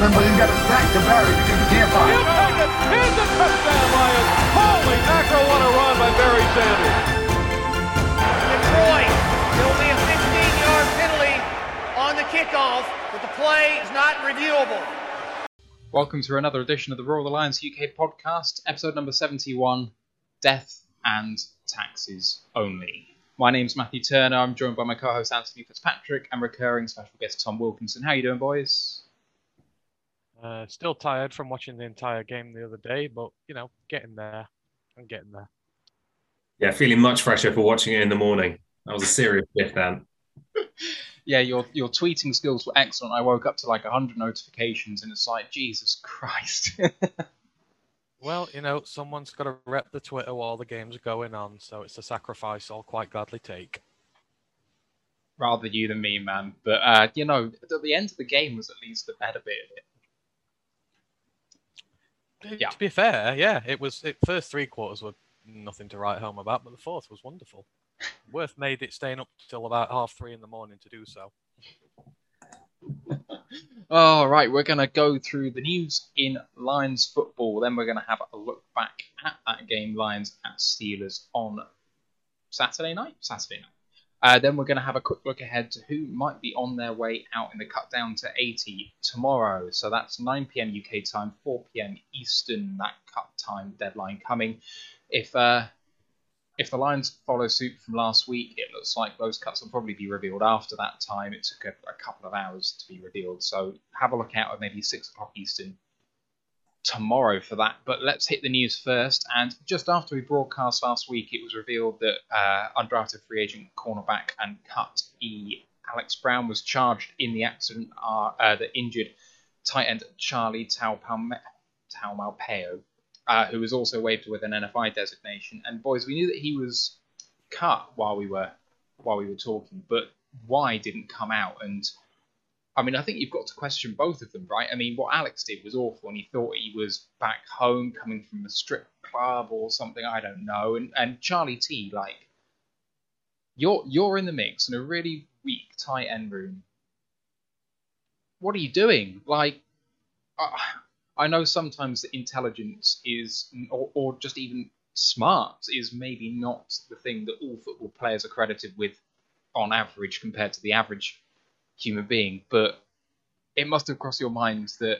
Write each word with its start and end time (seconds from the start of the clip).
him, 0.00 0.12
but 0.16 0.24
he's 0.24 0.38
got 0.40 0.48
his 0.48 0.64
back 0.64 0.86
to 0.96 1.00
Barry 1.04 1.28
because 1.28 1.60
he 1.60 1.66
can't 1.76 1.92
find 1.92 2.16
him. 2.16 2.24
take. 2.24 2.72
Here's 2.88 3.16
a 3.20 3.26
touchdown, 3.36 3.86
Lions. 3.92 4.28
Holy 4.56 5.00
mackerel, 5.04 5.44
what 5.44 5.60
a 5.60 5.70
run 5.76 5.94
by 6.00 6.10
Barry 6.16 6.46
Sanders. 6.56 7.00
Detroit. 8.48 9.12
There'll 9.60 9.76
be 9.76 9.92
a 9.92 9.98
15-yard 10.08 10.88
penalty 10.96 11.36
on 12.00 12.16
the 12.16 12.24
kickoff, 12.32 12.88
but 13.12 13.20
the 13.20 13.28
play 13.36 13.76
is 13.84 13.90
not 13.92 14.16
reviewable. 14.24 14.80
Welcome 15.92 16.22
to 16.22 16.38
another 16.38 16.62
edition 16.62 16.94
of 16.94 16.96
the 16.96 17.04
Royal 17.04 17.28
Alliance 17.28 17.60
UK 17.62 17.90
podcast, 17.92 18.62
episode 18.66 18.94
number 18.94 19.12
71 19.12 19.90
Death 20.40 20.80
and 21.04 21.36
Taxes 21.68 22.40
Only. 22.54 23.06
My 23.36 23.50
name's 23.50 23.76
Matthew 23.76 24.00
Turner. 24.02 24.38
I'm 24.38 24.54
joined 24.54 24.76
by 24.76 24.84
my 24.84 24.94
co 24.94 25.12
host 25.12 25.30
Anthony 25.30 25.64
Fitzpatrick 25.64 26.26
and 26.32 26.40
recurring 26.40 26.88
special 26.88 27.12
guest 27.20 27.42
Tom 27.44 27.58
Wilkinson. 27.58 28.02
How 28.02 28.12
you 28.12 28.22
doing, 28.22 28.38
boys? 28.38 28.99
Uh, 30.42 30.66
still 30.68 30.94
tired 30.94 31.34
from 31.34 31.48
watching 31.48 31.76
the 31.76 31.84
entire 31.84 32.22
game 32.24 32.52
the 32.52 32.64
other 32.64 32.78
day, 32.78 33.06
but 33.06 33.30
you 33.46 33.54
know, 33.54 33.70
getting 33.88 34.14
there. 34.14 34.48
I'm 34.96 35.06
getting 35.06 35.32
there. 35.32 35.48
Yeah, 36.58 36.70
feeling 36.72 37.00
much 37.00 37.22
fresher 37.22 37.52
for 37.52 37.62
watching 37.62 37.94
it 37.94 38.02
in 38.02 38.08
the 38.08 38.14
morning. 38.14 38.58
That 38.86 38.94
was 38.94 39.02
a 39.02 39.06
serious 39.06 39.46
shift 39.56 39.74
then. 39.74 40.06
Yeah, 41.26 41.40
your, 41.40 41.66
your 41.74 41.88
tweeting 41.88 42.34
skills 42.34 42.66
were 42.66 42.72
excellent. 42.74 43.14
I 43.14 43.20
woke 43.20 43.46
up 43.46 43.56
to 43.58 43.68
like 43.68 43.84
100 43.84 44.16
notifications 44.16 45.04
and 45.04 45.12
it's 45.12 45.28
like, 45.28 45.50
Jesus 45.50 46.00
Christ. 46.02 46.80
Well, 48.22 48.50
you 48.52 48.60
know, 48.60 48.82
someone's 48.84 49.30
got 49.30 49.44
to 49.44 49.56
rep 49.64 49.90
the 49.92 50.00
Twitter 50.00 50.34
while 50.34 50.58
the 50.58 50.66
game's 50.66 50.98
going 50.98 51.34
on, 51.34 51.58
so 51.58 51.82
it's 51.82 51.96
a 51.96 52.02
sacrifice 52.02 52.70
I'll 52.70 52.82
quite 52.82 53.08
gladly 53.08 53.38
take. 53.38 53.80
Rather 55.38 55.68
you 55.68 55.88
than 55.88 56.02
me, 56.02 56.18
man. 56.18 56.52
But, 56.62 56.82
uh, 56.82 57.08
you 57.14 57.24
know, 57.24 57.50
at 57.62 57.82
the 57.82 57.94
end 57.94 58.10
of 58.10 58.18
the 58.18 58.24
game 58.24 58.58
was 58.58 58.68
at 58.68 58.76
least 58.86 59.06
the 59.06 59.14
better 59.18 59.40
bit 59.42 59.56
of 59.64 59.70
it. 59.74 59.84
Yeah. 62.42 62.70
To 62.70 62.78
be 62.78 62.88
fair, 62.88 63.36
yeah, 63.36 63.60
it 63.66 63.80
was. 63.80 64.02
It 64.02 64.16
first 64.24 64.50
three 64.50 64.66
quarters 64.66 65.02
were 65.02 65.14
nothing 65.46 65.88
to 65.90 65.98
write 65.98 66.20
home 66.20 66.38
about, 66.38 66.64
but 66.64 66.70
the 66.70 66.78
fourth 66.78 67.10
was 67.10 67.22
wonderful. 67.22 67.66
Worth 68.32 68.56
made 68.56 68.82
it 68.82 68.92
staying 68.92 69.20
up 69.20 69.28
till 69.48 69.66
about 69.66 69.90
half 69.90 70.12
three 70.12 70.32
in 70.32 70.40
the 70.40 70.46
morning 70.46 70.78
to 70.82 70.88
do 70.88 71.04
so. 71.04 71.32
All 73.90 74.28
right, 74.28 74.50
we're 74.50 74.62
going 74.62 74.78
to 74.78 74.86
go 74.86 75.18
through 75.18 75.50
the 75.50 75.60
news 75.60 76.08
in 76.16 76.38
Lions 76.56 77.10
football. 77.12 77.60
Then 77.60 77.76
we're 77.76 77.86
going 77.86 77.98
to 77.98 78.04
have 78.06 78.20
a 78.32 78.36
look 78.36 78.62
back 78.74 79.02
at 79.24 79.34
that 79.46 79.66
game, 79.66 79.96
Lions 79.96 80.38
at 80.46 80.58
Steelers, 80.58 81.26
on 81.32 81.58
Saturday 82.50 82.94
night. 82.94 83.16
Saturday 83.20 83.60
night. 83.60 83.79
Uh, 84.22 84.38
then 84.38 84.56
we're 84.56 84.64
going 84.64 84.76
to 84.76 84.82
have 84.82 84.96
a 84.96 85.00
quick 85.00 85.20
look 85.24 85.40
ahead 85.40 85.70
to 85.70 85.80
who 85.88 86.06
might 86.08 86.40
be 86.42 86.54
on 86.54 86.76
their 86.76 86.92
way 86.92 87.24
out 87.34 87.52
in 87.52 87.58
the 87.58 87.64
cut 87.64 87.90
down 87.90 88.14
to 88.14 88.28
80 88.36 88.92
tomorrow. 89.02 89.70
So 89.70 89.88
that's 89.88 90.20
9 90.20 90.46
p.m. 90.46 90.74
UK 90.76 91.04
time, 91.10 91.32
4 91.42 91.64
p.m. 91.72 91.96
Eastern. 92.12 92.76
That 92.78 92.92
cut 93.14 93.28
time 93.38 93.74
deadline 93.78 94.20
coming. 94.26 94.60
If 95.08 95.34
uh, 95.34 95.66
if 96.58 96.70
the 96.70 96.76
Lions 96.76 97.18
follow 97.24 97.48
suit 97.48 97.78
from 97.78 97.94
last 97.94 98.28
week, 98.28 98.54
it 98.58 98.68
looks 98.74 98.94
like 98.94 99.16
those 99.16 99.38
cuts 99.38 99.62
will 99.62 99.70
probably 99.70 99.94
be 99.94 100.10
revealed 100.10 100.42
after 100.42 100.76
that 100.76 101.00
time. 101.00 101.32
It 101.32 101.42
took 101.42 101.64
a, 101.64 101.88
a 101.88 101.94
couple 101.94 102.28
of 102.28 102.34
hours 102.34 102.76
to 102.80 102.92
be 102.92 103.00
revealed, 103.00 103.42
so 103.42 103.74
have 103.98 104.12
a 104.12 104.16
look 104.16 104.36
out 104.36 104.52
at 104.52 104.60
maybe 104.60 104.82
six 104.82 105.08
o'clock 105.08 105.32
Eastern 105.34 105.78
tomorrow 106.82 107.40
for 107.40 107.56
that. 107.56 107.76
But 107.84 108.02
let's 108.02 108.26
hit 108.26 108.42
the 108.42 108.48
news 108.48 108.78
first. 108.78 109.26
And 109.34 109.54
just 109.66 109.88
after 109.88 110.14
we 110.14 110.20
broadcast 110.22 110.82
last 110.82 111.08
week, 111.08 111.28
it 111.32 111.42
was 111.42 111.54
revealed 111.54 112.00
that 112.00 112.16
uh, 112.34 112.68
undrafted 112.76 113.22
free 113.26 113.42
agent 113.42 113.68
cornerback 113.76 114.30
and 114.38 114.56
cut 114.64 115.02
E 115.20 115.64
Alex 115.92 116.14
Brown 116.16 116.46
was 116.48 116.62
charged 116.62 117.12
in 117.18 117.34
the 117.34 117.44
accident 117.44 117.90
uh, 118.00 118.30
uh, 118.38 118.56
that 118.56 118.78
injured 118.78 119.08
tight 119.64 119.86
end 119.86 120.04
Charlie 120.16 120.66
Taupalme- 120.66 121.40
Taumoepeau 121.92 122.80
uh, 123.30 123.46
who 123.46 123.60
was 123.60 123.72
also 123.72 124.00
waived 124.00 124.26
with 124.28 124.42
an 124.42 124.50
NFI 124.50 124.92
designation. 124.92 125.62
And 125.64 125.82
boys, 125.82 126.04
we 126.06 126.14
knew 126.14 126.26
that 126.26 126.36
he 126.36 126.56
was 126.56 126.98
cut 127.50 127.92
while 127.94 128.16
we 128.16 128.26
were 128.26 128.50
while 128.96 129.16
we 129.16 129.26
were 129.26 129.36
talking, 129.36 129.82
but 129.88 130.10
why 130.46 130.76
didn't 130.76 131.08
come 131.08 131.30
out? 131.30 131.58
And 131.62 131.82
I 132.76 132.82
mean, 132.82 132.94
I 132.94 133.02
think 133.02 133.18
you've 133.18 133.30
got 133.30 133.46
to 133.48 133.54
question 133.54 133.94
both 133.98 134.22
of 134.22 134.32
them, 134.32 134.46
right? 134.48 134.68
I 134.72 134.76
mean, 134.76 134.96
what 134.96 135.14
Alex 135.14 135.44
did 135.44 135.64
was 135.64 135.74
awful, 135.74 136.08
and 136.08 136.16
he 136.16 136.28
thought 136.32 136.54
he 136.54 136.72
was 136.74 137.06
back 137.18 137.46
home, 137.48 137.92
coming 137.92 138.22
from 138.22 138.46
a 138.46 138.48
strip 138.48 138.86
club 139.02 139.48
or 139.50 139.70
something. 139.70 140.04
I 140.04 140.20
don't 140.20 140.44
know. 140.44 140.76
And 140.76 140.92
and 140.96 141.20
Charlie 141.20 141.56
T, 141.56 141.90
like, 141.92 142.14
you're 143.56 143.84
you're 143.86 144.18
in 144.18 144.26
the 144.26 144.32
mix 144.32 144.68
in 144.68 144.74
a 144.74 144.80
really 144.80 145.26
weak 145.44 145.74
tight 145.78 146.06
end 146.06 146.30
room. 146.30 146.62
What 148.38 148.54
are 148.54 148.58
you 148.58 148.72
doing? 148.72 149.20
Like, 149.26 149.60
uh, 150.38 150.56
I 151.16 151.26
know 151.26 151.44
sometimes 151.44 152.04
intelligence 152.04 153.00
is, 153.04 153.52
or, 153.70 153.90
or 153.92 154.18
just 154.18 154.38
even 154.38 154.70
smart, 154.94 155.66
is 155.68 155.92
maybe 155.92 156.30
not 156.30 156.72
the 156.88 156.96
thing 156.96 157.26
that 157.26 157.36
all 157.42 157.58
football 157.62 157.92
players 157.98 158.24
are 158.24 158.28
credited 158.28 158.72
with 158.78 158.98
on 159.54 159.72
average 159.72 160.20
compared 160.20 160.54
to 160.54 160.62
the 160.62 160.72
average 160.72 161.20
human 161.80 162.06
being. 162.06 162.44
But 162.50 162.82
it 163.56 163.66
must 163.66 163.88
have 163.88 163.98
crossed 163.98 164.20
your 164.20 164.30
minds 164.30 164.78
that 164.78 164.98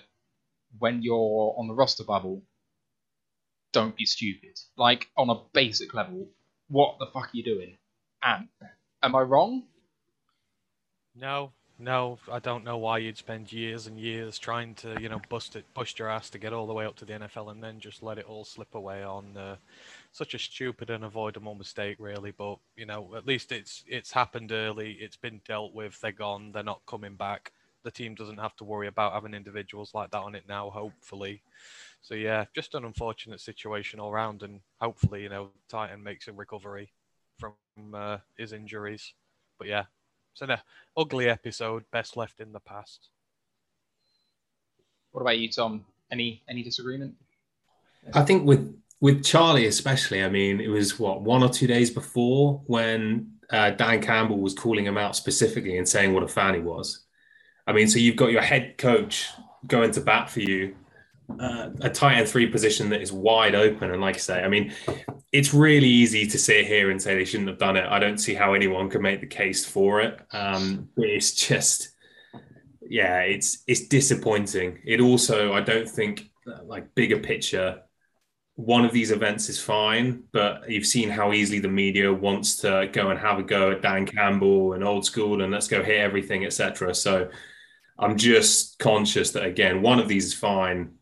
when 0.79 1.03
you're 1.03 1.55
on 1.57 1.69
the 1.69 1.75
roster 1.75 2.05
bubble, 2.05 2.43
don't 3.73 3.97
be 3.97 4.05
stupid. 4.05 4.59
Like, 4.77 5.09
on 5.17 5.31
a 5.31 5.41
basic 5.53 5.95
level, 5.95 6.29
what 6.69 6.97
the 6.99 7.07
fuck 7.07 7.27
are 7.27 7.31
you 7.33 7.45
doing? 7.45 7.77
And 8.23 8.49
am 9.03 9.15
I 9.15 9.21
wrong? 9.21 9.65
No, 11.15 11.53
no, 11.79 12.19
I 12.31 12.39
don't 12.39 12.65
know 12.65 12.79
why 12.79 12.99
you'd 12.99 13.17
spend 13.17 13.53
years 13.53 13.87
and 13.87 13.99
years 13.99 14.39
trying 14.39 14.75
to, 14.77 15.01
you 15.01 15.09
know, 15.09 15.21
bust 15.29 15.57
it, 15.57 15.65
bust 15.75 15.99
your 15.99 16.09
ass 16.09 16.31
to 16.31 16.39
get 16.39 16.53
all 16.53 16.67
the 16.67 16.75
way 16.75 16.85
up 16.85 16.97
to 16.97 17.05
the 17.05 17.15
NFL 17.15 17.51
and 17.51 17.63
then 17.63 17.81
just 17.81 18.03
let 18.03 18.19
it 18.19 18.27
all 18.27 18.45
slip 18.45 18.75
away 18.75 19.03
on 19.03 19.37
uh, 19.37 19.57
such 20.13 20.35
a 20.35 20.39
stupid 20.39 20.91
and 20.91 21.05
avoidable 21.05 21.55
mistake, 21.55 21.97
really. 21.99 22.33
But 22.33 22.59
you 22.77 22.87
know, 22.87 23.15
at 23.17 23.27
least 23.27 23.53
it's 23.53 23.85
it's 23.87 24.13
happened 24.13 24.53
early. 24.53 24.93
It's 24.93 25.17
been 25.17 25.41
dealt 25.47 25.75
with. 25.75 26.01
They're 26.01 26.13
gone. 26.13 26.53
They're 26.53 26.63
not 26.63 26.83
coming 26.87 27.15
back. 27.15 27.53
The 27.83 27.91
team 27.91 28.15
doesn't 28.15 28.39
have 28.39 28.57
to 28.57 28.65
worry 28.65 28.89
about 28.89 29.15
having 29.15 29.33
individuals 29.35 29.95
like 29.95 30.11
that 30.11 30.19
on 30.23 30.35
it 30.35 30.45
now. 30.49 30.71
Hopefully, 30.71 31.43
so 32.03 32.15
yeah, 32.15 32.45
just 32.55 32.75
an 32.75 32.85
unfortunate 32.85 33.41
situation 33.41 34.01
all 34.01 34.13
round, 34.13 34.43
and 34.43 34.61
hopefully, 34.81 35.23
you 35.23 35.29
know, 35.29 35.51
Titan 35.69 36.03
makes 36.03 36.29
a 36.29 36.33
recovery 36.33 36.93
from 37.39 37.55
uh, 37.95 38.19
his 38.37 38.53
injuries. 38.53 39.15
But 39.59 39.69
yeah, 39.69 39.85
it's 40.33 40.43
an 40.43 40.51
uh, 40.51 40.59
ugly 40.97 41.29
episode, 41.29 41.85
best 41.91 42.17
left 42.17 42.41
in 42.41 42.53
the 42.53 42.61
past. 42.61 43.09
What 45.13 45.23
about 45.23 45.39
you, 45.39 45.49
Tom? 45.49 45.85
Any 46.11 46.43
any 46.49 46.63
disagreement? 46.63 47.15
I 48.15 48.23
think 48.23 48.47
with 48.47 48.81
with 49.01 49.25
Charlie 49.25 49.67
especially, 49.67 50.23
I 50.23 50.29
mean, 50.29 50.61
it 50.61 50.69
was 50.69 50.99
what 50.99 51.23
one 51.23 51.43
or 51.43 51.49
two 51.49 51.67
days 51.67 51.91
before 51.91 52.63
when 52.67 53.33
uh, 53.51 53.71
Dan 53.71 54.03
Campbell 54.03 54.39
was 54.39 54.55
calling 54.55 54.85
him 54.85 54.99
out 54.99 55.17
specifically 55.17 55.79
and 55.79 55.89
saying 55.89 56.13
what 56.13 56.23
a 56.23 56.29
fan 56.29 56.55
he 56.55 56.61
was. 56.61 57.05
I 57.67 57.73
mean, 57.73 57.89
so 57.89 57.99
you've 57.99 58.17
got 58.17 58.33
your 58.33 58.43
head 58.43 58.79
coach 58.79 59.29
going 59.67 59.93
to 59.93 60.01
bat 60.01 60.31
for 60.31 60.41
you, 60.41 60.75
uh, 61.39 61.71
a 61.81 61.91
tight 61.91 62.17
end 62.19 62.29
three 62.29 62.47
position 62.47 62.91
that 62.91 63.01
is 63.01 63.13
wide 63.13 63.55
open, 63.55 63.91
and 63.91 64.01
like 64.01 64.17
I 64.17 64.19
say, 64.19 64.43
I 64.43 64.49
mean, 64.49 64.73
it's 65.33 65.55
really 65.55 65.89
easy 65.89 66.27
to 66.27 66.39
sit 66.39 66.67
here 66.67 66.91
and 66.91 67.01
say 67.01 67.15
they 67.15 67.25
shouldn't 67.25 67.49
have 67.49 67.59
done 67.59 67.77
it. 67.77 67.87
I 67.89 67.99
don't 67.99 68.19
see 68.19 68.35
how 68.35 68.55
anyone 68.55 68.91
could 68.91 69.03
make 69.03 69.21
the 69.21 69.27
case 69.27 69.65
for 69.65 70.01
it. 70.01 70.21
Um, 70.33 70.89
it's 70.97 71.33
just, 71.33 71.91
yeah, 72.83 73.21
it's 73.21 73.63
it's 73.67 73.87
disappointing. 73.87 74.79
It 74.85 75.01
also, 75.01 75.53
I 75.53 75.61
don't 75.61 75.89
think, 75.89 76.31
uh, 76.47 76.65
like 76.65 76.95
bigger 76.95 77.19
picture, 77.19 77.83
one 78.61 78.85
of 78.85 78.93
these 78.93 79.11
events 79.11 79.49
is 79.49 79.59
fine, 79.59 80.23
but 80.33 80.71
you've 80.71 80.87
seen 80.87 81.09
how 81.09 81.33
easily 81.33 81.61
the 81.61 81.69
media 81.69 82.13
wants 82.13 82.57
to 82.57 82.91
go 82.93 83.09
and 83.09 83.19
have 83.19 83.39
a 83.39 83.43
go 83.43 83.71
at 83.71 83.81
Dan 83.81 84.05
Campbell 84.05 84.75
and 84.75 84.85
old 84.85 85.07
school 85.07 85.43
and 85.43 85.51
let's 85.51 85.67
go 85.67 85.83
hit 85.83 85.99
everything, 85.99 86.45
etc. 86.45 86.95
So 86.95 87.31
I'm 87.99 88.19
just 88.19 88.79
conscious 88.79 89.31
that 89.31 89.47
again, 89.47 89.81
one 89.81 89.99
of 89.99 90.09
these 90.09 90.27
is 90.27 90.35
fine. 90.35 90.93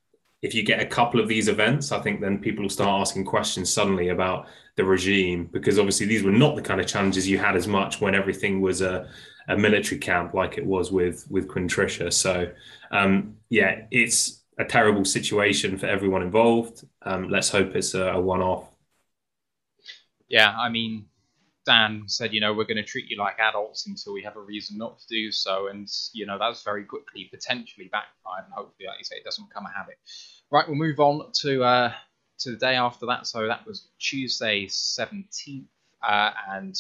If 0.41 0.55
you 0.55 0.63
get 0.63 0.81
a 0.81 0.87
couple 0.87 1.19
of 1.19 1.27
these 1.27 1.49
events, 1.49 1.91
I 1.91 1.99
think 2.01 2.21
then 2.21 2.39
people 2.39 2.63
will 2.63 2.71
start 2.71 3.01
asking 3.01 3.25
questions 3.25 3.73
suddenly 3.73 4.11
about 4.11 4.47
the 4.77 4.85
regime 4.85 5.49
because 5.53 5.81
obviously 5.81 6.07
these 6.07 6.23
were 6.23 6.31
not 6.31 6.55
the 6.55 6.63
kind 6.63 6.81
of 6.81 6.87
challenges 6.87 7.29
you 7.29 7.39
had 7.39 7.57
as 7.57 7.67
much 7.67 8.01
when 8.01 8.15
everything 8.15 8.61
was 8.61 8.83
a, 8.83 9.09
a 9.49 9.57
military 9.57 9.99
camp 9.99 10.33
like 10.33 10.59
it 10.59 10.65
was 10.65 10.93
with 10.93 11.27
with 11.29 11.49
Quintricia. 11.49 12.13
So 12.13 12.53
um, 12.93 13.35
yeah, 13.51 13.87
it's 13.91 14.38
a 14.59 14.65
terrible 14.65 15.05
situation 15.05 15.79
for 15.79 15.87
everyone 15.87 16.23
involved. 16.23 16.85
Um, 17.03 17.29
let's 17.29 17.49
hope 17.49 17.75
it's 17.75 17.95
a, 17.95 18.09
a 18.09 18.21
one-off. 18.21 18.69
Yeah, 20.29 20.55
I 20.57 20.69
mean, 20.69 21.07
Dan 21.65 22.05
said, 22.07 22.35
you 22.35 22.41
know, 22.41 22.53
we're 22.53 22.65
going 22.65 22.77
to 22.77 22.83
treat 22.83 23.09
you 23.09 23.17
like 23.17 23.39
adults 23.39 23.87
until 23.87 24.13
we 24.13 24.23
have 24.23 24.37
a 24.37 24.41
reason 24.41 24.77
not 24.77 24.99
to 24.99 25.07
do 25.09 25.31
so, 25.31 25.69
and 25.69 25.89
you 26.13 26.27
know 26.27 26.39
that's 26.39 26.63
very 26.63 26.85
quickly 26.85 27.29
potentially 27.31 27.89
backfired, 27.91 28.45
and 28.45 28.53
hopefully, 28.53 28.87
like 28.89 28.99
you 28.99 29.05
say, 29.05 29.17
it 29.17 29.25
doesn't 29.25 29.49
become 29.49 29.65
a 29.65 29.73
habit. 29.73 29.99
Right, 30.51 30.67
we'll 30.67 30.77
move 30.77 30.99
on 30.99 31.31
to 31.43 31.63
uh, 31.63 31.93
to 32.41 32.51
the 32.51 32.57
day 32.57 32.75
after 32.75 33.07
that. 33.07 33.27
So 33.27 33.47
that 33.47 33.67
was 33.67 33.89
Tuesday, 33.99 34.67
seventeenth, 34.69 35.69
uh, 36.03 36.31
and 36.51 36.79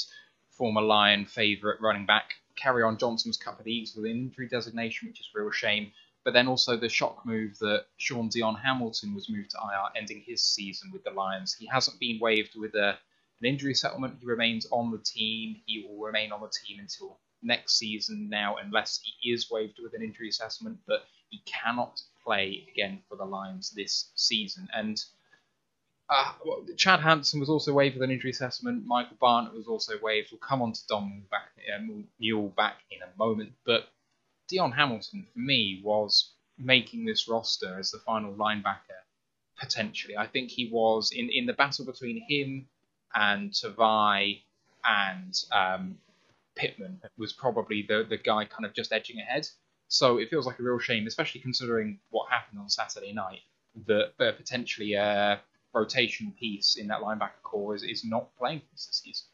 former 0.50 0.82
Lion 0.82 1.24
favourite 1.24 1.80
running 1.80 2.04
back 2.04 2.34
Kerryon 2.58 2.98
Johnson 2.98 3.30
was 3.30 3.36
cut 3.36 3.56
for 3.56 3.62
the 3.62 3.72
Eagles 3.72 3.94
with 3.96 4.06
an 4.06 4.10
injury 4.10 4.48
designation, 4.48 5.08
which 5.08 5.20
is 5.20 5.30
a 5.34 5.40
real 5.40 5.50
shame. 5.50 5.92
But 6.24 6.34
then 6.34 6.48
also 6.48 6.76
the 6.76 6.88
shock 6.88 7.24
move 7.24 7.58
that 7.60 7.86
Shaun 7.96 8.28
Dion 8.28 8.54
Hamilton 8.54 9.14
was 9.14 9.30
moved 9.30 9.50
to 9.50 9.58
IR, 9.58 10.00
ending 10.00 10.22
his 10.26 10.42
season 10.42 10.90
with 10.92 11.04
the 11.04 11.10
Lions. 11.10 11.54
He 11.54 11.66
hasn't 11.66 11.98
been 11.98 12.18
waived 12.20 12.54
with 12.56 12.74
a, 12.74 12.98
an 13.40 13.46
injury 13.46 13.74
settlement. 13.74 14.18
He 14.20 14.26
remains 14.26 14.66
on 14.70 14.90
the 14.90 14.98
team. 14.98 15.56
He 15.66 15.86
will 15.86 16.04
remain 16.04 16.32
on 16.32 16.40
the 16.40 16.50
team 16.50 16.80
until 16.80 17.18
next 17.42 17.78
season 17.78 18.28
now, 18.28 18.56
unless 18.56 19.00
he 19.02 19.32
is 19.32 19.50
waived 19.50 19.78
with 19.82 19.94
an 19.94 20.02
injury 20.02 20.28
assessment. 20.28 20.78
But 20.86 21.04
he 21.30 21.40
cannot 21.46 22.00
play 22.24 22.66
again 22.70 23.00
for 23.08 23.16
the 23.16 23.24
Lions 23.24 23.70
this 23.70 24.10
season. 24.14 24.68
And 24.74 25.02
uh, 26.10 26.32
well, 26.44 26.64
Chad 26.76 27.00
Hansen 27.00 27.38
was 27.38 27.50
also 27.50 27.72
waived 27.72 27.96
with 27.96 28.02
an 28.02 28.10
injury 28.10 28.30
assessment. 28.30 28.86
Michael 28.86 29.16
Barnett 29.20 29.52
was 29.52 29.66
also 29.66 29.94
waived. 30.02 30.28
We'll 30.30 30.38
come 30.40 30.62
on 30.62 30.72
to 30.72 30.86
Dom 30.88 31.24
back, 31.30 31.50
uh, 31.74 31.80
Muhlbach 32.20 32.72
in 32.90 33.02
a 33.02 33.18
moment. 33.18 33.52
But 33.66 33.88
Dion 34.48 34.72
Hamilton, 34.72 35.26
for 35.32 35.38
me, 35.38 35.80
was 35.84 36.32
making 36.58 37.04
this 37.04 37.28
roster 37.28 37.78
as 37.78 37.90
the 37.90 37.98
final 37.98 38.32
linebacker, 38.34 39.02
potentially. 39.58 40.16
I 40.16 40.26
think 40.26 40.50
he 40.50 40.70
was 40.72 41.12
in, 41.12 41.30
in 41.30 41.46
the 41.46 41.52
battle 41.52 41.84
between 41.84 42.24
him 42.28 42.68
and 43.14 43.52
Tavai 43.52 44.42
and 44.84 45.34
um, 45.52 45.98
Pittman 46.56 47.00
was 47.16 47.32
probably 47.32 47.82
the, 47.86 48.06
the 48.08 48.16
guy 48.18 48.44
kind 48.44 48.64
of 48.64 48.74
just 48.74 48.92
edging 48.92 49.18
ahead. 49.20 49.48
So 49.88 50.18
it 50.18 50.28
feels 50.28 50.46
like 50.46 50.58
a 50.58 50.62
real 50.62 50.78
shame, 50.78 51.06
especially 51.06 51.40
considering 51.40 52.00
what 52.10 52.30
happened 52.30 52.60
on 52.60 52.68
Saturday 52.68 53.12
night, 53.12 53.40
that 53.86 54.12
uh, 54.20 54.32
potentially 54.32 54.94
a 54.94 55.40
rotation 55.74 56.34
piece 56.38 56.76
in 56.76 56.88
that 56.88 57.00
linebacker 57.00 57.42
corps 57.42 57.74
is, 57.74 57.82
is 57.82 58.04
not 58.04 58.36
playing 58.36 58.60
for 58.60 58.66
this 58.72 58.88
season. 58.90 59.26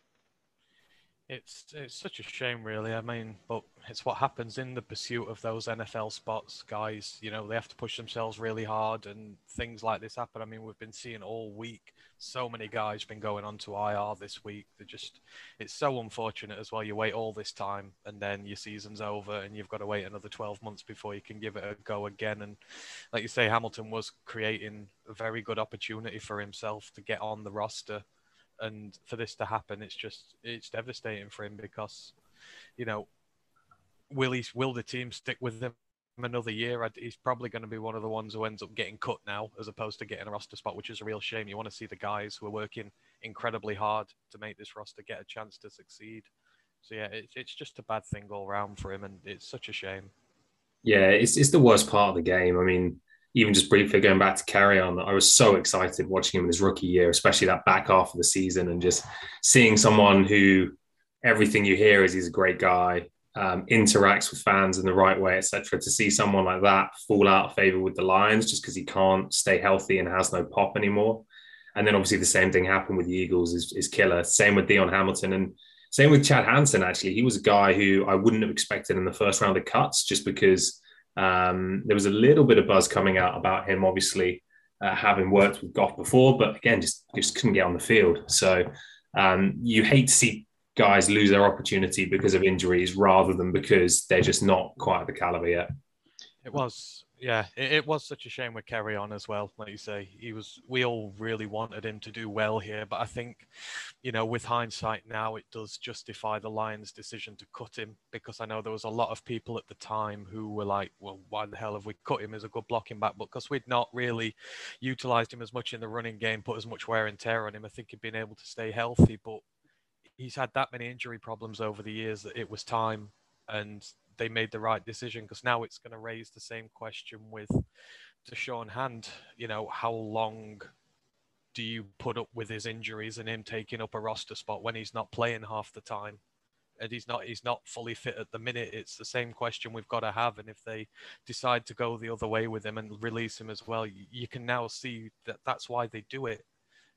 It's 1.34 1.64
it's 1.75 1.96
such 1.96 2.20
a 2.20 2.22
shame, 2.22 2.62
really. 2.62 2.94
I 2.94 3.00
mean, 3.00 3.34
but 3.48 3.62
it's 3.88 4.04
what 4.04 4.19
happens 4.19 4.56
in 4.56 4.75
the 4.75 4.82
pursuit 4.82 5.28
of 5.28 5.40
those 5.42 5.66
NFL 5.66 6.12
spots. 6.12 6.62
Guys, 6.62 7.19
you 7.20 7.32
know, 7.32 7.48
they 7.48 7.56
have 7.56 7.66
to 7.69 7.75
push 7.75 7.96
themselves 7.96 8.38
really 8.38 8.62
hard, 8.62 9.06
and 9.06 9.36
things 9.48 9.82
like 9.82 10.00
this 10.00 10.14
happen. 10.14 10.42
I 10.42 10.44
mean, 10.44 10.62
we've 10.62 10.78
been 10.78 10.92
seeing 10.92 11.22
all 11.22 11.50
week. 11.50 11.92
So 12.19 12.48
many 12.48 12.69
guys 12.69 13.02
been 13.04 13.19
going 13.19 13.44
on 13.44 13.58
to 13.58 13.75
IR 13.75 14.14
this 14.19 14.44
week. 14.44 14.66
They're 14.78 14.86
just, 14.86 15.20
it's 15.58 15.75
so 15.75 15.98
unfortunate 16.00 16.58
as 16.60 16.70
well. 16.70 16.84
You 16.84 16.94
wait 16.94 17.14
all 17.14 17.32
this 17.32 17.50
time, 17.50 17.92
and 18.06 18.20
then 18.20 18.46
your 18.46 18.56
season's 18.56 19.00
over, 19.00 19.40
and 19.40 19.56
you've 19.56 19.69
got 19.69 19.78
to 19.78 19.86
wait 19.86 20.04
another 20.04 20.28
12 20.28 20.62
months 20.62 20.84
before 20.84 21.16
you 21.16 21.20
can 21.20 21.40
give 21.40 21.56
it 21.56 21.64
a 21.64 21.75
go 21.82 22.06
again. 22.06 22.42
And 22.42 22.56
like 23.12 23.22
you 23.22 23.28
say, 23.28 23.48
Hamilton 23.48 23.90
was 23.90 24.12
creating 24.25 24.86
a 25.08 25.12
very 25.12 25.42
good 25.42 25.58
opportunity 25.58 26.20
for 26.20 26.40
himself 26.40 26.92
to 26.94 27.02
get 27.02 27.20
on 27.20 27.42
the 27.42 27.52
roster 27.52 28.04
and 28.61 28.99
for 29.06 29.17
this 29.17 29.35
to 29.37 29.45
happen, 29.45 29.83
it's 29.83 29.95
just 29.95 30.35
it's 30.43 30.71
devastating 30.71 31.29
for 31.29 31.45
him 31.45 31.56
because, 31.61 32.12
you 32.77 32.85
know, 32.85 33.09
will 34.12 34.33
he 34.33 34.45
will 34.55 34.73
the 34.73 34.83
team 34.83 35.12
stick 35.12 35.37
with 35.41 35.61
him 35.61 35.75
another 36.23 36.51
year? 36.51 36.89
He's 36.97 37.17
probably 37.17 37.49
going 37.49 37.62
to 37.62 37.69
be 37.69 37.79
one 37.79 37.95
of 37.95 38.03
the 38.03 38.09
ones 38.09 38.35
who 38.35 38.45
ends 38.45 38.62
up 38.62 38.75
getting 38.75 38.99
cut 38.99 39.19
now, 39.27 39.51
as 39.59 39.69
opposed 39.69 39.99
to 39.99 40.05
getting 40.05 40.29
a 40.29 40.31
roster 40.31 40.56
spot, 40.56 40.77
which 40.77 40.91
is 40.91 41.01
a 41.01 41.05
real 41.05 41.21
shame. 41.21 41.49
You 41.49 41.56
want 41.56 41.69
to 41.69 41.75
see 41.75 41.87
the 41.87 41.97
guys 41.97 42.37
who 42.37 42.47
are 42.47 42.51
working 42.51 42.91
incredibly 43.23 43.75
hard 43.75 44.06
to 44.31 44.39
make 44.39 44.56
this 44.59 44.77
roster 44.77 45.03
get 45.03 45.21
a 45.21 45.25
chance 45.25 45.59
to 45.59 45.71
succeed. 45.71 46.25
So 46.83 46.95
yeah, 46.95 47.06
it's 47.06 47.35
it's 47.37 47.55
just 47.55 47.79
a 47.79 47.83
bad 47.83 48.05
thing 48.05 48.25
all 48.31 48.47
around 48.47 48.79
for 48.79 48.93
him, 48.93 49.05
and 49.05 49.19
it's 49.25 49.49
such 49.49 49.69
a 49.69 49.73
shame. 49.73 50.11
Yeah, 50.83 51.09
it's 51.09 51.37
it's 51.37 51.51
the 51.51 51.59
worst 51.59 51.89
part 51.89 52.11
of 52.11 52.17
the 52.17 52.23
game. 52.23 52.59
I 52.59 52.62
mean, 52.62 53.01
even 53.34 53.52
just 53.52 53.69
briefly 53.69 54.00
going 54.00 54.19
back 54.19 54.36
to 54.36 54.44
Kerryon, 54.44 55.04
I 55.04 55.12
was 55.12 55.34
so 55.34 55.56
excited 55.56 56.08
watching 56.08 56.38
him 56.38 56.44
in 56.44 56.48
his 56.48 56.60
rookie 56.60 56.86
year, 56.86 57.10
especially 57.10 57.48
that 57.48 57.64
back 57.64 57.88
half 57.88 58.12
of 58.12 58.19
the 58.19 58.25
season, 58.25 58.70
and 58.70 58.81
just 58.81 59.04
seeing 59.42 59.76
someone 59.76 60.25
who 60.25 60.70
everything 61.25 61.64
you 61.64 61.76
hear 61.76 62.04
is 62.04 62.12
he's 62.12 62.28
a 62.28 62.32
great 62.32 62.58
guy, 62.58 63.06
um, 63.34 63.66
interacts 63.66 64.31
with 64.31 64.40
fans 64.42 64.78
in 64.78 64.86
the 64.86 64.94
right 64.94 65.20
way, 65.20 65.36
etc. 65.36 65.81
To 65.81 65.90
see 65.90 66.10
someone 66.10 66.44
like 66.44 66.62
that 66.62 66.90
fall 67.08 67.26
out 67.26 67.46
of 67.46 67.54
favor 67.54 67.81
with 67.81 67.96
the 67.96 68.02
Lions 68.02 68.48
just 68.48 68.62
because 68.62 68.76
he 68.76 68.84
can't 68.84 69.32
stay 69.34 69.58
healthy 69.58 69.98
and 69.98 70.08
has 70.08 70.32
no 70.32 70.44
pop 70.44 70.76
anymore. 70.76 71.25
And 71.75 71.84
then 71.84 71.96
obviously 71.96 72.19
the 72.19 72.26
same 72.26 72.52
thing 72.52 72.64
happened 72.64 72.98
with 72.98 73.06
the 73.06 73.16
Eagles 73.16 73.52
is, 73.52 73.72
is 73.76 73.88
killer. 73.88 74.22
Same 74.22 74.54
with 74.54 74.69
Dion 74.69 74.88
Hamilton 74.88 75.32
and 75.32 75.54
same 75.90 76.10
with 76.10 76.25
Chad 76.25 76.44
Hansen. 76.44 76.84
Actually, 76.84 77.14
he 77.14 77.22
was 77.22 77.36
a 77.36 77.42
guy 77.42 77.72
who 77.72 78.04
I 78.06 78.14
wouldn't 78.14 78.42
have 78.42 78.50
expected 78.50 78.96
in 78.96 79.04
the 79.04 79.12
first 79.12 79.40
round 79.40 79.56
of 79.56 79.64
cuts 79.64 80.04
just 80.04 80.25
because 80.25 80.81
um, 81.16 81.82
there 81.87 81.94
was 81.94 82.06
a 82.06 82.11
little 82.11 82.44
bit 82.44 82.58
of 82.58 82.66
buzz 82.66 82.88
coming 82.88 83.19
out 83.19 83.37
about 83.37 83.69
him, 83.69 83.84
obviously 83.84 84.43
uh, 84.82 84.94
having 84.94 85.31
worked 85.31 85.62
with 85.62 85.72
Goff 85.72 85.96
before, 85.96 86.37
but 86.38 86.56
again, 86.56 86.81
just 86.81 87.05
just 87.14 87.34
couldn't 87.37 87.55
get 87.55 87.66
on 87.66 87.72
the 87.75 87.81
field. 87.81 88.25
So 88.26 88.64
um, 89.16 89.55
you 89.62 89.82
hate 89.84 90.08
to 90.08 90.12
see 90.12 90.46
guys 90.76 91.08
lose 91.08 91.31
their 91.31 91.44
opportunity 91.44 92.05
because 92.05 92.34
of 92.34 92.43
injuries 92.43 92.96
rather 92.96 93.32
than 93.32 93.52
because 93.52 94.06
they're 94.06 94.20
just 94.20 94.43
not 94.43 94.75
quite 94.78 95.06
the 95.06 95.12
caliber 95.12 95.49
yet. 95.49 95.70
It 96.44 96.52
was 96.52 97.05
yeah, 97.25 97.47
it, 97.56 97.73
it, 97.73 97.87
was 97.87 98.05
such 98.05 98.26
a 98.26 98.29
shame 98.29 98.53
with 98.53 98.67
Kerryon 98.67 99.11
as 99.11 99.26
well. 99.26 99.50
Like 99.56 99.71
you 99.71 99.79
say, 99.79 100.11
he 100.21 100.35
was. 100.35 100.61
We 100.69 100.85
all 100.85 101.15
really 101.19 101.47
wanted 101.47 101.82
him 101.82 101.99
to 102.00 102.12
do 102.12 102.29
well 102.29 102.59
here, 102.59 102.85
but 102.85 103.00
I 103.00 103.06
think, 103.06 103.49
you 104.03 104.12
know, 104.12 104.26
with 104.26 104.44
hindsight 104.44 105.05
now, 105.09 105.37
it 105.37 105.47
does 105.50 105.79
justify 105.79 106.38
the 106.38 106.50
Lions' 106.50 106.93
decision 106.93 107.35
to 107.37 107.47
cut 107.56 107.76
him 107.76 107.97
because 108.12 108.43
I 108.43 108.44
know 108.44 108.61
there 108.61 108.71
was 108.71 108.85
a 108.85 108.91
lot 108.91 109.09
of 109.09 109.25
people 109.25 109.56
at 109.56 109.67
the 109.69 109.75
time 109.76 110.26
who 110.31 110.50
were 110.50 110.67
like, 110.67 110.93
"Well, 111.00 111.19
why 111.31 111.47
the 111.47 111.56
hell 111.56 111.73
have 111.73 111.87
we 111.87 111.94
cut 112.05 112.21
him 112.21 112.35
as 112.35 112.44
a 112.44 112.49
good 112.50 112.69
blocking 112.69 113.00
back?" 113.00 113.15
But 113.17 113.31
because 113.31 113.49
we'd 113.49 113.67
not 113.67 113.88
really 113.94 114.37
utilized 114.81 115.32
him 115.32 115.41
as 115.41 115.55
much 115.55 115.73
in 115.73 115.81
the 115.81 115.88
running 115.88 116.19
game, 116.19 116.43
put 116.43 116.59
as 116.59 116.67
much 116.67 116.87
wear 116.87 117.06
and 117.06 117.19
tear 117.19 117.47
on 117.47 117.55
him, 117.55 117.65
I 117.65 117.69
think 117.69 117.88
he'd 117.88 118.03
been 118.03 118.15
able 118.15 118.35
to 118.35 118.44
stay 118.47 118.70
healthy. 118.70 119.19
But 119.25 119.38
he's 120.19 120.35
had 120.35 120.50
that 120.53 120.73
many 120.73 120.91
injury 120.91 121.19
problems 121.19 121.62
over 121.62 121.82
the 121.82 121.91
years 121.91 122.23
that 122.25 122.37
it 122.37 122.50
was 122.50 122.65
time 122.65 123.12
and 123.49 123.82
they 124.16 124.28
made 124.28 124.50
the 124.52 124.61
right 124.61 124.84
decision 124.84 125.25
because 125.25 125.44
now 125.44 125.62
it's 125.62 125.78
going 125.78 125.93
to 125.93 125.99
raise 125.99 126.31
the 126.31 126.40
same 126.40 126.69
question 126.75 127.19
with 127.31 127.50
Da'Shawn 128.31 128.70
Hand. 128.70 129.08
You 129.37 129.49
know, 129.49 129.69
how 129.70 129.93
long 129.93 130.60
do 131.55 131.62
you 131.62 131.86
put 131.98 132.19
up 132.19 132.29
with 132.34 132.48
his 132.48 132.67
injuries 132.67 133.19
and 133.19 133.29
him 133.29 133.43
taking 133.43 133.81
up 133.81 133.94
a 133.94 134.00
roster 134.00 134.34
spot 134.34 134.62
when 134.62 134.74
he's 134.74 134.94
not 134.94 135.12
playing 135.12 135.43
half 135.43 135.72
the 135.72 135.81
time? 135.81 136.19
And 136.81 136.91
he's 136.91 137.06
not 137.06 137.24
he's 137.24 137.44
not 137.44 137.60
fully 137.65 137.94
fit 137.94 138.17
at 138.19 138.32
the 138.32 138.39
minute. 138.39 138.70
It's 138.72 138.96
the 138.96 139.05
same 139.05 139.32
question 139.32 139.72
we've 139.72 139.86
got 139.86 140.00
to 140.00 140.10
have. 140.10 140.39
And 140.39 140.48
if 140.48 140.65
they 140.65 140.89
decide 141.24 141.67
to 141.67 141.74
go 141.74 141.96
the 141.96 142.10
other 142.10 142.27
way 142.27 142.48
with 142.48 142.67
him 142.67 142.79
and 142.79 143.00
release 143.00 143.41
him 143.41 143.48
as 143.48 143.65
well, 143.67 143.86
you 143.86 144.27
can 144.27 144.44
now 144.44 144.67
see 144.67 145.10
that 145.27 145.36
that's 145.46 145.69
why 145.69 145.86
they 145.86 146.05
do 146.10 146.27
it 146.27 146.44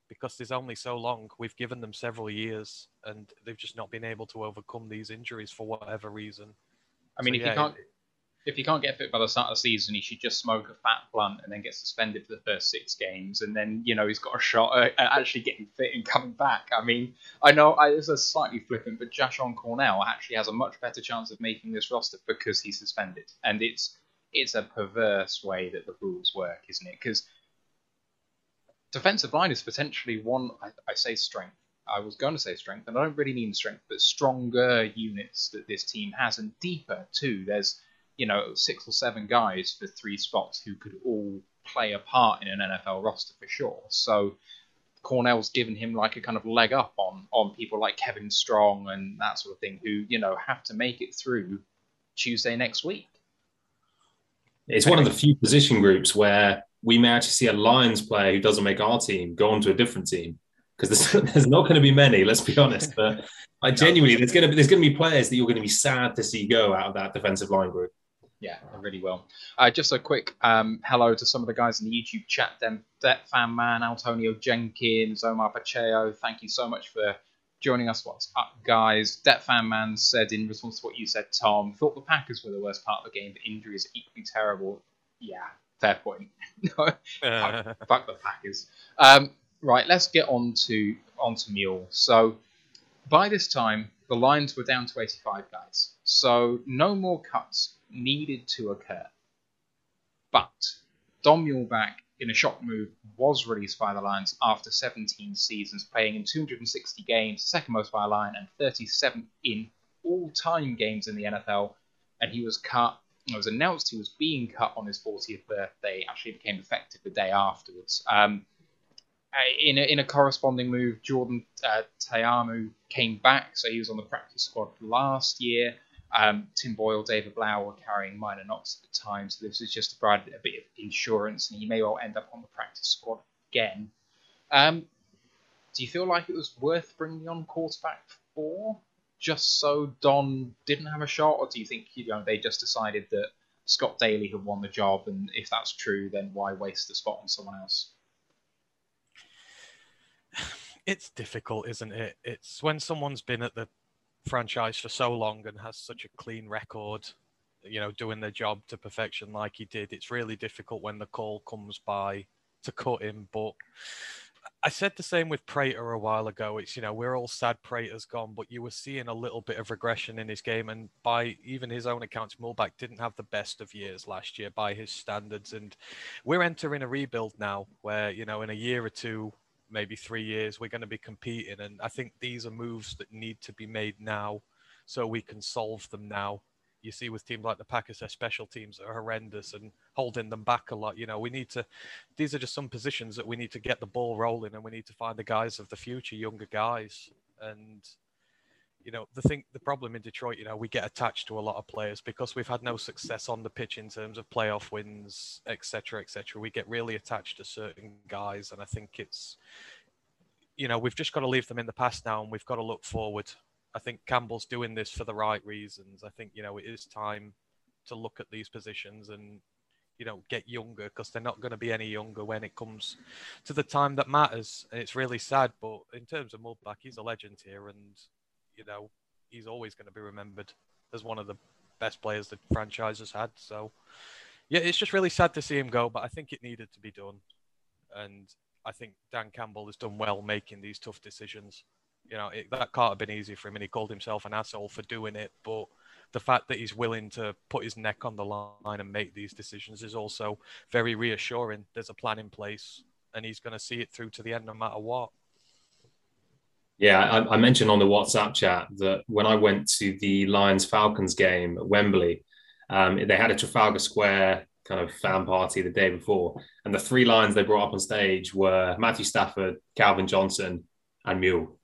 because 0.10 0.36
there's 0.36 0.52
only 0.52 0.76
so 0.76 0.98
long. 0.98 1.30
We've 1.38 1.56
given 1.56 1.82
them 1.82 1.94
several 1.94 2.30
years, 2.30 2.88
and 3.06 3.30
they've 3.46 3.58
just 3.58 3.76
not 3.76 3.92
been 3.92 4.04
able 4.04 4.26
to 4.28 4.44
overcome 4.44 4.88
these 4.90 5.10
injuries 5.10 5.52
for 5.52 5.68
whatever 5.68 6.10
reason. 6.10 6.54
I 7.20 7.24
mean, 7.24 7.34
so, 7.34 7.38
if 7.38 7.42
yeah, 7.42 7.52
you 7.52 7.56
can't 7.56 7.76
if 8.48 8.58
you 8.58 8.64
can't 8.64 8.82
get 8.82 8.98
fit 8.98 9.12
by 9.12 9.20
the 9.20 9.28
start 9.28 9.50
of 9.50 9.58
the 9.58 9.60
season, 9.60 9.94
he 9.94 10.00
should 10.00 10.22
just 10.22 10.40
smoke 10.40 10.70
a 10.70 10.76
fat 10.76 11.02
blunt 11.12 11.42
and 11.44 11.52
then 11.52 11.62
get 11.62 11.76
suspended 11.76 12.26
for 12.26 12.36
the 12.36 12.42
first 12.46 12.70
six 12.70 12.96
games, 12.96 13.42
and 13.42 13.54
then 13.54 13.82
you 13.84 13.94
know 13.94 14.08
he's 14.08 14.20
got 14.20 14.38
a 14.38 14.40
shot 14.40 14.78
at 14.78 14.94
actually 14.98 15.42
getting 15.42 15.68
fit 15.76 15.92
and 15.94 16.06
coming 16.06 16.32
back. 16.32 16.70
I 16.72 16.84
mean, 16.84 17.14
I 17.44 17.52
know 17.52 17.76
I, 17.76 17.92
this 17.92 18.08
is 18.08 18.26
slightly 18.26 18.60
flippant, 18.60 19.00
but 19.00 19.12
Jashon 19.12 19.54
Cornell 19.56 20.02
actually 20.02 20.38
has 20.38 20.48
a 20.48 20.54
much 20.54 20.80
better 20.80 21.02
chance 21.02 21.30
of 21.30 21.42
making 21.42 21.74
this 21.74 21.92
roster 21.92 22.20
because 22.26 22.62
he's 22.62 22.80
suspended, 22.80 23.30
and 23.44 23.62
it's 23.62 23.98
it's 24.32 24.56
a 24.56 24.64
perverse 24.64 25.44
way 25.44 25.70
that 25.72 25.86
the 25.86 25.96
rules 26.00 26.32
work, 26.34 26.64
isn't 26.70 26.88
it? 26.88 26.96
Because 27.02 27.28
defensive 28.94 29.34
line 29.34 29.52
is 29.52 29.62
potentially 29.62 30.22
one 30.22 30.52
I, 30.64 30.70
I 30.90 30.94
say 30.94 31.16
strength 31.16 31.58
I 31.90 32.00
was 32.00 32.16
going 32.16 32.34
to 32.34 32.40
say 32.40 32.56
strength, 32.56 32.88
and 32.88 32.98
I 32.98 33.04
don't 33.04 33.18
really 33.18 33.34
mean 33.34 33.54
strength, 33.54 33.82
but 33.90 34.02
stronger 34.02 34.86
units 34.96 35.50
that 35.50 35.68
this 35.68 35.84
team 35.84 36.12
has, 36.18 36.38
and 36.38 36.58
deeper 36.60 37.08
too. 37.14 37.44
There's, 37.46 37.82
you 38.18 38.26
know, 38.26 38.54
six 38.54 38.88
or 38.88 38.92
seven 38.92 39.28
guys 39.28 39.76
for 39.80 39.88
three 39.88 40.18
spots 40.18 40.62
who 40.64 40.76
could 40.76 40.96
all 41.06 41.42
play 41.66 41.94
a 41.94 42.00
part 42.00 42.42
in 42.42 42.48
an 42.48 42.60
NFL 42.60 43.04
roster 43.04 43.34
for 43.40 43.48
sure. 43.48 43.82
So 43.90 44.36
Cornell's 45.04 45.50
given 45.50 45.76
him 45.76 45.94
like 45.94 46.16
a 46.16 46.22
kind 46.22 46.38
of 46.38 46.46
leg 46.46 46.74
up 46.74 46.94
on 46.98 47.28
on 47.32 47.56
people 47.56 47.80
like 47.80 47.98
Kevin 47.98 48.30
Strong 48.30 48.90
and 48.90 49.20
that 49.20 49.40
sort 49.40 49.56
of 49.56 49.60
thing, 49.60 49.80
who 49.84 50.06
you 50.08 50.20
know 50.20 50.36
have 50.46 50.64
to 50.64 50.74
make 50.74 51.02
it 51.02 51.16
through 51.16 51.60
Tuesday 52.16 52.56
next 52.56 52.84
week. 52.84 53.08
It's 54.68 54.86
one 54.86 55.00
of 55.00 55.06
the 55.06 55.12
few 55.12 55.36
position 55.36 55.80
groups 55.80 56.14
where 56.14 56.64
we 56.84 56.98
may 56.98 57.10
actually 57.10 57.32
see 57.32 57.48
a 57.48 57.54
Lions 57.54 58.02
player 58.02 58.34
who 58.34 58.42
doesn't 58.42 58.64
make 58.64 58.82
our 58.82 59.00
team 59.00 59.34
go 59.34 59.50
on 59.52 59.62
to 59.62 59.72
a 59.72 59.74
different 59.74 60.08
team 60.08 60.38
because 60.78 61.12
there's, 61.12 61.24
there's 61.34 61.48
not 61.48 61.64
going 61.64 61.76
to 61.76 61.82
be 61.82 61.92
many. 61.92 62.24
Let's 62.24 62.42
be 62.42 62.58
honest. 62.58 62.96
But 62.96 63.26
I 63.62 63.72
genuinely, 63.84 64.16
there's 64.16 64.32
going 64.32 64.44
to 64.44 64.50
be 64.50 64.56
there's 64.56 64.68
going 64.68 64.82
to 64.82 64.90
be 64.90 64.96
players 64.96 65.30
that 65.30 65.36
you're 65.36 65.46
going 65.46 65.56
to 65.56 65.62
be 65.62 65.68
sad 65.68 66.16
to 66.16 66.24
see 66.24 66.48
go 66.48 66.74
out 66.74 66.88
of 66.88 66.94
that 66.96 67.14
defensive 67.14 67.50
line 67.50 67.72
group. 67.72 67.92
Yeah, 68.40 68.58
really 68.80 69.02
will. 69.02 69.26
Uh, 69.58 69.72
just 69.72 69.92
a 69.92 69.98
quick 69.98 70.36
um, 70.42 70.80
hello 70.86 71.16
to 71.16 71.26
some 71.26 71.42
of 71.42 71.48
the 71.48 71.56
guys 71.56 71.82
in 71.82 71.90
the 71.90 71.96
YouTube 71.96 72.28
chat. 72.28 72.52
Then 72.62 72.84
Det 73.02 73.28
Fan 73.32 73.56
Man, 73.56 73.82
Antonio 73.82 74.34
Jenkins, 74.34 75.24
Omar 75.24 75.50
Pacheco. 75.50 76.12
Thank 76.12 76.44
you 76.44 76.50
so 76.50 76.70
much 76.70 76.90
for 76.90 77.16
joining 77.62 77.90
us. 77.90 78.06
What's 78.06 78.32
up, 78.38 78.54
guys? 78.64 79.16
Det 79.18 79.42
Fan 79.42 79.68
Man 79.68 79.98
said 79.98 80.32
in 80.34 80.48
response 80.48 80.80
to 80.82 80.86
what 80.86 80.98
you 80.98 81.08
said, 81.08 81.26
Tom, 81.40 81.74
thought 81.74 81.96
the 81.96 82.02
Packers 82.02 82.44
were 82.44 82.52
the 82.52 82.62
worst 82.62 82.86
part 82.86 83.00
of 83.04 83.12
the 83.12 83.20
game, 83.20 83.34
but 83.34 83.42
injuries 83.44 83.88
equally 83.96 84.24
terrible. 84.32 84.84
Yeah, 85.20 85.38
fair 85.82 85.96
point. 86.04 86.28
no, 86.62 86.92
fuck, 87.22 87.88
fuck 87.88 88.06
the 88.06 88.18
Packers. 88.24 88.68
Um, 89.00 89.32
right, 89.62 89.88
let's 89.88 90.08
get 90.08 90.28
on 90.28 90.54
to 90.68 90.96
onto 91.18 91.52
Mule. 91.52 91.88
So 91.90 92.38
by 93.10 93.30
this 93.30 93.48
time, 93.48 93.92
the 94.10 94.16
Lions 94.16 94.56
were 94.56 94.64
down 94.64 94.86
to 94.88 95.00
85 95.00 95.52
guys, 95.52 95.94
so 96.04 96.60
no 96.66 96.96
more 96.96 97.22
cuts 97.22 97.76
needed 97.90 98.48
to 98.50 98.72
occur. 98.72 99.06
But 100.32 100.52
Don 101.24 101.46
Muhlbach, 101.46 101.96
in 102.20 102.30
a 102.30 102.34
shock 102.34 102.64
move, 102.64 102.90
was 103.16 103.48
released 103.48 103.80
by 103.80 103.94
the 103.94 104.02
Lions 104.02 104.36
after 104.42 104.72
17 104.72 105.36
seasons, 105.36 105.84
playing 105.84 106.16
in 106.16 106.24
260 106.24 107.04
games, 107.04 107.44
second 107.44 107.74
most 107.74 107.92
by 107.92 108.06
a 108.06 108.08
Lion, 108.08 108.36
and 108.38 108.48
37 108.58 109.28
in 109.44 109.70
all-time 110.04 110.76
games 110.76 111.08
in 111.08 111.16
the 111.16 111.24
NFL. 111.24 111.74
And 112.22 112.32
he 112.32 112.44
was 112.44 112.58
cut. 112.58 113.00
It 113.28 113.36
was 113.36 113.48
announced 113.48 113.92
he 113.92 113.98
was 113.98 114.16
being 114.18 114.48
cut 114.48 114.74
on 114.78 114.86
his 114.86 115.00
40th 115.00 115.46
birthday. 115.48 116.06
Actually, 116.10 116.34
became 116.34 116.60
effective 116.60 117.02
the 117.04 117.10
day 117.10 117.30
afterwards. 117.30 118.04
Um, 118.10 118.46
in 119.60 119.78
a, 119.78 119.82
in 119.82 120.00
a 120.00 120.04
corresponding 120.04 120.70
move, 120.70 121.02
Jordan 121.02 121.46
uh, 121.64 121.84
Ta'amu 122.00 122.70
came 122.90 123.18
back, 123.18 123.58
so 123.58 123.70
he 123.70 123.80
was 123.80 123.90
on 123.90 123.98
the 123.98 124.04
practice 124.04 124.44
squad 124.44 124.70
last 124.82 125.42
year. 125.42 125.76
Um, 126.18 126.48
Tim 126.56 126.74
Boyle, 126.74 127.04
David 127.04 127.36
Blough 127.36 127.64
were 127.64 127.74
carrying 127.86 128.18
minor 128.18 128.44
knocks 128.46 128.80
at 128.82 128.90
the 128.90 128.98
time, 128.98 129.30
so 129.30 129.46
this 129.46 129.60
was 129.60 129.72
just 129.74 129.92
to 129.92 130.00
provide 130.00 130.22
a 130.28 130.40
bit 130.42 130.54
of 130.58 130.64
insurance, 130.78 131.52
and 131.52 131.60
he 131.60 131.68
may 131.68 131.82
well 131.82 132.00
end 132.02 132.16
up 132.16 132.30
on 132.34 132.42
the 132.42 132.48
practice 132.48 132.88
squad 132.88 133.20
again. 133.52 133.92
Um, 134.52 134.86
do 135.76 135.84
you 135.84 135.90
feel 135.90 136.06
like 136.06 136.30
it 136.30 136.36
was 136.36 136.56
worth 136.60 136.98
bringing 136.98 137.28
on 137.28 137.46
quarterback 137.46 138.02
four 138.34 138.80
just 139.20 139.60
so 139.60 139.94
Don 140.02 140.56
didn't 140.66 140.86
have 140.88 141.02
a 141.02 141.08
shot, 141.08 141.38
or 141.40 141.50
do 141.52 141.60
you 141.60 141.66
think 141.66 141.88
you 141.96 142.08
know 142.08 142.24
they 142.26 142.38
just 142.38 142.60
decided 142.60 143.08
that 143.12 143.28
Scott 143.66 144.00
Daly 144.00 144.30
had 144.30 144.46
won 144.46 144.62
the 144.62 144.68
job, 144.70 145.08
and 145.08 145.30
if 145.34 145.50
that's 145.50 145.76
true, 145.76 146.10
then 146.12 146.30
why 146.34 146.54
waste 146.54 146.88
the 146.88 146.96
spot 146.96 147.20
on 147.22 147.28
someone 147.28 147.60
else? 147.62 147.92
It's 150.86 151.10
difficult, 151.10 151.68
isn't 151.68 151.92
it? 151.92 152.16
It's 152.24 152.64
when 152.64 152.80
someone's 152.80 153.22
been 153.22 153.42
at 153.42 153.56
the 153.56 153.68
franchise 154.26 154.78
for 154.78 154.90
so 154.90 155.14
long 155.14 155.46
and 155.48 155.60
has 155.60 155.78
such 155.78 156.06
a 156.06 156.18
clean 156.18 156.48
record, 156.48 157.08
you 157.64 157.80
know, 157.80 157.92
doing 157.92 158.20
their 158.20 158.32
job 158.32 158.62
to 158.70 158.78
perfection 158.78 159.34
like 159.34 159.54
he 159.56 159.66
did. 159.66 159.92
It's 159.92 160.12
really 160.12 160.36
difficult 160.36 160.82
when 160.82 161.00
the 161.00 161.06
call 161.08 161.42
comes 161.42 161.80
by 161.86 162.26
to 162.64 162.72
cut 162.72 163.02
him. 163.02 163.28
But 163.34 163.54
I 164.64 164.70
said 164.70 164.94
the 164.96 165.04
same 165.04 165.30
with 165.30 165.46
Prater 165.46 165.92
a 165.92 166.00
while 166.00 166.28
ago. 166.28 166.58
It's, 166.58 166.76
you 166.76 166.82
know, 166.82 166.94
we're 166.94 167.18
all 167.18 167.28
sad 167.28 167.58
Prater's 167.64 168.06
gone, 168.06 168.34
but 168.36 168.50
you 168.50 168.62
were 168.62 168.72
seeing 168.72 169.08
a 169.08 169.14
little 169.14 169.42
bit 169.42 169.58
of 169.58 169.72
regression 169.72 170.20
in 170.20 170.30
his 170.30 170.42
game. 170.42 170.70
And 170.70 170.90
by 171.04 171.36
even 171.44 171.70
his 171.70 171.86
own 171.86 172.02
accounts, 172.02 172.36
Muhlbach 172.36 172.72
didn't 172.78 173.00
have 173.00 173.16
the 173.18 173.24
best 173.24 173.60
of 173.60 173.74
years 173.74 174.08
last 174.08 174.40
year 174.40 174.50
by 174.52 174.74
his 174.74 174.92
standards. 174.92 175.54
And 175.54 175.76
we're 176.24 176.44
entering 176.44 176.82
a 176.82 176.88
rebuild 176.88 177.34
now 177.38 177.68
where, 177.82 178.10
you 178.10 178.26
know, 178.26 178.42
in 178.42 178.50
a 178.50 178.54
year 178.54 178.86
or 178.86 178.90
two, 178.90 179.34
maybe 179.70 179.96
three 179.96 180.24
years, 180.24 180.60
we're 180.60 180.70
going 180.70 180.82
to 180.82 180.88
be 180.88 180.98
competing. 180.98 181.60
And 181.60 181.80
I 181.82 181.88
think 181.88 182.14
these 182.20 182.46
are 182.46 182.52
moves 182.52 182.96
that 182.96 183.12
need 183.12 183.42
to 183.42 183.54
be 183.54 183.66
made 183.68 183.96
now 184.00 184.42
so 184.86 185.06
we 185.06 185.22
can 185.22 185.42
solve 185.42 185.90
them 185.90 186.08
now. 186.08 186.42
You 186.82 186.92
see, 186.92 187.10
with 187.10 187.26
teams 187.26 187.44
like 187.44 187.58
the 187.58 187.66
Packers, 187.66 188.00
their 188.00 188.10
special 188.10 188.46
teams 188.46 188.80
are 188.80 188.94
horrendous 188.94 189.54
and 189.54 189.72
holding 189.94 190.30
them 190.30 190.44
back 190.44 190.72
a 190.72 190.76
lot. 190.76 190.98
You 190.98 191.06
know, 191.06 191.20
we 191.20 191.30
need 191.30 191.50
to, 191.50 191.66
these 192.16 192.34
are 192.34 192.40
just 192.40 192.54
some 192.54 192.70
positions 192.70 193.16
that 193.16 193.28
we 193.28 193.36
need 193.36 193.52
to 193.52 193.60
get 193.60 193.80
the 193.80 193.86
ball 193.86 194.16
rolling 194.16 194.54
and 194.54 194.64
we 194.64 194.72
need 194.72 194.86
to 194.86 194.94
find 194.94 195.18
the 195.18 195.24
guys 195.24 195.60
of 195.60 195.70
the 195.70 195.76
future, 195.76 196.16
younger 196.16 196.48
guys. 196.50 197.10
And 197.42 197.82
you 198.88 198.92
know 198.92 199.06
the 199.14 199.22
thing 199.22 199.44
the 199.54 199.60
problem 199.60 199.96
in 199.96 200.02
detroit 200.02 200.40
you 200.40 200.46
know 200.46 200.56
we 200.56 200.68
get 200.68 200.86
attached 200.86 201.28
to 201.28 201.38
a 201.38 201.42
lot 201.42 201.58
of 201.58 201.68
players 201.68 202.02
because 202.02 202.36
we've 202.36 202.48
had 202.48 202.64
no 202.64 202.78
success 202.78 203.30
on 203.30 203.44
the 203.44 203.50
pitch 203.50 203.78
in 203.78 203.90
terms 203.90 204.18
of 204.18 204.28
playoff 204.30 204.72
wins 204.72 205.42
etc 205.46 206.00
etc 206.00 206.42
we 206.42 206.50
get 206.50 206.68
really 206.68 206.96
attached 206.96 207.38
to 207.38 207.44
certain 207.44 207.92
guys 208.08 208.52
and 208.52 208.62
i 208.62 208.66
think 208.66 208.92
it's 208.98 209.38
you 210.58 210.68
know 210.68 210.78
we've 210.78 210.96
just 210.96 211.14
got 211.14 211.22
to 211.22 211.28
leave 211.28 211.48
them 211.48 211.60
in 211.60 211.68
the 211.68 211.74
past 211.74 212.06
now 212.06 212.22
and 212.22 212.32
we've 212.32 212.46
got 212.46 212.56
to 212.56 212.64
look 212.64 212.84
forward. 212.84 213.32
I 213.74 213.80
think 213.80 214.02
campbell's 214.08 214.46
doing 214.46 214.74
this 214.74 214.90
for 214.90 215.04
the 215.04 215.14
right 215.14 215.46
reasons. 215.46 216.04
I 216.04 216.10
think 216.10 216.32
you 216.34 216.44
know 216.44 216.58
it 216.58 216.66
is 216.66 216.86
time 216.86 217.34
to 217.88 217.96
look 217.96 218.20
at 218.20 218.30
these 218.32 218.50
positions 218.50 219.10
and 219.10 219.40
you 220.00 220.06
know 220.06 220.24
get 220.30 220.50
younger 220.50 220.86
because 220.86 221.10
they're 221.10 221.22
not 221.22 221.40
going 221.40 221.52
to 221.52 221.58
be 221.58 221.72
any 221.72 221.88
younger 221.88 222.26
when 222.26 222.44
it 222.44 222.56
comes 222.56 222.98
to 223.46 223.54
the 223.54 223.64
time 223.64 223.96
that 223.96 224.10
matters. 224.10 224.66
And 224.72 224.82
it's 224.82 224.96
really 224.96 225.20
sad 225.20 225.54
but 225.62 225.82
in 225.94 226.06
terms 226.06 226.34
of 226.34 226.42
Muhlbach 226.42 226.78
he's 226.80 226.98
a 226.98 227.04
legend 227.04 227.38
here 227.46 227.68
and 227.68 228.00
you 228.58 228.66
know, 228.66 228.90
he's 229.30 229.48
always 229.48 229.76
going 229.76 229.86
to 229.86 229.94
be 229.94 230.02
remembered 230.02 230.52
as 230.94 231.04
one 231.04 231.20
of 231.20 231.28
the 231.28 231.36
best 231.80 232.02
players 232.02 232.28
the 232.28 232.40
franchise 232.52 233.00
has 233.00 233.12
had. 233.12 233.30
So, 233.36 233.72
yeah, 234.50 234.60
it's 234.60 234.78
just 234.78 234.94
really 234.94 235.10
sad 235.10 235.34
to 235.36 235.42
see 235.42 235.58
him 235.58 235.68
go, 235.68 235.90
but 235.90 236.04
I 236.04 236.08
think 236.08 236.34
it 236.34 236.44
needed 236.44 236.72
to 236.74 236.80
be 236.80 236.92
done. 236.92 237.20
And 237.96 238.28
I 238.66 238.72
think 238.72 238.94
Dan 239.12 239.32
Campbell 239.34 239.66
has 239.68 239.76
done 239.76 239.98
well 239.98 240.22
making 240.22 240.62
these 240.62 240.80
tough 240.80 241.02
decisions. 241.02 241.64
You 242.10 242.18
know, 242.18 242.30
it, 242.30 242.50
that 242.52 242.72
can't 242.74 242.92
have 242.92 242.98
been 242.98 243.12
easy 243.12 243.36
for 243.36 243.50
him, 243.50 243.56
and 243.56 243.64
he 243.64 243.68
called 243.68 243.90
himself 243.90 244.26
an 244.26 244.34
asshole 244.34 244.70
for 244.70 244.82
doing 244.84 245.16
it. 245.16 245.32
But 245.44 245.66
the 246.14 246.20
fact 246.20 246.48
that 246.48 246.58
he's 246.58 246.76
willing 246.76 247.10
to 247.12 247.36
put 247.50 247.64
his 247.64 247.76
neck 247.76 248.06
on 248.06 248.16
the 248.16 248.26
line 248.26 248.80
and 248.80 248.92
make 248.92 249.14
these 249.14 249.34
decisions 249.34 249.84
is 249.84 249.96
also 249.96 250.40
very 250.72 250.96
reassuring. 250.96 251.66
There's 251.74 251.90
a 251.90 251.94
plan 251.94 252.20
in 252.20 252.30
place, 252.30 252.84
and 253.14 253.26
he's 253.26 253.40
going 253.40 253.54
to 253.54 253.60
see 253.60 253.82
it 253.82 253.92
through 253.92 254.12
to 254.12 254.24
the 254.24 254.34
end 254.34 254.46
no 254.46 254.54
matter 254.54 254.80
what. 254.80 255.10
Yeah, 256.78 257.00
I, 257.00 257.34
I, 257.34 257.38
mentioned 257.38 257.72
on 257.72 257.80
the 257.80 257.86
WhatsApp 257.86 258.36
chat 258.36 258.68
that 258.78 259.02
when 259.08 259.26
I 259.26 259.34
went 259.36 259.68
to 259.74 259.98
the 260.00 260.28
Lions 260.28 260.64
Falcons 260.64 261.16
game 261.16 261.58
at 261.58 261.68
Wembley, 261.68 262.24
um, 262.70 263.00
they 263.08 263.16
had 263.16 263.32
a 263.32 263.36
Trafalgar 263.36 263.80
Square 263.80 264.48
kind 264.64 264.82
of 264.82 264.94
fan 264.94 265.26
party 265.26 265.62
the 265.62 265.72
day 265.72 265.90
before, 265.90 266.40
and 266.66 266.74
the 266.74 266.80
three 266.80 267.06
lines 267.06 267.34
they 267.34 267.44
brought 267.44 267.68
up 267.68 267.74
on 267.74 267.80
stage 267.80 268.34
were 268.34 268.76
Matthew 268.78 269.06
Stafford, 269.06 269.56
Calvin 269.76 270.06
Johnson, 270.06 270.66
and 271.04 271.20
Mule. 271.20 271.58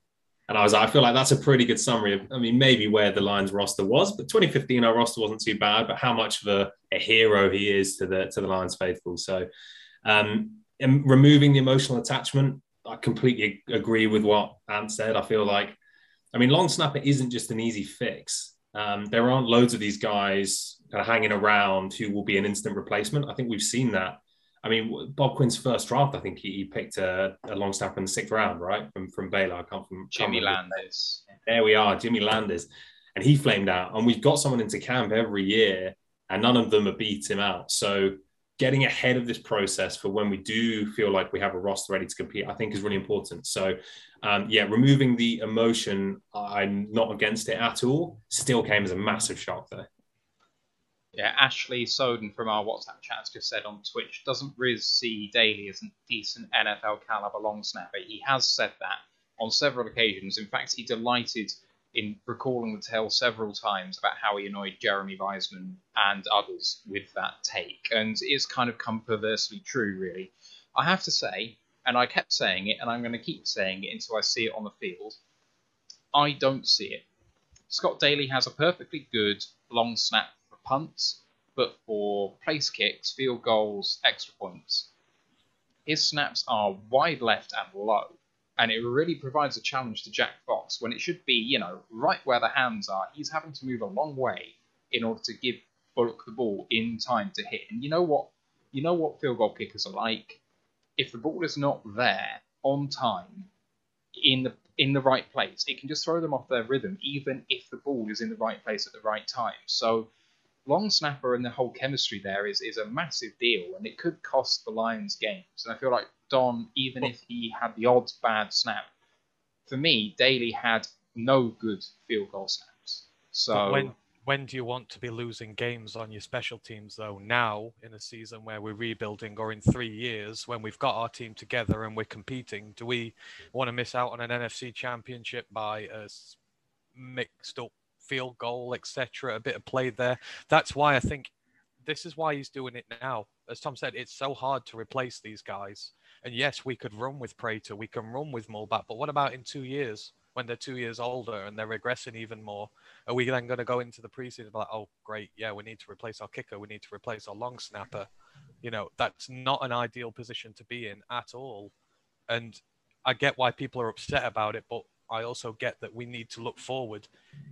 And 0.48 0.58
I 0.58 0.62
was 0.62 0.72
like, 0.74 0.88
I 0.88 0.92
feel 0.92 1.00
like 1.00 1.14
that's 1.14 1.32
a 1.32 1.36
pretty 1.36 1.64
good 1.64 1.80
summary 1.80 2.14
of, 2.14 2.20
I 2.30 2.38
mean, 2.38 2.58
maybe 2.58 2.86
where 2.86 3.10
the 3.10 3.20
Lions 3.20 3.52
roster 3.52 3.84
was, 3.84 4.14
but 4.16 4.28
2015 4.28 4.84
our 4.84 4.94
roster 4.94 5.20
wasn't 5.20 5.40
too 5.40 5.58
bad, 5.58 5.86
but 5.86 5.96
how 5.96 6.12
much 6.12 6.42
of 6.42 6.48
a, 6.48 6.72
a 6.92 6.98
hero 6.98 7.50
he 7.50 7.70
is 7.70 7.96
to 7.98 8.06
the 8.06 8.26
to 8.26 8.40
the 8.40 8.46
Lions 8.46 8.76
faithful. 8.76 9.16
So 9.16 9.46
um, 10.04 10.58
removing 10.80 11.52
the 11.52 11.60
emotional 11.60 11.98
attachment 11.98 12.60
I 12.86 12.96
completely 12.96 13.62
agree 13.68 14.06
with 14.06 14.22
what 14.22 14.56
Ant 14.68 14.92
said. 14.92 15.16
I 15.16 15.22
feel 15.22 15.44
like, 15.44 15.76
I 16.34 16.38
mean, 16.38 16.50
long 16.50 16.68
snapper 16.68 16.98
isn't 16.98 17.30
just 17.30 17.50
an 17.50 17.60
easy 17.60 17.84
fix. 17.84 18.54
Um, 18.74 19.06
there 19.06 19.30
aren't 19.30 19.48
loads 19.48 19.72
of 19.72 19.80
these 19.80 19.98
guys 19.98 20.76
kind 20.90 21.00
of 21.00 21.06
hanging 21.06 21.32
around 21.32 21.94
who 21.94 22.12
will 22.12 22.24
be 22.24 22.38
an 22.38 22.44
instant 22.44 22.76
replacement. 22.76 23.30
I 23.30 23.34
think 23.34 23.48
we've 23.48 23.62
seen 23.62 23.92
that. 23.92 24.18
I 24.64 24.68
mean, 24.68 25.12
Bob 25.14 25.36
Quinn's 25.36 25.58
first 25.58 25.88
draft, 25.88 26.14
I 26.14 26.20
think 26.20 26.38
he, 26.38 26.50
he 26.52 26.64
picked 26.64 26.96
a, 26.96 27.36
a, 27.48 27.54
long 27.54 27.72
snapper 27.72 27.98
in 27.98 28.04
the 28.04 28.10
sixth 28.10 28.32
round, 28.32 28.60
right? 28.60 28.88
From 28.94 29.10
from 29.10 29.28
Baylor. 29.28 29.56
I 29.56 29.62
come 29.62 29.84
from 29.84 30.08
Jimmy 30.10 30.40
Landers. 30.40 31.22
There 31.46 31.62
we 31.62 31.74
are, 31.74 31.96
Jimmy 31.96 32.20
Landers. 32.20 32.66
And 33.14 33.24
he 33.24 33.36
flamed 33.36 33.68
out. 33.68 33.94
And 33.94 34.06
we've 34.06 34.22
got 34.22 34.36
someone 34.36 34.62
into 34.62 34.78
camp 34.78 35.12
every 35.12 35.44
year, 35.44 35.94
and 36.30 36.40
none 36.40 36.56
of 36.56 36.70
them 36.70 36.86
have 36.86 36.96
beat 36.96 37.30
him 37.30 37.40
out. 37.40 37.70
So 37.70 38.16
getting 38.58 38.84
ahead 38.84 39.16
of 39.16 39.26
this 39.26 39.38
process 39.38 39.96
for 39.96 40.10
when 40.10 40.30
we 40.30 40.36
do 40.36 40.90
feel 40.92 41.10
like 41.10 41.32
we 41.32 41.40
have 41.40 41.54
a 41.54 41.58
roster 41.58 41.92
ready 41.92 42.06
to 42.06 42.14
compete, 42.14 42.46
I 42.48 42.54
think 42.54 42.72
is 42.72 42.82
really 42.82 42.96
important. 42.96 43.46
So, 43.46 43.74
um, 44.22 44.46
yeah, 44.48 44.62
removing 44.64 45.16
the 45.16 45.38
emotion, 45.38 46.20
I'm 46.32 46.86
not 46.92 47.10
against 47.12 47.48
it 47.48 47.58
at 47.58 47.82
all. 47.82 48.20
Still 48.28 48.62
came 48.62 48.84
as 48.84 48.92
a 48.92 48.96
massive 48.96 49.38
shock, 49.38 49.68
though. 49.70 49.84
Yeah, 51.12 51.32
Ashley 51.38 51.86
Soden 51.86 52.32
from 52.34 52.48
our 52.48 52.64
WhatsApp 52.64 53.00
chat 53.02 53.18
has 53.18 53.30
just 53.30 53.48
said 53.48 53.64
on 53.64 53.82
Twitch, 53.92 54.22
doesn't 54.26 54.52
Riz 54.56 54.86
see 54.86 55.30
Daly 55.32 55.68
as 55.68 55.80
a 55.82 55.86
decent 56.08 56.48
NFL 56.52 57.00
caliber 57.08 57.38
long 57.38 57.62
snapper? 57.62 57.98
He 58.04 58.20
has 58.26 58.48
said 58.48 58.72
that 58.80 58.98
on 59.38 59.50
several 59.50 59.86
occasions. 59.86 60.38
In 60.38 60.46
fact, 60.46 60.74
he 60.76 60.82
delighted 60.82 61.52
in 61.94 62.16
recalling 62.26 62.74
the 62.74 62.82
tale 62.82 63.08
several 63.08 63.52
times 63.52 63.98
about 63.98 64.16
how 64.20 64.36
he 64.36 64.46
annoyed 64.46 64.76
Jeremy 64.80 65.16
Reisman 65.16 65.74
and 65.96 66.24
others 66.32 66.82
with 66.88 67.12
that 67.14 67.42
take. 67.42 67.88
And 67.92 68.16
it's 68.20 68.46
kind 68.46 68.68
of 68.68 68.78
come 68.78 69.00
perversely 69.00 69.60
true, 69.60 69.96
really. 69.98 70.32
I 70.76 70.84
have 70.84 71.04
to 71.04 71.10
say, 71.10 71.58
and 71.86 71.96
I 71.96 72.06
kept 72.06 72.32
saying 72.32 72.66
it, 72.68 72.78
and 72.80 72.90
I'm 72.90 73.02
going 73.02 73.12
to 73.12 73.18
keep 73.18 73.46
saying 73.46 73.84
it 73.84 73.92
until 73.92 74.16
I 74.16 74.22
see 74.22 74.46
it 74.46 74.54
on 74.56 74.64
the 74.64 74.70
field, 74.80 75.14
I 76.14 76.32
don't 76.32 76.66
see 76.66 76.86
it. 76.86 77.04
Scott 77.68 78.00
Daly 78.00 78.26
has 78.28 78.46
a 78.46 78.50
perfectly 78.50 79.08
good 79.12 79.44
long 79.70 79.96
snap 79.96 80.28
for 80.48 80.58
punts, 80.64 81.22
but 81.56 81.76
for 81.86 82.36
place 82.44 82.70
kicks, 82.70 83.12
field 83.12 83.42
goals, 83.42 84.00
extra 84.04 84.34
points, 84.34 84.90
his 85.84 86.04
snaps 86.04 86.44
are 86.48 86.78
wide 86.90 87.20
left 87.20 87.52
and 87.52 87.68
low 87.74 88.16
and 88.58 88.70
it 88.70 88.80
really 88.80 89.16
provides 89.16 89.56
a 89.56 89.62
challenge 89.62 90.04
to 90.04 90.10
Jack 90.10 90.30
Fox 90.46 90.80
when 90.80 90.92
it 90.92 91.00
should 91.00 91.24
be, 91.24 91.34
you 91.34 91.58
know, 91.58 91.80
right 91.90 92.20
where 92.24 92.40
the 92.40 92.48
hands 92.48 92.88
are. 92.88 93.08
He's 93.12 93.30
having 93.30 93.52
to 93.52 93.66
move 93.66 93.80
a 93.80 93.86
long 93.86 94.16
way 94.16 94.54
in 94.92 95.02
order 95.04 95.20
to 95.24 95.34
give 95.34 95.56
Bullock 95.96 96.24
the 96.26 96.32
ball 96.32 96.66
in 96.70 96.98
time 96.98 97.32
to 97.34 97.42
hit. 97.42 97.62
And 97.70 97.82
you 97.82 97.90
know 97.90 98.02
what? 98.02 98.28
You 98.72 98.82
know 98.82 98.94
what 98.94 99.20
field 99.20 99.38
goal 99.38 99.54
kickers 99.54 99.86
are 99.86 99.92
like. 99.92 100.40
If 100.96 101.12
the 101.12 101.18
ball 101.18 101.44
is 101.44 101.56
not 101.56 101.82
there 101.96 102.40
on 102.62 102.88
time, 102.88 103.48
in 104.22 104.44
the 104.44 104.54
in 104.76 104.92
the 104.92 105.00
right 105.00 105.30
place, 105.32 105.64
it 105.68 105.78
can 105.78 105.88
just 105.88 106.04
throw 106.04 106.20
them 106.20 106.34
off 106.34 106.48
their 106.48 106.64
rhythm, 106.64 106.98
even 107.00 107.44
if 107.48 107.70
the 107.70 107.76
ball 107.76 108.06
is 108.10 108.20
in 108.20 108.28
the 108.28 108.36
right 108.36 108.62
place 108.64 108.86
at 108.86 108.92
the 108.92 109.08
right 109.08 109.26
time. 109.26 109.54
So 109.66 110.10
long 110.66 110.90
snapper 110.90 111.34
and 111.34 111.44
the 111.44 111.50
whole 111.50 111.70
chemistry 111.70 112.20
there 112.22 112.46
is, 112.46 112.60
is 112.60 112.76
a 112.76 112.86
massive 112.86 113.32
deal, 113.38 113.76
and 113.76 113.86
it 113.86 113.98
could 113.98 114.22
cost 114.22 114.64
the 114.64 114.72
Lions 114.72 115.16
games. 115.16 115.64
And 115.64 115.74
I 115.74 115.78
feel 115.78 115.90
like 115.92 116.06
Don, 116.34 116.66
even 116.74 117.04
if 117.04 117.20
he 117.28 117.54
had 117.60 117.76
the 117.76 117.86
odd 117.86 118.10
bad 118.20 118.52
snap, 118.52 118.86
for 119.68 119.76
me, 119.76 120.16
Daly 120.18 120.50
had 120.50 120.84
no 121.14 121.54
good 121.60 121.84
field 122.08 122.32
goal 122.32 122.48
snaps. 122.48 123.04
So 123.30 123.70
when 123.70 123.94
when 124.24 124.46
do 124.46 124.56
you 124.56 124.64
want 124.64 124.88
to 124.88 124.98
be 124.98 125.10
losing 125.10 125.54
games 125.54 125.94
on 125.94 126.10
your 126.10 126.20
special 126.20 126.58
teams 126.58 126.96
though? 126.96 127.20
Now 127.22 127.72
in 127.84 127.94
a 127.94 128.00
season 128.00 128.44
where 128.44 128.60
we're 128.60 128.74
rebuilding, 128.74 129.36
or 129.38 129.52
in 129.52 129.60
three 129.60 129.94
years 129.94 130.48
when 130.48 130.60
we've 130.60 130.78
got 130.80 130.96
our 130.96 131.08
team 131.08 131.34
together 131.34 131.84
and 131.84 131.96
we're 131.96 132.04
competing, 132.04 132.72
do 132.74 132.84
we 132.84 133.14
want 133.52 133.68
to 133.68 133.72
miss 133.72 133.94
out 133.94 134.10
on 134.10 134.20
an 134.20 134.30
NFC 134.30 134.74
Championship 134.74 135.46
by 135.52 135.82
a 135.94 136.08
mixed 136.96 137.60
up 137.60 137.70
field 138.00 138.36
goal, 138.38 138.74
etc. 138.74 139.36
A 139.36 139.40
bit 139.40 139.54
of 139.54 139.64
play 139.64 139.90
there. 139.90 140.18
That's 140.48 140.74
why 140.74 140.96
I 140.96 141.00
think 141.00 141.30
this 141.86 142.04
is 142.06 142.16
why 142.16 142.34
he's 142.34 142.48
doing 142.48 142.74
it 142.74 142.86
now. 143.00 143.26
As 143.48 143.60
Tom 143.60 143.76
said, 143.76 143.94
it's 143.94 144.12
so 144.12 144.34
hard 144.34 144.64
to 144.66 144.78
replace 144.78 145.20
these 145.20 145.42
guys. 145.42 145.92
And 146.24 146.34
yes, 146.34 146.64
we 146.64 146.74
could 146.74 146.94
run 146.94 147.18
with 147.18 147.36
Prater, 147.36 147.76
we 147.76 147.86
can 147.86 148.06
run 148.06 148.32
with 148.32 148.48
Muhlbach, 148.48 148.84
but 148.88 148.96
what 148.96 149.10
about 149.10 149.34
in 149.34 149.42
two 149.44 149.62
years 149.62 150.12
when 150.32 150.46
they're 150.46 150.56
two 150.56 150.78
years 150.78 150.98
older 150.98 151.44
and 151.44 151.58
they're 151.58 151.68
regressing 151.68 152.16
even 152.16 152.42
more? 152.42 152.70
Are 153.06 153.14
we 153.14 153.26
then 153.26 153.46
going 153.46 153.58
to 153.58 153.64
go 153.64 153.80
into 153.80 154.00
the 154.00 154.08
preseason 154.08 154.54
like, 154.54 154.66
oh, 154.72 154.88
great, 155.04 155.30
yeah, 155.36 155.52
we 155.52 155.62
need 155.62 155.78
to 155.80 155.90
replace 155.90 156.22
our 156.22 156.28
kicker, 156.28 156.58
we 156.58 156.66
need 156.66 156.82
to 156.82 156.94
replace 156.94 157.28
our 157.28 157.34
long 157.34 157.58
snapper? 157.58 158.08
You 158.62 158.70
know, 158.70 158.88
that's 158.96 159.28
not 159.28 159.60
an 159.62 159.70
ideal 159.70 160.10
position 160.10 160.54
to 160.54 160.64
be 160.64 160.88
in 160.88 161.02
at 161.10 161.34
all. 161.34 161.72
And 162.28 162.58
I 163.04 163.12
get 163.12 163.36
why 163.36 163.50
people 163.50 163.82
are 163.82 163.90
upset 163.90 164.24
about 164.24 164.56
it, 164.56 164.64
but 164.68 164.82
I 165.10 165.22
also 165.24 165.52
get 165.52 165.80
that 165.82 165.94
we 165.94 166.06
need 166.06 166.30
to 166.30 166.42
look 166.42 166.58
forward. 166.58 167.06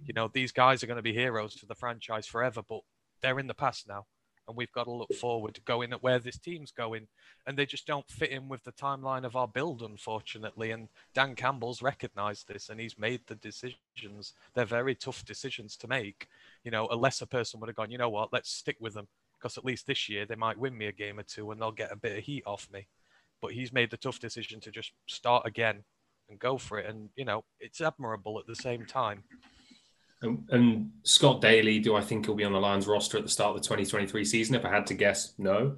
You 0.06 0.14
know, 0.14 0.30
these 0.32 0.50
guys 0.50 0.82
are 0.82 0.86
going 0.86 0.96
to 0.96 1.02
be 1.02 1.12
heroes 1.12 1.54
to 1.56 1.66
the 1.66 1.74
franchise 1.74 2.26
forever, 2.26 2.62
but 2.66 2.80
they're 3.20 3.38
in 3.38 3.46
the 3.46 3.54
past 3.54 3.86
now. 3.86 4.06
And 4.48 4.56
we've 4.56 4.72
got 4.72 4.84
to 4.84 4.92
look 4.92 5.14
forward, 5.14 5.54
to 5.54 5.60
going 5.60 5.92
at 5.92 6.02
where 6.02 6.18
this 6.18 6.38
team's 6.38 6.72
going. 6.72 7.06
And 7.46 7.56
they 7.56 7.66
just 7.66 7.86
don't 7.86 8.08
fit 8.10 8.30
in 8.30 8.48
with 8.48 8.64
the 8.64 8.72
timeline 8.72 9.24
of 9.24 9.36
our 9.36 9.46
build, 9.46 9.82
unfortunately. 9.82 10.72
And 10.72 10.88
Dan 11.14 11.34
Campbell's 11.34 11.82
recognized 11.82 12.48
this 12.48 12.68
and 12.68 12.80
he's 12.80 12.98
made 12.98 13.20
the 13.26 13.36
decisions. 13.36 14.34
They're 14.54 14.64
very 14.64 14.94
tough 14.94 15.24
decisions 15.24 15.76
to 15.78 15.88
make. 15.88 16.28
You 16.64 16.70
know, 16.70 16.88
a 16.90 16.96
lesser 16.96 17.26
person 17.26 17.60
would 17.60 17.68
have 17.68 17.76
gone, 17.76 17.90
you 17.90 17.98
know 17.98 18.10
what, 18.10 18.32
let's 18.32 18.50
stick 18.50 18.76
with 18.80 18.94
them. 18.94 19.08
Because 19.38 19.58
at 19.58 19.64
least 19.64 19.86
this 19.86 20.08
year 20.08 20.26
they 20.26 20.36
might 20.36 20.58
win 20.58 20.76
me 20.76 20.86
a 20.86 20.92
game 20.92 21.18
or 21.18 21.24
two 21.24 21.50
and 21.50 21.60
they'll 21.60 21.72
get 21.72 21.92
a 21.92 21.96
bit 21.96 22.18
of 22.18 22.24
heat 22.24 22.44
off 22.46 22.68
me. 22.72 22.86
But 23.40 23.52
he's 23.52 23.72
made 23.72 23.90
the 23.90 23.96
tough 23.96 24.20
decision 24.20 24.60
to 24.60 24.70
just 24.70 24.92
start 25.06 25.46
again 25.46 25.84
and 26.28 26.38
go 26.38 26.58
for 26.58 26.78
it. 26.78 26.86
And, 26.86 27.10
you 27.16 27.24
know, 27.24 27.44
it's 27.60 27.80
admirable 27.80 28.38
at 28.38 28.46
the 28.46 28.54
same 28.56 28.86
time. 28.86 29.24
And, 30.22 30.44
and 30.50 30.90
Scott 31.02 31.40
Daly, 31.40 31.78
do 31.78 31.96
I 31.96 32.00
think 32.00 32.26
he'll 32.26 32.34
be 32.34 32.44
on 32.44 32.52
the 32.52 32.60
Lions 32.60 32.86
roster 32.86 33.18
at 33.18 33.24
the 33.24 33.30
start 33.30 33.56
of 33.56 33.62
the 33.62 33.68
2023 33.68 34.24
season? 34.24 34.54
If 34.54 34.64
I 34.64 34.70
had 34.70 34.86
to 34.86 34.94
guess, 34.94 35.34
no. 35.38 35.76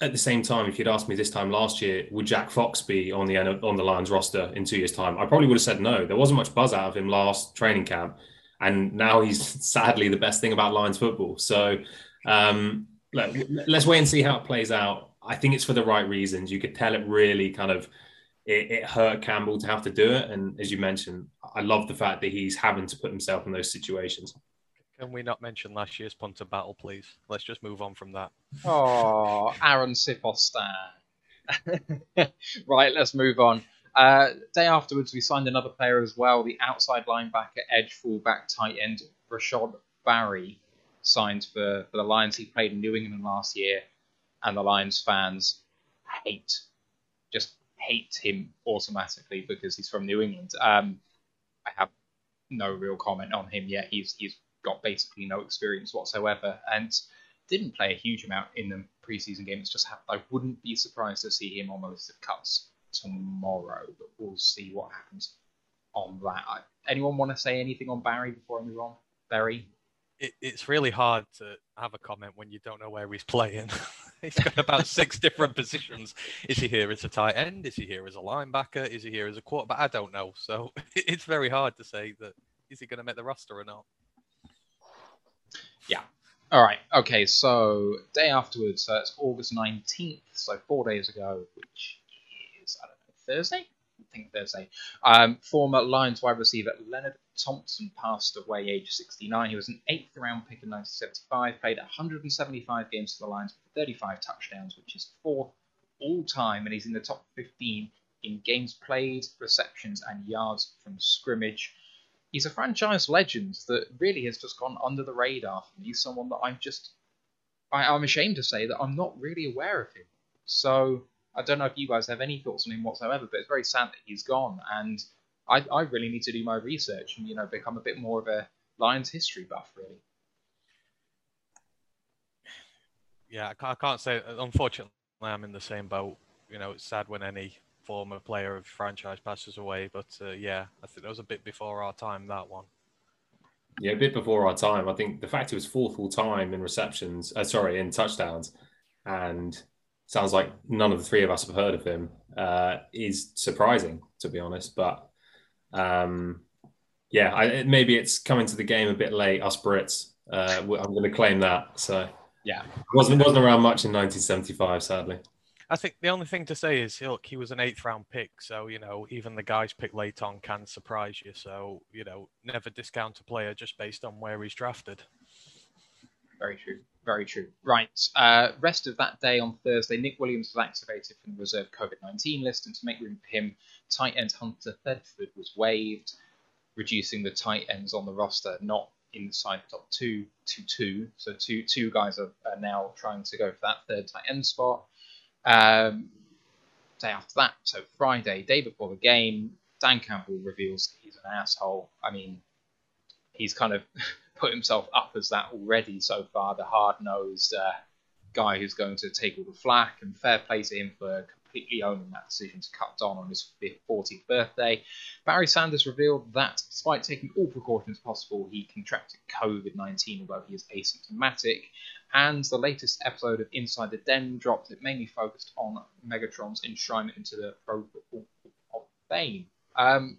At 0.00 0.12
the 0.12 0.18
same 0.18 0.42
time, 0.42 0.68
if 0.68 0.78
you'd 0.78 0.88
asked 0.88 1.08
me 1.08 1.14
this 1.14 1.30
time 1.30 1.50
last 1.50 1.80
year, 1.80 2.06
would 2.10 2.26
Jack 2.26 2.50
Fox 2.50 2.82
be 2.82 3.12
on 3.12 3.26
the 3.26 3.36
on 3.38 3.76
the 3.76 3.84
Lions 3.84 4.10
roster 4.10 4.52
in 4.56 4.64
two 4.64 4.78
years' 4.78 4.92
time? 4.92 5.16
I 5.18 5.26
probably 5.26 5.46
would 5.46 5.54
have 5.54 5.62
said 5.62 5.80
no. 5.80 6.04
There 6.06 6.16
wasn't 6.16 6.38
much 6.38 6.52
buzz 6.54 6.72
out 6.72 6.88
of 6.88 6.96
him 6.96 7.08
last 7.08 7.54
training 7.54 7.84
camp, 7.84 8.18
and 8.60 8.92
now 8.94 9.20
he's 9.20 9.40
sadly 9.64 10.08
the 10.08 10.16
best 10.16 10.40
thing 10.40 10.52
about 10.52 10.72
Lions 10.72 10.98
football. 10.98 11.38
So 11.38 11.78
um, 12.26 12.88
look, 13.12 13.36
let's 13.66 13.86
wait 13.86 13.98
and 13.98 14.08
see 14.08 14.22
how 14.22 14.38
it 14.38 14.44
plays 14.44 14.72
out. 14.72 15.10
I 15.22 15.36
think 15.36 15.54
it's 15.54 15.64
for 15.64 15.72
the 15.72 15.84
right 15.84 16.08
reasons. 16.08 16.50
You 16.50 16.58
could 16.58 16.74
tell 16.74 16.94
it 16.94 17.06
really 17.06 17.50
kind 17.50 17.70
of 17.70 17.88
it, 18.46 18.70
it, 18.70 18.84
hurt 18.84 19.22
Campbell 19.22 19.58
to 19.58 19.66
have 19.66 19.82
to 19.82 19.90
do 19.90 20.10
it. 20.10 20.30
And 20.30 20.58
as 20.60 20.70
you 20.70 20.78
mentioned, 20.78 21.28
I 21.54 21.60
love 21.60 21.88
the 21.88 21.94
fact 21.94 22.20
that 22.22 22.32
he's 22.32 22.56
having 22.56 22.86
to 22.86 22.96
put 22.96 23.10
himself 23.10 23.46
in 23.46 23.52
those 23.52 23.72
situations. 23.72 24.34
Can 24.98 25.12
we 25.12 25.22
not 25.22 25.40
mention 25.40 25.74
last 25.74 25.98
year's 25.98 26.14
punter 26.14 26.44
battle, 26.44 26.74
please? 26.74 27.06
Let's 27.28 27.44
just 27.44 27.62
move 27.62 27.82
on 27.82 27.94
from 27.94 28.12
that. 28.12 28.30
Oh, 28.64 29.52
Arryn 29.60 29.96
Siposs 29.96 30.52
right, 32.68 32.92
let's 32.94 33.14
move 33.14 33.38
on. 33.38 33.62
Uh, 33.94 34.28
day 34.54 34.66
afterwards, 34.66 35.12
we 35.12 35.20
signed 35.20 35.48
another 35.48 35.68
player 35.68 36.02
as 36.02 36.16
well. 36.16 36.42
The 36.42 36.58
outside 36.60 37.04
linebacker, 37.06 37.62
edge, 37.70 37.92
fullback, 37.92 38.48
tight 38.48 38.76
end, 38.80 39.02
Rashod 39.28 39.74
Berry, 40.04 40.60
signed 41.02 41.46
for, 41.52 41.86
for 41.90 41.96
the 41.96 42.02
Lions. 42.02 42.36
He 42.36 42.46
played 42.46 42.72
in 42.72 42.80
New 42.80 42.94
England 42.94 43.24
last 43.24 43.56
year, 43.56 43.80
and 44.44 44.56
the 44.56 44.62
Lions 44.62 45.02
fans 45.02 45.62
hate, 46.24 46.60
just 47.32 47.54
hate 47.86 48.18
him 48.22 48.52
automatically 48.66 49.44
because 49.48 49.76
he's 49.76 49.88
from 49.88 50.06
New 50.06 50.22
England. 50.22 50.50
Um, 50.60 50.98
I 51.66 51.70
have 51.76 51.90
no 52.50 52.70
real 52.70 52.96
comment 52.96 53.32
on 53.32 53.48
him 53.48 53.64
yet. 53.68 53.88
He's 53.90 54.14
he's 54.18 54.36
got 54.64 54.82
basically 54.82 55.26
no 55.26 55.40
experience 55.40 55.92
whatsoever 55.92 56.58
and 56.72 56.92
didn't 57.48 57.76
play 57.76 57.92
a 57.92 57.96
huge 57.96 58.24
amount 58.24 58.48
in 58.56 58.68
the 58.68 58.84
preseason 59.06 59.44
game. 59.44 59.58
It's 59.58 59.72
just 59.72 59.88
happened. 59.88 60.20
I 60.20 60.22
wouldn't 60.30 60.62
be 60.62 60.76
surprised 60.76 61.22
to 61.22 61.30
see 61.30 61.58
him 61.58 61.70
on 61.70 61.80
the 61.80 61.88
list 61.88 62.10
of 62.10 62.20
cuts 62.20 62.68
tomorrow, 62.92 63.86
but 63.98 64.08
we'll 64.18 64.36
see 64.36 64.70
what 64.72 64.92
happens 64.92 65.34
on 65.94 66.20
that. 66.24 66.64
Anyone 66.88 67.16
want 67.16 67.30
to 67.30 67.36
say 67.36 67.60
anything 67.60 67.88
on 67.88 68.02
Berry 68.02 68.32
before 68.32 68.60
I 68.60 68.64
move 68.64 68.78
on? 68.78 68.94
Berry? 69.30 69.66
It, 70.18 70.32
it's 70.40 70.68
really 70.68 70.90
hard 70.90 71.24
to 71.38 71.54
have 71.76 71.94
a 71.94 71.98
comment 71.98 72.32
when 72.36 72.50
you 72.50 72.60
don't 72.64 72.80
know 72.80 72.90
where 72.90 73.10
he's 73.10 73.24
playing. 73.24 73.70
he's 74.22 74.34
got 74.34 74.56
about 74.56 74.86
six 74.86 75.18
different 75.18 75.54
positions. 75.54 76.14
Is 76.48 76.58
he 76.58 76.68
here 76.68 76.90
as 76.90 77.04
a 77.04 77.08
tight 77.08 77.36
end? 77.36 77.66
Is 77.66 77.76
he 77.76 77.84
here 77.86 78.06
as 78.06 78.16
a 78.16 78.20
linebacker? 78.20 78.88
Is 78.88 79.02
he 79.02 79.10
here 79.10 79.26
as 79.26 79.36
a 79.36 79.42
quarterback? 79.42 79.78
I 79.78 79.88
don't 79.88 80.12
know. 80.12 80.32
So 80.36 80.72
it's 80.96 81.24
very 81.24 81.48
hard 81.48 81.76
to 81.76 81.84
say 81.84 82.14
that 82.20 82.32
is 82.70 82.80
he 82.80 82.86
going 82.86 82.98
to 82.98 83.04
make 83.04 83.16
the 83.16 83.24
roster 83.24 83.58
or 83.58 83.64
not. 83.64 83.84
Yeah. 85.88 86.00
All 86.50 86.62
right. 86.62 86.78
Okay. 86.94 87.26
So 87.26 87.96
day 88.14 88.30
afterwards, 88.30 88.82
so 88.82 88.96
it's 88.96 89.14
August 89.18 89.54
nineteenth, 89.54 90.22
so 90.32 90.58
four 90.68 90.88
days 90.88 91.08
ago, 91.08 91.44
which 91.54 91.98
is 92.62 92.76
I 92.82 92.86
don't 92.86 92.96
know 93.08 93.36
Thursday. 93.36 93.66
I 94.00 94.16
think 94.16 94.32
Thursday. 94.32 94.68
Um, 95.02 95.38
former 95.42 95.82
Lions 95.82 96.22
wide 96.22 96.38
receiver 96.38 96.72
Leonard 96.88 97.14
Thompson 97.36 97.90
passed 97.96 98.36
away, 98.36 98.68
age 98.68 98.90
69. 98.90 99.50
He 99.50 99.56
was 99.56 99.68
an 99.68 99.80
eighth 99.88 100.16
round 100.16 100.42
pick 100.48 100.62
in 100.62 100.70
1975. 100.70 101.60
Played 101.60 101.78
175 101.78 102.90
games 102.90 103.16
for 103.16 103.24
the 103.24 103.30
Lions 103.30 103.54
with 103.54 103.86
35 103.86 104.20
touchdowns, 104.20 104.76
which 104.76 104.96
is 104.96 105.12
fourth 105.22 105.52
all 106.00 106.24
time, 106.24 106.66
and 106.66 106.72
he's 106.72 106.86
in 106.86 106.92
the 106.92 107.00
top 107.00 107.24
15 107.36 107.90
in 108.24 108.40
games 108.44 108.74
played, 108.74 109.24
receptions, 109.40 110.02
and 110.08 110.26
yards 110.26 110.74
from 110.84 110.98
scrimmage 110.98 111.74
he's 112.32 112.46
a 112.46 112.50
franchise 112.50 113.08
legend 113.08 113.56
that 113.68 113.86
really 113.98 114.24
has 114.24 114.38
just 114.38 114.58
gone 114.58 114.76
under 114.82 115.04
the 115.04 115.12
radar 115.12 115.62
for 115.62 115.80
me. 115.80 115.86
He's 115.88 116.02
someone 116.02 116.30
that 116.30 116.40
I'm 116.42 116.58
just, 116.60 116.90
I, 117.70 117.84
I'm 117.84 118.02
ashamed 118.02 118.36
to 118.36 118.42
say 118.42 118.66
that 118.66 118.78
I'm 118.80 118.96
not 118.96 119.20
really 119.20 119.52
aware 119.52 119.80
of 119.80 119.92
him. 119.92 120.06
So 120.46 121.04
I 121.36 121.42
don't 121.42 121.58
know 121.58 121.66
if 121.66 121.76
you 121.76 121.86
guys 121.86 122.08
have 122.08 122.20
any 122.20 122.38
thoughts 122.38 122.66
on 122.66 122.72
him 122.72 122.82
whatsoever, 122.82 123.28
but 123.30 123.38
it's 123.38 123.48
very 123.48 123.64
sad 123.64 123.88
that 123.88 124.00
he's 124.04 124.22
gone. 124.22 124.58
And 124.72 124.98
I, 125.48 125.64
I 125.72 125.82
really 125.82 126.08
need 126.08 126.22
to 126.22 126.32
do 126.32 126.44
my 126.44 126.56
research 126.56 127.18
and, 127.18 127.26
you 127.26 127.34
know, 127.34 127.46
become 127.46 127.76
a 127.76 127.80
bit 127.80 127.98
more 127.98 128.20
of 128.20 128.28
a 128.28 128.48
Lions 128.78 129.10
history 129.10 129.46
buff, 129.48 129.70
really. 129.76 130.00
Yeah, 133.28 133.48
I 133.48 133.54
can't, 133.54 133.72
I 133.72 133.86
can't 133.86 134.00
say. 134.00 134.22
Unfortunately, 134.26 134.92
I'm 135.20 135.44
in 135.44 135.52
the 135.52 135.60
same 135.60 135.88
boat. 135.88 136.16
You 136.50 136.58
know, 136.58 136.72
it's 136.72 136.84
sad 136.84 137.08
when 137.08 137.22
any 137.22 137.58
former 137.82 138.20
player 138.20 138.56
of 138.56 138.66
franchise 138.66 139.18
passes 139.20 139.58
away. 139.58 139.88
But 139.92 140.06
uh, 140.20 140.30
yeah, 140.30 140.66
I 140.82 140.86
think 140.86 141.02
that 141.02 141.08
was 141.08 141.18
a 141.18 141.24
bit 141.24 141.42
before 141.42 141.82
our 141.82 141.92
time. 141.94 142.26
That 142.26 142.48
one. 142.48 142.64
Yeah, 143.80 143.92
a 143.92 143.96
bit 143.96 144.12
before 144.12 144.46
our 144.46 144.54
time. 144.54 144.88
I 144.88 144.92
think 144.92 145.20
the 145.20 145.26
fact 145.26 145.50
he 145.50 145.54
was 145.54 145.64
fourth 145.66 145.98
all 145.98 146.10
time 146.10 146.52
in 146.52 146.60
receptions, 146.60 147.32
uh, 147.34 147.44
sorry, 147.44 147.80
in 147.80 147.90
touchdowns, 147.90 148.52
and 149.06 149.60
sounds 150.06 150.34
like 150.34 150.52
none 150.68 150.92
of 150.92 150.98
the 150.98 151.04
three 151.04 151.22
of 151.22 151.30
us 151.30 151.46
have 151.46 151.56
heard 151.56 151.74
of 151.74 151.84
him, 151.84 152.10
uh, 152.36 152.78
is 152.92 153.32
surprising 153.34 154.02
to 154.20 154.28
be 154.28 154.38
honest. 154.38 154.76
But 154.76 155.08
um, 155.72 156.40
yeah, 157.10 157.34
I, 157.34 157.62
maybe 157.64 157.96
it's 157.96 158.18
coming 158.18 158.46
to 158.46 158.56
the 158.56 158.64
game 158.64 158.88
a 158.88 158.94
bit 158.94 159.12
late. 159.12 159.42
Us 159.42 159.60
Brits, 159.60 160.12
uh, 160.32 160.58
I'm 160.60 160.66
going 160.66 161.02
to 161.02 161.10
claim 161.10 161.40
that. 161.40 161.78
So 161.78 162.08
yeah, 162.44 162.62
wasn't 162.94 163.20
wasn't 163.24 163.44
around 163.44 163.60
much 163.60 163.84
in 163.84 163.92
1975, 163.92 164.82
sadly. 164.82 165.18
I 165.70 165.76
think 165.76 165.94
the 166.02 166.08
only 166.08 166.26
thing 166.26 166.44
to 166.46 166.54
say 166.54 166.82
is, 166.82 167.00
look, 167.00 167.24
he 167.24 167.36
was 167.36 167.50
an 167.50 167.60
eighth 167.60 167.84
round 167.84 168.04
pick, 168.10 168.30
so 168.40 168.66
you 168.66 168.78
know 168.78 169.06
even 169.10 169.34
the 169.34 169.42
guys 169.42 169.72
picked 169.72 169.94
late 169.94 170.22
on 170.22 170.38
can 170.40 170.66
surprise 170.66 171.22
you. 171.24 171.32
So 171.34 171.82
you 171.92 172.04
know, 172.04 172.28
never 172.44 172.70
discount 172.70 173.20
a 173.20 173.24
player 173.24 173.54
just 173.54 173.78
based 173.78 174.04
on 174.04 174.20
where 174.20 174.42
he's 174.42 174.54
drafted. 174.54 175.02
Very 176.38 176.56
true. 176.56 176.80
Very 177.04 177.24
true. 177.24 177.48
Right. 177.64 177.88
Uh, 178.16 178.48
rest 178.60 178.86
of 178.86 178.96
that 178.96 179.20
day 179.20 179.38
on 179.38 179.58
Thursday, 179.64 179.96
Nick 179.96 180.16
Williams 180.18 180.52
was 180.54 180.64
activated 180.64 181.16
from 181.22 181.34
the 181.34 181.40
reserve 181.40 181.68
COVID 181.78 182.02
19 182.02 182.42
list, 182.42 182.66
and 182.66 182.74
to 182.74 182.80
make 182.84 183.00
room 183.00 183.18
for 183.22 183.36
him, 183.36 183.54
tight 183.96 184.14
end 184.16 184.32
Hunter 184.32 184.74
Thedford 184.84 185.36
was 185.36 185.52
waived, 185.56 186.12
reducing 186.76 187.22
the 187.22 187.30
tight 187.30 187.66
ends 187.68 187.94
on 187.94 188.06
the 188.06 188.12
roster 188.12 188.56
not 188.60 188.90
inside 189.14 189.60
the 189.66 189.76
top 189.76 189.90
two 189.90 190.26
to 190.46 190.62
two. 190.66 191.08
So 191.16 191.34
two 191.38 191.64
two 191.64 191.90
guys 191.90 192.18
are, 192.18 192.32
are 192.46 192.60
now 192.60 192.92
trying 192.96 193.22
to 193.24 193.38
go 193.38 193.50
for 193.50 193.58
that 193.62 193.76
third 193.88 194.08
tight 194.08 194.24
end 194.28 194.46
spot. 194.46 194.84
Um, 195.44 196.08
day 196.98 197.08
after 197.10 197.34
that, 197.36 197.54
so 197.64 197.80
Friday, 197.98 198.42
day 198.42 198.62
before 198.62 198.88
the 198.90 198.96
game, 198.96 199.52
Dan 199.80 200.00
Campbell 200.00 200.38
reveals 200.42 200.94
he's 201.00 201.16
an 201.16 201.32
asshole. 201.34 201.90
I 202.02 202.12
mean, 202.12 202.40
he's 203.32 203.54
kind 203.54 203.72
of 203.72 203.82
put 204.36 204.52
himself 204.52 204.88
up 204.94 205.12
as 205.16 205.28
that 205.30 205.48
already 205.52 206.00
so 206.00 206.26
far. 206.32 206.54
The 206.54 206.64
hard 206.64 206.96
nosed 207.00 207.54
uh, 207.54 207.72
guy 208.32 208.58
who's 208.58 208.74
going 208.74 208.96
to 208.96 209.10
take 209.10 209.36
all 209.36 209.44
the 209.44 209.58
flack, 209.58 209.98
and 210.00 210.16
fair 210.16 210.38
play 210.38 210.62
to 210.62 210.76
him 210.76 210.92
for 210.98 211.26
completely 211.52 211.82
owning 211.82 212.10
that 212.12 212.28
decision 212.28 212.60
to 212.60 212.68
cut 212.72 212.96
Don 212.98 213.18
on 213.18 213.28
his 213.28 213.52
40th 213.88 214.26
birthday. 214.26 214.82
Barry 215.26 215.46
Sanders 215.46 215.86
revealed 215.86 216.32
that, 216.34 216.62
despite 216.68 217.02
taking 217.02 217.30
all 217.36 217.46
precautions 217.46 217.98
possible, 217.98 218.48
he 218.50 218.68
contracted 218.72 219.20
COVID 219.42 219.76
19, 219.76 220.26
although 220.28 220.44
he 220.48 220.54
is 220.54 220.66
asymptomatic. 220.74 221.64
And 222.14 222.44
the 222.44 222.58
latest 222.58 223.02
episode 223.04 223.40
of 223.40 223.48
Inside 223.52 223.90
the 223.90 223.98
Den 223.98 224.38
dropped. 224.38 224.70
It 224.70 224.78
mainly 224.82 225.06
focused 225.06 225.52
on 225.56 225.82
Megatron's 226.06 226.62
enshrinement 226.62 227.16
into 227.16 227.36
the 227.36 227.54
Pro 227.66 227.84
Football 227.92 228.26
of 228.74 228.82
Fame. 229.08 229.46
Um, 229.76 230.18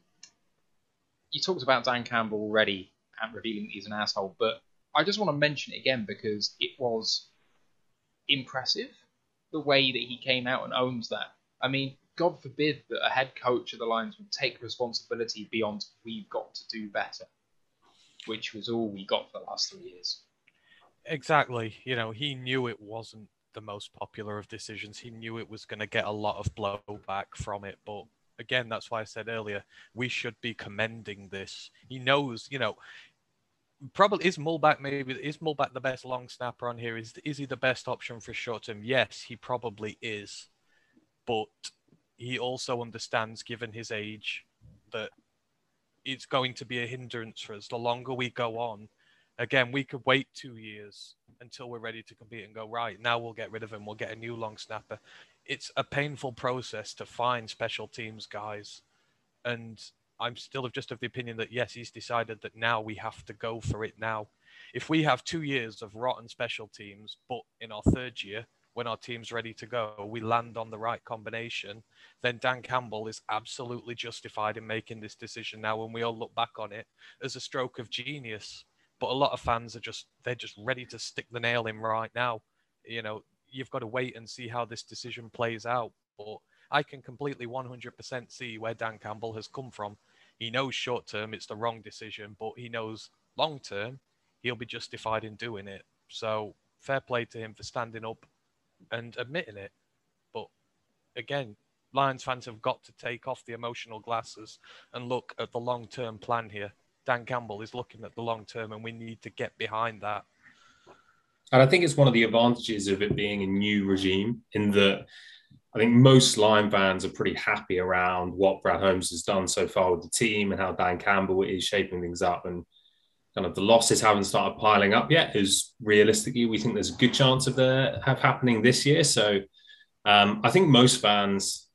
you 1.32 1.42
talked 1.42 1.64
about 1.64 1.84
Dan 1.84 2.04
Campbell 2.04 2.40
already 2.40 2.92
and 3.22 3.34
revealing 3.34 3.70
he's 3.72 3.86
an 3.86 3.94
asshole, 3.94 4.36
but 4.40 4.62
I 4.96 5.04
just 5.04 5.20
want 5.20 5.30
to 5.30 5.38
mention 5.38 5.74
it 5.74 5.80
again 5.80 6.06
because 6.08 6.56
it 6.60 6.72
was 6.80 7.28
impressive 8.28 8.90
the 9.54 9.62
way 9.62 9.92
that 9.92 10.02
he 10.02 10.18
came 10.18 10.48
out 10.48 10.66
and 10.66 10.74
owns 10.74 11.08
that. 11.10 11.28
I 11.62 11.70
mean, 11.70 11.96
God 12.18 12.42
forbid 12.42 12.84
that 12.90 13.06
a 13.06 13.10
head 13.10 13.32
coach 13.42 13.72
of 13.72 13.80
the 13.80 13.86
Lions 13.86 14.18
would 14.18 14.32
take 14.32 14.62
responsibility 14.62 15.48
beyond 15.52 15.86
we've 16.04 16.30
got 16.30 16.54
to 16.56 16.68
do 16.68 16.90
better, 16.90 17.26
which 18.26 18.54
was 18.54 18.68
all 18.68 18.90
we 18.90 19.06
got 19.06 19.32
for 19.32 19.40
the 19.40 19.46
last 19.46 19.72
three 19.72 19.92
years. 19.92 20.24
Exactly. 21.06 21.76
You 21.86 21.96
know, 21.96 22.12
he 22.12 22.36
knew 22.36 22.68
it 22.68 22.82
wasn't 22.82 23.30
the 23.54 23.62
most 23.62 23.94
popular 23.94 24.38
of 24.38 24.48
decisions. 24.48 25.00
He 25.00 25.10
knew 25.12 25.38
it 25.38 25.50
was 25.50 25.66
going 25.66 25.80
to 25.80 25.88
get 25.88 26.06
a 26.06 26.12
lot 26.12 26.38
of 26.38 26.54
blowback 26.56 27.36
from 27.36 27.64
it. 27.64 27.78
But 27.86 28.04
again, 28.40 28.70
that's 28.70 28.90
why 28.90 29.02
I 29.02 29.06
said 29.06 29.28
earlier, 29.28 29.64
we 29.94 30.08
should 30.10 30.36
be 30.42 30.54
commending 30.54 31.30
this. 31.30 31.70
He 31.88 32.00
knows, 32.00 32.48
you 32.50 32.60
know, 32.60 32.76
probably 33.94 34.26
is 34.26 34.38
Muhlbach 34.38 34.80
maybe 34.80 35.14
is 35.14 35.38
Muhlbach 35.38 35.74
the 35.74 35.82
best 35.82 36.06
long 36.06 36.30
snapper 36.30 36.68
on 36.68 36.78
here? 36.78 36.98
Is 36.98 37.14
is 37.26 37.38
he 37.38 37.46
the 37.46 37.58
best 37.58 37.88
option 37.88 38.20
for 38.20 38.34
short 38.34 38.64
term? 38.64 38.84
Yes, 38.84 39.22
he 39.28 39.36
probably 39.36 39.98
is, 40.02 40.50
but 41.26 41.48
he 42.16 42.40
also 42.40 42.82
understands, 42.82 43.44
given 43.44 43.74
his 43.74 43.92
age, 43.92 44.46
that 44.92 45.10
it's 46.06 46.26
going 46.26 46.54
to 46.56 46.66
be 46.66 46.82
a 46.82 46.88
hindrance 46.88 47.42
for 47.42 47.56
us. 47.56 47.68
The 47.68 47.78
longer 47.78 48.14
we 48.14 48.30
go 48.30 48.58
on, 48.58 48.90
again, 49.38 49.72
we 49.72 49.84
could 49.84 50.02
wait 50.06 50.28
two 50.34 50.58
years 50.58 51.16
until 51.42 51.70
we're 51.70 51.80
ready 51.80 52.04
to 52.04 52.16
compete 52.16 52.46
and 52.46 52.54
go 52.54 52.68
right. 52.68 53.00
Now 53.00 53.20
we'll 53.20 53.34
get 53.34 53.52
rid 53.52 53.64
of 53.64 53.74
him. 53.74 53.86
We'll 53.86 53.96
get 53.96 54.12
a 54.12 54.16
new 54.16 54.36
long 54.36 54.58
snapper. 54.58 55.00
It's 55.46 55.72
a 55.76 55.84
painful 55.84 56.34
process 56.34 56.94
to 56.96 57.06
find 57.06 57.50
special 57.50 57.88
teams 57.88 58.28
guys, 58.28 58.82
and 59.44 59.82
I'm 60.20 60.36
still 60.36 60.68
just 60.70 60.92
of 60.92 61.00
the 61.00 61.08
opinion 61.08 61.38
that 61.38 61.52
yes, 61.52 61.74
he's 61.74 61.92
decided 61.92 62.40
that 62.42 62.56
now 62.56 62.82
we 62.82 62.96
have 62.96 63.24
to 63.26 63.34
go 63.34 63.60
for 63.62 63.84
it 63.84 63.96
now. 64.00 64.28
If 64.74 64.90
we 64.90 65.04
have 65.04 65.24
two 65.24 65.42
years 65.42 65.82
of 65.82 65.96
rotten 65.96 66.28
special 66.28 66.70
teams, 66.74 67.18
but 67.30 67.42
in 67.62 67.72
our 67.72 67.82
third 67.94 68.22
year, 68.24 68.46
when 68.74 68.88
our 68.88 68.98
team's 68.98 69.32
ready 69.32 69.54
to 69.54 69.68
go, 69.68 70.08
we 70.10 70.20
land 70.20 70.58
on 70.58 70.70
the 70.70 70.78
right 70.78 71.04
combination, 71.04 71.84
then 72.24 72.40
Dan 72.42 72.62
Campbell 72.62 73.08
is 73.08 73.22
absolutely 73.30 73.96
justified 73.96 74.58
in 74.58 74.66
making 74.66 75.00
this 75.00 75.16
decision 75.16 75.62
now 75.62 75.78
when 75.78 75.94
we 75.94 76.02
all 76.02 76.18
look 76.18 76.34
back 76.36 76.58
on 76.58 76.72
it 76.72 76.88
as 77.24 77.36
a 77.36 77.40
stroke 77.40 77.80
of 77.80 77.90
genius. 77.90 78.66
But 79.00 79.12
a 79.12 79.14
lot 79.14 79.32
of 79.32 79.40
fans 79.40 79.76
are 79.76 79.82
just 79.82 80.08
they're 80.24 80.36
just 80.36 80.56
ready 80.58 80.86
to 80.88 80.98
stick 80.98 81.28
the 81.32 81.40
nail 81.40 81.66
in 81.68 81.78
right 81.78 82.12
now. 82.16 82.42
You 82.86 83.02
know, 83.02 83.22
you've 83.48 83.70
got 83.70 83.80
to 83.80 83.88
wait 83.88 84.16
and 84.16 84.30
see 84.30 84.48
how 84.48 84.66
this 84.66 84.84
decision 84.84 85.30
plays 85.32 85.66
out. 85.66 85.92
But 86.18 86.38
I 86.74 86.84
can 86.84 87.02
completely 87.02 87.48
100% 87.48 88.32
see 88.32 88.58
where 88.58 88.74
Dan 88.74 88.98
Campbell 88.98 89.34
has 89.34 89.48
come 89.48 89.72
from 89.72 89.96
he 90.40 90.50
knows 90.50 90.76
short 90.76 91.08
term 91.08 91.34
it's 91.34 91.46
the 91.46 91.56
wrong 91.56 91.82
decision, 91.82 92.36
but 92.40 92.54
he 92.58 92.70
knows 92.70 93.10
long 93.38 93.60
term 93.60 94.00
he'll 94.42 94.56
be 94.56 94.66
justified 94.66 95.24
in 95.24 95.36
doing 95.36 95.68
it. 95.68 95.84
So 96.10 96.56
fair 96.80 97.00
play 97.00 97.26
to 97.26 97.38
him 97.38 97.54
for 97.54 97.64
standing 97.64 98.06
up 98.06 98.26
and 98.92 99.16
admitting 99.18 99.58
it. 99.58 99.72
But 100.34 100.48
again, 101.16 101.56
Lions 101.94 102.24
fans 102.24 102.46
have 102.46 102.62
got 102.62 102.84
to 102.84 102.92
take 102.94 103.28
off 103.28 103.46
the 103.46 103.54
emotional 103.54 104.00
glasses 104.00 104.60
and 104.94 105.08
look 105.08 105.34
at 105.40 105.52
the 105.52 105.60
long 105.60 105.88
term 105.88 106.18
plan 106.18 106.50
here. 106.50 106.74
Dan 107.06 107.26
Campbell 107.26 107.62
is 107.62 107.74
looking 107.74 108.04
at 108.04 108.16
the 108.16 108.22
long 108.22 108.46
term, 108.46 108.72
and 108.72 108.84
we 108.84 108.92
need 108.92 109.22
to 109.22 109.30
get 109.30 109.58
behind 109.58 110.02
that. 110.02 110.24
And 111.52 111.62
I 111.62 111.68
think 111.68 111.84
it's 111.84 111.98
one 111.98 112.08
of 112.08 112.14
the 112.14 112.24
advantages 112.24 112.88
of 112.88 113.02
it 113.02 113.16
being 113.16 113.44
a 113.44 113.46
new 113.46 113.86
regime 113.86 114.42
in 114.54 114.72
that 114.72 115.06
I 115.76 115.80
think 115.80 115.94
most 115.94 116.38
Lion 116.38 116.70
fans 116.70 117.04
are 117.04 117.10
pretty 117.10 117.34
happy 117.34 117.80
around 117.80 118.34
what 118.34 118.62
Brad 118.62 118.80
Holmes 118.80 119.10
has 119.10 119.24
done 119.24 119.48
so 119.48 119.68
far 119.68 119.92
with 119.92 120.04
the 120.04 120.10
team 120.10 120.52
and 120.52 120.62
how 120.62 120.72
Dan 120.72 121.00
Campbell 121.00 121.44
is 121.44 121.64
shaping 121.64 122.02
things 122.02 122.22
up. 122.22 122.46
And 122.46 122.64
kind 123.34 123.48
of 123.48 123.56
the 123.56 123.62
losses 123.62 124.00
haven't 124.00 124.26
started 124.26 124.60
piling 124.60 124.94
up 124.94 125.10
yet. 125.10 125.36
Is 125.36 125.74
realistically, 125.82 126.46
we 126.46 126.60
think 126.60 126.76
there's 126.76 126.94
a 126.94 126.98
good 126.98 127.14
chance 127.14 127.48
of 127.48 127.56
that 127.56 128.02
have 128.06 128.20
happening 128.20 128.62
this 128.62 128.86
year. 128.86 129.04
So 129.04 129.40
um, 130.06 130.42
I 130.44 130.52
think 130.52 130.68
most 130.68 131.02
fans 131.02 131.68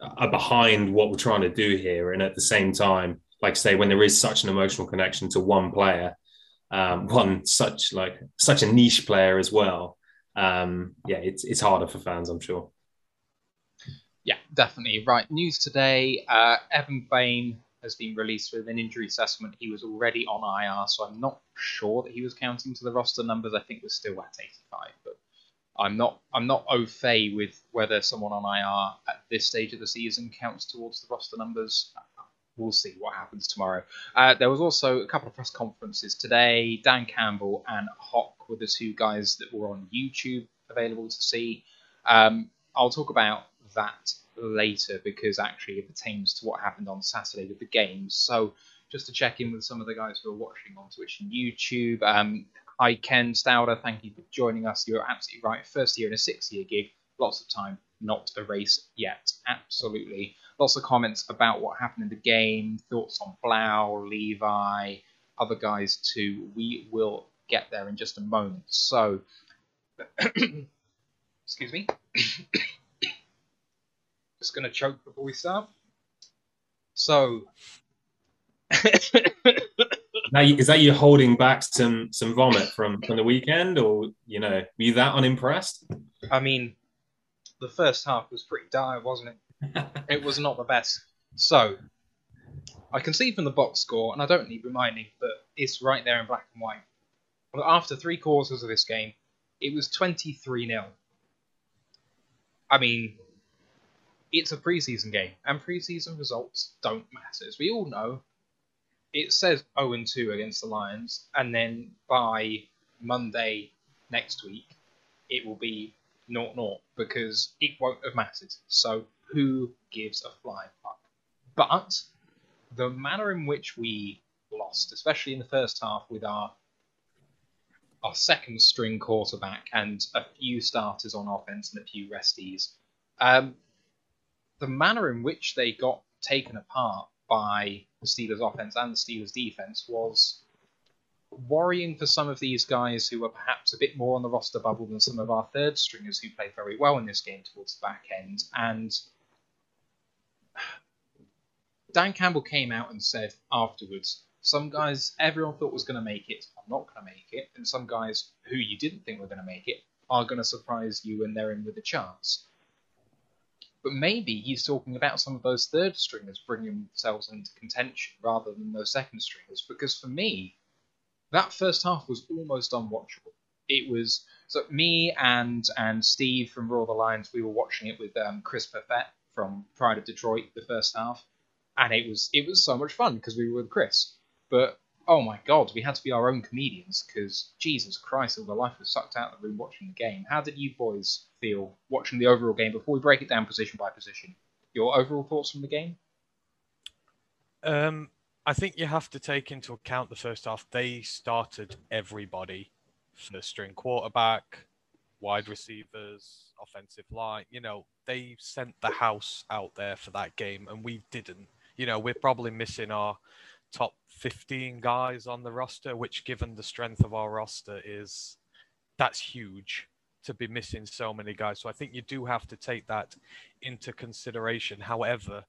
are 0.00 0.30
behind 0.30 0.92
what 0.92 1.10
we're 1.10 1.16
trying 1.16 1.40
to 1.40 1.48
do 1.48 1.76
here. 1.76 2.12
And 2.12 2.22
at 2.22 2.36
the 2.36 2.40
same 2.40 2.72
time, 2.72 3.20
like 3.42 3.52
I 3.52 3.54
say, 3.54 3.74
when 3.74 3.88
there 3.88 4.02
is 4.02 4.18
such 4.18 4.44
an 4.44 4.50
emotional 4.50 4.86
connection 4.86 5.28
to 5.30 5.40
one 5.40 5.72
player, 5.72 6.16
um, 6.70 7.08
one 7.08 7.46
such 7.46 7.92
like 7.92 8.20
such 8.38 8.62
a 8.62 8.72
niche 8.72 9.06
player 9.06 9.38
as 9.38 9.50
well, 9.52 9.98
um, 10.36 10.94
yeah, 11.06 11.18
it's 11.18 11.44
it's 11.44 11.60
harder 11.60 11.86
for 11.86 11.98
fans, 11.98 12.28
I'm 12.28 12.40
sure. 12.40 12.70
Yeah, 14.24 14.36
definitely. 14.52 15.04
Right. 15.06 15.30
News 15.30 15.58
today 15.58 16.24
uh, 16.28 16.56
Evan 16.70 17.06
Bain 17.10 17.60
has 17.82 17.94
been 17.94 18.14
released 18.16 18.52
with 18.54 18.68
an 18.68 18.78
injury 18.78 19.06
assessment. 19.06 19.54
He 19.58 19.70
was 19.70 19.82
already 19.82 20.26
on 20.26 20.40
IR, 20.42 20.84
so 20.88 21.04
I'm 21.04 21.20
not 21.20 21.40
sure 21.56 22.02
that 22.02 22.12
he 22.12 22.22
was 22.22 22.32
counting 22.34 22.74
to 22.74 22.84
the 22.84 22.92
roster 22.92 23.22
numbers. 23.22 23.52
I 23.54 23.60
think 23.60 23.82
we're 23.82 23.90
still 23.90 24.20
at 24.22 24.34
85, 24.40 24.88
but 25.04 25.14
I'm 25.78 25.96
not 25.96 26.20
I'm 26.32 26.46
not 26.46 26.64
au 26.70 26.86
fait 26.86 27.34
with 27.34 27.60
whether 27.72 28.00
someone 28.00 28.32
on 28.32 28.44
IR 28.44 29.12
at 29.12 29.22
this 29.30 29.46
stage 29.46 29.74
of 29.74 29.80
the 29.80 29.86
season 29.86 30.30
counts 30.40 30.64
towards 30.70 31.02
the 31.02 31.08
roster 31.10 31.36
numbers. 31.36 31.92
We'll 32.56 32.72
see 32.72 32.94
what 33.00 33.14
happens 33.14 33.48
tomorrow. 33.48 33.82
Uh, 34.14 34.34
there 34.34 34.48
was 34.48 34.60
also 34.60 35.00
a 35.00 35.06
couple 35.06 35.28
of 35.28 35.34
press 35.34 35.50
conferences 35.50 36.14
today. 36.14 36.80
Dan 36.84 37.04
Campbell 37.04 37.64
and 37.66 37.88
Hawk 37.98 38.48
were 38.48 38.56
the 38.56 38.68
two 38.68 38.94
guys 38.94 39.36
that 39.38 39.52
were 39.52 39.70
on 39.70 39.88
YouTube 39.92 40.46
available 40.70 41.08
to 41.08 41.16
see. 41.16 41.64
Um, 42.06 42.50
I'll 42.76 42.90
talk 42.90 43.10
about 43.10 43.46
that 43.74 44.12
later 44.36 45.00
because 45.04 45.38
actually 45.38 45.74
it 45.74 45.88
pertains 45.88 46.34
to 46.34 46.46
what 46.46 46.60
happened 46.60 46.88
on 46.88 47.02
Saturday 47.02 47.46
with 47.46 47.58
the 47.58 47.66
games. 47.66 48.14
So 48.14 48.54
just 48.90 49.06
to 49.06 49.12
check 49.12 49.40
in 49.40 49.52
with 49.52 49.64
some 49.64 49.80
of 49.80 49.86
the 49.86 49.94
guys 49.94 50.20
who 50.22 50.30
are 50.30 50.36
watching 50.36 50.76
on 50.76 50.88
Twitch 50.90 51.20
and 51.20 51.30
YouTube. 51.30 52.02
Um, 52.02 52.46
hi 52.78 52.94
Ken 52.96 53.32
Stauder, 53.32 53.80
thank 53.82 54.04
you 54.04 54.12
for 54.14 54.22
joining 54.30 54.66
us. 54.66 54.86
You're 54.86 55.08
absolutely 55.08 55.48
right. 55.48 55.66
First 55.66 55.98
year 55.98 56.08
in 56.08 56.14
a 56.14 56.18
six-year 56.18 56.64
gig, 56.68 56.86
lots 57.18 57.40
of 57.40 57.48
time, 57.48 57.78
not 58.00 58.30
a 58.36 58.44
race 58.44 58.88
yet. 58.96 59.32
Absolutely. 59.48 60.36
Lots 60.58 60.76
of 60.76 60.82
comments 60.82 61.28
about 61.28 61.60
what 61.60 61.78
happened 61.80 62.04
in 62.04 62.08
the 62.10 62.22
game, 62.22 62.78
thoughts 62.90 63.18
on 63.20 63.36
Blough, 63.42 64.06
Levi, 64.08 64.96
other 65.38 65.56
guys 65.56 65.96
too. 65.96 66.50
We 66.54 66.88
will 66.92 67.28
get 67.48 67.64
there 67.70 67.88
in 67.88 67.96
just 67.96 68.18
a 68.18 68.20
moment. 68.20 68.62
So, 68.66 69.20
excuse 71.44 71.72
me. 71.72 71.86
Just 74.44 74.54
gonna 74.54 74.68
choke 74.68 75.02
before 75.06 75.24
we 75.24 75.32
start. 75.32 75.70
So, 76.92 77.44
now, 80.32 80.42
is 80.42 80.66
that 80.66 80.80
you 80.80 80.92
holding 80.92 81.34
back 81.34 81.62
some 81.62 82.12
some 82.12 82.34
vomit 82.34 82.68
from 82.68 83.00
from 83.00 83.16
the 83.16 83.22
weekend, 83.22 83.78
or 83.78 84.08
you 84.26 84.40
know, 84.40 84.50
were 84.50 84.66
you 84.76 84.92
that 84.92 85.14
unimpressed? 85.14 85.86
I 86.30 86.40
mean, 86.40 86.76
the 87.62 87.70
first 87.70 88.04
half 88.04 88.30
was 88.30 88.42
pretty 88.42 88.66
dire, 88.70 89.00
wasn't 89.00 89.30
it? 89.30 89.86
it 90.10 90.22
was 90.22 90.38
not 90.38 90.58
the 90.58 90.64
best. 90.64 91.00
So, 91.36 91.76
I 92.92 93.00
can 93.00 93.14
see 93.14 93.34
from 93.34 93.44
the 93.44 93.50
box 93.50 93.80
score, 93.80 94.12
and 94.12 94.20
I 94.20 94.26
don't 94.26 94.50
need 94.50 94.62
reminding, 94.62 95.06
but 95.22 95.30
it's 95.56 95.80
right 95.80 96.04
there 96.04 96.20
in 96.20 96.26
black 96.26 96.48
and 96.52 96.60
white. 96.60 96.82
After 97.64 97.96
three 97.96 98.18
quarters 98.18 98.62
of 98.62 98.68
this 98.68 98.84
game, 98.84 99.14
it 99.62 99.74
was 99.74 99.88
23 99.88 100.66
0. 100.66 100.84
I 102.70 102.76
mean, 102.76 103.16
it's 104.34 104.50
a 104.50 104.56
preseason 104.56 105.12
game, 105.12 105.30
and 105.46 105.60
preseason 105.60 106.18
results 106.18 106.74
don't 106.82 107.06
matter. 107.12 107.46
As 107.46 107.56
we 107.56 107.70
all 107.70 107.86
know, 107.86 108.20
it 109.12 109.32
says 109.32 109.62
0 109.78 110.02
2 110.04 110.32
against 110.32 110.60
the 110.60 110.66
Lions, 110.66 111.28
and 111.36 111.54
then 111.54 111.92
by 112.08 112.64
Monday 113.00 113.70
next 114.10 114.42
week, 114.44 114.76
it 115.30 115.46
will 115.46 115.54
be 115.54 115.94
0 116.28 116.52
0 116.52 116.78
because 116.96 117.52
it 117.60 117.76
won't 117.80 118.00
have 118.04 118.16
mattered. 118.16 118.52
So, 118.66 119.04
who 119.32 119.70
gives 119.92 120.24
a 120.24 120.30
flying 120.42 120.70
fuck? 120.82 120.98
But 121.54 122.02
the 122.74 122.90
manner 122.90 123.30
in 123.30 123.46
which 123.46 123.76
we 123.76 124.20
lost, 124.52 124.92
especially 124.92 125.34
in 125.34 125.38
the 125.38 125.44
first 125.44 125.80
half 125.80 126.06
with 126.10 126.24
our 126.24 126.52
our 128.02 128.16
second 128.16 128.60
string 128.60 128.98
quarterback 128.98 129.66
and 129.72 130.04
a 130.16 130.24
few 130.38 130.60
starters 130.60 131.14
on 131.14 131.28
offense 131.28 131.72
and 131.72 131.82
a 131.82 131.86
few 131.86 132.10
resties, 132.10 132.72
um, 133.20 133.54
the 134.64 134.70
manner 134.70 135.10
in 135.10 135.22
which 135.22 135.54
they 135.56 135.72
got 135.72 136.00
taken 136.22 136.56
apart 136.56 137.08
by 137.28 137.84
the 138.00 138.06
Steelers 138.06 138.40
offense 138.40 138.76
and 138.76 138.92
the 138.92 138.96
Steelers 138.96 139.30
defense 139.30 139.84
was 139.86 140.40
worrying 141.30 141.98
for 141.98 142.06
some 142.06 142.28
of 142.28 142.38
these 142.38 142.64
guys 142.64 143.06
who 143.06 143.20
were 143.20 143.28
perhaps 143.28 143.74
a 143.74 143.78
bit 143.78 143.94
more 143.98 144.16
on 144.16 144.22
the 144.22 144.28
roster 144.30 144.58
bubble 144.58 144.86
than 144.86 145.00
some 145.00 145.18
of 145.18 145.30
our 145.30 145.46
third 145.52 145.78
stringers 145.78 146.18
who 146.18 146.30
played 146.30 146.54
very 146.56 146.78
well 146.78 146.96
in 146.96 147.04
this 147.04 147.20
game 147.20 147.42
towards 147.52 147.76
the 147.76 147.82
back 147.82 148.04
end. 148.18 148.42
And 148.54 148.90
Dan 151.92 152.14
Campbell 152.14 152.40
came 152.40 152.72
out 152.72 152.90
and 152.90 153.02
said 153.02 153.34
afterwards, 153.52 154.22
some 154.40 154.70
guys 154.70 155.14
everyone 155.20 155.58
thought 155.58 155.74
was 155.74 155.84
going 155.84 155.96
to 155.96 156.00
make 156.00 156.30
it 156.30 156.46
are 156.56 156.64
not 156.70 156.86
going 156.86 157.06
to 157.06 157.12
make 157.12 157.28
it, 157.32 157.50
and 157.56 157.68
some 157.68 157.86
guys 157.86 158.30
who 158.46 158.56
you 158.56 158.78
didn't 158.78 159.04
think 159.04 159.20
were 159.20 159.26
going 159.26 159.38
to 159.38 159.44
make 159.44 159.64
it 159.66 159.82
are 160.08 160.24
going 160.24 160.38
to 160.38 160.44
surprise 160.44 161.04
you 161.04 161.24
and 161.24 161.36
they're 161.36 161.52
in 161.52 161.66
with 161.66 161.76
a 161.76 161.82
chance. 161.82 162.46
But 163.84 163.92
maybe 163.92 164.40
he's 164.40 164.64
talking 164.64 164.96
about 164.96 165.20
some 165.20 165.36
of 165.36 165.42
those 165.42 165.66
third 165.66 165.96
stringers 165.98 166.42
bringing 166.46 166.86
themselves 166.86 167.30
into 167.30 167.52
contention 167.60 168.14
rather 168.22 168.50
than 168.52 168.72
those 168.72 168.90
second 168.90 169.20
stringers. 169.20 169.64
Because 169.68 169.98
for 169.98 170.06
me, 170.06 170.56
that 171.32 171.52
first 171.52 171.82
half 171.82 172.08
was 172.08 172.26
almost 172.30 172.72
unwatchable. 172.72 173.34
It 173.68 173.90
was 173.90 174.24
so 174.48 174.64
me 174.70 175.14
and 175.18 175.64
and 175.76 176.04
Steve 176.04 176.50
from 176.50 176.72
Raw 176.72 176.86
the 176.86 176.92
Lions. 176.92 177.30
We 177.32 177.42
were 177.42 177.50
watching 177.52 177.88
it 177.88 177.98
with 178.00 178.16
um, 178.16 178.40
Chris 178.42 178.66
Perfett 178.66 179.06
from 179.34 179.66
Pride 179.76 179.98
of 179.98 180.04
Detroit 180.04 180.44
the 180.54 180.62
first 180.62 180.96
half, 180.96 181.22
and 181.76 181.92
it 181.92 182.08
was 182.08 182.30
it 182.32 182.46
was 182.46 182.64
so 182.64 182.78
much 182.78 182.94
fun 182.94 183.16
because 183.16 183.36
we 183.36 183.50
were 183.50 183.62
with 183.62 183.70
Chris. 183.70 184.16
But 184.50 184.80
oh 185.08 185.22
my 185.22 185.38
god, 185.46 185.70
we 185.74 185.82
had 185.82 185.94
to 185.94 186.02
be 186.02 186.12
our 186.12 186.30
own 186.30 186.42
comedians 186.42 187.04
because 187.06 187.52
Jesus 187.58 187.96
Christ, 187.96 188.38
all 188.38 188.44
the 188.44 188.54
life 188.54 188.78
was 188.78 188.90
sucked 188.90 189.16
out 189.16 189.32
of 189.32 189.40
the 189.40 189.48
room 189.48 189.56
watching 189.56 189.88
the 189.88 189.94
game. 189.94 190.24
How 190.28 190.40
did 190.40 190.56
you 190.56 190.72
boys 190.76 191.26
feel 191.40 191.76
watching 191.88 192.18
the 192.18 192.26
overall 192.26 192.54
game 192.54 192.72
before 192.72 192.94
we 192.94 193.00
break 193.00 193.22
it 193.22 193.28
down 193.28 193.46
position 193.46 193.76
by 193.78 193.90
position? 193.90 194.34
Your 194.72 194.98
overall 194.98 195.24
thoughts 195.24 195.50
from 195.50 195.62
the 195.62 195.68
game? 195.68 195.96
Um, 197.62 198.10
I 198.46 198.52
think 198.52 198.76
you 198.76 198.86
have 198.86 199.08
to 199.10 199.18
take 199.18 199.50
into 199.50 199.72
account 199.72 200.10
the 200.10 200.16
first 200.16 200.44
half. 200.44 200.66
They 200.70 201.00
started 201.02 201.76
everybody, 201.90 202.72
first 203.14 203.48
string 203.48 203.72
quarterback, 203.74 204.66
wide 205.20 205.48
receivers, 205.48 206.52
offensive 206.62 207.06
line. 207.10 207.44
You 207.50 207.60
know, 207.60 207.86
they 208.06 208.36
sent 208.38 208.74
the 208.82 208.90
house 208.90 209.44
out 209.50 209.74
there 209.76 209.96
for 209.96 210.10
that 210.10 210.36
game, 210.36 210.68
and 210.70 210.84
we 210.84 211.02
didn't. 211.10 211.48
You 211.76 211.86
know, 211.86 211.98
we're 211.98 212.14
probably 212.14 212.50
missing 212.50 212.90
our 212.90 213.16
top 213.74 213.94
15 214.08 214.80
guys 214.80 215.26
on 215.26 215.42
the 215.42 215.52
roster, 215.52 215.96
which, 215.96 216.24
given 216.24 216.54
the 216.54 216.62
strength 216.62 217.04
of 217.04 217.12
our 217.12 217.30
roster, 217.30 217.80
is 217.84 218.38
that's 218.96 219.20
huge 219.20 219.88
to 220.24 220.32
be 220.32 220.46
missing 220.46 220.86
so 220.86 221.12
many 221.12 221.34
guys. 221.34 221.60
So 221.60 221.68
I 221.68 221.72
think 221.72 221.92
you 221.92 222.02
do 222.02 222.24
have 222.24 222.46
to 222.48 222.56
take 222.56 222.86
that 222.86 223.14
into 223.60 223.92
consideration. 223.92 224.80
However, 224.80 225.44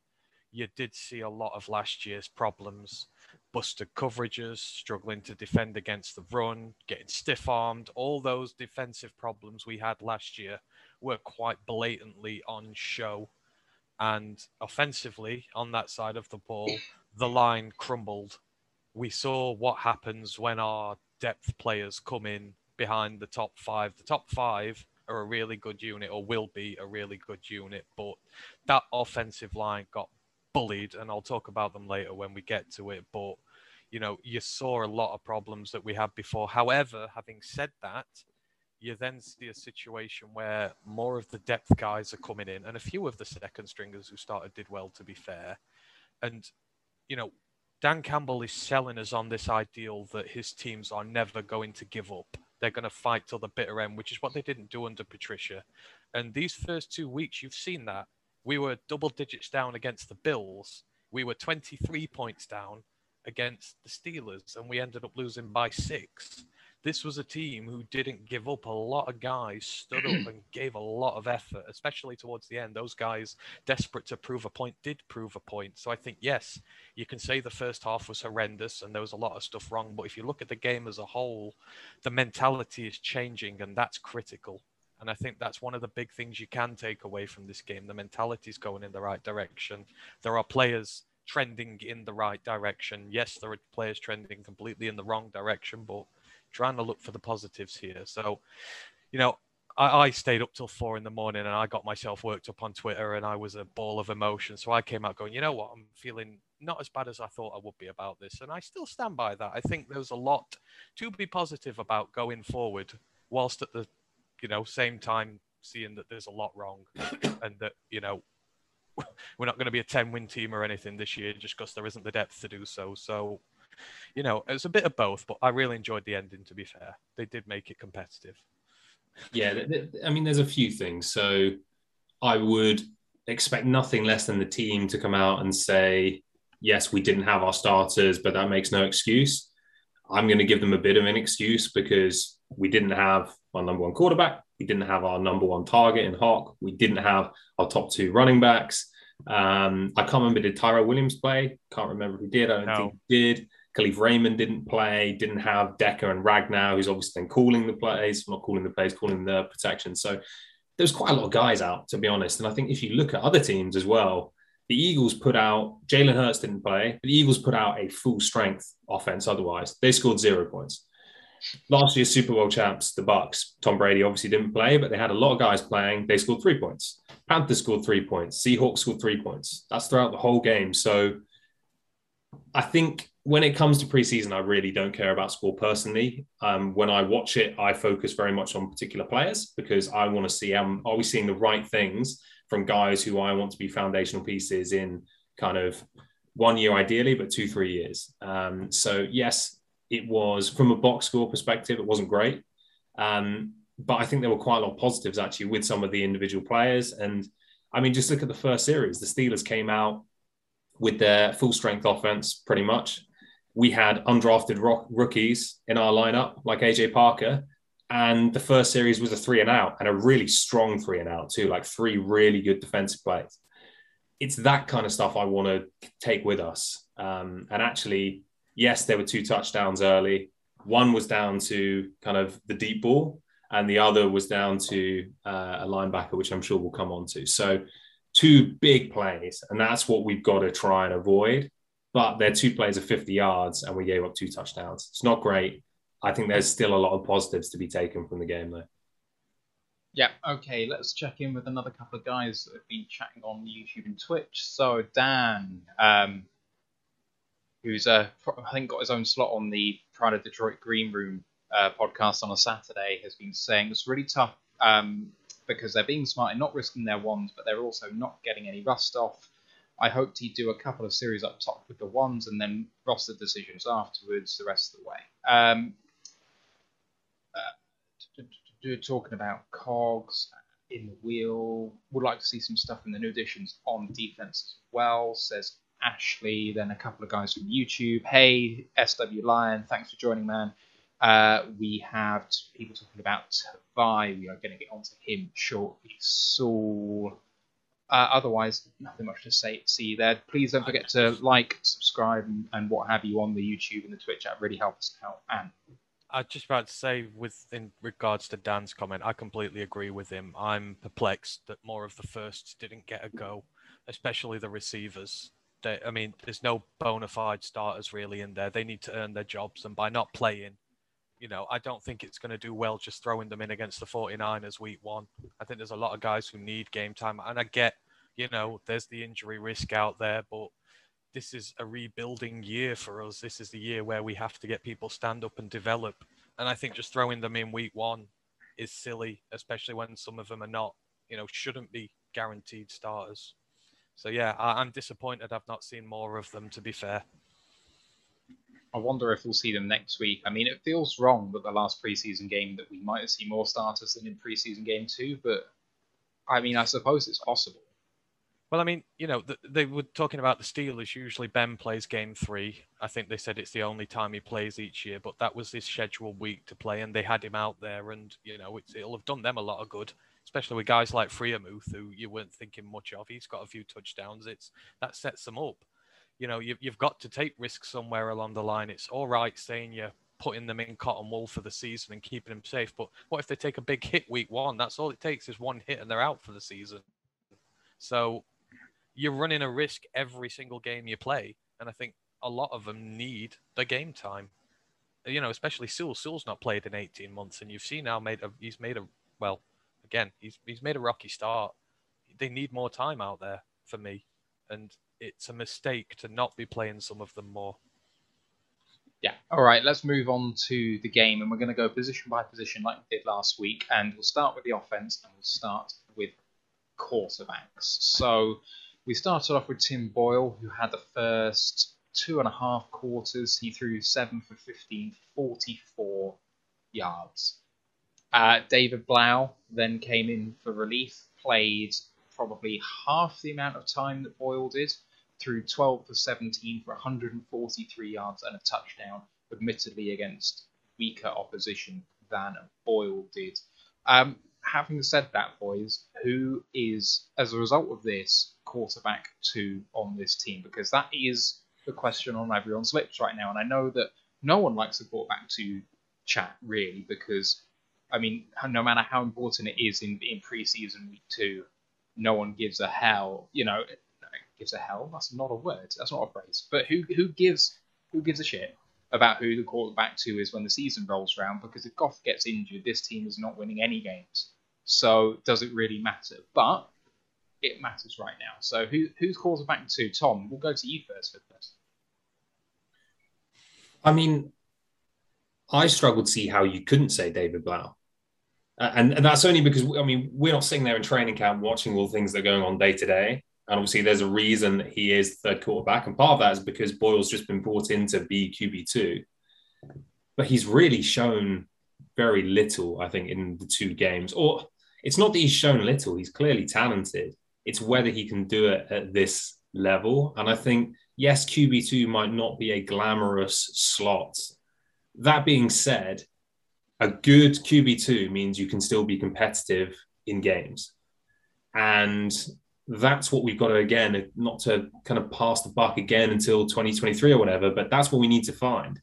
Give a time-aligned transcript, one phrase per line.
[0.52, 3.08] you did see a lot of last year's problems
[3.54, 7.90] busted coverages, struggling to defend against the run, getting stiff armed.
[7.96, 10.60] All those defensive problems we had last year
[11.00, 13.30] were quite blatantly on show.
[13.98, 16.70] And offensively, on that side of the ball,
[17.18, 18.40] the line crumbled.
[18.94, 23.96] We saw what happens when our depth players come in behind the top five.
[23.98, 27.86] The top five are a really good unit, or will be a really good unit,
[27.96, 28.14] but
[28.66, 30.10] that offensive line got
[30.54, 33.06] bullied, and I'll talk about them later when we get to it.
[33.14, 33.36] But
[33.92, 36.50] you know, you saw a lot of problems that we had before.
[36.50, 38.08] However, having said that,
[38.80, 42.76] you then see a situation where more of the depth guys are coming in, and
[42.76, 45.60] a few of the second stringers who started did well, to be fair.
[46.22, 46.50] And
[47.08, 47.32] you know,
[47.82, 51.86] Dan Campbell is selling us on this ideal that his teams are never going to
[51.86, 52.38] give up.
[52.60, 55.04] They're going to fight till the bitter end, which is what they didn't do under
[55.04, 55.64] Patricia.
[56.14, 58.06] And these first two weeks, you've seen that.
[58.44, 60.84] We were double digits down against the Bills.
[61.12, 62.84] We were 23 points down
[63.28, 66.46] against the Steelers, and we ended up losing by six.
[66.86, 68.68] This was a team who didn't give up.
[68.68, 72.60] A lot of guys stood up and gave a lot of effort, especially towards the
[72.60, 72.76] end.
[72.76, 75.80] Those guys, desperate to prove a point, did prove a point.
[75.80, 76.62] So I think, yes,
[76.96, 79.72] you can say the first half was horrendous and there was a lot of stuff
[79.72, 79.94] wrong.
[79.98, 81.56] But if you look at the game as a whole,
[82.04, 84.62] the mentality is changing, and that's critical.
[85.02, 87.64] And I think that's one of the big things you can take away from this
[87.64, 87.88] game.
[87.88, 89.86] The mentality is going in the right direction.
[90.22, 93.08] There are players trending in the right direction.
[93.10, 96.06] Yes, there are players trending completely in the wrong direction, but
[96.56, 98.02] trying to look for the positives here.
[98.06, 98.40] So,
[99.12, 99.38] you know,
[99.78, 102.64] I, I, stayed up till four in the morning and I got myself worked up
[102.64, 104.56] on Twitter and I was a ball of emotion.
[104.56, 107.28] So I came out going, you know what, I'm feeling not as bad as I
[107.28, 108.40] thought I would be about this.
[108.42, 109.52] And I still stand by that.
[109.54, 110.56] I think there's a lot
[110.96, 112.94] to be positive about going forward,
[113.30, 113.86] whilst at the
[114.42, 116.82] you know, same time seeing that there's a lot wrong
[117.42, 118.22] and that, you know,
[119.38, 121.74] we're not going to be a 10 win team or anything this year just because
[121.74, 122.94] there isn't the depth to do so.
[122.96, 123.40] So,
[124.16, 126.66] you know, it's a bit of both, but I really enjoyed the ending, to be
[126.66, 126.98] fair.
[127.18, 128.36] They did make it competitive.
[129.32, 129.54] Yeah,
[130.04, 131.12] I mean, there's a few things.
[131.12, 131.52] So
[132.22, 132.82] I would
[133.28, 136.22] expect nothing less than the team to come out and say,
[136.62, 139.50] yes, we didn't have our starters, but that makes no excuse.
[140.10, 143.64] I'm going to give them a bit of an excuse because we didn't have our
[143.64, 144.44] number one quarterback.
[144.60, 146.56] We didn't have our number one target in Hawk.
[146.62, 148.90] We didn't have our top two running backs.
[149.28, 151.58] Um, I can't remember, did Tyrell Williams play?
[151.72, 152.52] Can't remember who did.
[152.52, 152.76] I don't no.
[152.76, 153.48] think he did.
[153.78, 158.28] Kalif Raymond didn't play, didn't have Decker and Ragnow, who's obviously then calling the plays,
[158.28, 159.96] not calling the plays, calling the protection.
[159.96, 160.20] So
[160.78, 162.40] there's quite a lot of guys out, to be honest.
[162.40, 164.34] And I think if you look at other teams as well,
[164.70, 168.74] the Eagles put out, Jalen Hurts didn't play, the Eagles put out a full strength
[168.90, 169.76] offense otherwise.
[169.82, 170.86] They scored zero points
[171.70, 175.12] last year's Super Bowl champs, the Bucs, Tom Brady obviously didn't play, but they had
[175.12, 176.08] a lot of guys playing.
[176.08, 177.02] They scored three points.
[177.28, 178.44] Panthers scored three points.
[178.44, 179.66] Seahawks scored three points.
[179.70, 180.74] That's throughout the whole game.
[180.74, 181.22] So
[182.54, 186.28] I think when it comes to preseason, I really don't care about score personally.
[186.44, 190.30] Um, when I watch it, I focus very much on particular players because I want
[190.30, 193.58] to see um, are we seeing the right things from guys who I want to
[193.58, 195.02] be foundational pieces in
[195.40, 195.84] kind of
[196.36, 198.14] one year ideally, but two, three years.
[198.22, 199.58] Um, so yes,
[199.90, 202.44] it was from a box score perspective, it wasn't great.
[202.96, 205.90] Um, but I think there were quite a lot of positives actually with some of
[205.90, 206.94] the individual players.
[206.94, 207.28] And
[207.74, 209.00] I mean, just look at the first series.
[209.00, 210.04] The Steelers came out
[210.78, 213.02] with their full strength offense, pretty much.
[213.56, 217.46] We had undrafted rock, rookies in our lineup, like AJ Parker.
[217.90, 221.10] And the first series was a three and out, and a really strong three and
[221.10, 223.38] out, too, like three really good defensive plays.
[224.20, 226.86] It's that kind of stuff I want to take with us.
[226.98, 228.24] Um, and actually,
[228.56, 230.32] yes, there were two touchdowns early.
[230.64, 235.08] One was down to kind of the deep ball, and the other was down to
[235.26, 237.26] uh, a linebacker, which I'm sure we'll come on to.
[237.26, 237.64] So,
[238.14, 241.52] two big plays, and that's what we've got to try and avoid.
[241.96, 244.90] But they're two plays of 50 yards, and we gave up two touchdowns.
[244.92, 245.64] It's not great.
[246.04, 248.66] I think there's still a lot of positives to be taken from the game, though.
[249.94, 253.48] Yeah, okay, let's check in with another couple of guys that have been chatting on
[253.48, 254.44] YouTube and Twitch.
[254.44, 256.24] So, Dan, um,
[257.64, 258.08] who's uh,
[258.46, 261.24] I think got his own slot on the Pride of Detroit Green Room
[261.56, 265.14] uh, podcast on a Saturday, has been saying it's really tough um,
[265.48, 268.64] because they're being smart and not risking their wands, but they're also not getting any
[268.64, 269.30] rust off.
[269.80, 272.68] I hoped he'd do a couple of series up top with the ones and then
[272.88, 274.98] roster decisions afterwards the rest of the way.
[275.28, 275.74] Um,
[277.36, 280.30] uh, talking about cogs
[280.72, 284.56] in the wheel, would like to see some stuff in the new additions on defense
[284.58, 288.04] as well, says Ashley, then a couple of guys from YouTube.
[288.06, 290.54] Hey, SW Lion, thanks for joining, man.
[291.02, 293.24] Uh, we have people talking about
[293.78, 294.20] Tavai.
[294.20, 295.92] We are going to get onto him shortly.
[296.00, 297.20] Saul.
[297.90, 299.62] Uh, otherwise, nothing much to say.
[299.68, 300.20] See you there.
[300.30, 303.94] Please don't forget to like, subscribe, and, and what have you on the YouTube and
[303.94, 304.24] the Twitch.
[304.24, 305.22] That really helps out.
[305.30, 305.52] And
[306.10, 310.10] I just about to say, with in regards to Dan's comment, I completely agree with
[310.10, 310.34] him.
[310.38, 313.44] I'm perplexed that more of the firsts didn't get a go,
[313.88, 315.32] especially the receivers.
[315.62, 318.50] They, I mean, there's no bona fide starters really in there.
[318.50, 320.58] They need to earn their jobs, and by not playing,
[321.20, 323.80] you know, I don't think it's going to do well just throwing them in against
[323.80, 325.08] the 49ers week one.
[325.40, 327.74] I think there's a lot of guys who need game time, and I get,
[328.18, 330.48] you know, there's the injury risk out there, but
[331.14, 333.20] this is a rebuilding year for us.
[333.20, 335.96] This is the year where we have to get people stand up and develop.
[336.38, 338.08] And I think just throwing them in week one
[338.58, 340.76] is silly, especially when some of them are not,
[341.10, 343.34] you know, shouldn't be guaranteed starters.
[343.96, 346.50] So yeah, I, am disappointed I've not seen more of them.
[346.50, 347.04] To be fair,
[348.76, 350.22] I wonder if we'll see them next week.
[350.26, 353.46] I mean, it feels wrong that the last preseason game that we might see more
[353.46, 355.46] starters than in preseason game two, but
[356.28, 357.62] I mean, I suppose it's possible.
[358.52, 360.94] Well, I mean, you know, they were talking about the Steelers.
[360.94, 362.66] Usually, Ben plays game three.
[362.82, 365.52] I think they said it's the only time he plays each year, but that was
[365.52, 368.98] his scheduled week to play, and they had him out there, and you know, it'll
[368.98, 369.94] have done them a lot of good
[370.26, 373.08] especially with guys like Freiermuth, who you weren't thinking much of.
[373.08, 374.26] He's got a few touchdowns.
[374.26, 375.58] It's that sets them up.
[376.20, 378.70] You know, you've, you've got to take risks somewhere along the line.
[378.70, 382.32] It's all right saying you're putting them in cotton wool for the season and keeping
[382.32, 384.58] them safe, but what if they take a big hit week one?
[384.58, 386.80] That's all it takes is one hit and they're out for the season.
[387.80, 388.24] So
[388.96, 392.66] you're running a risk every single game you play, and I think a lot of
[392.66, 394.30] them need the game time.
[395.06, 395.94] You know, especially Sewell.
[395.94, 398.88] Sewell's not played in 18 months, and you've seen now made a he's made a
[399.20, 399.42] well
[399.84, 401.54] again, he's he's made a rocky start.
[402.18, 404.06] They need more time out there for me,
[404.50, 407.58] and it's a mistake to not be playing some of them more.
[409.02, 409.14] Yeah.
[409.30, 409.64] All right.
[409.64, 412.78] Let's move on to the game, and we're going to go position by position like
[412.78, 416.10] we did last week, and we'll start with the offense, and we'll start with
[416.80, 417.62] quarterbacks.
[417.62, 418.40] So
[418.86, 423.38] we started off with Tim Boyle, who had the first two and a half quarters.
[423.38, 426.16] He threw seven for 15, 44
[426.72, 427.40] yards.
[428.12, 431.74] Uh, David Blough then came in for relief, played
[432.16, 434.72] probably half the amount of time that Boyle did,
[435.22, 439.02] threw 12 for 17 for 143 yards and a touchdown,
[439.32, 440.46] admittedly against
[440.78, 443.38] weaker opposition than Boyle did.
[443.86, 449.98] Um, having said that, boys, who is, as a result of this, quarterback two on
[449.98, 450.42] this team?
[450.44, 453.30] Because that is the question on everyone's lips right now.
[453.30, 453.90] And I know that
[454.22, 455.62] no one likes the quarterback two
[456.06, 457.42] chat, really, because
[457.92, 461.44] I mean, no matter how important it is in, in preseason week two,
[461.96, 463.30] no one gives a hell.
[463.32, 463.62] You know,
[464.38, 464.90] gives a hell.
[464.92, 465.74] That's not a word.
[465.78, 466.48] That's not a phrase.
[466.52, 467.60] But who who gives
[467.92, 468.56] who gives a shit
[468.92, 471.42] about who the quarterback to is when the season rolls around?
[471.42, 474.32] Because if Goff gets injured, this team is not winning any games.
[474.66, 476.18] So does it really matter?
[476.34, 476.70] But
[477.42, 478.34] it matters right now.
[478.40, 479.90] So who who's quarterback to?
[479.90, 481.54] Tom, we'll go to you first for this.
[483.84, 484.32] I mean,
[485.52, 487.48] I struggle to see how you couldn't say David.
[487.48, 487.72] Uh,
[488.58, 491.76] and, and that's only because, I mean, we're not sitting there in training camp watching
[491.76, 493.24] all the things that are going on day to day.
[493.48, 495.86] And obviously, there's a reason that he is third quarterback.
[495.86, 499.04] And part of that is because Boyle's just been brought in to be QB2.
[500.18, 501.48] But he's really shown
[501.98, 504.14] very little, I think, in the two games.
[504.14, 504.48] Or
[504.84, 507.16] it's not that he's shown little, he's clearly talented.
[507.46, 510.14] It's whether he can do it at this level.
[510.18, 514.18] And I think, yes, QB2 might not be a glamorous slot.
[514.96, 516.04] That being said,
[516.80, 519.76] a good QB2 means you can still be competitive
[520.08, 520.74] in games.
[521.54, 522.12] And
[522.68, 526.46] that's what we've got to, again, not to kind of pass the buck again until
[526.46, 528.80] 2023 or whatever, but that's what we need to find.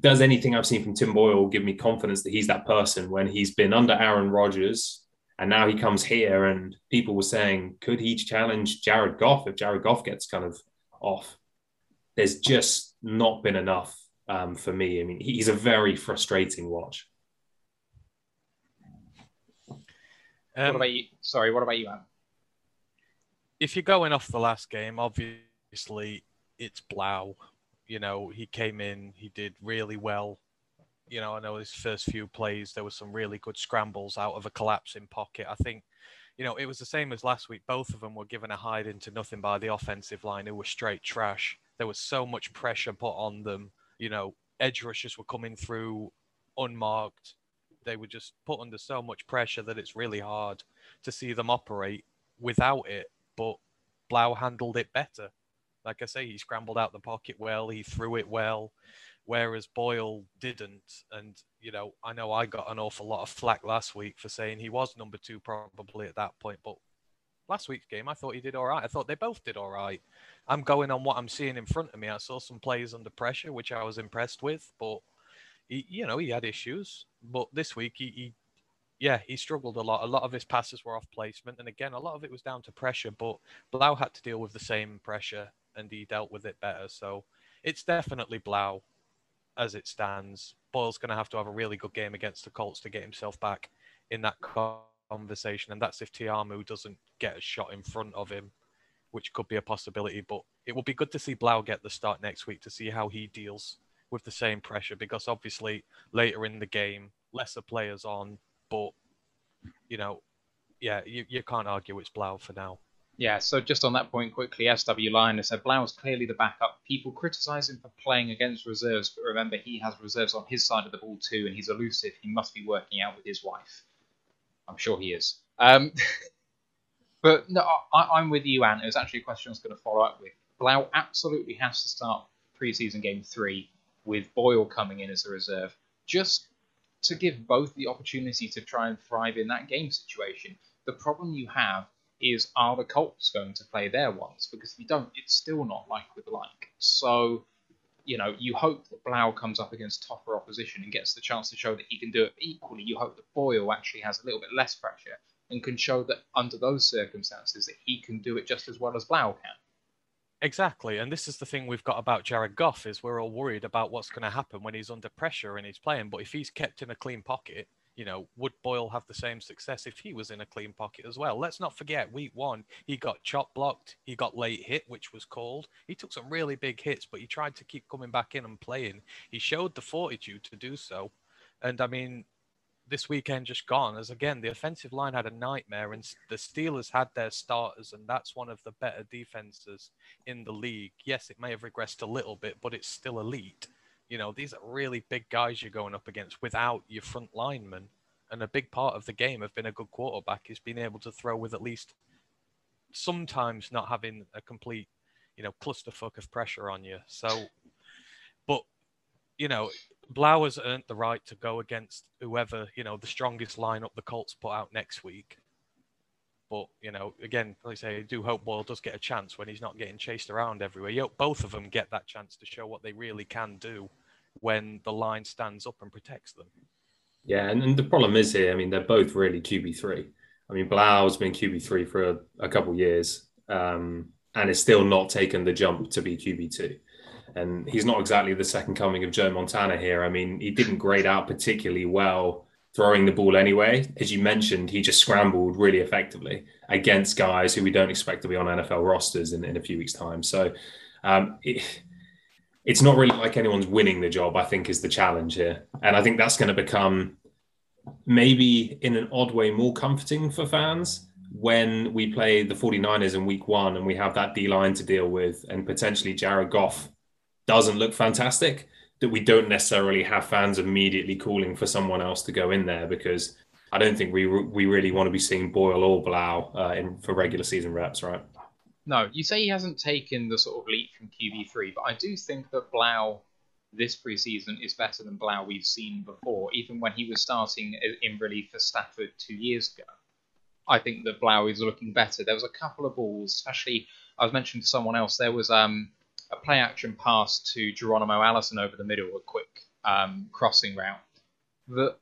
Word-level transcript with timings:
Does 0.00 0.20
anything 0.20 0.54
I've 0.54 0.66
seen 0.66 0.84
from 0.84 0.94
Tim 0.94 1.12
Boyle 1.12 1.48
give 1.48 1.64
me 1.64 1.74
confidence 1.74 2.22
that 2.22 2.30
he's 2.30 2.46
that 2.46 2.66
person 2.66 3.10
when 3.10 3.26
he's 3.26 3.54
been 3.54 3.72
under 3.72 3.94
Aaron 3.94 4.30
Rodgers 4.30 5.04
and 5.40 5.48
now 5.48 5.66
he 5.66 5.74
comes 5.74 6.04
here 6.04 6.44
and 6.44 6.76
people 6.90 7.16
were 7.16 7.22
saying, 7.22 7.76
could 7.80 7.98
he 7.98 8.14
challenge 8.14 8.82
Jared 8.82 9.18
Goff 9.18 9.48
if 9.48 9.56
Jared 9.56 9.82
Goff 9.82 10.04
gets 10.04 10.26
kind 10.26 10.44
of 10.44 10.60
off? 11.00 11.38
There's 12.14 12.40
just 12.40 12.94
not 13.02 13.42
been 13.42 13.56
enough 13.56 13.98
um, 14.28 14.54
for 14.54 14.70
me. 14.70 15.00
I 15.00 15.04
mean, 15.04 15.18
he's 15.18 15.48
a 15.48 15.54
very 15.54 15.96
frustrating 15.96 16.68
watch. 16.68 17.08
Um, 20.56 20.66
what 20.66 20.76
about 20.76 20.90
you? 20.90 21.04
Sorry, 21.22 21.52
what 21.54 21.62
about 21.62 21.78
you, 21.78 21.88
Anne? 21.88 22.00
If 23.60 23.76
you're 23.76 23.82
going 23.82 24.12
off 24.12 24.26
the 24.28 24.40
last 24.40 24.70
game, 24.70 24.98
obviously 24.98 26.24
it's 26.58 26.80
Blough. 26.80 27.36
You 27.86 27.98
know, 27.98 28.28
he 28.28 28.46
came 28.46 28.80
in, 28.80 29.12
he 29.16 29.30
did 29.34 29.54
really 29.62 29.96
well 29.96 30.38
you 31.10 31.20
know, 31.20 31.34
I 31.34 31.40
know 31.40 31.56
his 31.56 31.72
first 31.72 32.04
few 32.04 32.28
plays, 32.28 32.72
there 32.72 32.84
were 32.84 32.90
some 32.90 33.12
really 33.12 33.38
good 33.38 33.56
scrambles 33.56 34.16
out 34.16 34.34
of 34.34 34.46
a 34.46 34.50
collapsing 34.50 35.08
pocket. 35.08 35.46
I 35.50 35.56
think, 35.56 35.82
you 36.38 36.44
know, 36.44 36.54
it 36.54 36.66
was 36.66 36.78
the 36.78 36.86
same 36.86 37.12
as 37.12 37.24
last 37.24 37.48
week. 37.48 37.62
Both 37.66 37.92
of 37.92 38.00
them 38.00 38.14
were 38.14 38.24
given 38.24 38.52
a 38.52 38.56
hide 38.56 38.86
into 38.86 39.10
nothing 39.10 39.40
by 39.40 39.58
the 39.58 39.74
offensive 39.74 40.22
line, 40.22 40.46
who 40.46 40.54
were 40.54 40.64
straight 40.64 41.02
trash. 41.02 41.58
There 41.78 41.88
was 41.88 41.98
so 41.98 42.24
much 42.24 42.52
pressure 42.52 42.92
put 42.92 43.10
on 43.10 43.42
them. 43.42 43.72
You 43.98 44.08
know, 44.08 44.34
edge 44.60 44.84
rushers 44.84 45.18
were 45.18 45.24
coming 45.24 45.56
through 45.56 46.12
unmarked. 46.56 47.34
They 47.84 47.96
were 47.96 48.06
just 48.06 48.32
put 48.46 48.60
under 48.60 48.78
so 48.78 49.02
much 49.02 49.26
pressure 49.26 49.62
that 49.62 49.78
it's 49.78 49.96
really 49.96 50.20
hard 50.20 50.62
to 51.02 51.10
see 51.10 51.32
them 51.32 51.50
operate 51.50 52.04
without 52.38 52.88
it. 52.88 53.10
But 53.40 53.56
Blough 54.10 54.34
handled 54.34 54.76
it 54.76 54.92
better. 54.92 55.30
Like 55.84 56.02
I 56.02 56.04
say, 56.04 56.26
he 56.26 56.36
scrambled 56.36 56.76
out 56.76 56.92
the 56.92 56.98
pocket 56.98 57.36
well, 57.38 57.68
he 57.70 57.82
threw 57.82 58.16
it 58.16 58.28
well 58.28 58.72
whereas 59.30 59.68
Boyle 59.68 60.24
didn't. 60.40 61.04
And, 61.12 61.36
you 61.60 61.70
know, 61.70 61.94
I 62.02 62.12
know 62.12 62.32
I 62.32 62.46
got 62.46 62.68
an 62.68 62.80
awful 62.80 63.06
lot 63.06 63.22
of 63.22 63.28
flack 63.28 63.62
last 63.62 63.94
week 63.94 64.16
for 64.18 64.28
saying 64.28 64.58
he 64.58 64.70
was 64.70 64.96
number 64.96 65.18
two 65.18 65.38
probably 65.38 66.08
at 66.08 66.16
that 66.16 66.36
point, 66.40 66.58
but 66.64 66.74
last 67.48 67.68
week's 67.68 67.86
game, 67.86 68.08
I 68.08 68.14
thought 68.14 68.34
he 68.34 68.40
did 68.40 68.56
all 68.56 68.66
right. 68.66 68.82
I 68.82 68.88
thought 68.88 69.06
they 69.06 69.14
both 69.14 69.44
did 69.44 69.56
all 69.56 69.70
right. 69.70 70.02
I'm 70.48 70.62
going 70.62 70.90
on 70.90 71.04
what 71.04 71.16
I'm 71.16 71.28
seeing 71.28 71.56
in 71.56 71.66
front 71.66 71.90
of 71.92 72.00
me. 72.00 72.08
I 72.08 72.18
saw 72.18 72.40
some 72.40 72.58
plays 72.58 72.92
under 72.92 73.10
pressure, 73.10 73.52
which 73.52 73.70
I 73.70 73.84
was 73.84 73.98
impressed 73.98 74.42
with, 74.42 74.68
but 74.80 74.98
he, 75.68 75.86
you 75.88 76.06
know, 76.08 76.18
he 76.18 76.30
had 76.30 76.44
issues. 76.44 77.06
But 77.22 77.46
this 77.52 77.76
week, 77.76 77.92
he, 77.96 78.06
he, 78.06 78.34
yeah, 79.00 79.20
he 79.26 79.36
struggled 79.36 79.76
a 79.76 79.82
lot. 79.82 80.04
A 80.04 80.06
lot 80.06 80.22
of 80.22 80.32
his 80.32 80.44
passes 80.44 80.84
were 80.84 80.94
off 80.94 81.10
placement, 81.10 81.58
and 81.58 81.66
again, 81.66 81.94
a 81.94 81.98
lot 81.98 82.14
of 82.14 82.22
it 82.22 82.30
was 82.30 82.42
down 82.42 82.60
to 82.62 82.72
pressure. 82.72 83.10
But 83.10 83.36
Blough 83.72 83.94
had 83.94 84.12
to 84.14 84.22
deal 84.22 84.38
with 84.38 84.52
the 84.52 84.60
same 84.60 85.00
pressure, 85.02 85.50
and 85.74 85.90
he 85.90 86.04
dealt 86.04 86.30
with 86.30 86.44
it 86.44 86.60
better. 86.60 86.86
So 86.88 87.24
it's 87.64 87.82
definitely 87.82 88.38
Blough 88.38 88.82
as 89.56 89.74
it 89.74 89.86
stands, 89.86 90.54
Boyle's 90.72 90.98
going 90.98 91.10
to 91.10 91.16
have 91.16 91.30
to 91.30 91.38
have 91.38 91.46
a 91.46 91.50
really 91.50 91.76
good 91.76 91.94
game 91.94 92.14
against 92.14 92.44
the 92.44 92.50
Colts 92.50 92.80
to 92.80 92.90
get 92.90 93.02
himself 93.02 93.40
back 93.40 93.70
in 94.10 94.22
that 94.22 94.36
conversation. 95.10 95.72
And 95.72 95.80
that's 95.80 96.02
if 96.02 96.12
Ta'amu 96.12 96.64
doesn't 96.64 96.98
get 97.18 97.38
a 97.38 97.40
shot 97.40 97.72
in 97.72 97.82
front 97.82 98.14
of 98.14 98.30
him, 98.30 98.52
which 99.10 99.32
could 99.32 99.48
be 99.48 99.56
a 99.56 99.62
possibility. 99.62 100.20
But 100.20 100.42
it 100.66 100.74
will 100.74 100.82
be 100.82 100.94
good 100.94 101.10
to 101.12 101.18
see 101.18 101.34
Blough 101.34 101.62
get 101.62 101.82
the 101.82 101.90
start 101.90 102.22
next 102.22 102.46
week 102.46 102.60
to 102.62 102.70
see 102.70 102.90
how 102.90 103.08
he 103.08 103.26
deals 103.28 103.78
with 104.10 104.24
the 104.24 104.30
same 104.30 104.60
pressure 104.60 104.96
because 104.96 105.28
obviously 105.28 105.84
later 106.12 106.44
in 106.44 106.58
the 106.58 106.66
game, 106.66 107.10
lesser 107.32 107.62
players 107.62 108.04
on, 108.04 108.38
but 108.70 108.90
you 109.88 109.98
know, 109.98 110.22
yeah, 110.80 111.00
you, 111.04 111.26
you 111.28 111.42
can't 111.42 111.68
argue 111.68 111.98
it's 111.98 112.08
Blough 112.08 112.38
for 112.38 112.52
now. 112.54 112.78
Yeah, 113.16 113.38
so 113.38 113.60
just 113.60 113.84
on 113.84 113.92
that 113.92 114.10
point 114.10 114.32
quickly, 114.32 114.74
SW 114.74 115.10
Lioness 115.12 115.48
said 115.48 115.62
Blough 115.62 115.82
is 115.82 115.92
clearly 115.92 116.24
the 116.24 116.32
backup. 116.32 116.80
People 116.88 117.12
criticise 117.12 117.68
him 117.68 117.78
for 117.82 117.90
playing 118.02 118.30
against 118.30 118.64
reserves, 118.64 119.10
but 119.10 119.24
remember 119.24 119.58
he 119.58 119.78
has 119.80 119.94
reserves 120.00 120.32
on 120.32 120.46
his 120.48 120.66
side 120.66 120.86
of 120.86 120.92
the 120.92 120.96
ball 120.96 121.18
too, 121.20 121.44
and 121.46 121.54
he's 121.54 121.68
elusive. 121.68 122.12
He 122.22 122.32
must 122.32 122.54
be 122.54 122.64
working 122.66 123.02
out 123.02 123.16
with 123.16 123.26
his 123.26 123.44
wife. 123.44 123.84
I'm 124.66 124.78
sure 124.78 124.98
he 124.98 125.12
is. 125.12 125.38
Um, 125.58 125.92
but 127.22 127.50
no, 127.50 127.62
I, 127.92 128.20
am 128.20 128.30
with 128.30 128.46
you, 128.46 128.64
Anne. 128.64 128.80
It 128.80 128.86
was 128.86 128.96
actually 128.96 129.20
a 129.20 129.24
question 129.24 129.50
I 129.50 129.52
was 129.52 129.58
going 129.58 129.76
to 129.76 129.82
follow 129.82 130.00
up 130.00 130.18
with. 130.22 130.32
Blough 130.58 130.88
absolutely 130.94 131.54
has 131.54 131.82
to 131.82 131.90
start 131.90 132.24
preseason 132.58 133.02
game 133.02 133.22
three 133.22 133.70
with 134.06 134.32
Boyle 134.34 134.64
coming 134.64 135.00
in 135.00 135.10
as 135.10 135.26
a 135.26 135.30
reserve, 135.30 135.76
just 136.06 136.46
to 137.02 137.14
give 137.14 137.46
both 137.46 137.74
the 137.74 137.86
opportunity 137.86 138.48
to 138.48 138.60
try 138.60 138.88
and 138.88 138.98
thrive 139.00 139.36
in 139.36 139.48
that 139.48 139.68
game 139.68 139.90
situation. 139.90 140.56
The 140.86 140.92
problem 140.92 141.34
you 141.34 141.48
have 141.48 141.86
is 142.20 142.50
are 142.56 142.76
the 142.76 142.84
Colts 142.84 143.30
going 143.32 143.54
to 143.54 143.64
play 143.64 143.88
their 143.88 144.10
ones? 144.10 144.48
Because 144.50 144.72
if 144.72 144.78
you 144.78 144.86
don't, 144.86 145.10
it's 145.14 145.34
still 145.34 145.64
not 145.64 145.86
like 145.88 146.14
with 146.16 146.26
like. 146.28 146.68
So, 146.78 147.46
you 148.04 148.18
know, 148.18 148.34
you 148.38 148.54
hope 148.54 148.88
that 148.88 149.02
Blough 149.04 149.32
comes 149.32 149.58
up 149.58 149.72
against 149.72 150.06
tougher 150.06 150.36
opposition 150.36 150.82
and 150.82 150.92
gets 150.92 151.14
the 151.14 151.20
chance 151.20 151.50
to 151.50 151.56
show 151.56 151.74
that 151.74 151.86
he 151.88 151.98
can 151.98 152.10
do 152.10 152.24
it. 152.24 152.34
Equally, 152.38 152.82
you 152.82 152.98
hope 152.98 153.16
that 153.16 153.32
Boyle 153.34 153.72
actually 153.72 154.02
has 154.02 154.20
a 154.20 154.26
little 154.26 154.40
bit 154.40 154.50
less 154.54 154.74
pressure 154.74 155.18
and 155.50 155.62
can 155.62 155.76
show 155.76 156.02
that 156.04 156.18
under 156.36 156.58
those 156.58 156.88
circumstances 156.88 157.66
that 157.66 157.76
he 157.84 158.02
can 158.02 158.20
do 158.20 158.36
it 158.36 158.46
just 158.46 158.68
as 158.68 158.78
well 158.78 158.96
as 158.96 159.04
Blough 159.06 159.32
can. 159.32 159.54
Exactly, 160.42 160.96
and 160.96 161.12
this 161.12 161.28
is 161.28 161.36
the 161.36 161.44
thing 161.44 161.66
we've 161.66 161.84
got 161.84 161.98
about 161.98 162.24
Jared 162.24 162.56
Goff 162.56 162.86
is 162.86 163.02
we're 163.02 163.20
all 163.22 163.30
worried 163.30 163.64
about 163.64 163.90
what's 163.90 164.08
going 164.08 164.22
to 164.22 164.30
happen 164.30 164.62
when 164.62 164.72
he's 164.72 164.88
under 164.90 165.10
pressure 165.10 165.56
and 165.58 165.66
he's 165.66 165.78
playing. 165.78 166.08
But 166.08 166.22
if 166.22 166.32
he's 166.32 166.48
kept 166.48 166.80
in 166.80 166.90
a 166.90 166.94
clean 166.94 167.20
pocket, 167.20 167.68
you 167.94 168.06
know, 168.06 168.26
would 168.38 168.52
Boyle 168.62 168.88
have 168.88 169.02
the 169.06 169.12
same 169.12 169.42
success 169.42 169.86
if 169.86 169.98
he 169.98 170.14
was 170.14 170.30
in 170.30 170.40
a 170.40 170.46
clean 170.46 170.72
pocket 170.72 171.04
as 171.06 171.18
well? 171.18 171.38
Let's 171.38 171.60
not 171.60 171.76
forget, 171.76 172.10
week 172.10 172.30
one, 172.32 172.64
he 172.86 172.96
got 172.96 173.22
chop 173.22 173.52
blocked, 173.52 173.96
he 174.04 174.16
got 174.16 174.34
late 174.36 174.62
hit, 174.64 174.84
which 174.88 175.12
was 175.12 175.26
called. 175.26 175.68
He 175.86 175.94
took 175.94 176.10
some 176.12 176.30
really 176.30 176.54
big 176.56 176.80
hits, 176.80 177.04
but 177.04 177.20
he 177.20 177.26
tried 177.26 177.54
to 177.56 177.64
keep 177.64 177.84
coming 177.90 178.10
back 178.10 178.34
in 178.34 178.46
and 178.46 178.58
playing. 178.58 179.02
He 179.30 179.38
showed 179.38 179.74
the 179.74 179.82
fortitude 179.82 180.44
to 180.44 180.56
do 180.56 180.74
so. 180.74 181.10
And 181.60 181.82
I 181.82 181.86
mean, 181.86 182.24
this 182.90 183.08
weekend 183.08 183.46
just 183.46 183.66
gone, 183.66 183.96
as 183.96 184.10
again, 184.10 184.40
the 184.40 184.50
offensive 184.50 184.92
line 184.92 185.14
had 185.14 185.26
a 185.26 185.30
nightmare, 185.30 185.92
and 185.92 186.04
the 186.28 186.36
Steelers 186.36 186.90
had 186.92 187.08
their 187.14 187.30
starters, 187.30 187.92
and 187.92 188.06
that's 188.06 188.36
one 188.36 188.48
of 188.48 188.62
the 188.64 188.72
better 188.72 189.04
defenses 189.10 189.90
in 190.26 190.44
the 190.44 190.52
league. 190.52 190.92
Yes, 191.04 191.30
it 191.30 191.40
may 191.40 191.50
have 191.50 191.62
regressed 191.62 192.02
a 192.02 192.06
little 192.06 192.36
bit, 192.36 192.56
but 192.60 192.74
it's 192.74 192.88
still 192.88 193.20
elite. 193.20 193.68
You 194.08 194.18
know, 194.18 194.32
these 194.32 194.52
are 194.52 194.60
really 194.62 195.04
big 195.08 195.28
guys 195.30 195.62
you're 195.62 195.70
going 195.70 195.94
up 195.94 196.08
against 196.08 196.42
without 196.42 196.82
your 196.88 197.02
front 197.02 197.30
linemen. 197.32 197.88
And 198.32 198.42
a 198.42 198.48
big 198.48 198.70
part 198.70 198.94
of 198.94 199.06
the 199.06 199.12
game 199.12 199.42
of 199.42 199.54
being 199.54 199.66
a 199.66 199.72
good 199.72 199.90
quarterback 199.90 200.46
is 200.48 200.58
being 200.58 200.78
able 200.78 201.00
to 201.00 201.12
throw 201.12 201.36
with 201.36 201.54
at 201.54 201.62
least 201.62 201.94
sometimes 202.92 203.70
not 203.72 203.88
having 203.88 204.26
a 204.34 204.40
complete, 204.40 204.88
you 205.36 205.42
know, 205.42 205.54
clusterfuck 205.62 206.18
of 206.18 206.30
pressure 206.30 206.70
on 206.70 206.84
you. 206.84 206.98
So, 207.06 207.46
you 209.40 209.48
know, 209.48 209.70
Blough 210.10 210.44
has 210.44 210.58
earned 210.62 210.84
the 210.86 210.94
right 210.94 211.24
to 211.26 211.34
go 211.36 211.60
against 211.60 212.04
whoever, 212.20 212.68
you 212.76 212.84
know, 212.84 212.98
the 212.98 213.06
strongest 213.06 213.56
lineup 213.56 213.94
the 213.96 214.02
Colts 214.02 214.34
put 214.34 214.52
out 214.52 214.68
next 214.72 215.02
week. 215.02 215.38
But 216.50 216.66
you 216.82 216.92
know, 216.92 217.14
again, 217.22 217.56
like 217.64 217.72
I 217.72 217.74
say, 217.74 217.96
I 217.96 218.02
do 218.02 218.22
hope 218.22 218.44
Boyle 218.44 218.64
does 218.64 218.80
get 218.80 218.94
a 218.94 218.98
chance 218.98 219.38
when 219.38 219.48
he's 219.48 219.62
not 219.62 219.78
getting 219.78 219.96
chased 219.96 220.28
around 220.28 220.62
everywhere. 220.62 220.90
You 220.90 221.02
hope 221.02 221.16
both 221.16 221.42
of 221.42 221.52
them 221.52 221.68
get 221.70 221.90
that 221.90 222.06
chance 222.06 222.36
to 222.36 222.46
show 222.46 222.66
what 222.66 222.82
they 222.82 222.92
really 222.92 223.24
can 223.24 223.56
do 223.58 223.88
when 224.40 224.80
the 224.84 224.92
line 224.92 225.24
stands 225.24 225.66
up 225.66 225.76
and 225.80 225.90
protects 225.90 226.32
them. 226.32 226.48
Yeah, 227.24 227.48
and, 227.48 227.62
and 227.62 227.76
the 227.76 227.84
problem 227.84 228.16
is 228.16 228.32
here. 228.32 228.52
I 228.52 228.56
mean, 228.56 228.68
they're 228.68 228.80
both 228.80 229.14
really 229.14 229.40
QB 229.40 229.78
three. 229.78 230.10
I 230.50 230.52
mean, 230.52 230.68
Blough's 230.68 231.16
been 231.16 231.32
QB 231.32 231.62
three 231.62 231.84
for 231.86 232.10
a, 232.10 232.18
a 232.40 232.48
couple 232.48 232.74
years, 232.74 233.28
um, 233.48 234.08
and 234.34 234.50
is 234.50 234.60
still 234.60 234.84
not 234.84 235.08
taken 235.08 235.44
the 235.44 235.52
jump 235.52 235.90
to 235.92 236.02
be 236.02 236.16
QB 236.16 236.54
two. 236.54 236.76
And 237.34 237.68
he's 237.68 237.84
not 237.84 238.00
exactly 238.00 238.34
the 238.34 238.44
second 238.44 238.74
coming 238.74 239.04
of 239.04 239.10
Joe 239.10 239.30
Montana 239.30 239.76
here. 239.76 240.04
I 240.04 240.08
mean, 240.08 240.40
he 240.40 240.50
didn't 240.50 240.78
grade 240.78 241.06
out 241.06 241.26
particularly 241.26 241.86
well 241.86 242.46
throwing 242.74 243.04
the 243.04 243.12
ball 243.12 243.36
anyway. 243.36 243.92
As 243.96 244.12
you 244.12 244.22
mentioned, 244.22 244.70
he 244.70 244.80
just 244.80 245.00
scrambled 245.00 245.56
really 245.56 245.78
effectively 245.78 246.44
against 246.68 247.16
guys 247.16 247.54
who 247.54 247.62
we 247.62 247.70
don't 247.70 247.90
expect 247.90 248.22
to 248.22 248.28
be 248.28 248.36
on 248.36 248.46
NFL 248.46 248.86
rosters 248.86 249.32
in, 249.32 249.44
in 249.44 249.56
a 249.56 249.60
few 249.60 249.78
weeks' 249.78 249.92
time. 249.92 250.22
So 250.22 250.52
um, 251.02 251.38
it, 251.42 251.82
it's 252.64 252.82
not 252.82 252.96
really 252.96 253.16
like 253.16 253.36
anyone's 253.36 253.66
winning 253.66 254.00
the 254.00 254.08
job, 254.08 254.36
I 254.36 254.44
think, 254.44 254.68
is 254.68 254.80
the 254.80 254.88
challenge 254.88 255.34
here. 255.34 255.66
And 255.82 255.96
I 255.96 256.02
think 256.02 256.18
that's 256.18 256.36
going 256.36 256.54
to 256.54 256.62
become 256.62 257.16
maybe 258.06 258.78
in 258.82 258.96
an 258.96 259.08
odd 259.12 259.32
way 259.32 259.50
more 259.50 259.72
comforting 259.72 260.30
for 260.30 260.46
fans 260.46 261.08
when 261.32 261.92
we 261.94 262.12
play 262.12 262.42
the 262.42 262.54
49ers 262.54 263.14
in 263.14 263.24
week 263.24 263.48
one 263.48 263.76
and 263.76 263.86
we 263.86 263.94
have 263.94 264.14
that 264.14 264.34
D 264.34 264.48
line 264.48 264.74
to 264.74 264.84
deal 264.84 265.08
with 265.08 265.44
and 265.48 265.64
potentially 265.64 266.12
Jared 266.12 266.50
Goff 266.50 266.88
doesn't 267.46 267.78
look 267.78 267.94
fantastic 267.94 268.68
that 269.00 269.08
we 269.08 269.20
don't 269.20 269.48
necessarily 269.48 270.02
have 270.02 270.26
fans 270.26 270.58
immediately 270.58 271.16
calling 271.16 271.56
for 271.56 271.66
someone 271.66 272.02
else 272.02 272.22
to 272.22 272.32
go 272.32 272.50
in 272.50 272.66
there 272.66 272.86
because 272.86 273.36
I 273.72 273.78
don't 273.78 273.96
think 273.96 274.12
we 274.12 274.26
we 274.26 274.66
really 274.66 274.90
want 274.90 275.06
to 275.06 275.10
be 275.10 275.18
seeing 275.18 275.52
Boyle 275.52 275.84
or 275.84 276.02
Blough 276.02 276.52
uh, 276.54 276.74
in 276.74 276.98
for 276.98 277.14
regular 277.14 277.44
season 277.44 277.72
reps, 277.72 278.02
right? 278.02 278.22
No, 278.86 279.08
you 279.12 279.22
say 279.22 279.42
he 279.42 279.48
hasn't 279.48 279.78
taken 279.78 280.28
the 280.28 280.38
sort 280.38 280.62
of 280.62 280.68
leap 280.68 280.90
from 280.98 281.08
QB3, 281.08 281.74
but 281.74 281.82
I 281.82 281.94
do 281.94 282.16
think 282.16 282.50
that 282.50 282.70
Blough 282.72 283.22
this 283.72 283.96
preseason 283.96 284.56
is 284.62 284.74
better 284.74 285.04
than 285.04 285.16
Blough 285.16 285.44
we've 285.44 285.64
seen 285.64 286.02
before, 286.04 286.50
even 286.52 286.80
when 286.80 286.92
he 286.92 287.08
was 287.08 287.22
starting 287.22 287.78
in 288.02 288.18
relief 288.18 288.50
for 288.50 288.58
Stafford 288.58 289.10
two 289.18 289.34
years 289.34 289.72
ago. 289.72 289.88
I 290.68 290.78
think 290.78 291.04
that 291.04 291.20
Blough 291.20 291.46
is 291.46 291.60
looking 291.60 291.92
better. 291.92 292.24
There 292.24 292.34
was 292.34 292.44
a 292.44 292.48
couple 292.48 292.86
of 292.86 292.96
balls, 292.96 293.34
especially 293.34 293.86
I 294.18 294.24
was 294.24 294.32
mentioning 294.32 294.62
to 294.62 294.68
someone 294.68 294.96
else. 294.96 295.16
There 295.16 295.32
was 295.32 295.50
um, 295.50 295.90
a 296.32 296.36
play 296.36 296.58
action 296.58 296.96
pass 296.98 297.40
to 297.54 297.72
Geronimo 297.72 298.22
Allison 298.22 298.58
over 298.58 298.76
the 298.76 298.84
middle, 298.84 299.08
a 299.16 299.20
quick 299.20 299.48
um, 299.84 300.28
crossing 300.32 300.76
route 300.76 301.00
that 301.68 301.96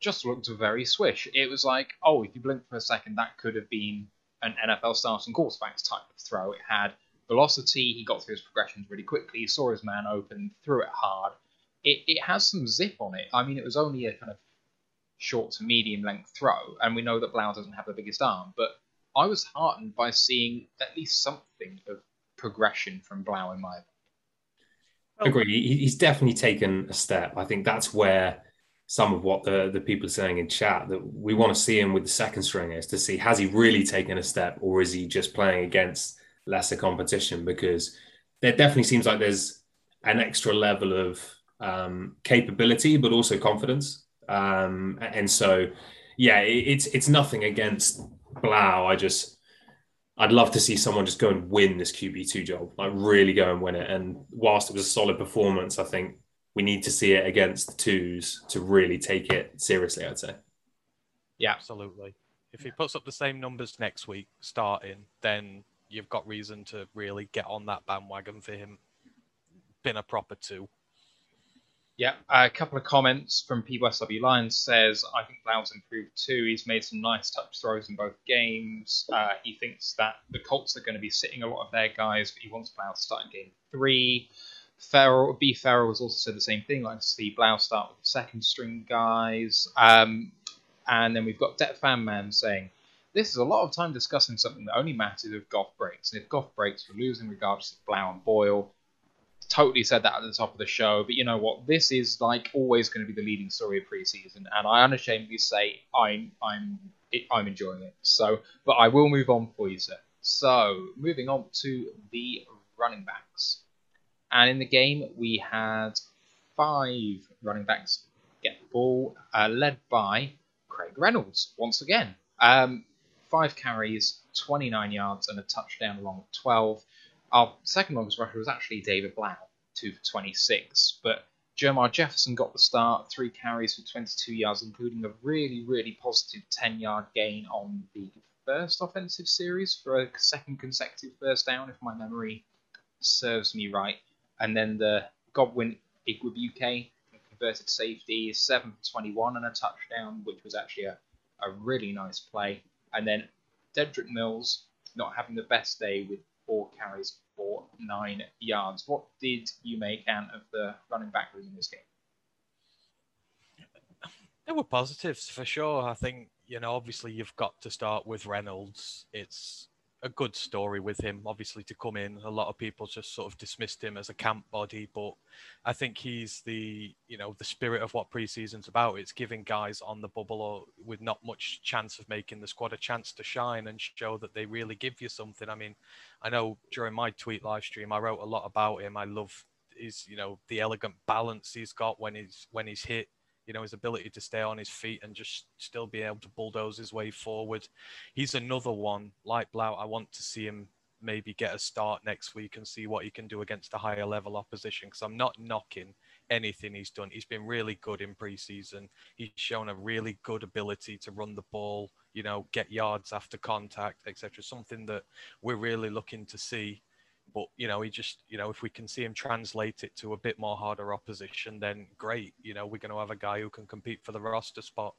just 0.00 0.24
looked 0.24 0.48
very 0.48 0.84
swish. 0.84 1.28
It 1.32 1.50
was 1.50 1.64
like, 1.64 1.88
oh, 2.04 2.22
if 2.22 2.34
you 2.34 2.40
blink 2.40 2.62
for 2.68 2.76
a 2.76 2.80
second, 2.80 3.16
that 3.16 3.38
could 3.38 3.56
have 3.56 3.68
been 3.70 4.08
an 4.42 4.54
NFL 4.68 4.96
starting 4.96 5.32
quarterback's 5.32 5.82
type 5.82 6.02
of 6.02 6.20
throw. 6.20 6.52
It 6.52 6.60
had 6.68 6.92
velocity. 7.28 7.92
He 7.92 8.04
got 8.04 8.22
through 8.22 8.34
his 8.34 8.42
progressions 8.42 8.86
really 8.90 9.02
quickly. 9.02 9.40
He 9.40 9.46
saw 9.46 9.70
his 9.70 9.84
man 9.84 10.04
open, 10.08 10.52
threw 10.64 10.82
it 10.82 10.88
hard. 10.92 11.32
It, 11.82 12.02
it 12.06 12.22
has 12.22 12.46
some 12.46 12.66
zip 12.66 12.96
on 13.00 13.14
it. 13.14 13.26
I 13.32 13.44
mean, 13.44 13.58
it 13.58 13.64
was 13.64 13.76
only 13.76 14.06
a 14.06 14.12
kind 14.12 14.30
of 14.30 14.38
short 15.18 15.52
to 15.52 15.64
medium 15.64 16.02
length 16.02 16.32
throw, 16.36 16.76
and 16.80 16.94
we 16.94 17.02
know 17.02 17.20
that 17.20 17.32
Blough 17.32 17.54
doesn't 17.54 17.72
have 17.72 17.86
the 17.86 17.92
biggest 17.92 18.20
arm, 18.20 18.52
but 18.56 18.70
I 19.16 19.26
was 19.26 19.44
heartened 19.44 19.96
by 19.96 20.10
seeing 20.10 20.68
at 20.80 20.96
least 20.96 21.22
something 21.22 21.80
of 21.88 22.02
progression 22.36 23.00
from 23.00 23.22
Blough 23.22 23.52
in 23.52 23.60
my 23.60 23.76
opinion. 25.18 25.40
Agree. 25.40 25.78
He's 25.78 25.96
definitely 25.96 26.34
taken 26.34 26.86
a 26.90 26.92
step. 26.92 27.34
I 27.36 27.44
think 27.44 27.64
that's 27.64 27.94
where 27.94 28.42
some 28.86 29.14
of 29.14 29.24
what 29.24 29.42
the, 29.42 29.70
the 29.72 29.80
people 29.80 30.06
are 30.06 30.10
saying 30.10 30.38
in 30.38 30.48
chat 30.48 30.88
that 30.88 31.00
we 31.14 31.34
want 31.34 31.54
to 31.54 31.60
see 31.60 31.80
him 31.80 31.92
with 31.92 32.04
the 32.04 32.08
second 32.08 32.42
stringers 32.42 32.86
to 32.86 32.98
see 32.98 33.16
has 33.16 33.38
he 33.38 33.46
really 33.46 33.82
taken 33.82 34.18
a 34.18 34.22
step 34.22 34.58
or 34.60 34.80
is 34.80 34.92
he 34.92 35.08
just 35.08 35.34
playing 35.34 35.64
against 35.64 36.18
lesser 36.46 36.76
competition 36.76 37.44
because 37.44 37.96
there 38.42 38.52
definitely 38.52 38.84
seems 38.84 39.06
like 39.06 39.18
there's 39.18 39.62
an 40.04 40.20
extra 40.20 40.52
level 40.52 40.92
of 40.92 41.20
um, 41.60 42.16
capability, 42.22 42.96
but 42.96 43.12
also 43.12 43.38
confidence. 43.38 44.04
Um, 44.28 44.98
and 45.00 45.30
so, 45.30 45.68
yeah, 46.16 46.40
it, 46.40 46.68
it's 46.68 46.86
it's 46.86 47.08
nothing 47.08 47.44
against 47.44 48.00
Blough. 48.42 48.86
I 48.86 48.96
just 48.96 49.35
I'd 50.18 50.32
love 50.32 50.50
to 50.52 50.60
see 50.60 50.76
someone 50.76 51.04
just 51.04 51.18
go 51.18 51.28
and 51.28 51.50
win 51.50 51.76
this 51.76 51.92
QB 51.92 52.30
two 52.30 52.42
job, 52.42 52.70
like 52.78 52.90
really 52.94 53.34
go 53.34 53.52
and 53.52 53.60
win 53.60 53.74
it. 53.74 53.90
And 53.90 54.16
whilst 54.30 54.70
it 54.70 54.72
was 54.74 54.86
a 54.86 54.90
solid 54.90 55.18
performance, 55.18 55.78
I 55.78 55.84
think 55.84 56.16
we 56.54 56.62
need 56.62 56.82
to 56.84 56.90
see 56.90 57.12
it 57.12 57.26
against 57.26 57.66
the 57.66 57.74
twos 57.74 58.42
to 58.48 58.60
really 58.60 58.98
take 58.98 59.30
it 59.30 59.60
seriously. 59.60 60.06
I'd 60.06 60.18
say. 60.18 60.34
Yeah, 61.38 61.52
absolutely. 61.52 62.14
If 62.52 62.62
he 62.62 62.70
puts 62.70 62.96
up 62.96 63.04
the 63.04 63.12
same 63.12 63.40
numbers 63.40 63.78
next 63.78 64.08
week 64.08 64.28
starting, 64.40 65.04
then 65.20 65.64
you've 65.88 66.08
got 66.08 66.26
reason 66.26 66.64
to 66.64 66.88
really 66.94 67.28
get 67.32 67.44
on 67.46 67.66
that 67.66 67.84
bandwagon 67.84 68.40
for 68.40 68.52
him. 68.52 68.78
Been 69.82 69.98
a 69.98 70.02
proper 70.02 70.34
two. 70.34 70.66
Yeah, 71.98 72.12
a 72.28 72.50
couple 72.50 72.76
of 72.76 72.84
comments 72.84 73.42
from 73.48 73.62
PWSW 73.62 74.20
Lions 74.20 74.58
says, 74.58 75.02
I 75.14 75.24
think 75.24 75.38
Blough's 75.44 75.72
improved 75.74 76.10
too. 76.14 76.44
He's 76.44 76.66
made 76.66 76.84
some 76.84 77.00
nice 77.00 77.30
touch 77.30 77.58
throws 77.58 77.88
in 77.88 77.96
both 77.96 78.16
games. 78.26 79.08
Uh, 79.10 79.30
he 79.42 79.56
thinks 79.58 79.94
that 79.96 80.16
the 80.30 80.38
Colts 80.38 80.76
are 80.76 80.80
going 80.82 80.94
to 80.94 81.00
be 81.00 81.08
sitting 81.08 81.42
a 81.42 81.46
lot 81.46 81.64
of 81.64 81.72
their 81.72 81.88
guys, 81.88 82.30
but 82.30 82.42
he 82.42 82.50
wants 82.50 82.68
Blough 82.68 82.92
to 82.94 83.00
start 83.00 83.24
in 83.24 83.30
game 83.30 83.50
three. 83.70 84.28
Farrell, 84.78 85.32
B. 85.40 85.54
Farrell 85.54 85.88
has 85.88 86.02
also 86.02 86.16
said 86.16 86.36
the 86.36 86.40
same 86.42 86.62
thing, 86.66 86.82
like 86.82 87.00
to 87.00 87.06
see 87.06 87.30
Blough 87.34 87.56
start 87.56 87.88
with 87.88 88.00
the 88.00 88.08
second 88.08 88.42
string 88.42 88.84
guys. 88.86 89.66
Um, 89.74 90.32
and 90.86 91.16
then 91.16 91.24
we've 91.24 91.38
got 91.38 91.56
Det 91.56 91.78
Fan 91.78 92.04
Man 92.04 92.30
saying, 92.30 92.70
this 93.14 93.30
is 93.30 93.36
a 93.36 93.44
lot 93.44 93.64
of 93.64 93.72
time 93.72 93.94
discussing 93.94 94.36
something 94.36 94.66
that 94.66 94.76
only 94.76 94.92
matters 94.92 95.32
if 95.32 95.48
Goff 95.48 95.68
breaks. 95.78 96.12
And 96.12 96.20
if 96.20 96.28
Goff 96.28 96.54
breaks, 96.54 96.86
we're 96.88 97.00
losing 97.00 97.30
regardless 97.30 97.72
of 97.72 97.86
Blough 97.86 98.10
and 98.10 98.22
Boyle. 98.22 98.70
Totally 99.48 99.84
said 99.84 100.02
that 100.02 100.14
at 100.14 100.22
the 100.22 100.32
top 100.32 100.52
of 100.52 100.58
the 100.58 100.66
show, 100.66 101.02
but 101.04 101.14
you 101.14 101.24
know 101.24 101.38
what? 101.38 101.66
This 101.66 101.92
is 101.92 102.20
like 102.20 102.50
always 102.54 102.88
going 102.88 103.06
to 103.06 103.12
be 103.12 103.18
the 103.18 103.26
leading 103.26 103.50
story 103.50 103.78
of 103.78 103.84
preseason, 103.84 104.44
and 104.52 104.66
I 104.66 104.84
unashamedly 104.84 105.38
say 105.38 105.80
I'm 105.94 106.32
I'm 106.42 106.78
I'm 107.30 107.46
enjoying 107.46 107.82
it. 107.82 107.94
So, 108.02 108.40
but 108.64 108.72
I 108.72 108.88
will 108.88 109.08
move 109.08 109.30
on 109.30 109.50
for 109.56 109.68
you, 109.68 109.78
sir. 109.78 109.96
So, 110.20 110.88
moving 110.96 111.28
on 111.28 111.44
to 111.62 111.86
the 112.10 112.44
running 112.78 113.04
backs, 113.04 113.62
and 114.32 114.50
in 114.50 114.58
the 114.58 114.66
game 114.66 115.10
we 115.16 115.42
had 115.50 115.92
five 116.56 117.20
running 117.42 117.64
backs 117.64 118.04
get 118.42 118.58
the 118.60 118.66
ball, 118.72 119.16
uh, 119.34 119.48
led 119.48 119.78
by 119.90 120.32
Craig 120.68 120.92
Reynolds 120.96 121.54
once 121.56 121.82
again. 121.82 122.14
Um, 122.40 122.84
five 123.30 123.56
carries, 123.56 124.20
29 124.46 124.92
yards, 124.92 125.28
and 125.28 125.38
a 125.38 125.42
touchdown 125.42 125.98
along 125.98 126.18
with 126.18 126.32
12. 126.42 126.82
Our 127.32 127.54
second 127.64 127.96
longest 127.96 128.18
rusher 128.18 128.38
was 128.38 128.48
actually 128.48 128.82
David 128.82 129.14
Blough, 129.14 129.36
2 129.74 129.92
for 129.92 130.04
26. 130.04 131.00
But 131.02 131.26
Jermar 131.56 131.90
Jefferson 131.90 132.34
got 132.34 132.52
the 132.52 132.58
start, 132.58 133.10
three 133.10 133.30
carries 133.30 133.74
for 133.74 133.82
22 133.82 134.34
yards, 134.34 134.62
including 134.62 135.04
a 135.04 135.12
really, 135.22 135.64
really 135.64 135.98
positive 136.00 136.42
10 136.50 136.80
yard 136.80 137.06
gain 137.14 137.46
on 137.46 137.82
the 137.94 138.10
first 138.44 138.80
offensive 138.80 139.26
series 139.26 139.74
for 139.74 140.00
a 140.00 140.18
second 140.18 140.58
consecutive 140.60 141.18
first 141.18 141.46
down, 141.46 141.68
if 141.68 141.76
my 141.82 141.94
memory 141.94 142.44
serves 143.00 143.54
me 143.54 143.68
right. 143.72 143.96
And 144.38 144.56
then 144.56 144.78
the 144.78 145.06
Godwin 145.32 145.76
Igwebuike 146.08 146.90
converted 147.28 147.68
safety, 147.68 148.32
7 148.32 148.70
for 148.70 148.90
21 148.92 149.36
and 149.36 149.46
a 149.46 149.50
touchdown, 149.50 150.20
which 150.24 150.44
was 150.44 150.54
actually 150.54 150.84
a, 150.84 150.98
a 151.42 151.50
really 151.50 151.92
nice 151.92 152.20
play. 152.20 152.62
And 152.92 153.06
then 153.06 153.28
Dedrick 153.76 154.08
Mills 154.08 154.64
not 154.94 155.14
having 155.14 155.34
the 155.34 155.42
best 155.42 155.78
day 155.78 156.06
with 156.08 156.20
four 156.46 156.70
carries 156.78 157.18
for 157.36 157.66
nine 157.78 158.22
yards. 158.40 158.84
What 158.86 159.04
did 159.20 159.50
you 159.62 159.78
make 159.78 160.04
out 160.08 160.28
of 160.34 160.42
the 160.52 160.74
running 160.90 161.10
back 161.10 161.34
room 161.34 161.46
in 161.48 161.54
this 161.54 161.68
game? 161.68 161.80
There 164.46 164.54
were 164.54 164.64
positives 164.64 165.28
for 165.28 165.44
sure. 165.44 165.82
I 165.82 165.94
think, 165.94 166.28
you 166.46 166.60
know, 166.60 166.74
obviously 166.74 167.12
you've 167.12 167.34
got 167.34 167.60
to 167.62 167.70
start 167.70 168.06
with 168.06 168.26
Reynolds. 168.26 169.06
It's 169.12 169.68
a 170.06 170.10
good 170.10 170.36
story 170.36 170.78
with 170.78 170.98
him, 171.00 171.20
obviously, 171.26 171.64
to 171.64 171.74
come 171.74 171.96
in. 171.96 172.18
A 172.24 172.30
lot 172.30 172.48
of 172.48 172.56
people 172.56 172.86
just 172.86 173.12
sort 173.14 173.30
of 173.30 173.36
dismissed 173.38 173.82
him 173.82 173.96
as 173.96 174.08
a 174.08 174.14
camp 174.14 174.44
body, 174.52 174.88
but 174.94 175.12
I 175.64 175.72
think 175.72 175.98
he's 175.98 176.42
the, 176.46 176.94
you 177.08 177.18
know, 177.18 177.34
the 177.38 177.44
spirit 177.44 177.82
of 177.82 177.92
what 177.92 178.10
preseason's 178.10 178.68
about. 178.68 179.00
It's 179.00 179.12
giving 179.12 179.42
guys 179.42 179.80
on 179.80 180.00
the 180.00 180.08
bubble 180.08 180.40
or 180.40 180.64
with 180.84 181.00
not 181.00 181.18
much 181.24 181.60
chance 181.62 181.98
of 181.98 182.08
making 182.08 182.40
the 182.40 182.46
squad 182.46 182.72
a 182.72 182.76
chance 182.76 183.12
to 183.12 183.24
shine 183.24 183.66
and 183.66 183.80
show 183.80 184.16
that 184.18 184.32
they 184.32 184.46
really 184.46 184.76
give 184.76 185.02
you 185.02 185.08
something. 185.08 185.48
I 185.48 185.56
mean, 185.56 185.74
I 186.22 186.30
know 186.30 186.56
during 186.70 186.94
my 186.94 187.10
tweet 187.10 187.44
live 187.44 187.64
stream, 187.64 187.92
I 187.92 187.98
wrote 187.98 188.20
a 188.20 188.24
lot 188.24 188.46
about 188.46 188.82
him. 188.82 188.96
I 188.96 189.04
love 189.04 189.44
his, 189.76 190.06
you 190.08 190.16
know, 190.16 190.38
the 190.48 190.60
elegant 190.60 190.94
balance 191.06 191.52
he's 191.52 191.72
got 191.72 192.00
when 192.00 192.14
he's 192.14 192.46
when 192.52 192.68
he's 192.68 192.84
hit 192.84 193.08
you 193.46 193.52
know, 193.52 193.62
his 193.62 193.72
ability 193.72 194.10
to 194.10 194.20
stay 194.20 194.42
on 194.42 194.58
his 194.58 194.68
feet 194.68 195.00
and 195.02 195.14
just 195.14 195.46
still 195.58 195.86
be 195.86 196.02
able 196.02 196.20
to 196.20 196.28
bulldoze 196.30 196.76
his 196.76 196.92
way 196.92 197.10
forward. 197.10 197.66
He's 198.14 198.34
another 198.34 198.72
one 198.72 199.12
like 199.24 199.50
Blough. 199.52 199.74
I 199.74 199.84
want 199.84 200.10
to 200.12 200.22
see 200.22 200.44
him 200.44 200.68
maybe 201.02 201.34
get 201.34 201.54
a 201.54 201.58
start 201.58 202.02
next 202.04 202.34
week 202.34 202.56
and 202.56 202.66
see 202.66 202.86
what 202.86 203.04
he 203.04 203.10
can 203.10 203.28
do 203.28 203.42
against 203.42 203.74
a 203.74 203.78
higher 203.78 204.06
level 204.06 204.36
opposition 204.36 204.88
because 204.88 205.02
I'm 205.02 205.16
not 205.16 205.36
knocking 205.38 205.94
anything 206.30 206.74
he's 206.74 206.90
done. 206.90 207.10
He's 207.12 207.24
been 207.24 207.46
really 207.46 207.78
good 207.82 208.00
in 208.00 208.14
preseason. 208.14 208.88
He's 209.14 209.30
shown 209.36 209.68
a 209.68 209.74
really 209.74 210.18
good 210.22 210.42
ability 210.42 210.98
to 210.98 211.12
run 211.12 211.34
the 211.34 211.44
ball, 211.52 211.90
you 212.14 212.22
know, 212.22 212.46
get 212.52 212.72
yards 212.72 213.12
after 213.12 213.38
contact, 213.38 214.06
etc. 214.06 214.42
Something 214.42 214.86
that 214.86 215.04
we're 215.42 215.56
really 215.56 215.90
looking 215.90 216.26
to 216.26 216.38
see 216.38 216.82
but 217.36 217.48
you 217.58 217.68
know, 217.68 217.82
he 217.82 217.90
just 217.90 218.22
you 218.30 218.38
know, 218.38 218.48
if 218.48 218.62
we 218.62 218.70
can 218.70 218.88
see 218.88 219.04
him 219.04 219.12
translate 219.12 219.84
it 219.84 219.94
to 219.96 220.14
a 220.14 220.16
bit 220.16 220.38
more 220.38 220.56
harder 220.56 220.94
opposition, 220.94 221.60
then 221.60 221.86
great. 221.98 222.32
You 222.42 222.54
know, 222.54 222.64
we're 222.64 222.78
going 222.78 222.92
to 222.92 222.98
have 222.98 223.10
a 223.10 223.16
guy 223.16 223.42
who 223.42 223.50
can 223.50 223.66
compete 223.66 224.00
for 224.02 224.12
the 224.12 224.20
roster 224.20 224.62
spot. 224.62 224.94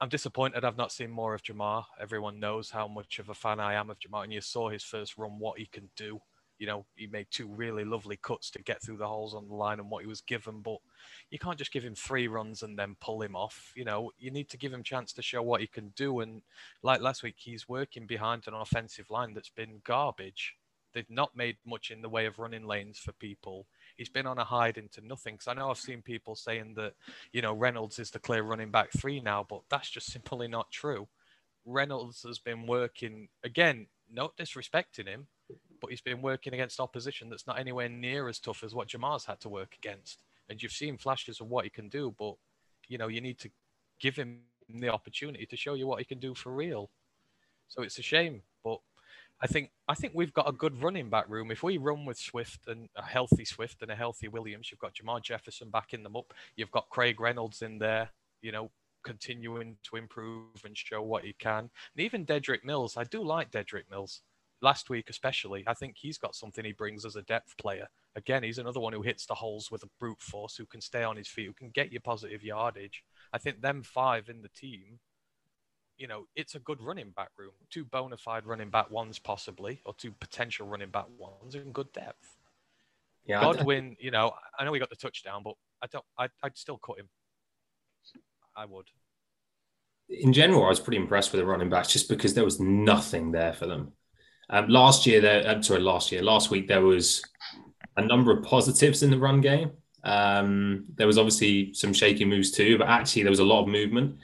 I'm 0.00 0.08
disappointed 0.08 0.64
I've 0.64 0.76
not 0.76 0.92
seen 0.92 1.10
more 1.10 1.34
of 1.34 1.42
Jamar. 1.42 1.84
Everyone 2.00 2.38
knows 2.38 2.70
how 2.70 2.86
much 2.86 3.18
of 3.18 3.30
a 3.30 3.34
fan 3.34 3.58
I 3.58 3.74
am 3.74 3.90
of 3.90 3.98
Jamar, 3.98 4.22
and 4.22 4.32
you 4.32 4.40
saw 4.40 4.68
his 4.68 4.84
first 4.84 5.18
run, 5.18 5.40
what 5.40 5.58
he 5.58 5.66
can 5.66 5.90
do. 5.96 6.20
You 6.58 6.68
know, 6.68 6.86
he 6.94 7.08
made 7.08 7.26
two 7.32 7.48
really 7.48 7.84
lovely 7.84 8.16
cuts 8.22 8.48
to 8.52 8.62
get 8.62 8.80
through 8.80 8.98
the 8.98 9.08
holes 9.08 9.34
on 9.34 9.48
the 9.48 9.54
line 9.54 9.80
and 9.80 9.90
what 9.90 10.04
he 10.04 10.08
was 10.08 10.20
given, 10.20 10.60
but 10.60 10.78
you 11.30 11.38
can't 11.40 11.58
just 11.58 11.72
give 11.72 11.84
him 11.84 11.96
three 11.96 12.28
runs 12.28 12.62
and 12.62 12.78
then 12.78 12.94
pull 13.00 13.20
him 13.22 13.34
off. 13.34 13.72
You 13.74 13.84
know, 13.84 14.12
you 14.18 14.30
need 14.30 14.48
to 14.50 14.56
give 14.56 14.72
him 14.72 14.84
chance 14.84 15.12
to 15.14 15.22
show 15.22 15.42
what 15.42 15.62
he 15.62 15.66
can 15.66 15.88
do. 15.96 16.20
And 16.20 16.42
like 16.84 17.00
last 17.00 17.24
week, 17.24 17.34
he's 17.38 17.68
working 17.68 18.06
behind 18.06 18.44
an 18.46 18.54
offensive 18.54 19.10
line 19.10 19.34
that's 19.34 19.50
been 19.50 19.80
garbage. 19.84 20.54
They've 20.96 21.10
not 21.10 21.36
made 21.36 21.58
much 21.66 21.90
in 21.90 22.00
the 22.00 22.08
way 22.08 22.24
of 22.24 22.38
running 22.38 22.66
lanes 22.66 22.96
for 22.96 23.12
people. 23.12 23.66
He's 23.98 24.08
been 24.08 24.26
on 24.26 24.38
a 24.38 24.44
hide 24.44 24.78
into 24.78 25.06
nothing. 25.06 25.34
Because 25.34 25.46
I 25.46 25.52
know 25.52 25.68
I've 25.68 25.76
seen 25.76 26.00
people 26.00 26.34
saying 26.34 26.72
that, 26.76 26.94
you 27.32 27.42
know, 27.42 27.52
Reynolds 27.52 27.98
is 27.98 28.10
the 28.10 28.18
clear 28.18 28.42
running 28.42 28.70
back 28.70 28.92
three 28.92 29.20
now, 29.20 29.44
but 29.46 29.60
that's 29.68 29.90
just 29.90 30.10
simply 30.10 30.48
not 30.48 30.70
true. 30.70 31.06
Reynolds 31.66 32.22
has 32.22 32.38
been 32.38 32.66
working, 32.66 33.28
again, 33.44 33.88
not 34.10 34.38
disrespecting 34.38 35.06
him, 35.06 35.26
but 35.82 35.90
he's 35.90 36.00
been 36.00 36.22
working 36.22 36.54
against 36.54 36.80
opposition 36.80 37.28
that's 37.28 37.46
not 37.46 37.58
anywhere 37.58 37.90
near 37.90 38.26
as 38.26 38.38
tough 38.38 38.64
as 38.64 38.74
what 38.74 38.88
Jamar's 38.88 39.26
had 39.26 39.38
to 39.40 39.50
work 39.50 39.74
against. 39.76 40.18
And 40.48 40.62
you've 40.62 40.72
seen 40.72 40.96
flashes 40.96 41.42
of 41.42 41.48
what 41.48 41.64
he 41.64 41.70
can 41.70 41.90
do, 41.90 42.14
but, 42.18 42.36
you 42.88 42.96
know, 42.96 43.08
you 43.08 43.20
need 43.20 43.38
to 43.40 43.50
give 44.00 44.16
him 44.16 44.38
the 44.66 44.88
opportunity 44.88 45.44
to 45.44 45.56
show 45.58 45.74
you 45.74 45.86
what 45.86 45.98
he 45.98 46.06
can 46.06 46.20
do 46.20 46.34
for 46.34 46.52
real. 46.52 46.88
So 47.68 47.82
it's 47.82 47.98
a 47.98 48.02
shame, 48.02 48.40
but 48.64 48.78
I 49.40 49.46
think 49.46 49.70
I 49.86 49.94
think 49.94 50.14
we've 50.14 50.32
got 50.32 50.48
a 50.48 50.52
good 50.52 50.82
running 50.82 51.10
back 51.10 51.28
room. 51.28 51.50
If 51.50 51.62
we 51.62 51.76
run 51.76 52.06
with 52.06 52.18
Swift 52.18 52.66
and 52.68 52.88
a 52.96 53.02
healthy 53.02 53.44
Swift 53.44 53.82
and 53.82 53.90
a 53.90 53.96
healthy 53.96 54.28
Williams, 54.28 54.70
you've 54.70 54.80
got 54.80 54.94
Jamar 54.94 55.22
Jefferson 55.22 55.68
backing 55.70 56.02
them 56.02 56.16
up. 56.16 56.32
You've 56.56 56.70
got 56.70 56.88
Craig 56.88 57.20
Reynolds 57.20 57.60
in 57.60 57.78
there, 57.78 58.10
you 58.40 58.50
know, 58.50 58.70
continuing 59.04 59.76
to 59.84 59.96
improve 59.96 60.64
and 60.64 60.76
show 60.76 61.02
what 61.02 61.24
he 61.24 61.34
can. 61.34 61.70
And 61.94 62.04
even 62.04 62.24
Dedrick 62.24 62.64
Mills, 62.64 62.96
I 62.96 63.04
do 63.04 63.22
like 63.22 63.50
Dedrick 63.50 63.90
Mills. 63.90 64.22
Last 64.62 64.88
week 64.88 65.10
especially, 65.10 65.64
I 65.66 65.74
think 65.74 65.96
he's 65.98 66.16
got 66.16 66.34
something 66.34 66.64
he 66.64 66.72
brings 66.72 67.04
as 67.04 67.14
a 67.14 67.22
depth 67.22 67.58
player. 67.58 67.88
Again, 68.16 68.42
he's 68.42 68.56
another 68.56 68.80
one 68.80 68.94
who 68.94 69.02
hits 69.02 69.26
the 69.26 69.34
holes 69.34 69.70
with 69.70 69.82
a 69.82 69.90
brute 70.00 70.22
force, 70.22 70.56
who 70.56 70.64
can 70.64 70.80
stay 70.80 71.02
on 71.02 71.18
his 71.18 71.28
feet, 71.28 71.46
who 71.46 71.52
can 71.52 71.68
get 71.68 71.92
you 71.92 72.00
positive 72.00 72.42
yardage. 72.42 73.04
I 73.34 73.38
think 73.38 73.60
them 73.60 73.82
five 73.82 74.30
in 74.30 74.40
the 74.40 74.48
team 74.48 74.98
you 75.96 76.06
know, 76.06 76.26
it's 76.34 76.54
a 76.54 76.58
good 76.58 76.80
running 76.80 77.10
back 77.10 77.30
room. 77.38 77.52
Two 77.70 77.84
bona 77.84 78.16
fide 78.16 78.46
running 78.46 78.70
back 78.70 78.90
ones, 78.90 79.18
possibly, 79.18 79.80
or 79.84 79.94
two 79.94 80.12
potential 80.12 80.66
running 80.66 80.90
back 80.90 81.06
ones 81.18 81.54
in 81.54 81.72
good 81.72 81.92
depth. 81.92 82.36
Yeah, 83.24 83.40
Godwin, 83.40 83.96
you 83.98 84.10
know, 84.10 84.32
I 84.58 84.64
know 84.64 84.72
he 84.72 84.78
got 84.78 84.90
the 84.90 84.96
touchdown, 84.96 85.42
but 85.42 85.54
I 85.82 85.86
don't. 85.88 86.04
I, 86.18 86.28
I'd 86.42 86.56
still 86.56 86.78
cut 86.78 86.98
him. 86.98 87.08
I 88.56 88.64
would. 88.64 88.86
In 90.08 90.32
general, 90.32 90.64
I 90.64 90.68
was 90.68 90.80
pretty 90.80 90.98
impressed 90.98 91.32
with 91.32 91.40
the 91.40 91.46
running 91.46 91.68
backs 91.68 91.92
just 91.92 92.08
because 92.08 92.34
there 92.34 92.44
was 92.44 92.60
nothing 92.60 93.32
there 93.32 93.52
for 93.52 93.66
them. 93.66 93.92
Um, 94.48 94.68
last 94.68 95.06
year, 95.06 95.20
there. 95.20 95.46
I'm 95.46 95.62
sorry, 95.62 95.80
last 95.80 96.12
year, 96.12 96.22
last 96.22 96.50
week 96.50 96.68
there 96.68 96.82
was 96.82 97.22
a 97.96 98.02
number 98.02 98.30
of 98.30 98.44
positives 98.44 99.02
in 99.02 99.10
the 99.10 99.18
run 99.18 99.40
game. 99.40 99.72
Um, 100.04 100.84
there 100.94 101.08
was 101.08 101.18
obviously 101.18 101.74
some 101.74 101.92
shaky 101.92 102.24
moves 102.24 102.52
too, 102.52 102.78
but 102.78 102.86
actually 102.86 103.22
there 103.22 103.30
was 103.30 103.40
a 103.40 103.44
lot 103.44 103.62
of 103.62 103.68
movement 103.68 104.20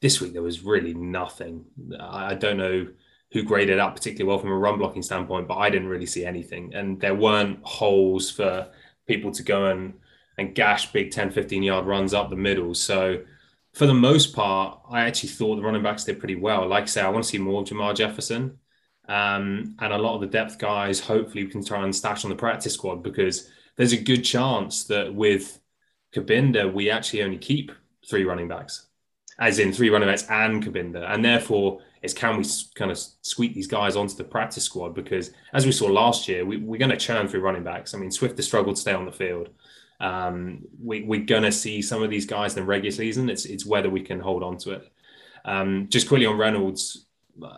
this 0.00 0.20
week 0.20 0.32
there 0.32 0.42
was 0.42 0.62
really 0.62 0.94
nothing. 0.94 1.64
I 1.98 2.34
don't 2.34 2.58
know 2.58 2.86
who 3.32 3.42
graded 3.42 3.78
out 3.78 3.94
particularly 3.94 4.28
well 4.28 4.38
from 4.38 4.50
a 4.50 4.56
run 4.56 4.78
blocking 4.78 5.02
standpoint, 5.02 5.48
but 5.48 5.56
I 5.56 5.70
didn't 5.70 5.88
really 5.88 6.06
see 6.06 6.24
anything. 6.24 6.74
And 6.74 7.00
there 7.00 7.14
weren't 7.14 7.58
holes 7.62 8.30
for 8.30 8.68
people 9.06 9.30
to 9.32 9.42
go 9.42 9.66
and, 9.66 9.94
and 10.38 10.54
gash 10.54 10.92
big 10.92 11.10
10, 11.10 11.30
15 11.30 11.62
yard 11.62 11.86
runs 11.86 12.14
up 12.14 12.30
the 12.30 12.36
middle. 12.36 12.74
So 12.74 13.22
for 13.74 13.86
the 13.86 13.94
most 13.94 14.34
part, 14.34 14.80
I 14.90 15.02
actually 15.02 15.30
thought 15.30 15.56
the 15.56 15.62
running 15.62 15.82
backs 15.82 16.04
did 16.04 16.18
pretty 16.18 16.36
well. 16.36 16.66
Like 16.66 16.84
I 16.84 16.86
say, 16.86 17.02
I 17.02 17.08
want 17.08 17.24
to 17.24 17.30
see 17.30 17.38
more 17.38 17.62
of 17.62 17.68
Jermar 17.68 17.94
Jefferson. 17.94 18.58
Um, 19.08 19.76
and 19.78 19.92
a 19.92 19.98
lot 19.98 20.14
of 20.14 20.20
the 20.20 20.26
depth 20.26 20.58
guys, 20.58 20.98
hopefully, 20.98 21.44
we 21.44 21.50
can 21.50 21.64
try 21.64 21.84
and 21.84 21.94
stash 21.94 22.24
on 22.24 22.30
the 22.30 22.36
practice 22.36 22.74
squad 22.74 23.02
because 23.02 23.48
there's 23.76 23.92
a 23.92 24.02
good 24.02 24.22
chance 24.22 24.84
that 24.84 25.14
with 25.14 25.60
Cabinda, 26.14 26.72
we 26.72 26.90
actually 26.90 27.22
only 27.22 27.38
keep 27.38 27.70
three 28.08 28.24
running 28.24 28.48
backs 28.48 28.85
as 29.38 29.58
in 29.58 29.72
three 29.72 29.90
running 29.90 30.08
backs 30.08 30.26
and 30.30 30.64
Cabinda. 30.64 31.08
And 31.12 31.24
therefore, 31.24 31.80
is 32.02 32.14
can 32.14 32.38
we 32.38 32.44
kind 32.74 32.90
of 32.90 32.98
squeak 32.98 33.54
these 33.54 33.66
guys 33.66 33.96
onto 33.96 34.14
the 34.14 34.24
practice 34.24 34.64
squad? 34.64 34.94
Because 34.94 35.32
as 35.52 35.66
we 35.66 35.72
saw 35.72 35.86
last 35.86 36.28
year, 36.28 36.44
we, 36.44 36.56
are 36.56 36.78
going 36.78 36.90
to 36.90 36.96
churn 36.96 37.28
through 37.28 37.40
running 37.40 37.64
backs. 37.64 37.94
I 37.94 37.98
mean, 37.98 38.10
Swift 38.10 38.36
has 38.36 38.46
struggled 38.46 38.76
to 38.76 38.82
stay 38.82 38.94
on 38.94 39.04
the 39.04 39.12
field. 39.12 39.50
Um, 40.00 40.62
we, 40.82 41.02
are 41.02 41.24
going 41.24 41.42
to 41.42 41.52
see 41.52 41.82
some 41.82 42.02
of 42.02 42.10
these 42.10 42.26
guys 42.26 42.54
in 42.54 42.62
the 42.62 42.66
regular 42.66 42.92
season. 42.92 43.28
It's, 43.28 43.44
it's 43.44 43.66
whether 43.66 43.90
we 43.90 44.00
can 44.00 44.20
hold 44.20 44.42
on 44.42 44.56
to 44.58 44.72
it. 44.72 44.92
Um, 45.44 45.88
just 45.90 46.08
quickly 46.08 46.26
on 46.26 46.38
Reynolds, 46.38 47.06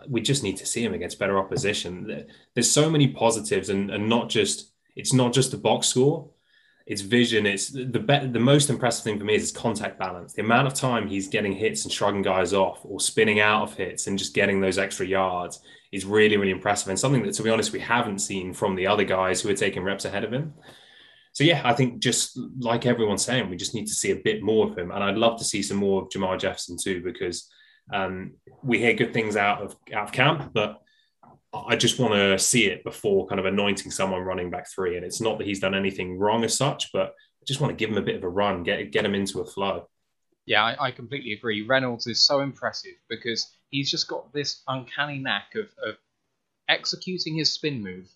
we 0.07 0.21
just 0.21 0.43
need 0.43 0.57
to 0.57 0.65
see 0.65 0.83
him 0.83 0.93
against 0.93 1.19
better 1.19 1.37
opposition. 1.37 2.25
There's 2.53 2.69
so 2.69 2.89
many 2.89 3.07
positives, 3.07 3.69
and, 3.69 3.89
and 3.89 4.09
not 4.09 4.29
just 4.29 4.71
it's 4.95 5.13
not 5.13 5.33
just 5.33 5.51
the 5.51 5.57
box 5.57 5.87
score 5.87 6.29
it's 6.89 7.01
vision. 7.01 7.45
It's 7.45 7.69
the 7.69 7.85
be- 7.85 8.27
the 8.27 8.39
most 8.39 8.71
impressive 8.71 9.03
thing 9.03 9.19
for 9.19 9.23
me 9.23 9.35
is 9.35 9.43
his 9.43 9.51
contact 9.51 9.99
balance. 9.99 10.33
The 10.33 10.41
amount 10.41 10.67
of 10.67 10.73
time 10.73 11.07
he's 11.07 11.27
getting 11.27 11.53
hits 11.53 11.85
and 11.85 11.93
shrugging 11.93 12.23
guys 12.23 12.51
off, 12.51 12.79
or 12.83 12.99
spinning 12.99 13.39
out 13.39 13.61
of 13.61 13.75
hits 13.75 14.07
and 14.07 14.17
just 14.17 14.33
getting 14.33 14.59
those 14.59 14.79
extra 14.79 15.05
yards 15.05 15.61
is 15.91 16.03
really 16.03 16.35
really 16.35 16.51
impressive, 16.51 16.89
and 16.89 16.99
something 16.99 17.23
that, 17.23 17.33
to 17.35 17.43
be 17.43 17.51
honest, 17.51 17.71
we 17.71 17.79
haven't 17.79 18.19
seen 18.19 18.53
from 18.53 18.75
the 18.75 18.87
other 18.87 19.03
guys 19.03 19.39
who 19.39 19.49
are 19.49 19.53
taking 19.53 19.83
reps 19.83 20.05
ahead 20.05 20.23
of 20.23 20.33
him. 20.33 20.53
So 21.33 21.43
yeah, 21.43 21.61
I 21.63 21.73
think 21.73 21.99
just 21.99 22.39
like 22.59 22.87
everyone's 22.87 23.23
saying, 23.23 23.49
we 23.49 23.55
just 23.55 23.75
need 23.75 23.85
to 23.85 23.93
see 23.93 24.09
a 24.09 24.15
bit 24.15 24.41
more 24.41 24.67
of 24.67 24.75
him, 24.75 24.89
and 24.89 25.03
I'd 25.03 25.15
love 25.15 25.37
to 25.37 25.45
see 25.45 25.61
some 25.61 25.77
more 25.77 26.01
of 26.01 26.09
Jermar 26.09 26.39
Jefferson 26.39 26.75
too, 26.75 27.03
because 27.03 27.47
um, 27.93 28.33
we 28.63 28.79
hear 28.79 28.95
good 28.95 29.13
things 29.13 29.35
out 29.35 29.61
of 29.61 29.75
out 29.93 30.05
of 30.05 30.11
camp, 30.11 30.51
but 30.53 30.81
I 31.53 31.75
just 31.75 31.99
want 31.99 32.13
to 32.13 32.37
see 32.37 32.65
it 32.65 32.83
before 32.83 33.27
kind 33.27 33.39
of 33.39 33.45
anointing 33.45 33.91
someone 33.91 34.21
running 34.21 34.49
back 34.49 34.69
three. 34.69 34.97
And 34.97 35.05
it's 35.05 35.19
not 35.19 35.37
that 35.39 35.47
he's 35.47 35.59
done 35.59 35.73
anything 35.73 36.19
wrong 36.19 36.43
as 36.43 36.55
such, 36.55 36.91
but 36.91 37.07
I 37.09 37.45
just 37.47 37.59
want 37.59 37.71
to 37.71 37.75
give 37.75 37.89
him 37.89 37.97
a 37.97 38.05
bit 38.05 38.15
of 38.15 38.23
a 38.23 38.29
run, 38.29 38.63
get 38.63 38.91
get 38.91 39.05
him 39.05 39.15
into 39.15 39.39
a 39.39 39.45
flow. 39.45 39.87
Yeah, 40.45 40.63
I, 40.63 40.87
I 40.87 40.91
completely 40.91 41.33
agree. 41.33 41.63
Reynolds 41.63 42.07
is 42.07 42.25
so 42.25 42.41
impressive 42.41 42.95
because 43.07 43.51
he's 43.69 43.89
just 43.89 44.07
got 44.07 44.33
this 44.33 44.63
uncanny 44.67 45.19
knack 45.19 45.53
of, 45.55 45.67
of 45.85 45.95
executing 46.67 47.35
his 47.35 47.51
spin 47.51 47.81
move 47.83 48.09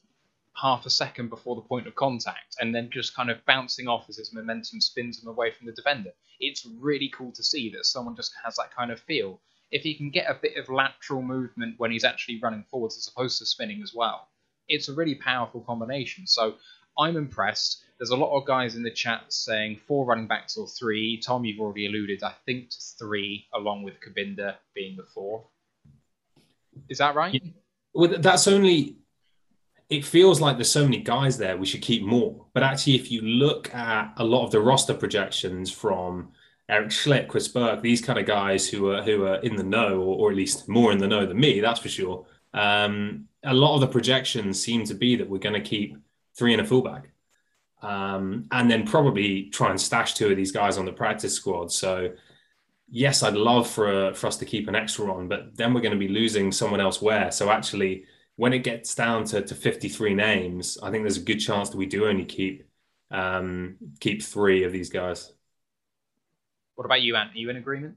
half 0.56 0.86
a 0.86 0.90
second 0.90 1.30
before 1.30 1.56
the 1.56 1.62
point 1.62 1.88
of 1.88 1.96
contact 1.96 2.56
and 2.60 2.74
then 2.74 2.90
just 2.92 3.16
kind 3.16 3.32
of 3.32 3.44
bouncing 3.46 3.88
off 3.88 4.06
as 4.10 4.18
his 4.18 4.34
momentum 4.34 4.80
spins 4.80 5.22
him 5.22 5.28
away 5.28 5.52
from 5.52 5.66
the 5.66 5.74
defender. 5.74 6.12
It's 6.40 6.66
really 6.80 7.10
cool 7.10 7.32
to 7.32 7.44
see 7.44 7.72
that 7.72 7.86
someone 7.86 8.16
just 8.16 8.34
has 8.44 8.56
that 8.56 8.76
kind 8.76 8.92
of 8.92 9.00
feel 9.00 9.40
if 9.74 9.82
he 9.82 9.96
can 9.96 10.12
get 10.12 10.30
a 10.30 10.38
bit 10.40 10.56
of 10.56 10.70
lateral 10.70 11.24
movement 11.24 11.74
when 11.80 11.92
he's 11.92 12.04
actually 12.04 12.40
running 12.42 12.64
forwards 12.70 12.96
as 12.96 13.08
opposed 13.08 13.40
to 13.40 13.46
spinning 13.46 13.82
as 13.82 13.94
well, 13.94 14.30
it's 14.70 14.88
a 14.88 14.94
really 14.94 15.16
powerful 15.16 15.62
combination. 15.62 16.28
So 16.28 16.54
I'm 16.98 17.18
impressed. 17.18 17.84
There's 17.98 18.12
a 18.12 18.16
lot 18.16 18.38
of 18.38 18.46
guys 18.46 18.76
in 18.76 18.84
the 18.84 18.92
chat 18.92 19.34
saying 19.34 19.80
four 19.88 20.06
running 20.06 20.28
backs 20.28 20.58
or 20.58 20.68
three. 20.68 21.20
Tom, 21.20 21.44
you've 21.44 21.60
already 21.60 21.88
alluded, 21.88 22.22
I 22.22 22.34
think, 22.46 22.70
to 22.70 22.78
three, 23.00 23.48
along 23.56 23.82
with 23.82 23.96
Cabinda 24.00 24.56
being 24.76 24.96
the 24.96 25.08
fourth. 25.12 25.46
Is 26.88 27.00
that 27.00 27.16
right? 27.16 27.42
Well, 27.96 28.14
that's 28.20 28.48
only. 28.48 28.98
It 29.90 30.06
feels 30.06 30.40
like 30.40 30.58
there's 30.58 30.72
so 30.72 30.86
many 30.86 31.00
guys 31.00 31.38
there. 31.38 31.58
We 31.58 31.66
should 31.66 31.82
keep 31.82 32.04
more. 32.04 32.46
But 32.54 32.64
actually, 32.64 32.96
if 32.96 33.12
you 33.12 33.22
look 33.22 33.74
at 33.74 34.14
a 34.18 34.24
lot 34.24 34.46
of 34.46 34.52
the 34.52 34.62
roster 34.62 34.94
projections 34.94 35.72
from 35.72 36.32
Erik 36.70 36.90
Schlitt, 36.90 37.28
Chris 37.28 37.48
Burke, 37.48 37.82
these 37.82 38.02
kind 38.02 38.18
of 38.18 38.26
guys 38.26 38.70
who 38.70 38.90
are 38.90 39.04
who 39.04 39.26
are 39.26 39.36
in 39.38 39.56
the 39.56 39.64
know, 39.64 40.00
or, 40.00 40.18
or 40.18 40.32
at 40.32 40.38
least 40.38 40.70
more 40.70 40.92
in 40.92 40.98
the 40.98 41.08
know 41.08 41.26
than 41.26 41.40
me, 41.40 41.60
that's 41.60 41.80
for 41.80 41.90
sure. 41.90 42.26
Um, 42.54 43.28
a 43.44 43.54
lot 43.54 43.76
of 43.76 43.82
the 43.82 43.88
projections 43.88 44.62
seem 44.62 44.86
to 44.86 44.94
be 44.94 45.16
that 45.18 45.30
we're 45.30 45.40
going 45.40 45.62
to 45.62 45.70
keep 45.70 45.98
three 46.38 46.54
and 46.54 46.62
a 46.62 46.66
fullback, 46.66 47.10
um, 47.82 48.46
and 48.52 48.72
then 48.72 48.88
probably 48.88 49.50
try 49.50 49.70
and 49.72 49.80
stash 49.80 50.14
two 50.14 50.30
of 50.30 50.38
these 50.38 50.52
guys 50.52 50.78
on 50.78 50.86
the 50.86 50.94
practice 50.94 51.34
squad. 51.34 51.72
So, 51.72 52.14
yes, 52.90 53.24
I'd 53.24 53.36
love 53.36 53.70
for 53.70 54.14
for 54.14 54.28
us 54.28 54.38
to 54.38 54.46
keep 54.46 54.68
an 54.70 54.76
extra 54.76 55.14
on, 55.14 55.28
but 55.28 55.58
then 55.58 55.74
we're 55.74 55.82
going 55.82 55.94
to 55.94 56.00
be 56.00 56.08
losing 56.08 56.52
someone 56.52 56.80
else 56.80 57.02
where. 57.02 57.32
So 57.32 57.50
actually, 57.50 58.06
when 58.38 58.54
it 58.54 58.60
gets 58.60 58.96
down 58.96 59.26
to, 59.26 59.42
to 59.42 59.56
53 59.56 60.14
names, 60.14 60.78
I 60.82 60.92
think 60.92 61.04
there's 61.04 61.18
a 61.18 61.22
good 61.22 61.40
chance 61.40 61.70
that 61.70 61.78
we 61.78 61.86
do 61.86 62.08
only 62.08 62.26
keep 62.26 62.64
um, 63.12 63.76
keep 64.00 64.24
three 64.24 64.64
of 64.64 64.72
these 64.72 64.90
guys. 64.90 65.34
What 66.76 66.86
about 66.86 67.02
you, 67.02 67.16
Ant? 67.16 67.36
Are 67.36 67.38
you 67.38 67.50
in 67.50 67.58
agreement? 67.58 67.96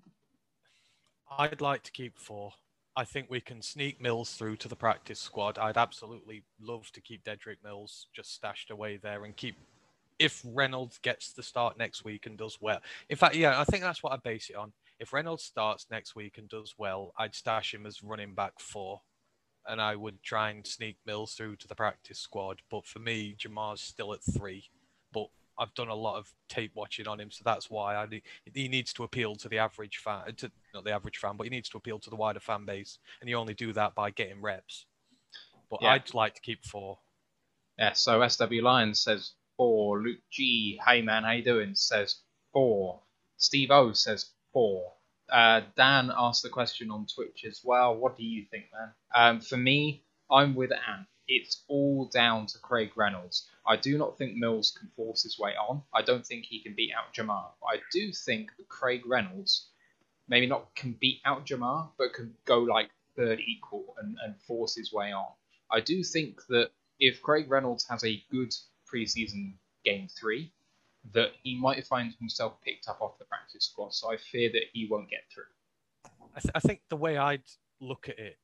I'd 1.39 1.61
like 1.61 1.83
to 1.85 1.93
keep 1.93 2.19
four. 2.19 2.53
I 2.95 3.05
think 3.05 3.29
we 3.29 3.41
can 3.41 3.61
sneak 3.61 4.01
Mills 4.01 4.35
through 4.35 4.57
to 4.57 4.69
the 4.69 4.77
practice 4.77 5.21
squad. 5.21 5.59
I'd 5.59 5.77
absolutely 5.77 6.45
love 6.61 6.91
to 6.93 7.01
keep 7.01 7.25
Dedrick 7.25 7.57
Mills 7.63 8.07
just 8.15 8.35
stashed 8.35 8.71
away 8.71 8.97
there 8.97 9.25
and 9.25 9.37
keep. 9.37 9.57
If 10.19 10.41
Reynolds 10.45 10.99
gets 10.99 11.33
the 11.33 11.43
start 11.43 11.79
next 11.79 12.05
week 12.05 12.25
and 12.25 12.39
does 12.39 12.59
well, 12.61 12.81
in 13.11 13.17
fact, 13.17 13.35
yeah, 13.35 13.61
I 13.61 13.65
think 13.65 13.83
that's 13.83 14.03
what 14.03 14.15
I 14.15 14.17
base 14.17 14.49
it 14.49 14.57
on. 14.57 14.73
If 14.99 15.13
Reynolds 15.13 15.43
starts 15.43 15.87
next 15.91 16.17
week 16.17 16.39
and 16.39 16.49
does 16.49 16.75
well, 16.79 17.13
I'd 17.19 17.35
stash 17.35 17.75
him 17.75 17.85
as 17.85 18.03
running 18.03 18.35
back 18.35 18.59
four, 18.59 19.03
and 19.67 19.79
I 19.79 19.95
would 19.95 20.23
try 20.23 20.51
and 20.51 20.67
sneak 20.67 20.97
Mills 21.05 21.35
through 21.35 21.57
to 21.57 21.69
the 21.69 21.75
practice 21.75 22.19
squad. 22.19 22.63
But 22.71 22.87
for 22.87 22.99
me, 22.99 23.35
Jamar's 23.39 23.83
still 23.83 24.15
at 24.15 24.23
three. 24.23 24.71
But 25.13 25.27
I've 25.59 25.75
done 25.75 25.89
a 25.89 25.95
lot 25.95 26.19
of 26.19 26.31
tape 26.49 26.73
watching 26.75 27.09
on 27.09 27.21
him, 27.21 27.31
so 27.31 27.43
that's 27.45 27.71
why 27.71 27.97
I 27.97 28.07
he 28.53 28.69
needs 28.69 28.93
to 28.95 29.05
appeal 29.05 29.35
to 29.37 29.49
the 29.49 29.59
average 29.59 29.99
fan, 29.99 30.35
to, 30.37 30.51
not 30.75 30.85
the 30.85 30.93
average 30.93 31.19
fan, 31.19 31.37
but 31.37 31.45
he 31.45 31.51
needs 31.51 31.69
to 31.71 31.79
appeal 31.79 31.99
to 32.01 32.11
the 32.11 32.17
wider 32.17 32.41
fan 32.41 32.65
base, 32.65 32.99
and 33.21 33.31
you 33.31 33.37
only 33.37 33.55
do 33.55 33.73
that 33.73 33.95
by 33.95 34.11
getting 34.11 34.43
reps. 34.43 34.87
But 35.71 35.81
yeah. 35.83 35.91
I'd 35.91 36.15
like 36.15 36.35
to 36.35 36.41
keep 36.41 36.65
four. 36.65 36.99
Yeah. 37.79 37.93
So 37.93 38.27
SW 38.27 38.63
Lions 38.63 39.01
says 39.01 39.33
four. 39.57 40.01
Luke 40.01 40.21
G, 40.31 40.81
hey 40.87 41.03
man, 41.03 41.25
how 41.25 41.33
you 41.33 41.45
doing? 41.45 41.75
Says 41.75 42.17
four. 42.53 43.01
Steve 43.37 43.71
O 43.71 43.93
says 43.93 44.31
four. 44.53 44.93
Uh, 45.31 45.63
Dan 45.77 46.13
asked 46.17 46.43
the 46.43 46.49
question 46.49 46.91
on 46.91 47.07
Twitch 47.13 47.45
as 47.47 47.61
well. 47.65 47.97
What 47.97 48.17
do 48.17 48.25
you 48.25 48.45
think, 48.51 48.67
man? 48.73 48.93
Um, 49.15 49.41
for 49.41 49.57
me, 49.57 50.05
I'm 50.31 50.55
with 50.55 50.71
Ant 50.73 51.07
it's 51.29 51.65
all 51.69 52.07
down 52.07 52.47
to 52.47 52.59
Craig 52.59 52.93
Reynolds. 52.97 53.49
I 53.67 53.77
do 53.77 53.99
not 53.99 54.17
think 54.17 54.37
Mills 54.37 54.77
can 54.79 54.89
force 54.97 55.23
his 55.23 55.39
way 55.39 55.53
on. 55.57 55.83
I 55.95 56.03
don't 56.03 56.25
think 56.25 56.45
he 56.45 56.63
can 56.63 56.75
beat 56.75 56.93
out 56.97 57.13
Jermar. 57.15 57.51
But 57.61 57.67
I 57.67 57.81
do 57.93 58.13
think 58.13 58.51
that 58.57 58.69
Craig 58.69 59.03
Reynolds 59.07 59.69
maybe 60.29 60.47
not 60.47 60.75
can 60.75 60.97
beat 61.01 61.21
out 61.25 61.47
Jermar, 61.47 61.91
but 61.99 62.13
can 62.13 62.35
go 62.45 62.61
like 62.61 62.91
third 63.17 63.41
equal 63.41 63.95
and, 64.01 64.17
and 64.23 64.35
force 64.43 64.75
his 64.75 64.93
way 64.93 65.13
on. 65.13 65.27
I 65.71 65.81
do 65.81 66.03
think 66.05 66.41
that 66.49 66.71
if 67.01 67.23
Craig 67.23 67.51
Reynolds 67.51 67.87
has 67.89 68.05
a 68.05 68.23
good 68.31 68.55
preseason 68.93 69.55
game 69.85 70.09
three, 70.09 70.53
that 71.13 71.31
he 71.43 71.59
might 71.59 71.87
find 71.87 72.13
himself 72.19 72.61
picked 72.65 72.89
up 72.89 73.01
off 73.01 73.19
the 73.19 73.25
practice 73.25 73.67
squad. 73.67 73.95
So 73.95 74.13
I 74.13 74.17
fear 74.17 74.51
that 74.53 74.63
he 74.73 74.89
won't 74.91 75.11
get 75.11 75.25
through. 75.33 75.45
I, 76.37 76.41
th- 76.41 76.53
I 76.55 76.61
think 76.61 76.83
the 76.89 76.97
way 76.97 77.17
I'd 77.17 77.43
look 77.81 78.09
at 78.09 78.19
it 78.19 78.37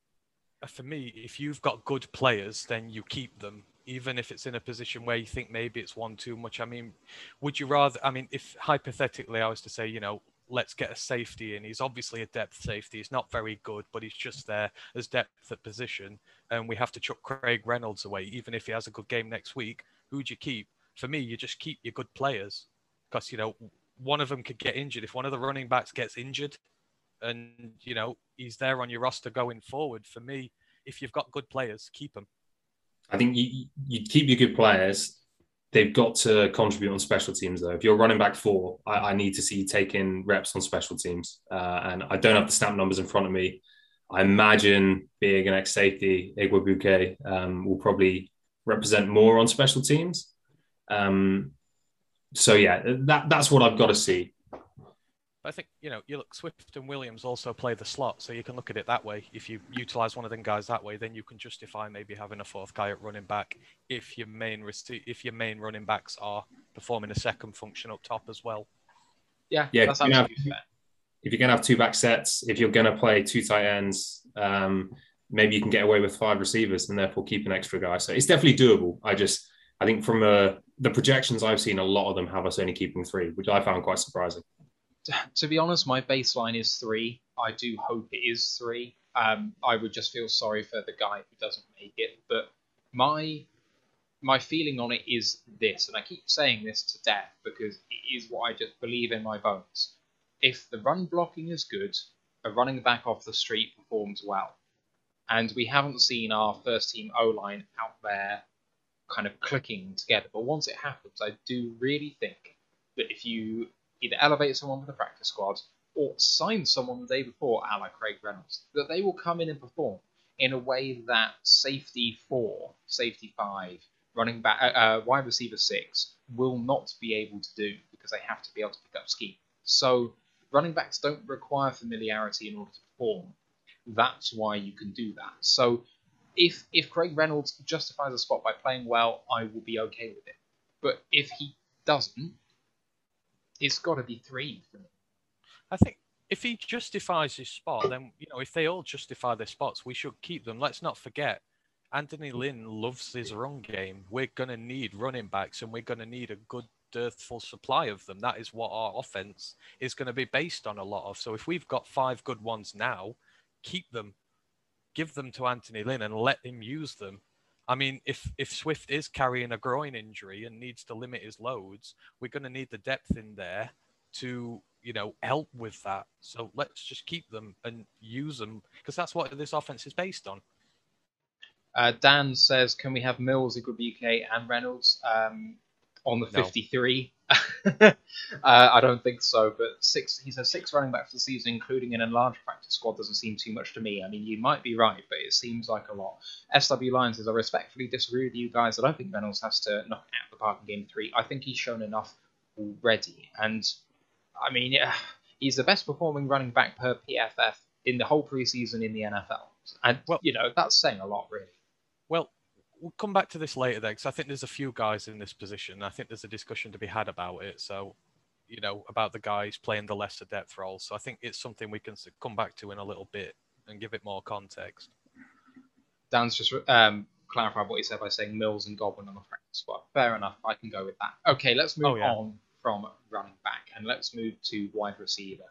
Uh, 0.63 0.67
for 0.67 0.83
me, 0.83 1.11
if 1.15 1.39
you've 1.39 1.61
got 1.61 1.83
good 1.83 2.09
players, 2.13 2.65
then 2.65 2.89
you 2.89 3.03
keep 3.09 3.39
them, 3.39 3.63
even 3.85 4.17
if 4.17 4.31
it's 4.31 4.45
in 4.45 4.55
a 4.55 4.59
position 4.59 5.03
where 5.03 5.17
you 5.17 5.25
think 5.25 5.51
maybe 5.51 5.79
it's 5.79 5.95
one 5.95 6.15
too 6.15 6.37
much. 6.37 6.59
I 6.59 6.65
mean, 6.65 6.93
would 7.41 7.59
you 7.59 7.67
rather? 7.67 7.99
I 8.03 8.11
mean, 8.11 8.27
if 8.31 8.55
hypothetically 8.59 9.41
I 9.41 9.47
was 9.49 9.61
to 9.61 9.69
say, 9.69 9.87
you 9.87 9.99
know, 9.99 10.21
let's 10.49 10.73
get 10.73 10.91
a 10.91 10.95
safety 10.95 11.55
in. 11.55 11.63
He's 11.63 11.81
obviously 11.81 12.21
a 12.21 12.27
depth 12.27 12.61
safety. 12.61 12.97
He's 12.97 13.11
not 13.11 13.29
very 13.31 13.59
good, 13.63 13.85
but 13.91 14.03
he's 14.03 14.13
just 14.13 14.47
there 14.47 14.71
as 14.95 15.07
depth 15.07 15.51
at 15.51 15.63
position. 15.63 16.19
And 16.49 16.67
we 16.69 16.75
have 16.77 16.91
to 16.93 16.99
chuck 16.99 17.21
Craig 17.23 17.61
Reynolds 17.65 18.05
away, 18.05 18.23
even 18.23 18.53
if 18.53 18.65
he 18.65 18.71
has 18.71 18.87
a 18.87 18.91
good 18.91 19.07
game 19.07 19.29
next 19.29 19.55
week. 19.55 19.83
Who'd 20.11 20.29
you 20.29 20.37
keep? 20.37 20.67
For 20.95 21.07
me, 21.07 21.19
you 21.19 21.35
just 21.37 21.59
keep 21.59 21.79
your 21.83 21.93
good 21.93 22.13
players 22.13 22.67
because, 23.09 23.31
you 23.31 23.37
know, 23.37 23.55
one 24.01 24.21
of 24.21 24.29
them 24.29 24.43
could 24.43 24.59
get 24.59 24.75
injured. 24.75 25.03
If 25.03 25.15
one 25.15 25.25
of 25.25 25.31
the 25.31 25.39
running 25.39 25.67
backs 25.67 25.91
gets 25.91 26.17
injured 26.17 26.57
and, 27.23 27.73
you 27.81 27.95
know, 27.95 28.17
he's 28.37 28.57
there 28.57 28.81
on 28.81 28.89
your 28.89 28.99
roster 28.99 29.29
going 29.29 29.61
forward, 29.61 30.05
for 30.05 30.19
me, 30.19 30.51
if 30.85 31.01
you've 31.01 31.11
got 31.11 31.31
good 31.31 31.49
players, 31.49 31.89
keep 31.93 32.13
them. 32.13 32.27
I 33.09 33.17
think 33.17 33.35
you, 33.35 33.65
you 33.87 34.01
keep 34.03 34.27
your 34.27 34.37
good 34.37 34.55
players 34.55 35.23
they've 35.73 35.93
got 35.93 36.15
to 36.15 36.49
contribute 36.49 36.91
on 36.91 36.99
special 36.99 37.33
teams 37.33 37.61
though. 37.61 37.71
If 37.71 37.83
you're 37.83 37.97
running 37.97 38.19
back 38.19 38.35
four, 38.35 38.79
I, 38.85 39.09
I 39.09 39.13
need 39.13 39.33
to 39.33 39.41
see 39.41 39.57
you 39.57 39.65
taking 39.65 40.23
reps 40.25 40.55
on 40.55 40.61
special 40.61 40.95
teams. 40.95 41.39
Uh, 41.51 41.81
and 41.83 42.03
I 42.09 42.17
don't 42.17 42.35
have 42.35 42.45
the 42.45 42.53
snap 42.53 42.75
numbers 42.75 42.99
in 42.99 43.05
front 43.05 43.25
of 43.25 43.33
me. 43.33 43.61
I 44.09 44.21
imagine 44.21 45.09
being 45.19 45.47
an 45.47 45.55
ex-safety, 45.55 46.35
Igwebuike 46.37 47.17
um, 47.25 47.65
will 47.65 47.77
probably 47.77 48.31
represent 48.65 49.09
more 49.09 49.39
on 49.39 49.47
special 49.47 49.81
teams. 49.81 50.31
Um, 50.89 51.51
so 52.35 52.53
yeah, 52.53 52.83
that 52.85 53.29
that's 53.29 53.49
what 53.49 53.63
I've 53.63 53.77
got 53.77 53.87
to 53.87 53.95
see. 53.95 54.33
I 55.45 55.51
think 55.51 55.67
you 55.81 55.89
know 55.89 56.01
you 56.07 56.17
look 56.17 56.33
Swift 56.33 56.75
and 56.75 56.87
Williams 56.87 57.25
also 57.25 57.53
play 57.53 57.73
the 57.73 57.83
slot, 57.83 58.21
so 58.21 58.31
you 58.31 58.43
can 58.43 58.55
look 58.55 58.69
at 58.69 58.77
it 58.77 58.87
that 58.87 59.03
way. 59.03 59.25
If 59.33 59.49
you 59.49 59.59
utilize 59.71 60.15
one 60.15 60.23
of 60.23 60.31
them 60.31 60.41
guys 60.41 60.67
that 60.67 60.83
way, 60.83 60.95
then 60.95 61.13
you 61.13 61.23
can 61.23 61.37
justify 61.37 61.89
maybe 61.89 62.15
having 62.15 62.39
a 62.39 62.45
fourth 62.45 62.73
guy 62.73 62.91
at 62.91 63.01
running 63.01 63.23
back 63.25 63.57
if 63.89 64.17
your 64.17 64.27
main 64.27 64.65
if 64.89 65.25
your 65.25 65.33
main 65.33 65.59
running 65.59 65.83
backs 65.83 66.17
are 66.21 66.45
performing 66.73 67.11
a 67.11 67.15
second 67.15 67.57
function 67.57 67.91
up 67.91 68.01
top 68.03 68.23
as 68.29 68.43
well. 68.43 68.67
Yeah, 69.49 69.67
yeah. 69.73 69.85
that's 69.87 69.99
if, 69.99 70.07
you're 70.07 70.15
absolutely 70.15 70.35
gonna 70.35 70.49
fair. 70.49 70.53
have, 70.53 70.63
if 71.23 71.31
you're 71.33 71.39
gonna 71.39 71.53
have 71.53 71.61
two 71.61 71.77
back 71.77 71.95
sets, 71.95 72.47
if 72.47 72.57
you're 72.57 72.71
gonna 72.71 72.97
play 72.97 73.21
two 73.21 73.43
tight 73.43 73.65
ends, 73.65 74.21
um, 74.37 74.91
maybe 75.29 75.55
you 75.55 75.61
can 75.61 75.71
get 75.71 75.83
away 75.83 75.99
with 75.99 76.15
five 76.15 76.39
receivers 76.39 76.89
and 76.89 76.97
therefore 76.97 77.25
keep 77.25 77.45
an 77.45 77.51
extra 77.51 77.81
guy. 77.81 77.97
So 77.97 78.13
it's 78.13 78.25
definitely 78.25 78.57
doable. 78.57 78.99
I 79.03 79.13
just 79.13 79.45
I 79.81 79.85
think 79.85 80.05
from 80.05 80.23
uh, 80.23 80.53
the 80.79 80.89
projections 80.89 81.43
I've 81.43 81.59
seen, 81.59 81.79
a 81.79 81.83
lot 81.83 82.09
of 82.09 82.15
them 82.15 82.27
have 82.27 82.45
us 82.45 82.59
only 82.59 82.71
keeping 82.71 83.03
three, 83.03 83.31
which 83.31 83.49
I 83.49 83.59
found 83.59 83.83
quite 83.83 83.99
surprising 83.99 84.43
to 85.35 85.47
be 85.47 85.57
honest, 85.57 85.87
my 85.87 86.01
baseline 86.01 86.59
is 86.59 86.75
three. 86.75 87.21
I 87.37 87.51
do 87.51 87.75
hope 87.79 88.07
it 88.11 88.17
is 88.17 88.57
three. 88.57 88.95
Um, 89.15 89.53
I 89.63 89.75
would 89.75 89.93
just 89.93 90.11
feel 90.11 90.27
sorry 90.27 90.63
for 90.63 90.81
the 90.85 90.93
guy 90.99 91.17
who 91.17 91.35
doesn't 91.39 91.65
make 91.79 91.93
it. 91.97 92.19
But 92.29 92.51
my 92.93 93.45
my 94.21 94.39
feeling 94.39 94.79
on 94.79 94.91
it 94.93 95.01
is 95.05 95.41
this, 95.59 95.89
and 95.89 95.97
I 95.97 96.01
keep 96.01 96.23
saying 96.27 96.63
this 96.63 96.83
to 96.93 97.01
death 97.03 97.29
because 97.43 97.75
it 97.91 98.15
is 98.15 98.27
what 98.29 98.49
I 98.49 98.53
just 98.53 98.79
believe 98.79 99.11
in 99.11 99.21
my 99.21 99.37
bones. 99.37 99.95
If 100.41 100.69
the 100.69 100.79
run 100.79 101.05
blocking 101.05 101.49
is 101.49 101.65
good, 101.65 101.95
a 102.45 102.51
running 102.51 102.81
back 102.81 103.05
off 103.05 103.25
the 103.25 103.33
street 103.33 103.75
performs 103.77 104.23
well. 104.25 104.55
And 105.29 105.51
we 105.55 105.65
haven't 105.65 106.01
seen 106.01 106.31
our 106.31 106.55
first 106.63 106.91
team 106.91 107.11
O 107.19 107.29
line 107.29 107.65
out 107.79 107.95
there 108.01 108.43
kind 109.13 109.27
of 109.27 109.39
clicking 109.39 109.95
together. 109.95 110.27
But 110.31 110.43
once 110.43 110.67
it 110.67 110.75
happens, 110.75 111.21
I 111.21 111.37
do 111.45 111.75
really 111.79 112.17
think 112.19 112.37
that 112.97 113.09
if 113.09 113.25
you 113.25 113.67
either 114.03 114.15
elevate 114.19 114.57
someone 114.57 114.81
for 114.81 114.87
the 114.87 114.93
practice 114.93 115.29
squad 115.29 115.59
or 115.95 116.13
sign 116.17 116.65
someone 116.65 117.01
the 117.01 117.07
day 117.07 117.23
before, 117.23 117.63
a 117.71 117.79
la 117.79 117.87
Craig 117.87 118.17
Reynolds, 118.23 118.65
that 118.73 118.87
they 118.89 119.01
will 119.01 119.13
come 119.13 119.39
in 119.41 119.49
and 119.49 119.61
perform 119.61 119.99
in 120.39 120.53
a 120.53 120.57
way 120.57 121.01
that 121.07 121.33
safety 121.43 122.17
four, 122.27 122.73
safety 122.87 123.33
five, 123.37 123.79
running 124.15 124.41
back, 124.41 124.59
uh, 124.61 124.77
uh, 124.77 125.01
wide 125.05 125.25
receiver 125.25 125.57
six 125.57 126.15
will 126.35 126.57
not 126.57 126.93
be 126.99 127.15
able 127.15 127.39
to 127.39 127.55
do 127.55 127.75
because 127.91 128.11
they 128.11 128.19
have 128.27 128.41
to 128.41 128.53
be 128.53 128.61
able 128.61 128.71
to 128.71 128.79
pick 128.91 128.99
up 128.99 129.09
scheme. 129.09 129.35
So 129.63 130.13
running 130.51 130.73
backs 130.73 130.99
don't 130.99 131.21
require 131.27 131.71
familiarity 131.71 132.49
in 132.49 132.55
order 132.55 132.71
to 132.71 132.79
perform. 132.91 133.33
That's 133.87 134.33
why 134.33 134.55
you 134.55 134.71
can 134.73 134.91
do 134.91 135.13
that. 135.13 135.33
So 135.41 135.83
if 136.35 136.65
if 136.71 136.89
Craig 136.89 137.15
Reynolds 137.15 137.51
justifies 137.65 138.13
a 138.13 138.17
spot 138.17 138.43
by 138.43 138.53
playing 138.53 138.85
well, 138.85 139.23
I 139.31 139.43
will 139.43 139.61
be 139.61 139.79
okay 139.79 140.09
with 140.09 140.27
it. 140.27 140.35
But 140.81 141.03
if 141.11 141.29
he 141.37 141.55
doesn't, 141.85 142.33
it's 143.63 143.79
got 143.79 143.95
to 143.95 144.03
be 144.03 144.21
three 144.23 144.61
for 144.69 144.77
me. 144.77 144.89
I 145.71 145.77
think 145.77 145.97
if 146.29 146.43
he 146.43 146.57
justifies 146.57 147.35
his 147.35 147.49
spot, 147.49 147.89
then 147.89 148.11
you 148.19 148.27
know 148.31 148.39
if 148.39 148.53
they 148.53 148.67
all 148.67 148.83
justify 148.83 149.35
their 149.35 149.47
spots, 149.47 149.85
we 149.85 149.93
should 149.93 150.21
keep 150.21 150.45
them. 150.45 150.59
Let's 150.59 150.81
not 150.81 150.97
forget, 150.97 151.41
Anthony 151.93 152.31
Lynn 152.31 152.65
loves 152.65 153.13
his 153.13 153.33
run 153.33 153.61
game. 153.61 154.03
We're 154.09 154.31
gonna 154.35 154.57
need 154.57 154.93
running 154.93 155.27
backs, 155.27 155.61
and 155.61 155.71
we're 155.71 155.81
gonna 155.81 156.05
need 156.05 156.31
a 156.31 156.35
good 156.35 156.65
dearthful 156.93 157.41
supply 157.41 157.85
of 157.85 158.05
them. 158.05 158.19
That 158.19 158.39
is 158.39 158.53
what 158.53 158.69
our 158.71 158.93
offense 158.95 159.55
is 159.79 159.95
going 159.95 160.05
to 160.05 160.13
be 160.13 160.25
based 160.25 160.67
on 160.67 160.77
a 160.77 160.83
lot 160.83 161.09
of. 161.09 161.17
So 161.17 161.33
if 161.33 161.47
we've 161.47 161.67
got 161.67 161.87
five 161.87 162.23
good 162.23 162.39
ones 162.41 162.73
now, 162.75 163.15
keep 163.63 163.89
them, 163.91 164.13
give 164.93 165.13
them 165.15 165.31
to 165.31 165.47
Anthony 165.47 165.83
Lynn, 165.83 166.03
and 166.03 166.13
let 166.13 166.37
him 166.43 166.61
use 166.61 166.93
them. 166.93 167.21
I 167.67 167.75
mean, 167.75 168.01
if 168.05 168.31
if 168.37 168.51
Swift 168.51 168.89
is 168.91 169.07
carrying 169.07 169.51
a 169.51 169.57
groin 169.57 169.95
injury 169.95 170.45
and 170.45 170.59
needs 170.59 170.83
to 170.85 170.93
limit 170.93 171.23
his 171.23 171.39
loads, 171.39 171.95
we're 172.19 172.27
going 172.27 172.43
to 172.43 172.49
need 172.49 172.69
the 172.71 172.77
depth 172.77 173.15
in 173.15 173.35
there 173.35 173.71
to 174.13 174.61
you 174.81 174.93
know 174.93 175.15
help 175.23 175.47
with 175.55 175.81
that. 175.83 176.05
So 176.19 176.51
let's 176.55 176.83
just 176.83 177.05
keep 177.05 177.29
them 177.29 177.55
and 177.63 177.85
use 178.01 178.37
them 178.37 178.61
because 178.79 178.95
that's 178.95 179.15
what 179.15 179.37
this 179.37 179.53
offense 179.53 179.87
is 179.87 179.93
based 179.93 180.27
on. 180.27 180.41
Uh, 181.75 181.93
Dan 181.99 182.35
says, 182.35 182.75
"Can 182.75 182.93
we 182.93 183.01
have 183.01 183.19
Mills, 183.19 183.57
Igwebuike, 183.57 184.25
and 184.31 184.49
Reynolds 184.49 184.99
um, 185.05 185.55
on 186.05 186.19
the 186.19 186.27
No. 186.31 186.43
53?" 186.43 187.12
uh, 187.81 187.91
I 188.43 188.81
don't 188.81 189.01
think 189.01 189.21
so. 189.21 189.53
But 189.57 189.67
six, 189.79 190.19
he 190.19 190.31
says 190.31 190.51
six 190.51 190.73
running 190.73 190.91
backs 190.91 191.11
for 191.11 191.15
the 191.15 191.19
season, 191.19 191.53
including 191.53 191.93
an 191.93 192.01
enlarged 192.01 192.39
practice 192.45 192.73
squad, 192.75 192.97
doesn't 192.97 193.15
seem 193.15 193.37
too 193.39 193.53
much 193.53 193.73
to 193.73 193.81
me. 193.81 194.03
I 194.05 194.09
mean, 194.09 194.23
you 194.23 194.39
might 194.39 194.63
be 194.63 194.75
right, 194.75 195.01
but 195.09 195.19
it 195.19 195.33
seems 195.33 195.69
like 195.69 195.87
a 195.89 195.93
lot. 195.93 196.17
SW 196.59 196.91
Lions 196.91 197.17
says, 197.17 197.27
"I 197.27 197.31
respectfully 197.31 197.87
disagree 197.87 198.25
with 198.25 198.35
you 198.35 198.49
guys. 198.49 198.75
That 198.75 198.83
I 198.83 198.87
don't 198.89 198.97
think 198.97 199.13
Reynolds 199.13 199.41
has 199.41 199.59
to 199.61 199.83
knock 199.87 200.05
out 200.05 200.31
the 200.31 200.37
park 200.37 200.59
in 200.61 200.67
game 200.67 200.87
three. 200.91 201.11
I 201.15 201.23
think 201.23 201.43
he's 201.43 201.57
shown 201.57 201.81
enough 201.81 202.13
already, 202.57 203.29
and 203.37 203.63
I 204.39 204.51
mean, 204.51 204.71
yeah, 204.71 204.93
he's 205.39 205.55
the 205.55 205.63
best 205.63 205.85
performing 205.85 206.27
running 206.27 206.51
back 206.51 206.77
per 206.77 206.95
PFF 207.09 207.55
in 207.85 207.97
the 207.97 208.05
whole 208.05 208.27
preseason 208.27 208.83
in 208.85 208.93
the 208.93 209.01
NFL, 209.03 209.47
and 209.83 209.99
Well- 210.07 210.19
you 210.21 210.33
know 210.33 210.51
that's 210.55 210.75
saying 210.75 210.99
a 210.99 211.07
lot, 211.07 211.27
really." 211.31 211.47
Well, 212.09 212.29
we'll 212.83 212.93
come 212.97 213.13
back 213.13 213.29
to 213.29 213.37
this 213.37 213.55
later 213.55 213.79
then, 213.79 213.93
because 213.93 214.05
I 214.05 214.11
think 214.11 214.27
there's 214.27 214.43
a 214.43 214.47
few 214.47 214.73
guys 214.75 215.07
in 215.07 215.17
this 215.17 215.31
position. 215.31 215.81
I 215.81 215.89
think 215.89 216.09
there's 216.09 216.25
a 216.25 216.27
discussion 216.27 216.73
to 216.73 216.77
be 216.77 216.87
had 216.87 217.07
about 217.07 217.39
it. 217.39 217.61
So, 217.61 217.95
you 218.49 218.59
know, 218.59 218.83
about 218.89 219.13
the 219.13 219.19
guys 219.19 219.55
playing 219.57 219.85
the 219.85 219.95
lesser 219.95 220.25
depth 220.25 220.57
role. 220.57 220.79
So 220.79 220.93
I 220.93 220.97
think 220.97 221.19
it's 221.21 221.41
something 221.41 221.71
we 221.71 221.79
can 221.79 221.95
come 222.21 222.35
back 222.35 222.55
to 222.57 222.71
in 222.71 222.77
a 222.79 222.83
little 222.83 223.07
bit 223.13 223.35
and 223.69 223.79
give 223.79 223.93
it 223.93 224.03
more 224.03 224.21
context. 224.21 224.89
Dan's 226.11 226.35
just 226.35 226.53
um, 226.67 227.07
clarified 227.29 227.69
what 227.69 227.77
he 227.77 227.83
said 227.83 228.01
by 228.01 228.09
saying 228.09 228.37
Mills 228.37 228.67
and 228.67 228.77
Godwin 228.77 229.07
on 229.07 229.15
the 229.15 229.21
practice 229.21 229.59
squad. 229.59 229.81
Fair 229.93 230.15
enough, 230.17 230.35
I 230.45 230.53
can 230.55 230.69
go 230.69 230.83
with 230.85 230.95
that. 230.99 231.31
Okay, 231.31 231.55
let's 231.55 231.77
move 231.77 231.93
Oh, 231.93 231.95
yeah. 231.95 232.11
on 232.11 232.37
from 232.61 232.85
running 233.09 233.33
back 233.45 233.69
and 233.77 233.85
let's 233.85 234.13
move 234.13 234.33
to 234.43 234.69
wide 234.73 234.95
receiver. 234.99 235.43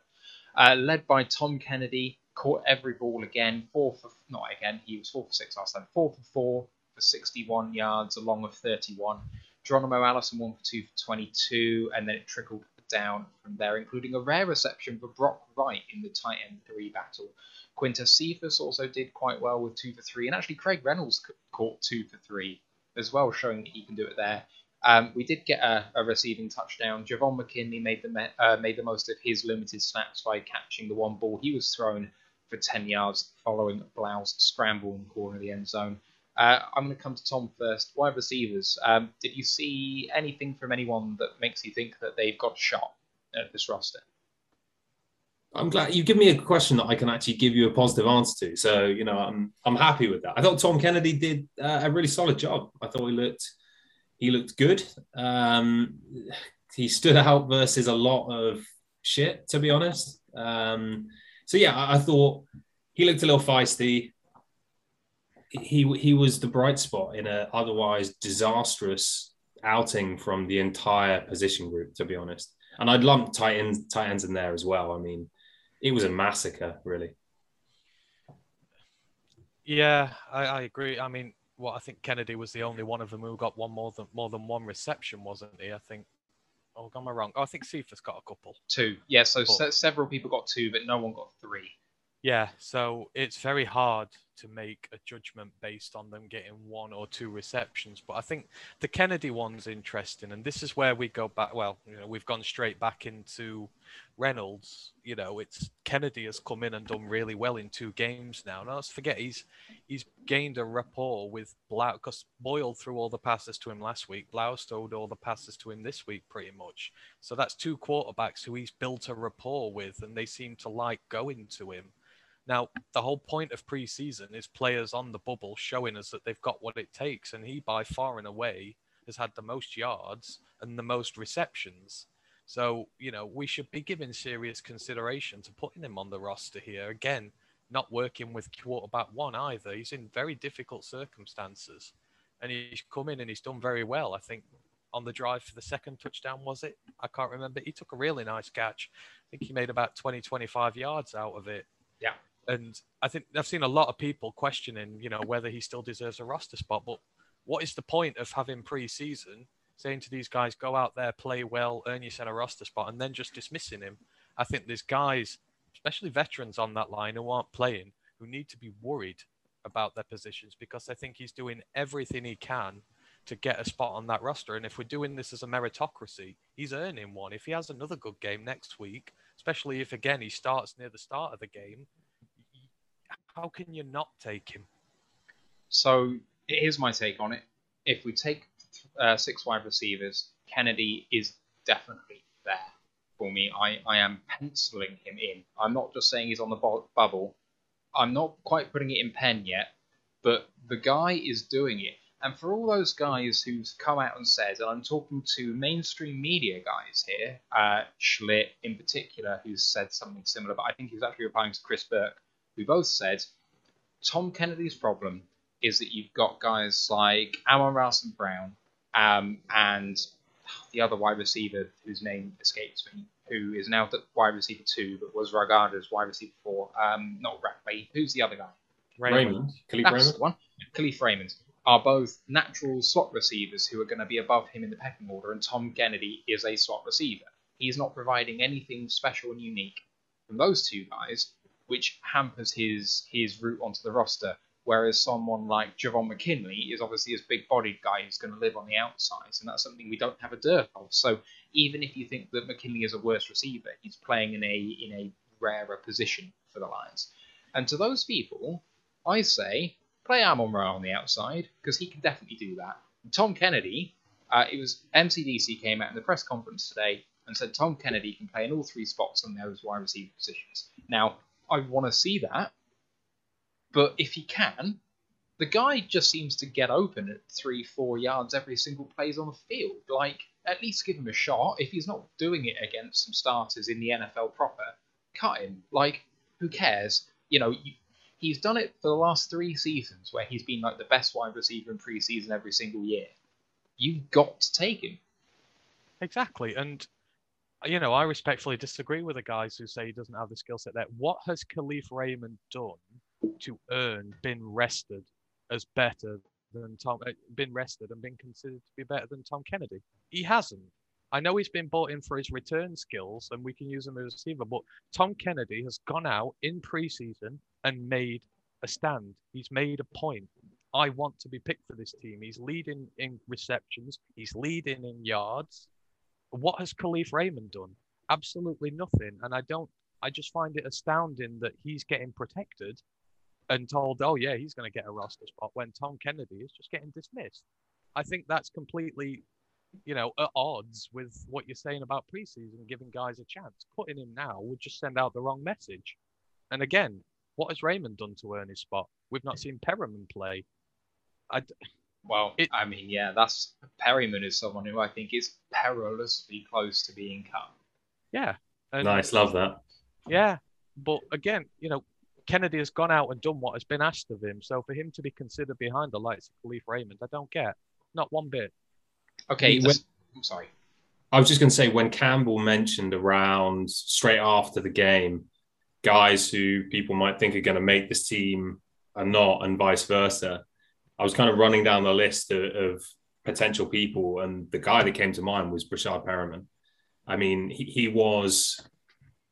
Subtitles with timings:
[0.54, 3.68] Uh, led by Tom Kennedy, caught every ball again.
[3.72, 5.86] Four for not again, he was four for six last time.
[5.94, 6.66] Four for four
[7.02, 9.20] 61 yards, along with 31.
[9.64, 14.14] Geronimo Allison one for two for 22, and then it trickled down from there, including
[14.14, 17.30] a rare reception for Brock Wright in the tight end three battle.
[17.76, 21.80] Quintez Cephus also did quite well with two for three, and actually Craig Reynolds caught
[21.80, 22.60] two for three
[22.96, 24.42] as well, showing that he can do it there.
[24.84, 27.04] Um, we did get a, a receiving touchdown.
[27.04, 30.88] Javon McKinley made the me- uh, made the most of his limited snaps by catching
[30.88, 32.10] the one ball he was thrown
[32.50, 36.00] for 10 yards following Blough's scramble in the corner of the end zone.
[36.36, 37.92] Uh, I'm going to come to Tom first.
[37.94, 38.78] Wide receivers.
[38.84, 42.58] Um, did you see anything from anyone that makes you think that they've got a
[42.60, 42.92] shot
[43.34, 44.00] at this roster?
[45.54, 48.06] I'm glad you give me a question that I can actually give you a positive
[48.06, 48.56] answer to.
[48.56, 50.34] So you know, I'm I'm happy with that.
[50.36, 52.70] I thought Tom Kennedy did uh, a really solid job.
[52.80, 53.50] I thought he looked
[54.16, 54.82] he looked good.
[55.14, 55.98] Um,
[56.74, 58.64] he stood out versus a lot of
[59.02, 60.20] shit, to be honest.
[60.34, 61.08] Um,
[61.44, 62.44] so yeah, I, I thought
[62.94, 64.12] he looked a little feisty.
[65.60, 69.34] He he was the bright spot in a otherwise disastrous
[69.64, 72.54] outing from the entire position group, to be honest.
[72.78, 74.92] And I'd lump tight ends, tight ends in there as well.
[74.92, 75.28] I mean,
[75.82, 77.10] it was a massacre, really.
[79.64, 80.98] Yeah, I, I agree.
[80.98, 83.70] I mean, what I think Kennedy was the only one of them who got one
[83.70, 85.72] more than more than one reception, wasn't he?
[85.72, 86.06] I think.
[86.74, 87.32] Oh, am I wrong?
[87.36, 88.56] Oh, I think Cephus got a couple.
[88.68, 88.96] Two.
[89.06, 91.70] Yeah, so But- se- several people got two, but no one got three.
[92.22, 97.06] Yeah, so it's very hard to make a judgment based on them getting one or
[97.06, 98.02] two receptions.
[98.06, 98.48] But I think
[98.80, 101.54] the Kennedy one's interesting, and this is where we go back.
[101.54, 103.68] Well, you know, we've gone straight back into
[104.16, 104.92] Reynolds.
[105.04, 108.62] You know, it's Kennedy has come in and done really well in two games now.
[108.62, 109.44] Now let's forget he's
[109.86, 114.08] he's gained a rapport with Blough because Boyle threw all the passes to him last
[114.08, 114.30] week.
[114.30, 116.92] Blough throwed all the passes to him this week, pretty much.
[117.20, 121.00] So that's two quarterbacks who he's built a rapport with, and they seem to like
[121.08, 121.84] going to him.
[122.46, 126.40] Now, the whole point of preseason is players on the bubble showing us that they've
[126.40, 128.76] got what it takes, and he by far and away
[129.06, 132.06] has had the most yards and the most receptions.
[132.46, 136.58] So, you know, we should be giving serious consideration to putting him on the roster
[136.58, 136.90] here.
[136.90, 137.30] Again,
[137.70, 139.72] not working with quarterback one either.
[139.72, 141.92] He's in very difficult circumstances.
[142.40, 144.14] And he's come in and he's done very well.
[144.14, 144.42] I think
[144.92, 146.76] on the drive for the second touchdown, was it?
[147.00, 147.60] I can't remember.
[147.64, 148.90] He took a really nice catch.
[148.92, 151.66] I think he made about 20, 25 yards out of it.
[152.00, 152.12] Yeah.
[152.48, 155.82] And I think I've seen a lot of people questioning, you know, whether he still
[155.82, 156.82] deserves a roster spot.
[156.84, 156.98] But
[157.44, 161.44] what is the point of having pre-season saying to these guys, go out there, play
[161.44, 163.98] well, earn yourself a roster spot, and then just dismissing him?
[164.36, 165.38] I think there's guys,
[165.74, 169.22] especially veterans on that line who aren't playing, who need to be worried
[169.64, 172.82] about their positions because I think he's doing everything he can
[173.26, 174.56] to get a spot on that roster.
[174.56, 177.32] And if we're doing this as a meritocracy, he's earning one.
[177.32, 180.98] If he has another good game next week, especially if again he starts near the
[180.98, 181.86] start of the game,
[183.34, 184.64] how can you not take him?
[185.68, 186.14] So
[186.46, 187.42] here's my take on it.
[187.84, 188.44] If we take
[189.00, 191.34] uh, six wide receivers, Kennedy is
[191.66, 192.54] definitely there
[193.18, 193.50] for me.
[193.58, 195.42] I, I am penciling him in.
[195.58, 197.36] I'm not just saying he's on the bu- bubble.
[197.94, 199.68] I'm not quite putting it in pen yet,
[200.22, 201.94] but the guy is doing it.
[202.22, 206.20] And for all those guys who've come out and said, and I'm talking to mainstream
[206.20, 211.02] media guys here, uh, Schlitt in particular, who's said something similar, but I think he's
[211.02, 212.14] actually replying to Chris Burke,
[212.56, 213.24] who both said
[214.04, 215.22] Tom Kennedy's problem
[215.62, 218.16] is that you've got guys like Amon-Ra St.
[218.16, 218.56] Brown
[218.94, 219.96] um, and
[220.72, 224.98] the other wide receiver whose name escapes me, who is now the wide receiver two,
[225.00, 226.70] but was regarded as wide receiver four.
[226.80, 227.88] Um, not Ratley.
[227.94, 228.48] Who's the other guy?
[228.98, 230.14] Raymond, Kalif That's Raymond.
[230.14, 230.34] the one.
[230.74, 231.34] Kalif Raymond
[231.64, 235.08] are both natural slot receivers who are going to be above him in the pecking
[235.08, 237.24] order, and Tom Kennedy is a slot receiver.
[237.58, 239.78] He's not providing anything special and unique
[240.26, 241.32] from those two guys,
[241.72, 244.36] which hampers his his route onto the roster.
[244.64, 248.58] Whereas someone like Javon McKinley is obviously this big bodied guy who's going to live
[248.58, 250.88] on the outside, and that's something we don't have a dearth of.
[250.90, 251.20] So
[251.54, 254.92] even if you think that McKinley is a worse receiver, he's playing in a in
[254.92, 257.10] a rarer position for the Lions.
[257.54, 258.62] And to those people,
[259.06, 262.76] I say play Amon Ra on the outside because he can definitely do that.
[263.12, 263.94] Tom Kennedy,
[264.30, 268.12] uh, it was MCDC came out in the press conference today and said Tom Kennedy
[268.12, 270.68] can play in all three spots on those wide receiver positions.
[270.90, 271.16] Now
[271.52, 272.52] I want to see that,
[273.72, 274.80] but if he can,
[275.38, 279.26] the guy just seems to get open at three, four yards every single plays on
[279.26, 279.76] the field.
[279.88, 281.56] Like at least give him a shot.
[281.58, 284.62] If he's not doing it against some starters in the NFL proper,
[285.14, 285.62] cut him.
[285.70, 286.02] Like
[286.38, 287.06] who cares?
[287.28, 287.72] You know, you,
[288.18, 291.34] he's done it for the last three seasons where he's been like the best wide
[291.34, 293.06] receiver in preseason every single year.
[293.76, 294.98] You've got to take him.
[296.00, 296.54] Exactly.
[296.54, 296.86] And,
[297.64, 300.58] you know, I respectfully disagree with the guys who say he doesn't have the skill
[300.58, 300.86] set there.
[300.96, 302.70] What has Kalif Raymond done
[303.40, 305.04] to earn been rested
[305.50, 306.18] as better
[306.52, 309.80] than Tom, uh, been rested and been considered to be better than Tom Kennedy?
[310.10, 310.62] He hasn't.
[311.12, 313.98] I know he's been bought in for his return skills and we can use him
[313.98, 314.62] as a receiver, but
[314.96, 318.22] Tom Kennedy has gone out in preseason and made
[318.62, 319.14] a stand.
[319.32, 320.28] He's made a point.
[320.74, 322.20] I want to be picked for this team.
[322.22, 325.68] He's leading in receptions, he's leading in yards.
[326.32, 327.70] What has Kalif Raymond done?
[328.10, 329.18] Absolutely nothing.
[329.22, 329.70] And I don't,
[330.02, 332.80] I just find it astounding that he's getting protected
[333.50, 336.50] and told, oh, yeah, he's going to get a roster spot when Tom Kennedy is
[336.50, 337.42] just getting dismissed.
[337.94, 339.22] I think that's completely,
[339.84, 343.66] you know, at odds with what you're saying about preseason, giving guys a chance.
[343.76, 345.96] Putting him now would just send out the wrong message.
[346.50, 347.00] And again,
[347.36, 348.88] what has Raymond done to earn his spot?
[349.10, 350.44] We've not seen Perriman play.
[351.30, 351.42] I,
[352.04, 356.82] Well, It- I mean, yeah, that's Perriman is someone who I think is perilously close
[356.86, 357.50] to being cut.
[358.12, 358.36] yeah.
[358.74, 359.60] And, Nice, love that.
[360.08, 360.38] Yeah,
[360.78, 361.84] but again, you know,
[362.26, 364.40] Kennedy has gone out and done what has been asked of him.
[364.42, 367.54] So for him to be considered behind the lights of Kalif Raymond, I don't get
[367.94, 368.50] not one bit.
[369.30, 369.84] Okay, He let's-
[370.16, 370.48] I'm sorry.
[371.12, 375.28] I was just going to say when Campbell mentioned around straight after the game,
[375.82, 378.62] guys who people might think are going to make this team
[378.96, 380.46] are not, and vice versa.
[381.02, 382.84] I was kind of running down the list of, of
[383.24, 386.44] potential people, and the guy that came to mind was Breshad Perriman.
[387.08, 388.60] I mean, he, he was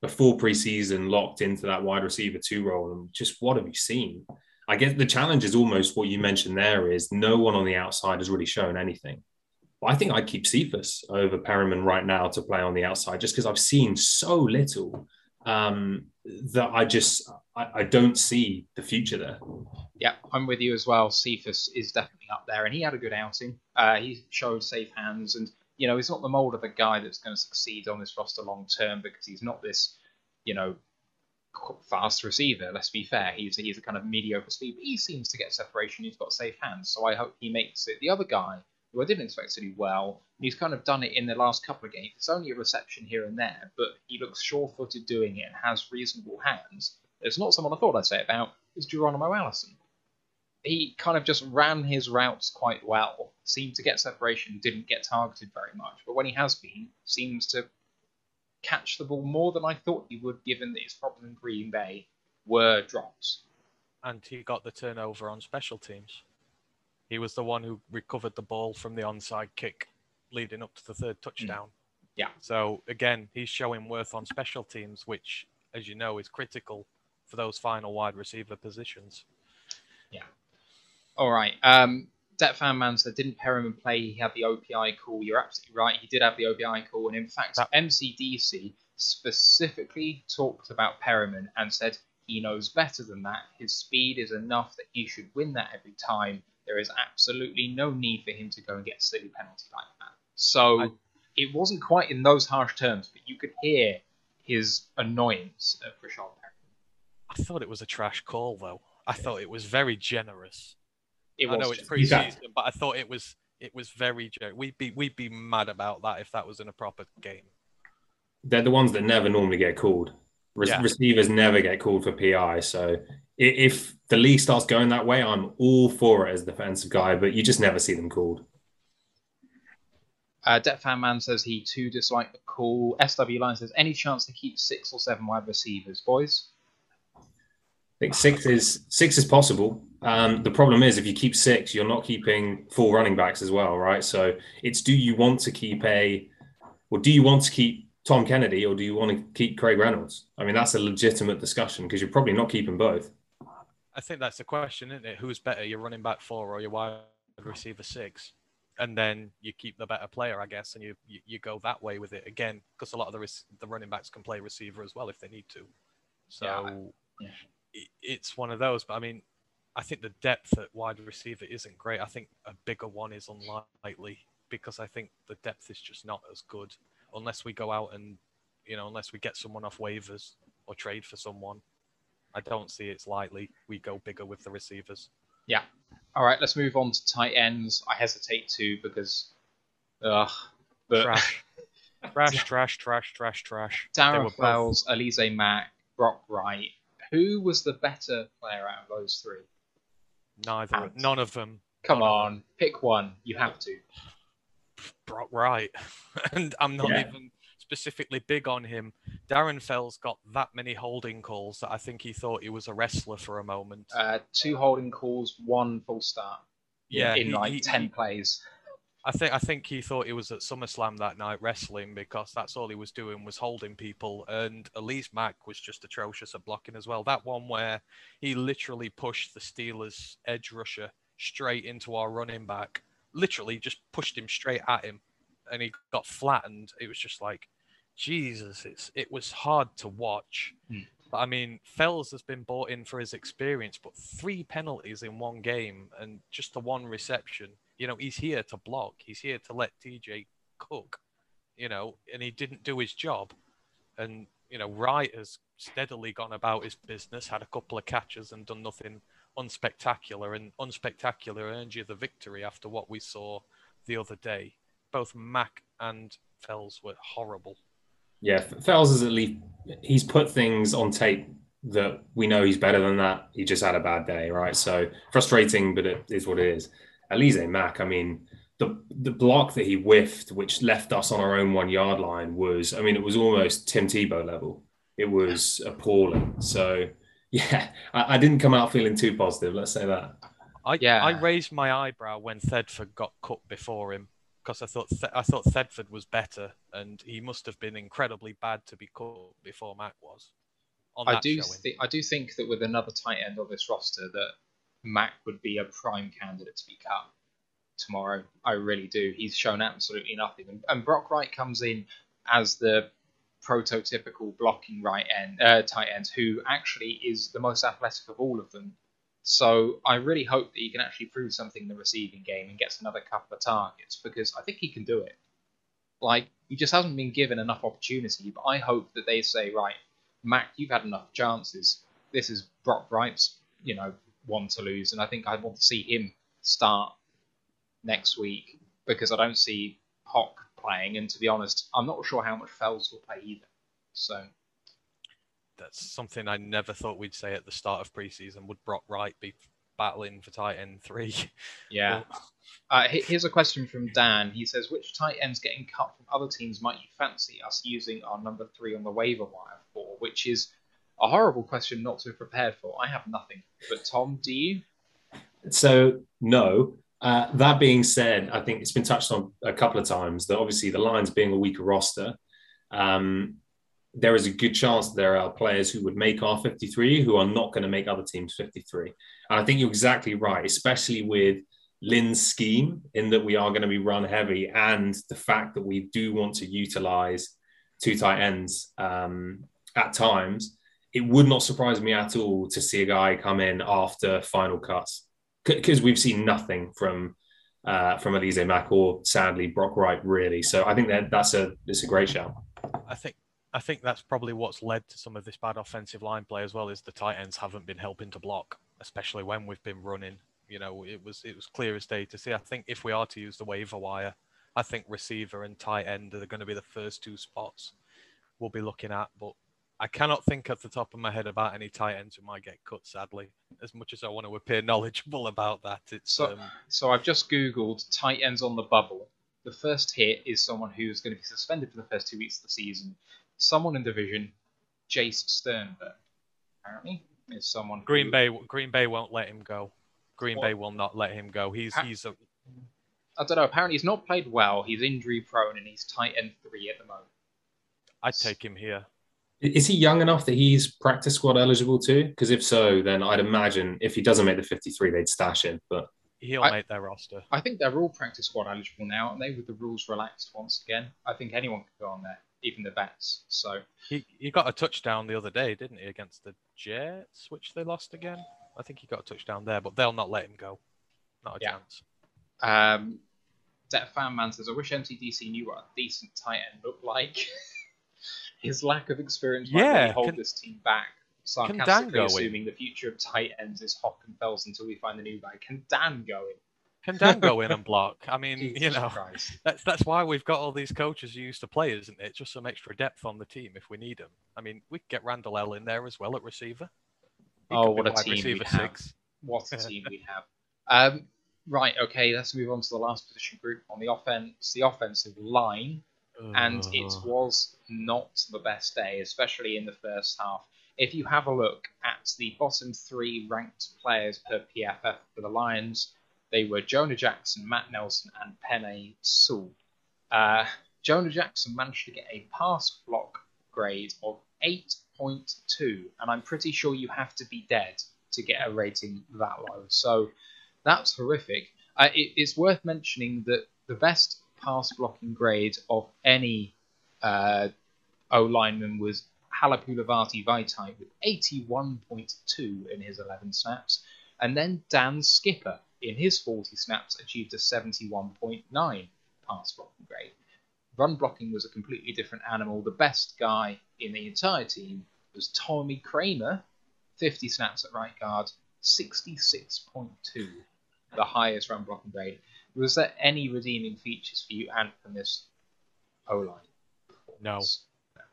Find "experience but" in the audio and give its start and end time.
243.15-243.97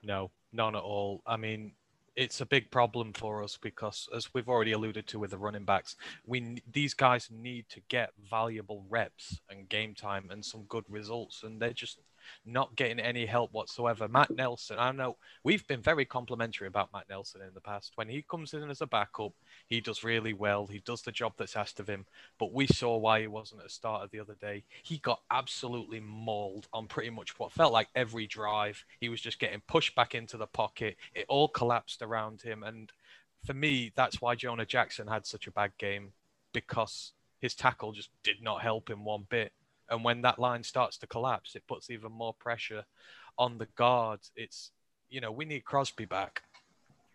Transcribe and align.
No, 0.03 0.31
none 0.53 0.75
at 0.75 0.81
all. 0.81 1.21
I 1.25 1.37
mean, 1.37 1.73
it's 2.15 2.41
a 2.41 2.45
big 2.45 2.71
problem 2.71 3.13
for 3.13 3.43
us 3.43 3.57
because, 3.61 4.09
as 4.15 4.33
we've 4.33 4.49
already 4.49 4.71
alluded 4.71 5.07
to 5.07 5.19
with 5.19 5.31
the 5.31 5.37
running 5.37 5.65
backs, 5.65 5.95
we 6.25 6.61
these 6.71 6.93
guys 6.93 7.29
need 7.31 7.69
to 7.69 7.81
get 7.89 8.09
valuable 8.29 8.85
reps 8.89 9.39
and 9.49 9.69
game 9.69 9.93
time 9.93 10.29
and 10.31 10.43
some 10.43 10.63
good 10.63 10.85
results, 10.89 11.43
and 11.43 11.61
they're 11.61 11.73
just 11.73 11.99
not 12.45 12.75
getting 12.75 12.99
any 12.99 13.25
help 13.25 13.53
whatsoever. 13.53 14.07
Matt 14.07 14.31
Nelson, 14.31 14.77
I 14.79 14.91
know 14.91 15.17
we've 15.43 15.65
been 15.67 15.81
very 15.81 16.05
complimentary 16.05 16.67
about 16.67 16.91
Matt 16.93 17.09
Nelson 17.09 17.41
in 17.41 17.53
the 17.53 17.61
past. 17.61 17.93
When 17.95 18.09
he 18.09 18.21
comes 18.21 18.53
in 18.53 18.69
as 18.69 18.81
a 18.81 18.87
backup, 18.87 19.33
he 19.67 19.81
does 19.81 20.03
really 20.03 20.33
well. 20.33 20.67
He 20.67 20.79
does 20.79 21.01
the 21.01 21.11
job 21.11 21.33
that's 21.37 21.55
asked 21.55 21.79
of 21.79 21.87
him. 21.89 22.05
But 22.39 22.53
we 22.53 22.67
saw 22.67 22.97
why 22.97 23.21
he 23.21 23.27
wasn't 23.27 23.65
a 23.65 23.69
starter 23.69 24.07
the 24.11 24.19
other 24.19 24.35
day. 24.39 24.63
He 24.83 24.97
got 24.97 25.21
absolutely 25.31 25.99
mauled 25.99 26.67
on 26.73 26.87
pretty 26.87 27.09
much 27.09 27.37
what 27.39 27.51
felt 27.51 27.73
like 27.73 27.87
every 27.95 28.27
drive. 28.27 28.83
He 28.99 29.09
was 29.09 29.21
just 29.21 29.39
getting 29.39 29.61
pushed 29.67 29.95
back 29.95 30.15
into 30.15 30.37
the 30.37 30.47
pocket. 30.47 30.97
It 31.13 31.25
all 31.29 31.47
collapsed 31.47 32.01
around 32.01 32.41
him. 32.41 32.63
And 32.63 32.91
for 33.45 33.53
me, 33.53 33.91
that's 33.95 34.21
why 34.21 34.35
Jonah 34.35 34.65
Jackson 34.65 35.07
had 35.07 35.25
such 35.25 35.47
a 35.47 35.51
bad 35.51 35.71
game 35.77 36.13
because 36.53 37.13
his 37.39 37.55
tackle 37.55 37.91
just 37.91 38.09
did 38.23 38.41
not 38.41 38.61
help 38.61 38.89
him 38.89 39.05
one 39.05 39.25
bit. 39.29 39.53
And 39.89 40.03
when 40.03 40.21
that 40.21 40.39
line 40.39 40.63
starts 40.63 40.97
to 40.99 41.07
collapse, 41.07 41.55
it 41.55 41.67
puts 41.67 41.89
even 41.89 42.11
more 42.11 42.33
pressure 42.33 42.83
on 43.37 43.57
the 43.57 43.67
guards. 43.75 44.31
It's, 44.35 44.71
you 45.09 45.21
know, 45.21 45.31
we 45.31 45.45
need 45.45 45.65
Crosby 45.65 46.05
back. 46.05 46.43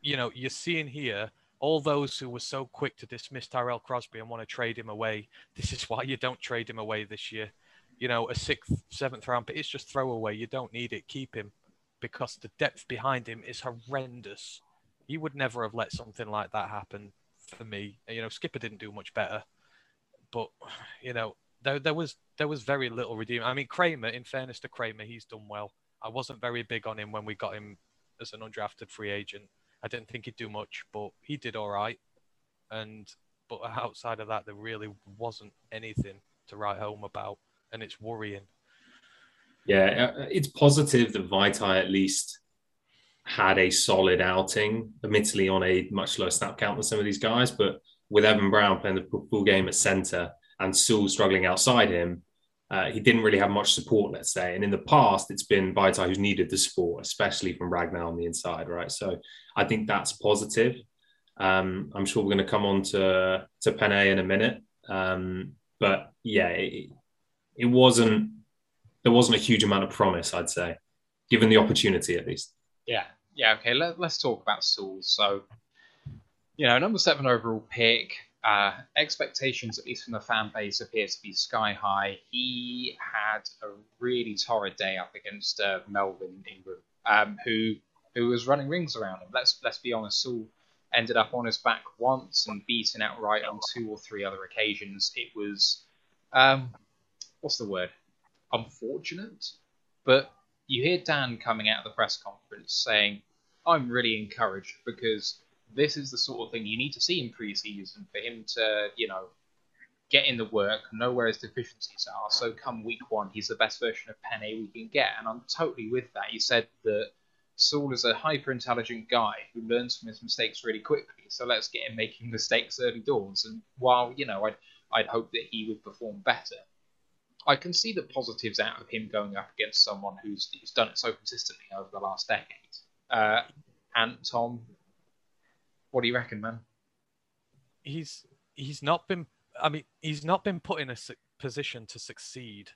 You 0.00 0.16
know, 0.16 0.30
you're 0.34 0.50
seeing 0.50 0.88
here 0.88 1.30
all 1.60 1.80
those 1.80 2.18
who 2.18 2.28
were 2.28 2.40
so 2.40 2.66
quick 2.66 2.96
to 2.96 3.06
dismiss 3.06 3.46
Tyrell 3.46 3.78
Crosby 3.78 4.18
and 4.18 4.28
want 4.28 4.42
to 4.42 4.46
trade 4.46 4.76
him 4.76 4.88
away. 4.88 5.28
This 5.54 5.72
is 5.72 5.88
why 5.88 6.02
you 6.02 6.16
don't 6.16 6.40
trade 6.40 6.68
him 6.68 6.78
away 6.78 7.04
this 7.04 7.30
year. 7.30 7.52
You 7.98 8.08
know, 8.08 8.28
a 8.28 8.34
sixth, 8.34 8.82
seventh 8.90 9.28
round, 9.28 9.46
but 9.46 9.56
it's 9.56 9.68
just 9.68 9.88
throwaway. 9.88 10.34
You 10.34 10.48
don't 10.48 10.72
need 10.72 10.92
it. 10.92 11.06
Keep 11.06 11.36
him 11.36 11.52
because 12.00 12.36
the 12.36 12.50
depth 12.58 12.88
behind 12.88 13.28
him 13.28 13.42
is 13.46 13.60
horrendous. 13.60 14.60
You 15.06 15.20
would 15.20 15.36
never 15.36 15.62
have 15.62 15.74
let 15.74 15.92
something 15.92 16.28
like 16.28 16.50
that 16.50 16.68
happen 16.68 17.12
for 17.56 17.64
me. 17.64 17.98
You 18.08 18.22
know, 18.22 18.28
Skipper 18.28 18.58
didn't 18.58 18.80
do 18.80 18.90
much 18.90 19.14
better, 19.14 19.44
but 20.32 20.48
you 21.00 21.12
know, 21.12 21.36
there, 21.62 21.78
there 21.78 21.94
was 21.94 22.16
there 22.38 22.48
was 22.48 22.62
very 22.62 22.90
little 22.90 23.16
redeeming. 23.16 23.46
I 23.46 23.54
mean, 23.54 23.68
Kraemer, 23.68 24.12
in 24.12 24.24
fairness 24.24 24.60
to 24.60 24.68
Kraemer, 24.68 25.04
he's 25.04 25.24
done 25.24 25.48
well. 25.48 25.72
I 26.02 26.08
wasn't 26.08 26.40
very 26.40 26.62
big 26.62 26.86
on 26.86 26.98
him 26.98 27.12
when 27.12 27.24
we 27.24 27.34
got 27.34 27.54
him 27.54 27.78
as 28.20 28.32
an 28.32 28.40
undrafted 28.40 28.90
free 28.90 29.10
agent. 29.10 29.44
I 29.84 29.88
didn't 29.88 30.08
think 30.08 30.24
he'd 30.24 30.36
do 30.36 30.48
much, 30.48 30.84
but 30.92 31.10
he 31.20 31.36
did 31.36 31.56
all 31.56 31.70
right. 31.70 31.98
And 32.70 33.08
but 33.48 33.60
outside 33.76 34.20
of 34.20 34.28
that, 34.28 34.46
there 34.46 34.54
really 34.54 34.88
wasn't 35.18 35.52
anything 35.70 36.20
to 36.48 36.56
write 36.56 36.78
home 36.78 37.04
about, 37.04 37.38
and 37.72 37.82
it's 37.82 38.00
worrying. 38.00 38.46
Yeah, 39.66 40.12
uh, 40.16 40.26
it's 40.30 40.48
positive 40.48 41.12
that 41.12 41.30
Vaitai 41.30 41.78
at 41.78 41.90
least 41.90 42.40
had 43.24 43.58
a 43.58 43.70
solid 43.70 44.20
outing, 44.20 44.92
admittedly 45.04 45.48
on 45.48 45.62
a 45.62 45.88
much 45.92 46.18
lower 46.18 46.30
snap 46.30 46.58
count 46.58 46.76
than 46.76 46.82
some 46.82 46.98
of 46.98 47.04
these 47.04 47.18
guys, 47.18 47.52
but 47.52 47.80
with 48.10 48.24
Evan 48.24 48.50
Brown 48.50 48.80
playing 48.80 48.96
the 48.96 49.26
full 49.30 49.44
game 49.44 49.68
at 49.68 49.76
center, 49.76 50.32
and 50.62 50.76
Sewell 50.76 51.08
struggling 51.08 51.44
outside 51.46 51.90
him, 51.90 52.22
uh, 52.70 52.90
he 52.90 53.00
didn't 53.00 53.22
really 53.22 53.38
have 53.38 53.50
much 53.50 53.74
support, 53.74 54.12
let's 54.12 54.32
say. 54.32 54.54
And 54.54 54.64
in 54.64 54.70
the 54.70 54.78
past, 54.78 55.30
it's 55.30 55.42
been 55.42 55.74
Vaitai 55.74 56.06
who's 56.06 56.18
needed 56.18 56.48
the 56.48 56.56
support, 56.56 57.04
especially 57.04 57.52
from 57.52 57.70
Ragnow 57.70 58.06
on 58.06 58.16
the 58.16 58.24
inside, 58.24 58.68
right? 58.68 58.90
So 58.90 59.18
I 59.54 59.64
think 59.64 59.86
that's 59.86 60.14
positive. 60.14 60.76
Um, 61.36 61.90
I'm 61.94 62.06
sure 62.06 62.22
we're 62.22 62.34
going 62.34 62.46
to 62.46 62.50
come 62.50 62.64
on 62.64 62.82
to, 62.84 63.46
to 63.62 63.72
Penei 63.72 64.06
in 64.10 64.18
a 64.18 64.24
minute. 64.24 64.62
Um, 64.88 65.52
but 65.80 66.12
yeah, 66.22 66.48
it, 66.48 66.90
it 67.56 67.66
wasn't, 67.66 68.30
there 69.02 69.12
wasn't 69.12 69.36
a 69.36 69.40
huge 69.40 69.64
amount 69.64 69.84
of 69.84 69.90
promise, 69.90 70.32
I'd 70.32 70.48
say, 70.48 70.76
given 71.28 71.50
the 71.50 71.58
opportunity 71.58 72.16
at 72.16 72.26
least. 72.26 72.54
Yeah. 72.86 73.04
Yeah. 73.34 73.56
Okay. 73.58 73.74
Let, 73.74 73.98
let's 73.98 74.18
talk 74.18 74.40
about 74.40 74.64
Sewell. 74.64 74.98
So, 75.02 75.42
you 76.56 76.66
know, 76.66 76.78
number 76.78 76.98
seven 76.98 77.26
overall 77.26 77.66
pick, 77.70 78.14
uh, 78.44 78.72
expectations, 78.96 79.78
at 79.78 79.86
least 79.86 80.04
from 80.04 80.12
the 80.12 80.20
fan 80.20 80.50
base, 80.52 80.80
appear 80.80 81.06
to 81.06 81.22
be 81.22 81.32
sky 81.32 81.72
high. 81.72 82.18
He 82.30 82.98
had 83.00 83.48
a 83.62 83.68
really 84.00 84.34
torrid 84.34 84.76
day 84.76 84.96
up 84.96 85.14
against 85.14 85.60
uh, 85.60 85.80
Melvin 85.88 86.44
Ingram, 86.52 86.78
um, 87.06 87.38
who 87.44 87.74
who 88.14 88.28
was 88.28 88.46
running 88.46 88.68
rings 88.68 88.96
around 88.96 89.20
him. 89.20 89.28
Let's 89.32 89.60
let's 89.62 89.78
be 89.78 89.92
honest. 89.92 90.20
Sewell 90.20 90.46
ended 90.92 91.16
up 91.16 91.32
on 91.34 91.46
his 91.46 91.58
back 91.58 91.82
once 91.98 92.46
and 92.48 92.66
beaten 92.66 93.00
outright 93.00 93.44
on 93.44 93.60
two 93.74 93.88
or 93.88 93.98
three 93.98 94.24
other 94.24 94.44
occasions. 94.44 95.12
It 95.14 95.28
was, 95.34 95.82
um, 96.32 96.70
what's 97.40 97.56
the 97.56 97.68
word? 97.68 97.90
Unfortunate, 98.52 99.46
but 100.04 100.32
you 100.66 100.82
hear 100.82 100.98
Dan 100.98 101.38
coming 101.38 101.68
out 101.68 101.78
of 101.78 101.84
the 101.84 101.94
press 101.94 102.16
conference 102.16 102.72
saying, 102.74 103.22
"I'm 103.64 103.88
really 103.88 104.20
encouraged 104.20 104.74
because." 104.84 105.38
This 105.74 105.96
is 105.96 106.10
the 106.10 106.18
sort 106.18 106.46
of 106.46 106.52
thing 106.52 106.66
you 106.66 106.78
need 106.78 106.92
to 106.92 107.00
see 107.00 107.20
in 107.20 107.30
preseason 107.30 108.06
for 108.10 108.18
him 108.18 108.44
to, 108.54 108.88
you 108.96 109.08
know, 109.08 109.26
get 110.10 110.26
in 110.26 110.36
the 110.36 110.44
work, 110.44 110.80
know 110.92 111.12
where 111.12 111.26
his 111.26 111.38
deficiencies 111.38 112.06
are. 112.14 112.30
So 112.30 112.52
come 112.52 112.84
week 112.84 113.00
one, 113.08 113.30
he's 113.32 113.48
the 113.48 113.56
best 113.56 113.80
version 113.80 114.10
of 114.10 114.16
Penei 114.16 114.60
we 114.60 114.68
can 114.68 114.90
get. 114.92 115.08
And 115.18 115.26
I'm 115.26 115.40
totally 115.48 115.90
with 115.90 116.04
that. 116.14 116.26
He 116.30 116.38
said 116.38 116.68
that 116.84 117.06
Sewell 117.56 117.92
is 117.92 118.04
a 118.04 118.14
hyper 118.14 118.52
intelligent 118.52 119.08
guy 119.08 119.32
who 119.54 119.66
learns 119.66 119.96
from 119.96 120.08
his 120.08 120.22
mistakes 120.22 120.64
really 120.64 120.80
quickly. 120.80 121.24
So 121.28 121.46
let's 121.46 121.68
get 121.68 121.88
him 121.88 121.96
making 121.96 122.30
mistakes 122.30 122.78
early 122.80 123.00
doors. 123.00 123.46
And 123.46 123.62
while, 123.78 124.12
you 124.14 124.26
know, 124.26 124.44
I'd, 124.44 124.56
I'd 124.92 125.06
hope 125.06 125.30
that 125.32 125.46
he 125.50 125.66
would 125.68 125.82
perform 125.82 126.20
better, 126.24 126.56
I 127.46 127.56
can 127.56 127.72
see 127.72 127.92
the 127.92 128.02
positives 128.02 128.60
out 128.60 128.80
of 128.80 128.88
him 128.88 129.08
going 129.10 129.36
up 129.36 129.48
against 129.58 129.82
someone 129.82 130.16
who's, 130.22 130.50
who's 130.60 130.70
done 130.72 130.88
it 130.88 130.98
so 130.98 131.12
consistently 131.12 131.64
over 131.76 131.88
the 131.90 131.98
last 131.98 132.28
decade. 132.28 132.46
Uh, 133.10 133.40
and 133.94 134.18
Tom, 134.30 134.60
what 135.92 136.02
do 136.02 136.08
you 136.08 136.14
reckon, 136.14 136.40
man? 136.40 136.58
He's 137.82 138.26
he's 138.54 138.82
not 138.82 139.06
been. 139.06 139.26
I 139.60 139.68
mean, 139.68 139.84
he's 140.00 140.24
not 140.24 140.42
been 140.42 140.60
put 140.60 140.80
in 140.80 140.90
a 140.90 140.96
position 141.38 141.86
to 141.86 141.98
succeed. 141.98 142.70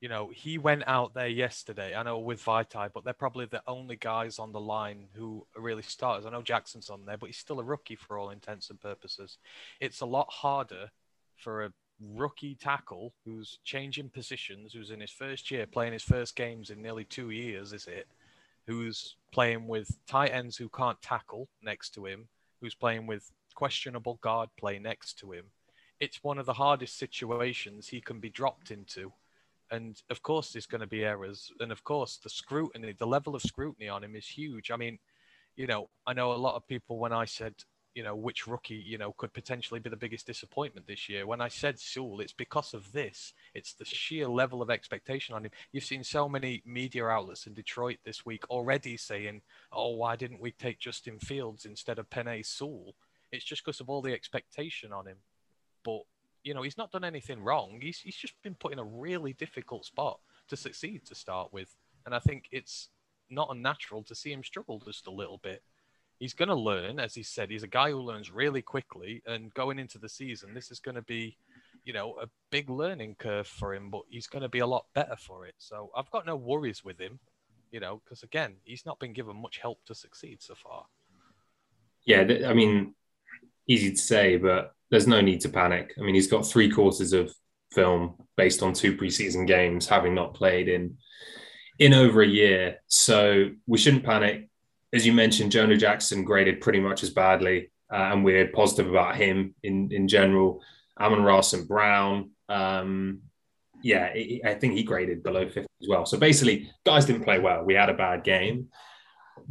You 0.00 0.08
know, 0.08 0.30
he 0.34 0.58
went 0.58 0.82
out 0.88 1.14
there 1.14 1.28
yesterday. 1.28 1.94
I 1.94 2.02
know 2.02 2.18
with 2.18 2.44
Vaitai, 2.44 2.90
but 2.92 3.04
they're 3.04 3.12
probably 3.12 3.46
the 3.46 3.62
only 3.68 3.94
guys 3.94 4.40
on 4.40 4.50
the 4.50 4.60
line 4.60 5.06
who 5.14 5.46
really 5.54 5.82
starters. 5.82 6.26
I 6.26 6.30
know 6.30 6.42
Jackson's 6.42 6.90
on 6.90 7.04
there, 7.06 7.16
but 7.16 7.26
he's 7.26 7.36
still 7.36 7.60
a 7.60 7.64
rookie 7.64 7.94
for 7.94 8.18
all 8.18 8.30
intents 8.30 8.70
and 8.70 8.80
purposes. 8.80 9.38
It's 9.80 10.00
a 10.00 10.06
lot 10.06 10.28
harder 10.28 10.90
for 11.36 11.64
a 11.64 11.72
rookie 12.00 12.56
tackle 12.56 13.14
who's 13.24 13.58
changing 13.64 14.08
positions, 14.08 14.72
who's 14.72 14.90
in 14.90 15.00
his 15.00 15.12
first 15.12 15.50
year, 15.52 15.66
playing 15.66 15.92
his 15.92 16.02
first 16.02 16.34
games 16.34 16.70
in 16.70 16.82
nearly 16.82 17.04
two 17.04 17.30
years, 17.30 17.72
is 17.72 17.86
it? 17.86 18.08
Who's 18.66 19.16
playing 19.32 19.68
with 19.68 19.88
tight 20.06 20.32
ends 20.32 20.56
who 20.56 20.68
can't 20.68 21.00
tackle 21.00 21.48
next 21.62 21.90
to 21.94 22.06
him, 22.06 22.28
who's 22.62 22.74
playing 22.74 23.06
with 23.06 23.30
questionable 23.54 24.18
guard 24.22 24.48
play 24.58 24.78
next 24.78 25.18
to 25.18 25.32
him, 25.32 25.46
it's 26.00 26.24
one 26.24 26.38
of 26.38 26.46
the 26.46 26.54
hardest 26.54 26.98
situations 26.98 27.88
he 27.88 28.00
can 28.00 28.18
be 28.20 28.30
dropped 28.30 28.70
into. 28.70 29.12
And 29.70 30.00
of 30.10 30.22
course, 30.22 30.52
there's 30.52 30.66
going 30.66 30.80
to 30.80 30.86
be 30.86 31.04
errors. 31.04 31.50
And 31.60 31.70
of 31.70 31.84
course, 31.84 32.18
the 32.22 32.30
scrutiny, 32.30 32.94
the 32.98 33.06
level 33.06 33.34
of 33.34 33.42
scrutiny 33.42 33.88
on 33.88 34.04
him 34.04 34.16
is 34.16 34.26
huge. 34.26 34.70
I 34.70 34.76
mean, 34.76 34.98
you 35.56 35.66
know, 35.66 35.90
I 36.06 36.12
know 36.14 36.32
a 36.32 36.34
lot 36.34 36.56
of 36.56 36.66
people 36.66 36.98
when 36.98 37.12
I 37.12 37.24
said 37.24 37.54
you 37.94 38.02
know, 38.02 38.16
which 38.16 38.46
rookie, 38.46 38.82
you 38.86 38.96
know, 38.96 39.12
could 39.12 39.32
potentially 39.32 39.80
be 39.80 39.90
the 39.90 39.96
biggest 39.96 40.26
disappointment 40.26 40.86
this 40.86 41.08
year. 41.08 41.26
When 41.26 41.40
I 41.40 41.48
said 41.48 41.78
Sewell, 41.78 42.20
it's 42.20 42.32
because 42.32 42.74
of 42.74 42.90
this. 42.92 43.34
It's 43.54 43.74
the 43.74 43.84
sheer 43.84 44.28
level 44.28 44.62
of 44.62 44.70
expectation 44.70 45.34
on 45.34 45.44
him. 45.44 45.50
You've 45.72 45.84
seen 45.84 46.02
so 46.02 46.28
many 46.28 46.62
media 46.64 47.06
outlets 47.06 47.46
in 47.46 47.54
Detroit 47.54 47.98
this 48.04 48.24
week 48.24 48.48
already 48.48 48.96
saying, 48.96 49.42
oh, 49.72 49.90
why 49.96 50.16
didn't 50.16 50.40
we 50.40 50.52
take 50.52 50.80
Justin 50.80 51.18
Fields 51.18 51.64
instead 51.64 51.98
of 51.98 52.08
Penei 52.08 52.44
Sewell? 52.44 52.94
It's 53.30 53.44
just 53.44 53.64
because 53.64 53.80
of 53.80 53.90
all 53.90 54.02
the 54.02 54.12
expectation 54.12 54.92
on 54.92 55.06
him. 55.06 55.18
But, 55.84 56.02
you 56.44 56.54
know, 56.54 56.62
he's 56.62 56.78
not 56.78 56.92
done 56.92 57.04
anything 57.04 57.42
wrong. 57.42 57.78
He's, 57.80 57.98
he's 57.98 58.16
just 58.16 58.34
been 58.42 58.54
put 58.54 58.72
in 58.72 58.78
a 58.78 58.84
really 58.84 59.34
difficult 59.34 59.84
spot 59.84 60.18
to 60.48 60.56
succeed 60.56 61.04
to 61.06 61.14
start 61.14 61.52
with. 61.52 61.74
And 62.06 62.14
I 62.14 62.20
think 62.20 62.48
it's 62.52 62.88
not 63.30 63.48
unnatural 63.50 64.02
to 64.04 64.14
see 64.14 64.32
him 64.32 64.44
struggle 64.44 64.80
just 64.84 65.06
a 65.06 65.10
little 65.10 65.38
bit 65.38 65.62
he's 66.22 66.34
going 66.34 66.48
to 66.48 66.54
learn, 66.54 67.00
as 67.00 67.16
he 67.16 67.22
said, 67.24 67.50
he's 67.50 67.64
a 67.64 67.68
guy 67.68 67.90
who 67.90 68.00
learns 68.00 68.30
really 68.30 68.62
quickly. 68.62 69.20
And 69.26 69.52
going 69.54 69.80
into 69.80 69.98
the 69.98 70.08
season, 70.08 70.54
this 70.54 70.70
is 70.70 70.78
going 70.78 70.94
to 70.94 71.02
be, 71.02 71.36
you 71.84 71.92
know, 71.92 72.14
a 72.22 72.28
big 72.52 72.70
learning 72.70 73.16
curve 73.18 73.48
for 73.48 73.74
him, 73.74 73.90
but 73.90 74.02
he's 74.08 74.28
going 74.28 74.44
to 74.44 74.48
be 74.48 74.60
a 74.60 74.66
lot 74.66 74.86
better 74.94 75.16
for 75.16 75.46
it. 75.46 75.56
So 75.58 75.90
I've 75.96 76.12
got 76.12 76.24
no 76.24 76.36
worries 76.36 76.84
with 76.84 77.00
him, 77.00 77.18
you 77.72 77.80
know, 77.80 78.00
because 78.04 78.22
again, 78.22 78.54
he's 78.62 78.86
not 78.86 79.00
been 79.00 79.12
given 79.12 79.34
much 79.34 79.58
help 79.58 79.84
to 79.86 79.96
succeed 79.96 80.40
so 80.40 80.54
far. 80.54 80.84
Yeah, 82.06 82.20
I 82.46 82.54
mean, 82.54 82.94
easy 83.66 83.90
to 83.90 83.96
say, 84.00 84.36
but 84.36 84.76
there's 84.92 85.08
no 85.08 85.20
need 85.20 85.40
to 85.40 85.48
panic. 85.48 85.92
I 85.98 86.02
mean, 86.02 86.14
he's 86.14 86.30
got 86.30 86.46
three 86.46 86.70
quarters 86.70 87.12
of 87.12 87.34
film 87.72 88.14
based 88.36 88.62
on 88.62 88.74
two 88.74 88.96
preseason 88.96 89.44
games, 89.44 89.88
having 89.88 90.14
not 90.14 90.34
played 90.34 90.68
in 90.68 90.98
in 91.80 91.92
over 91.92 92.22
a 92.22 92.28
year. 92.28 92.76
So 92.86 93.50
we 93.66 93.78
shouldn't 93.78 94.04
panic 94.04 94.50
as 94.92 95.06
you 95.06 95.12
mentioned, 95.12 95.52
Jonah 95.52 95.76
Jackson 95.76 96.24
graded 96.24 96.60
pretty 96.60 96.80
much 96.80 97.02
as 97.02 97.10
badly, 97.10 97.70
uh, 97.92 98.10
and 98.12 98.24
we're 98.24 98.48
positive 98.48 98.90
about 98.90 99.16
him 99.16 99.54
in 99.62 99.90
in 99.92 100.08
general. 100.08 100.62
Amon-Ra 101.00 101.40
St. 101.40 101.66
Brown, 101.66 102.30
um, 102.50 103.22
yeah, 103.82 104.12
I 104.44 104.54
think 104.54 104.74
he 104.74 104.82
graded 104.82 105.22
below 105.22 105.44
50 105.46 105.60
as 105.60 105.88
well. 105.88 106.06
So 106.06 106.18
basically, 106.18 106.70
guys 106.84 107.06
didn't 107.06 107.24
play 107.24 107.38
well. 107.38 107.64
We 107.64 107.74
had 107.74 107.88
a 107.88 107.94
bad 107.94 108.24
game. 108.24 108.68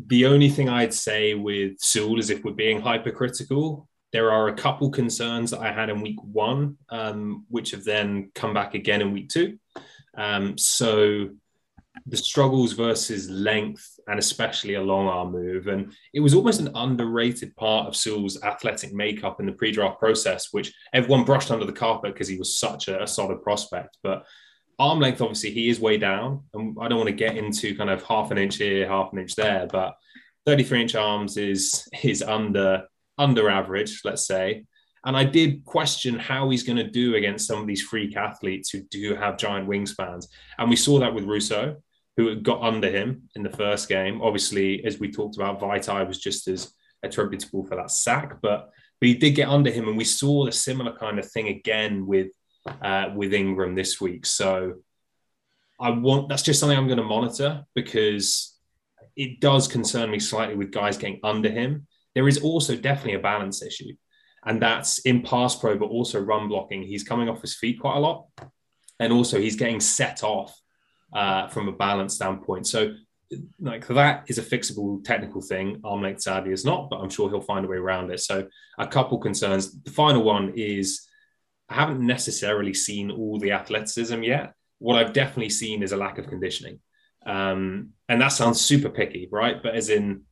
the 0.08 0.26
only 0.26 0.50
thing 0.50 0.70
I'd 0.70 0.94
say 0.94 1.34
with 1.34 1.80
Sewell 1.80 2.20
is 2.20 2.30
if 2.30 2.44
we're 2.44 2.54
being 2.54 2.80
hypercritical, 2.80 3.88
there 4.14 4.32
are 4.32 4.48
a 4.48 4.54
couple 4.54 4.90
concerns 4.90 5.52
that 5.52 5.60
I 5.60 5.72
had 5.72 5.90
in 5.90 6.02
week 6.02 6.22
one, 6.24 6.78
um, 6.90 7.46
which 7.50 7.72
have 7.72 7.84
then 7.84 8.32
come 8.36 8.54
back 8.54 8.74
again 8.74 9.02
in 9.02 9.12
week 9.14 9.30
two. 9.30 9.58
Um, 10.16 10.58
so 10.58 11.30
the 12.06 12.18
struggles 12.18 12.74
versus 12.74 13.30
length 13.30 14.00
and 14.08 14.18
especially 14.18 14.76
a 14.76 14.82
long 14.82 15.08
arm 15.08 15.32
move. 15.32 15.68
And 15.68 15.94
it 16.14 16.20
was 16.20 16.34
almost 16.34 16.60
an 16.60 16.72
underrated 16.76 17.56
part 17.56 17.88
of 17.88 17.96
Sewell's 17.96 18.42
athletic 18.44 18.94
makeup 18.94 19.40
in 19.40 19.46
the 19.46 19.52
pre 19.52 19.72
draft 19.72 20.00
process, 20.00 20.50
which 20.52 20.74
everyone 20.94 21.26
brushed 21.26 21.52
under 21.52 21.66
the 21.66 21.72
carpet 21.72 22.14
because 22.14 22.28
he 22.28 22.38
was 22.38 22.58
such 22.58 22.88
a, 22.88 23.04
a, 23.04 23.08
solid 23.08 23.44
prospect. 23.44 23.98
But 24.04 24.26
arm 24.80 25.00
length, 25.00 25.22
obviously, 25.22 25.52
he 25.52 25.70
is 25.70 25.80
way 25.80 25.98
down. 25.98 26.44
And 26.54 26.78
I 26.80 26.88
don't 26.88 26.98
want 26.98 27.10
to 27.10 27.16
get 27.16 27.38
into 27.38 27.76
kind 27.76 27.90
of 27.90 28.04
half 28.04 28.32
an 28.32 28.38
inch 28.38 28.58
here, 28.58 28.88
half 28.88 29.12
an 29.12 29.20
inch 29.20 29.36
there, 29.36 29.68
but 29.72 29.96
33 30.46 30.82
inch 30.82 30.96
arms 30.96 31.38
is 31.38 31.88
is 32.04 32.22
under 32.22 32.88
under 33.18 33.50
average, 33.50 34.02
let's 34.04 34.26
say. 34.26 34.64
And 35.06 35.18
I 35.18 35.24
did 35.24 35.66
question 35.66 36.20
how 36.20 36.50
he's 36.50 36.64
going 36.64 36.78
to 36.78 36.90
do 36.90 37.16
against 37.16 37.48
some 37.48 37.60
of 37.60 37.68
these 37.68 37.82
freak 37.82 38.16
athletes 38.16 38.70
who 38.70 38.82
do 38.82 39.16
have 39.16 39.38
giant 39.38 39.68
wingspans. 39.68 40.28
And 40.60 40.70
we 40.70 40.76
saw 40.76 41.00
that 41.00 41.14
with 41.14 41.26
Rousseau, 41.26 41.78
who 42.18 42.36
got 42.36 42.62
under 42.62 42.90
him 42.90 43.24
in 43.36 43.44
the 43.44 43.50
first 43.50 43.90
game. 43.90 44.22
Obviously, 44.22 44.86
as 44.86 45.00
we 45.00 45.12
talked 45.12 45.38
about, 45.38 45.60
Vaitai 45.60 46.08
was 46.08 46.20
just 46.20 46.48
as 46.48 46.72
attributable 47.04 47.66
for 47.66 47.76
that 47.76 47.92
sack, 47.92 48.38
but 48.42 48.70
but 49.00 49.08
he 49.08 49.16
did 49.16 49.32
get 49.32 49.50
under 49.50 49.72
him, 49.72 49.88
and 49.88 49.98
we 49.98 50.04
saw 50.04 50.46
a 50.46 50.52
similar 50.52 50.96
kind 50.96 51.18
of 51.18 51.30
thing 51.30 51.48
again 51.48 52.06
with 52.06 52.28
uh, 52.84 53.10
with 53.16 53.34
Ingram 53.34 53.74
this 53.74 54.00
week. 54.00 54.28
So 54.28 54.76
I 55.80 55.90
want 55.90 56.30
that's 56.30 56.44
just 56.44 56.60
something 56.60 56.78
I'm 56.78 56.86
going 56.86 56.98
to 56.98 57.04
monitor 57.04 57.64
because 57.74 58.56
it 59.16 59.40
does 59.40 59.68
concern 59.68 60.12
me 60.12 60.20
slightly 60.20 60.56
with 60.56 60.72
guys 60.72 60.98
getting 60.98 61.20
under 61.24 61.50
him. 61.50 61.88
There 62.14 62.28
is 62.28 62.38
also 62.38 62.76
definitely 62.76 63.16
a 63.16 63.20
balance 63.20 63.64
issue, 63.64 63.94
and 64.46 64.62
that's 64.62 65.00
in 65.00 65.22
pass 65.22 65.56
pro, 65.56 65.78
but 65.78 65.86
also 65.86 66.20
run 66.20 66.48
blocking. 66.48 66.84
He's 66.84 67.04
coming 67.04 67.30
off 67.30 67.42
his 67.42 67.56
feet 67.56 67.80
quite 67.80 67.98
a 67.98 68.00
lot, 68.00 68.28
and 69.00 69.14
also 69.14 69.40
he's 69.40 69.56
getting 69.56 69.80
set 69.80 70.24
off 70.24 70.60
uh, 71.14 71.48
from 71.48 71.68
a 71.68 71.74
balance 71.74 72.16
standpoint. 72.16 72.68
So, 72.68 72.96
like 73.60 73.88
that 73.88 74.26
is 74.28 74.38
a 74.38 74.44
fixable 74.44 75.04
technical 75.04 75.42
thing. 75.42 75.80
Arm 75.84 76.02
length 76.02 76.22
sadly 76.22 76.52
is 76.52 76.66
not, 76.66 76.90
but 76.90 77.00
I'm 77.00 77.10
sure 77.10 77.30
he'll 77.30 77.42
find 77.42 77.66
a 77.66 77.68
way 77.68 77.78
around 77.78 78.12
it. 78.12 78.20
So, 78.20 78.48
a 78.78 78.88
couple 78.88 79.18
concerns. 79.20 79.82
The 79.84 79.92
final 79.92 80.24
one 80.24 80.54
is 80.56 81.08
I 81.70 81.76
haven't 81.76 82.06
necessarily 82.06 82.74
seen 82.74 83.12
all 83.12 83.40
the 83.40 83.52
athleticism 83.52 84.24
yet. 84.24 84.54
What 84.80 84.98
I've 84.98 85.14
definitely 85.14 85.52
seen 85.52 85.84
is 85.84 85.92
a 85.92 85.98
lack 85.98 86.18
of 86.18 86.28
conditioning. 86.28 86.80
Um, 87.26 87.90
and 88.10 88.20
that 88.22 88.30
sounds 88.30 88.60
super 88.60 88.90
picky, 88.90 89.30
right? 89.32 89.62
But 89.62 89.76
as 89.76 89.90
in 89.90 90.24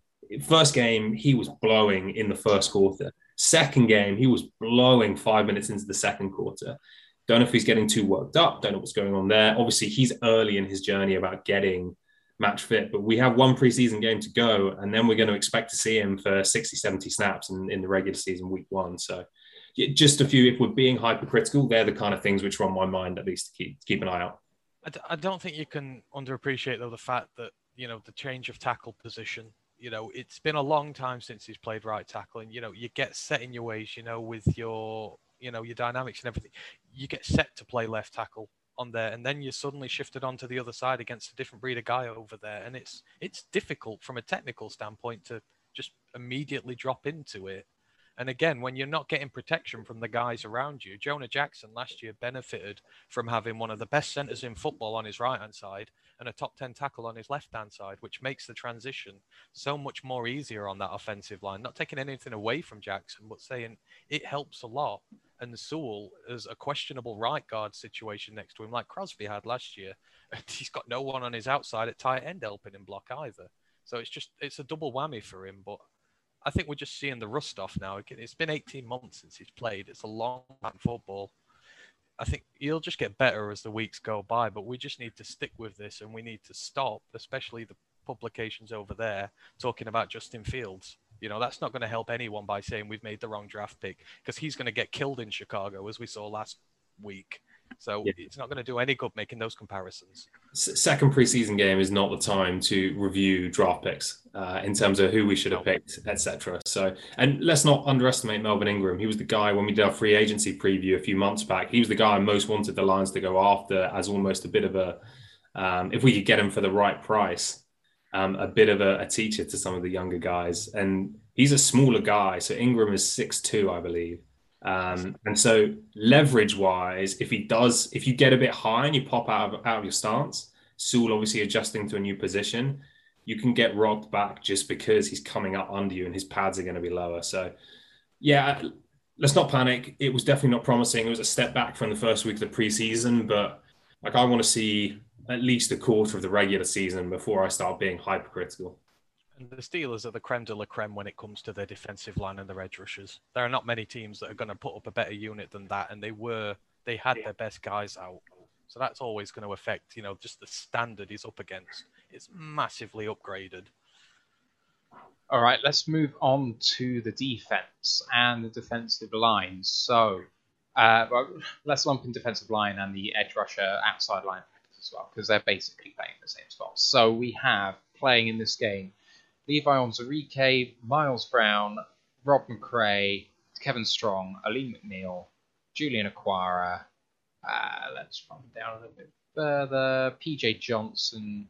first 0.44 0.74
game, 0.74 1.14
he 1.14 1.36
was 1.36 1.50
blowing 1.62 2.12
in 2.16 2.30
the 2.30 2.36
first 2.36 2.72
quarter. 2.72 3.14
Second 3.42 3.88
game, 3.88 4.18
he 4.18 4.28
was 4.28 4.44
blowing 4.60 5.16
five 5.16 5.46
minutes 5.46 5.70
into 5.70 5.86
the 5.86 5.94
second 5.94 6.32
quarter. 6.32 6.78
Don't 7.26 7.40
know 7.40 7.46
if 7.46 7.54
he's 7.54 7.64
getting 7.64 7.88
too 7.88 8.06
worked 8.06 8.36
up. 8.36 8.62
Don't 8.62 8.74
know 8.74 8.80
what's 8.80 8.92
going 8.92 9.16
on 9.16 9.30
there. 9.30 9.56
Obviously, 9.58 9.88
he's 9.88 10.12
early 10.24 10.58
in 10.58 10.66
his 10.66 10.82
journey 10.82 11.16
about 11.16 11.46
getting 11.46 11.96
match 12.38 12.64
fit, 12.64 12.92
but 12.92 13.02
we 13.02 13.18
have 13.18 13.38
one 13.38 13.56
preseason 13.56 14.02
game 14.02 14.20
to 14.20 14.30
go, 14.32 14.76
and 14.80 14.94
then 14.94 15.08
we're 15.08 15.16
going 15.16 15.30
to 15.30 15.36
expect 15.36 15.70
to 15.70 15.78
see 15.78 15.98
him 15.98 16.18
for 16.18 16.44
60, 16.44 16.76
70 16.76 17.10
snaps 17.10 17.50
in, 17.50 17.72
in 17.72 17.82
the 17.82 17.88
regular 17.88 18.14
season 18.14 18.50
week 18.50 18.66
one. 18.68 18.98
So, 18.98 19.24
just 19.94 20.20
a 20.20 20.26
few, 20.26 20.52
if 20.52 20.60
we're 20.60 20.68
being 20.68 20.98
hypercritical, 20.98 21.70
they're 21.70 21.86
the 21.86 21.94
kind 21.94 22.14
of 22.14 22.22
things 22.22 22.44
which 22.44 22.60
are 22.60 22.66
on 22.66 22.74
my 22.74 22.86
mind, 22.86 23.20
at 23.20 23.26
least 23.26 23.56
to 23.56 23.64
keep, 23.64 23.78
keep 23.86 24.02
an 24.02 24.10
eye 24.10 24.22
out. 24.22 24.40
I 25.10 25.16
don't 25.16 25.42
think 25.42 25.56
you 25.56 25.66
can 25.66 26.04
underappreciate, 26.14 26.80
though, 26.80 26.90
the 26.90 26.98
fact 26.98 27.30
that, 27.38 27.52
you 27.78 27.88
know, 27.88 28.02
the 28.04 28.12
change 28.12 28.50
of 28.50 28.60
tackle 28.60 28.98
position 29.02 29.54
you 29.80 29.90
know, 29.90 30.12
it's 30.14 30.40
been 30.40 30.56
a 30.56 30.62
long 30.62 30.94
time 30.94 31.22
since 31.22 31.46
he's 31.46 31.58
played 31.58 31.86
right 31.86 32.08
tackle, 32.08 32.42
and 32.42 32.54
you 32.54 32.62
know, 32.62 32.72
you 32.72 32.90
get 32.90 33.16
set 33.16 33.42
in 33.42 33.54
your 33.54 33.64
ways, 33.64 33.96
you 33.96 34.04
know, 34.04 34.20
with 34.20 34.58
your, 34.58 35.18
you 35.40 35.52
know, 35.52 35.64
your 35.64 35.76
dynamics 35.76 36.22
and 36.22 36.28
everything. 36.28 36.52
You 36.94 37.08
get 37.08 37.26
set 37.26 37.56
to 37.56 37.66
play 37.66 37.88
left 37.88 38.14
tackle 38.14 38.50
on 38.78 38.92
there, 38.92 39.12
and 39.12 39.26
then 39.26 39.42
you're 39.42 39.52
suddenly 39.52 39.88
shifted 39.88 40.24
onto 40.24 40.48
the 40.48 40.60
other 40.60 40.74
side 40.74 41.00
against 41.00 41.32
a 41.32 41.36
different 41.36 41.62
breed 41.62 41.78
of 41.78 41.86
guy 41.86 42.08
over 42.08 42.38
there, 42.38 42.62
and 42.64 42.76
it's 42.76 43.04
it's 43.22 43.46
difficult 43.52 44.04
from 44.04 44.18
a 44.18 44.22
technical 44.22 44.70
standpoint 44.70 45.26
to 45.26 45.42
just 45.74 45.92
immediately 46.14 46.76
drop 46.76 47.08
into 47.08 47.48
it. 47.48 47.66
And 48.18 48.28
again, 48.28 48.60
when 48.60 48.76
you're 48.76 48.86
not 48.86 49.08
getting 49.08 49.30
protection 49.30 49.86
from 49.86 50.02
the 50.02 50.10
guys 50.10 50.44
around 50.44 50.84
you, 50.84 50.98
Jonah 50.98 51.30
Jackson 51.30 51.70
last 51.74 52.04
year 52.04 52.12
benefited 52.20 52.82
from 53.08 53.30
having 53.30 53.58
one 53.58 53.72
of 53.72 53.80
the 53.80 53.86
best 53.86 54.12
centers 54.12 54.44
in 54.44 54.56
football 54.56 54.96
on 54.96 55.06
his 55.06 55.22
right 55.22 55.40
hand 55.40 55.56
side 55.56 55.90
and 56.20 56.28
a 56.28 56.34
top 56.34 56.56
10 56.58 56.74
tackle 56.74 57.06
on 57.06 57.16
his 57.16 57.30
left 57.30 57.54
hand 57.54 57.72
side, 57.72 57.98
which 58.02 58.22
makes 58.22 58.46
the 58.46 58.54
transition 58.54 59.16
so 59.54 59.78
much 59.78 60.04
more 60.04 60.28
easier 60.28 60.68
on 60.68 60.78
that 60.80 60.92
offensive 60.92 61.44
line. 61.44 61.62
Not 61.62 61.76
taking 61.76 62.00
anything 62.00 62.34
away 62.34 62.62
from 62.62 62.82
Jackson, 62.82 63.26
but 63.30 63.42
saying 63.42 63.78
it 64.10 64.26
helps 64.26 64.64
a 64.64 64.68
lot. 64.68 65.02
And 65.40 65.58
Sewell 65.58 66.10
is 66.28 66.48
a 66.50 66.56
questionable 66.56 67.18
right 67.18 67.48
guard 67.48 67.74
situation 67.74 68.36
next 68.36 68.56
to 68.56 68.64
him, 68.64 68.72
like 68.72 68.90
Crosby 68.90 69.26
had 69.26 69.46
last 69.46 69.78
year. 69.78 69.94
He's 70.48 70.70
got 70.70 70.90
no 70.90 71.02
one 71.02 71.24
on 71.24 71.34
his 71.34 71.48
outside 71.48 71.88
at 71.88 71.98
tight 71.98 72.24
end 72.26 72.42
helping 72.44 72.74
him 72.74 72.84
block 72.84 73.08
either. 73.18 73.48
So 73.86 73.98
it's 73.98 74.10
just 74.10 74.32
it's 74.42 74.60
a 74.60 74.64
double 74.64 74.94
whammy 74.94 75.24
for 75.24 75.48
him. 75.48 75.64
But 75.66 75.80
I 76.46 76.52
think 76.52 76.68
we're 76.68 76.76
just 76.76 77.00
seeing 77.00 77.20
the 77.20 77.28
rust 77.28 77.58
off 77.58 77.78
now. 77.80 78.00
It's 78.10 78.36
been 78.36 78.50
18 78.50 78.86
months 78.86 79.22
since 79.22 79.38
he's 79.38 79.50
played. 79.52 79.88
It's 79.88 80.04
a 80.04 80.08
long 80.08 80.42
time 80.62 80.74
football. 80.80 81.32
I 82.20 82.26
think 82.26 82.44
you'll 82.60 82.82
just 82.82 82.98
get 82.98 83.18
better 83.18 83.50
as 83.50 83.62
the 83.62 83.72
weeks 83.72 84.00
go 84.00 84.24
by, 84.24 84.50
but 84.50 84.66
we 84.66 84.78
just 84.78 85.00
need 85.00 85.16
to 85.16 85.24
stick 85.24 85.52
with 85.58 85.78
this 85.78 86.02
and 86.02 86.14
we 86.14 86.22
need 86.22 86.42
to 86.48 86.54
stop, 86.54 87.02
especially 87.14 87.64
the 87.64 87.76
publications 88.06 88.72
over 88.72 88.94
there 88.94 89.32
talking 89.60 89.88
about 89.88 90.10
Justin 90.10 90.44
Fields. 90.44 90.98
You 91.22 91.30
know, 91.30 91.40
that's 91.40 91.62
not 91.62 91.72
going 91.72 91.82
to 91.82 91.88
help 91.88 92.10
anyone 92.10 92.46
by 92.46 92.60
saying 92.60 92.88
we've 92.88 93.04
made 93.04 93.22
the 93.22 93.28
wrong 93.28 93.48
draft 93.48 93.80
pick 93.80 94.00
because 94.22 94.38
he's 94.38 94.56
going 94.56 94.66
to 94.66 94.72
get 94.72 94.92
killed 94.92 95.20
in 95.20 95.30
Chicago, 95.30 95.88
as 95.88 96.00
we 96.00 96.08
saw 96.08 96.28
last 96.28 96.58
week. 97.02 97.42
So 97.80 98.04
yeah. 98.06 98.12
it's 98.18 98.38
not 98.38 98.50
going 98.50 98.58
to 98.58 98.64
do 98.64 98.78
any 98.78 98.94
good 98.94 99.12
making 99.16 99.40
those 99.40 99.56
comparisons. 99.56 100.28
Second 100.54 101.14
preseason 101.14 101.58
game 101.58 101.80
is 101.80 101.92
not 101.92 102.12
the 102.12 102.18
time 102.18 102.60
to 102.62 102.94
review 102.98 103.50
draft 103.50 103.86
picks 103.86 104.28
uh, 104.36 104.60
in 104.64 104.74
terms 104.74 105.00
of 105.00 105.12
who 105.12 105.26
we 105.26 105.36
should 105.36 105.54
have 105.54 105.64
picked, 105.64 106.00
etc. 106.06 106.60
So, 106.66 106.94
and 107.18 107.42
let's 107.42 107.64
not 107.64 107.88
underestimate 107.88 108.42
Melvin 108.42 108.68
Ingram. 108.68 109.00
He 109.00 109.08
was 109.08 109.16
the 109.16 109.24
guy 109.24 109.54
when 109.54 109.66
we 109.66 109.72
did 109.72 109.86
our 109.86 109.94
free 109.94 110.14
agency 110.14 110.60
preview 110.60 110.98
a 110.98 111.00
few 111.00 111.16
months 111.16 111.44
back. 111.44 111.72
He 111.72 111.80
was 111.80 111.88
the 111.88 111.96
guy 111.96 112.18
I 112.18 112.20
most 112.20 112.50
wanted 112.50 112.76
the 112.76 112.82
Lions 112.82 113.12
to 113.12 113.22
go 113.22 113.42
after 113.42 113.86
as 113.86 114.10
almost 114.10 114.44
a 114.44 114.50
bit 114.50 114.66
of 114.66 114.76
a, 114.76 114.98
um, 115.56 115.94
if 115.94 116.04
we 116.04 116.14
could 116.14 116.26
get 116.26 116.40
him 116.40 116.52
for 116.52 116.60
the 116.60 116.70
right 116.70 117.02
price, 117.02 117.64
um, 118.14 118.36
a 118.36 118.48
bit 118.48 118.68
of 118.68 118.82
a, 118.82 119.00
a 119.00 119.08
teacher 119.08 119.46
to 119.46 119.58
some 119.58 119.74
of 119.74 119.84
the 119.84 119.90
younger 119.90 120.18
guys. 120.18 120.68
And 120.68 121.16
he's 121.34 121.54
a 121.54 121.58
smaller 121.58 122.02
guy. 122.02 122.40
So 122.40 122.56
Ingram 122.56 122.94
is 122.94 123.10
six 123.10 123.40
two, 123.42 123.72
I 123.72 123.80
believe. 123.80 124.20
Um, 124.62 125.16
and 125.26 125.40
so 125.40 125.74
leverage 125.96 126.56
wise, 126.56 127.16
if 127.22 127.30
he 127.30 127.40
does, 127.40 127.90
if 127.94 128.06
you 128.06 128.14
get 128.14 128.34
a 128.34 128.38
bit 128.38 128.52
high 128.52 128.86
and 128.86 128.96
you 128.96 129.04
pop 129.04 129.30
out 129.30 129.54
of, 129.54 129.66
out 129.66 129.78
of 129.80 129.84
your 129.84 129.92
stance, 129.92 130.52
Sewell 130.78 131.14
obviously 131.14 131.42
adjusting 131.42 131.88
to 131.90 131.96
a 131.96 132.00
new 132.00 132.16
position, 132.16 132.82
you 133.26 133.38
can 133.38 133.54
get 133.54 133.76
rocked 133.76 134.12
back 134.12 134.42
just 134.44 134.68
because 134.68 135.08
he's 135.08 135.20
coming 135.20 135.56
up 135.56 135.70
under 135.72 135.94
you 135.94 136.06
and 136.06 136.14
his 136.14 136.24
pads 136.24 136.58
are 136.60 136.64
going 136.64 136.76
to 136.76 136.82
be 136.82 136.90
lower. 136.90 137.22
So 137.22 137.52
yeah, 138.20 138.62
let's 139.18 139.36
not 139.36 139.50
panic. 139.50 139.96
It 140.00 140.14
was 140.14 140.24
definitely 140.24 140.50
not 140.50 140.64
promising. 140.64 141.06
It 141.06 141.10
was 141.10 141.20
a 141.20 141.26
step 141.26 141.54
back 141.54 141.76
from 141.76 141.90
the 141.90 141.96
first 141.96 142.26
week 142.26 142.36
of 142.36 142.40
the 142.40 142.48
preseason, 142.48 143.28
but 143.28 143.64
like 144.04 144.16
I 144.16 144.24
want 144.26 144.42
to 144.42 144.48
see 144.48 145.00
at 145.30 145.44
least 145.44 145.72
a 145.72 145.78
quarter 145.78 146.18
of 146.18 146.24
the 146.24 146.30
regular 146.30 146.64
season 146.64 147.10
before 147.10 147.46
I 147.46 147.50
start 147.50 147.80
being 147.80 147.98
hypercritical. 147.98 148.78
And 149.40 149.50
the 149.50 149.58
Steelers 149.58 150.06
are 150.06 150.12
the 150.12 150.20
creme 150.20 150.44
de 150.44 150.54
la 150.54 150.66
creme 150.66 150.96
when 150.96 151.08
it 151.08 151.16
comes 151.16 151.42
to 151.44 151.54
their 151.54 151.66
defensive 151.66 152.18
line 152.18 152.40
and 152.40 152.50
their 152.50 152.60
edge 152.60 152.78
rushers. 152.78 153.22
There 153.34 153.46
are 153.46 153.50
not 153.50 153.66
many 153.66 153.86
teams 153.86 154.20
that 154.20 154.30
are 154.30 154.36
going 154.36 154.50
to 154.50 154.56
put 154.56 154.76
up 154.76 154.86
a 154.86 154.92
better 154.92 155.14
unit 155.14 155.50
than 155.52 155.68
that, 155.70 155.92
and 155.92 156.04
they 156.04 156.12
were 156.12 156.58
they 156.86 156.98
had 156.98 157.18
their 157.24 157.34
best 157.34 157.62
guys 157.62 157.96
out. 157.96 158.22
So 158.68 158.80
that's 158.80 159.02
always 159.02 159.32
going 159.32 159.48
to 159.48 159.54
affect, 159.54 159.96
you 159.96 160.04
know, 160.04 160.18
just 160.20 160.40
the 160.40 160.48
standard 160.48 161.10
he's 161.10 161.26
up 161.26 161.40
against. 161.40 161.86
It's 162.12 162.30
massively 162.34 163.08
upgraded. 163.08 163.64
All 165.30 165.42
right, 165.42 165.60
let's 165.64 165.88
move 165.88 166.14
on 166.22 166.56
to 166.78 167.02
the 167.02 167.12
defense 167.12 168.02
and 168.14 168.44
the 168.44 168.50
defensive 168.50 169.14
line. 169.14 169.60
So 169.62 170.22
uh, 170.76 171.08
well, 171.10 171.30
let's 171.66 171.86
lump 171.86 172.04
in 172.06 172.12
defensive 172.12 172.50
line 172.50 172.78
and 172.78 172.94
the 172.94 173.14
edge 173.16 173.36
rusher 173.36 173.80
outside 173.86 174.24
linebackers 174.24 174.80
as 174.80 174.92
well, 174.94 175.10
because 175.14 175.28
they're 175.28 175.44
basically 175.46 175.94
playing 175.96 176.14
the 176.22 176.28
same 176.28 176.46
spots. 176.50 176.84
So 176.84 177.12
we 177.12 177.38
have 177.42 177.76
playing 177.98 178.28
in 178.28 178.38
this 178.38 178.56
game 178.56 178.92
Levi 179.50 179.76
Onwuzurike, 179.76 180.76
Miles 180.86 181.26
Brown, 181.26 181.78
Rob 182.24 182.44
McCray, 182.48 183.26
Kevin 183.60 183.84
Strong, 183.84 184.40
Alim 184.46 184.76
McNeil, 184.76 185.26
Julian 185.74 186.10
Okwara. 186.12 186.82
Uh, 187.44 187.86
let's 187.96 188.24
run 188.30 188.42
down 188.56 188.74
a 188.74 188.82
little 188.82 188.96
bit 188.96 189.10
further. 189.34 190.16
PJ 190.24 190.60
Johnson, 190.60 191.50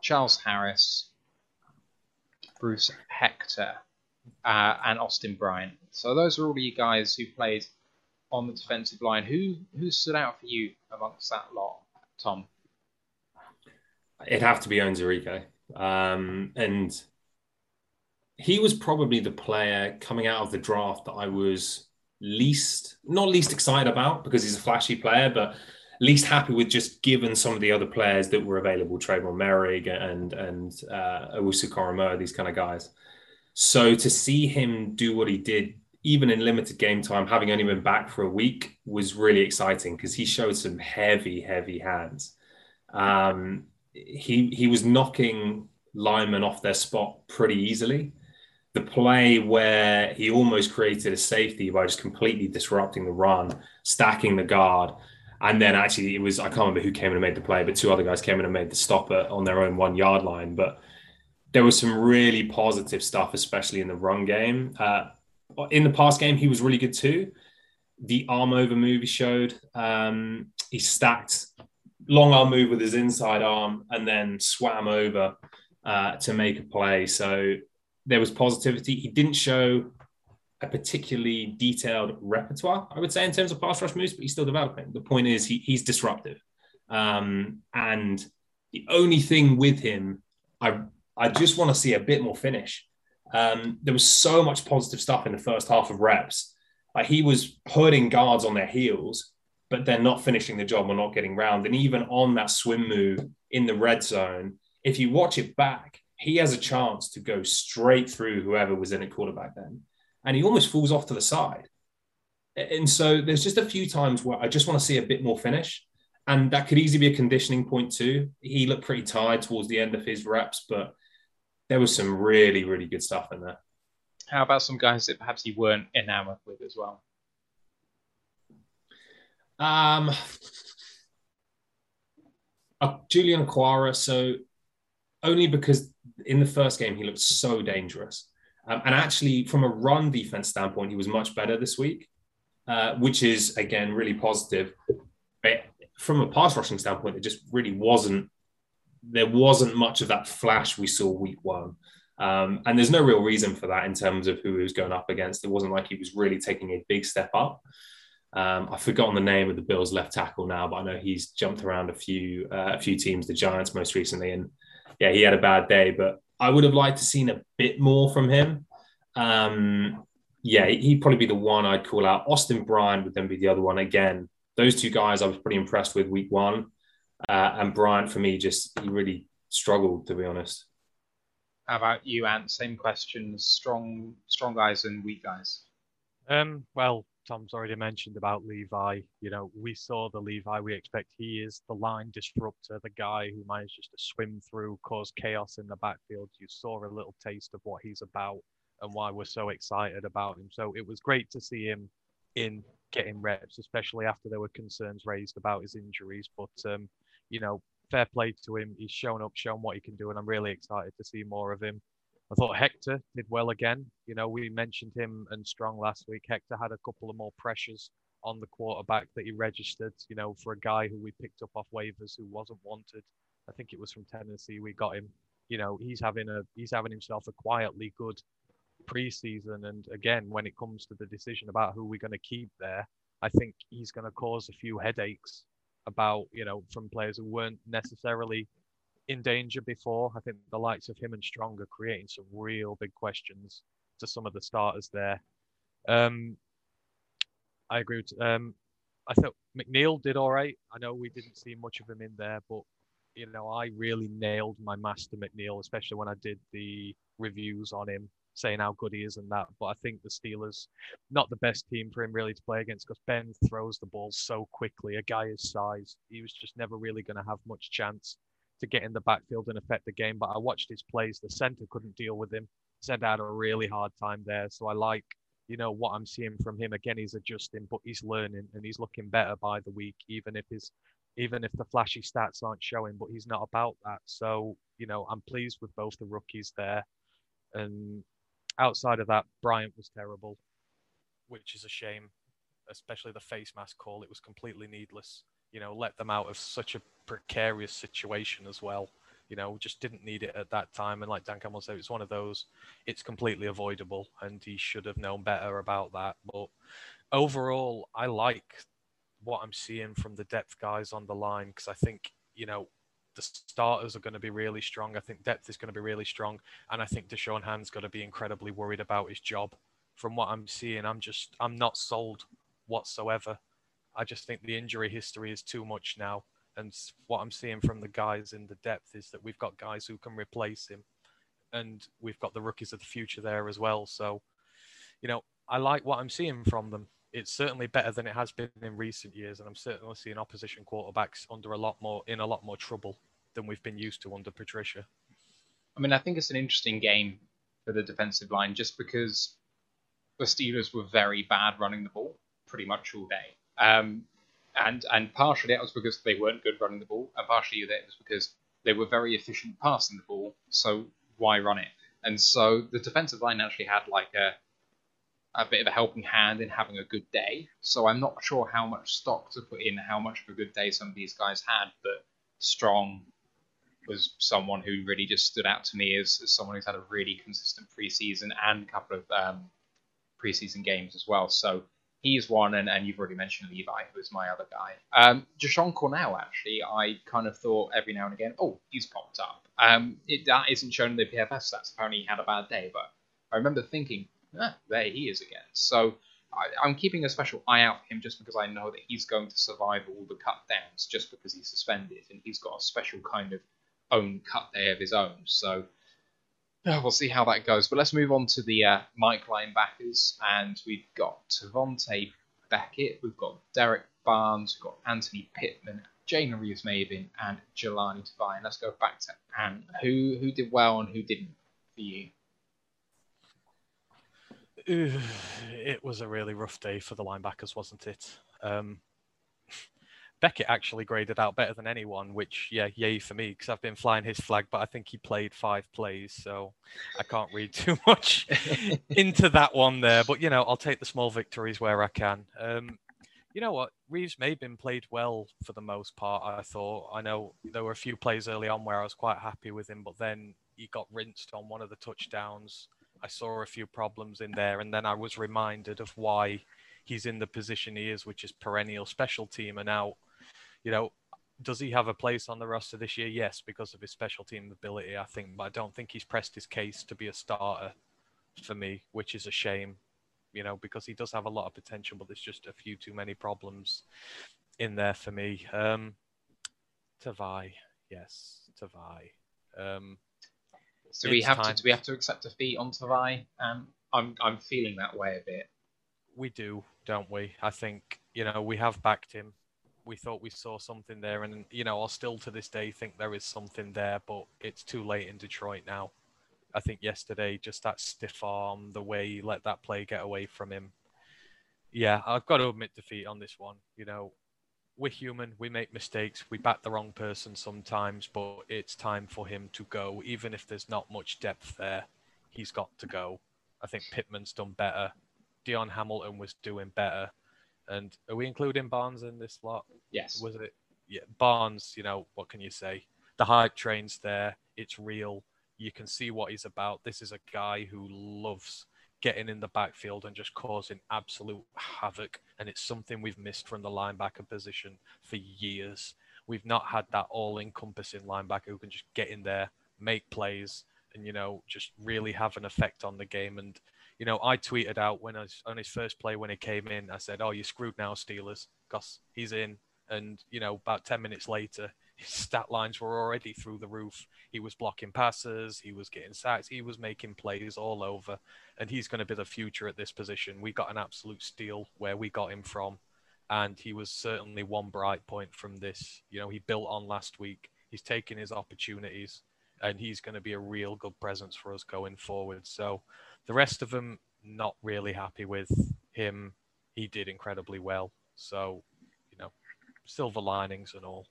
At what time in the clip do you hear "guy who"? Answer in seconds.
192.90-193.44, 220.58-220.98, 527.32-527.88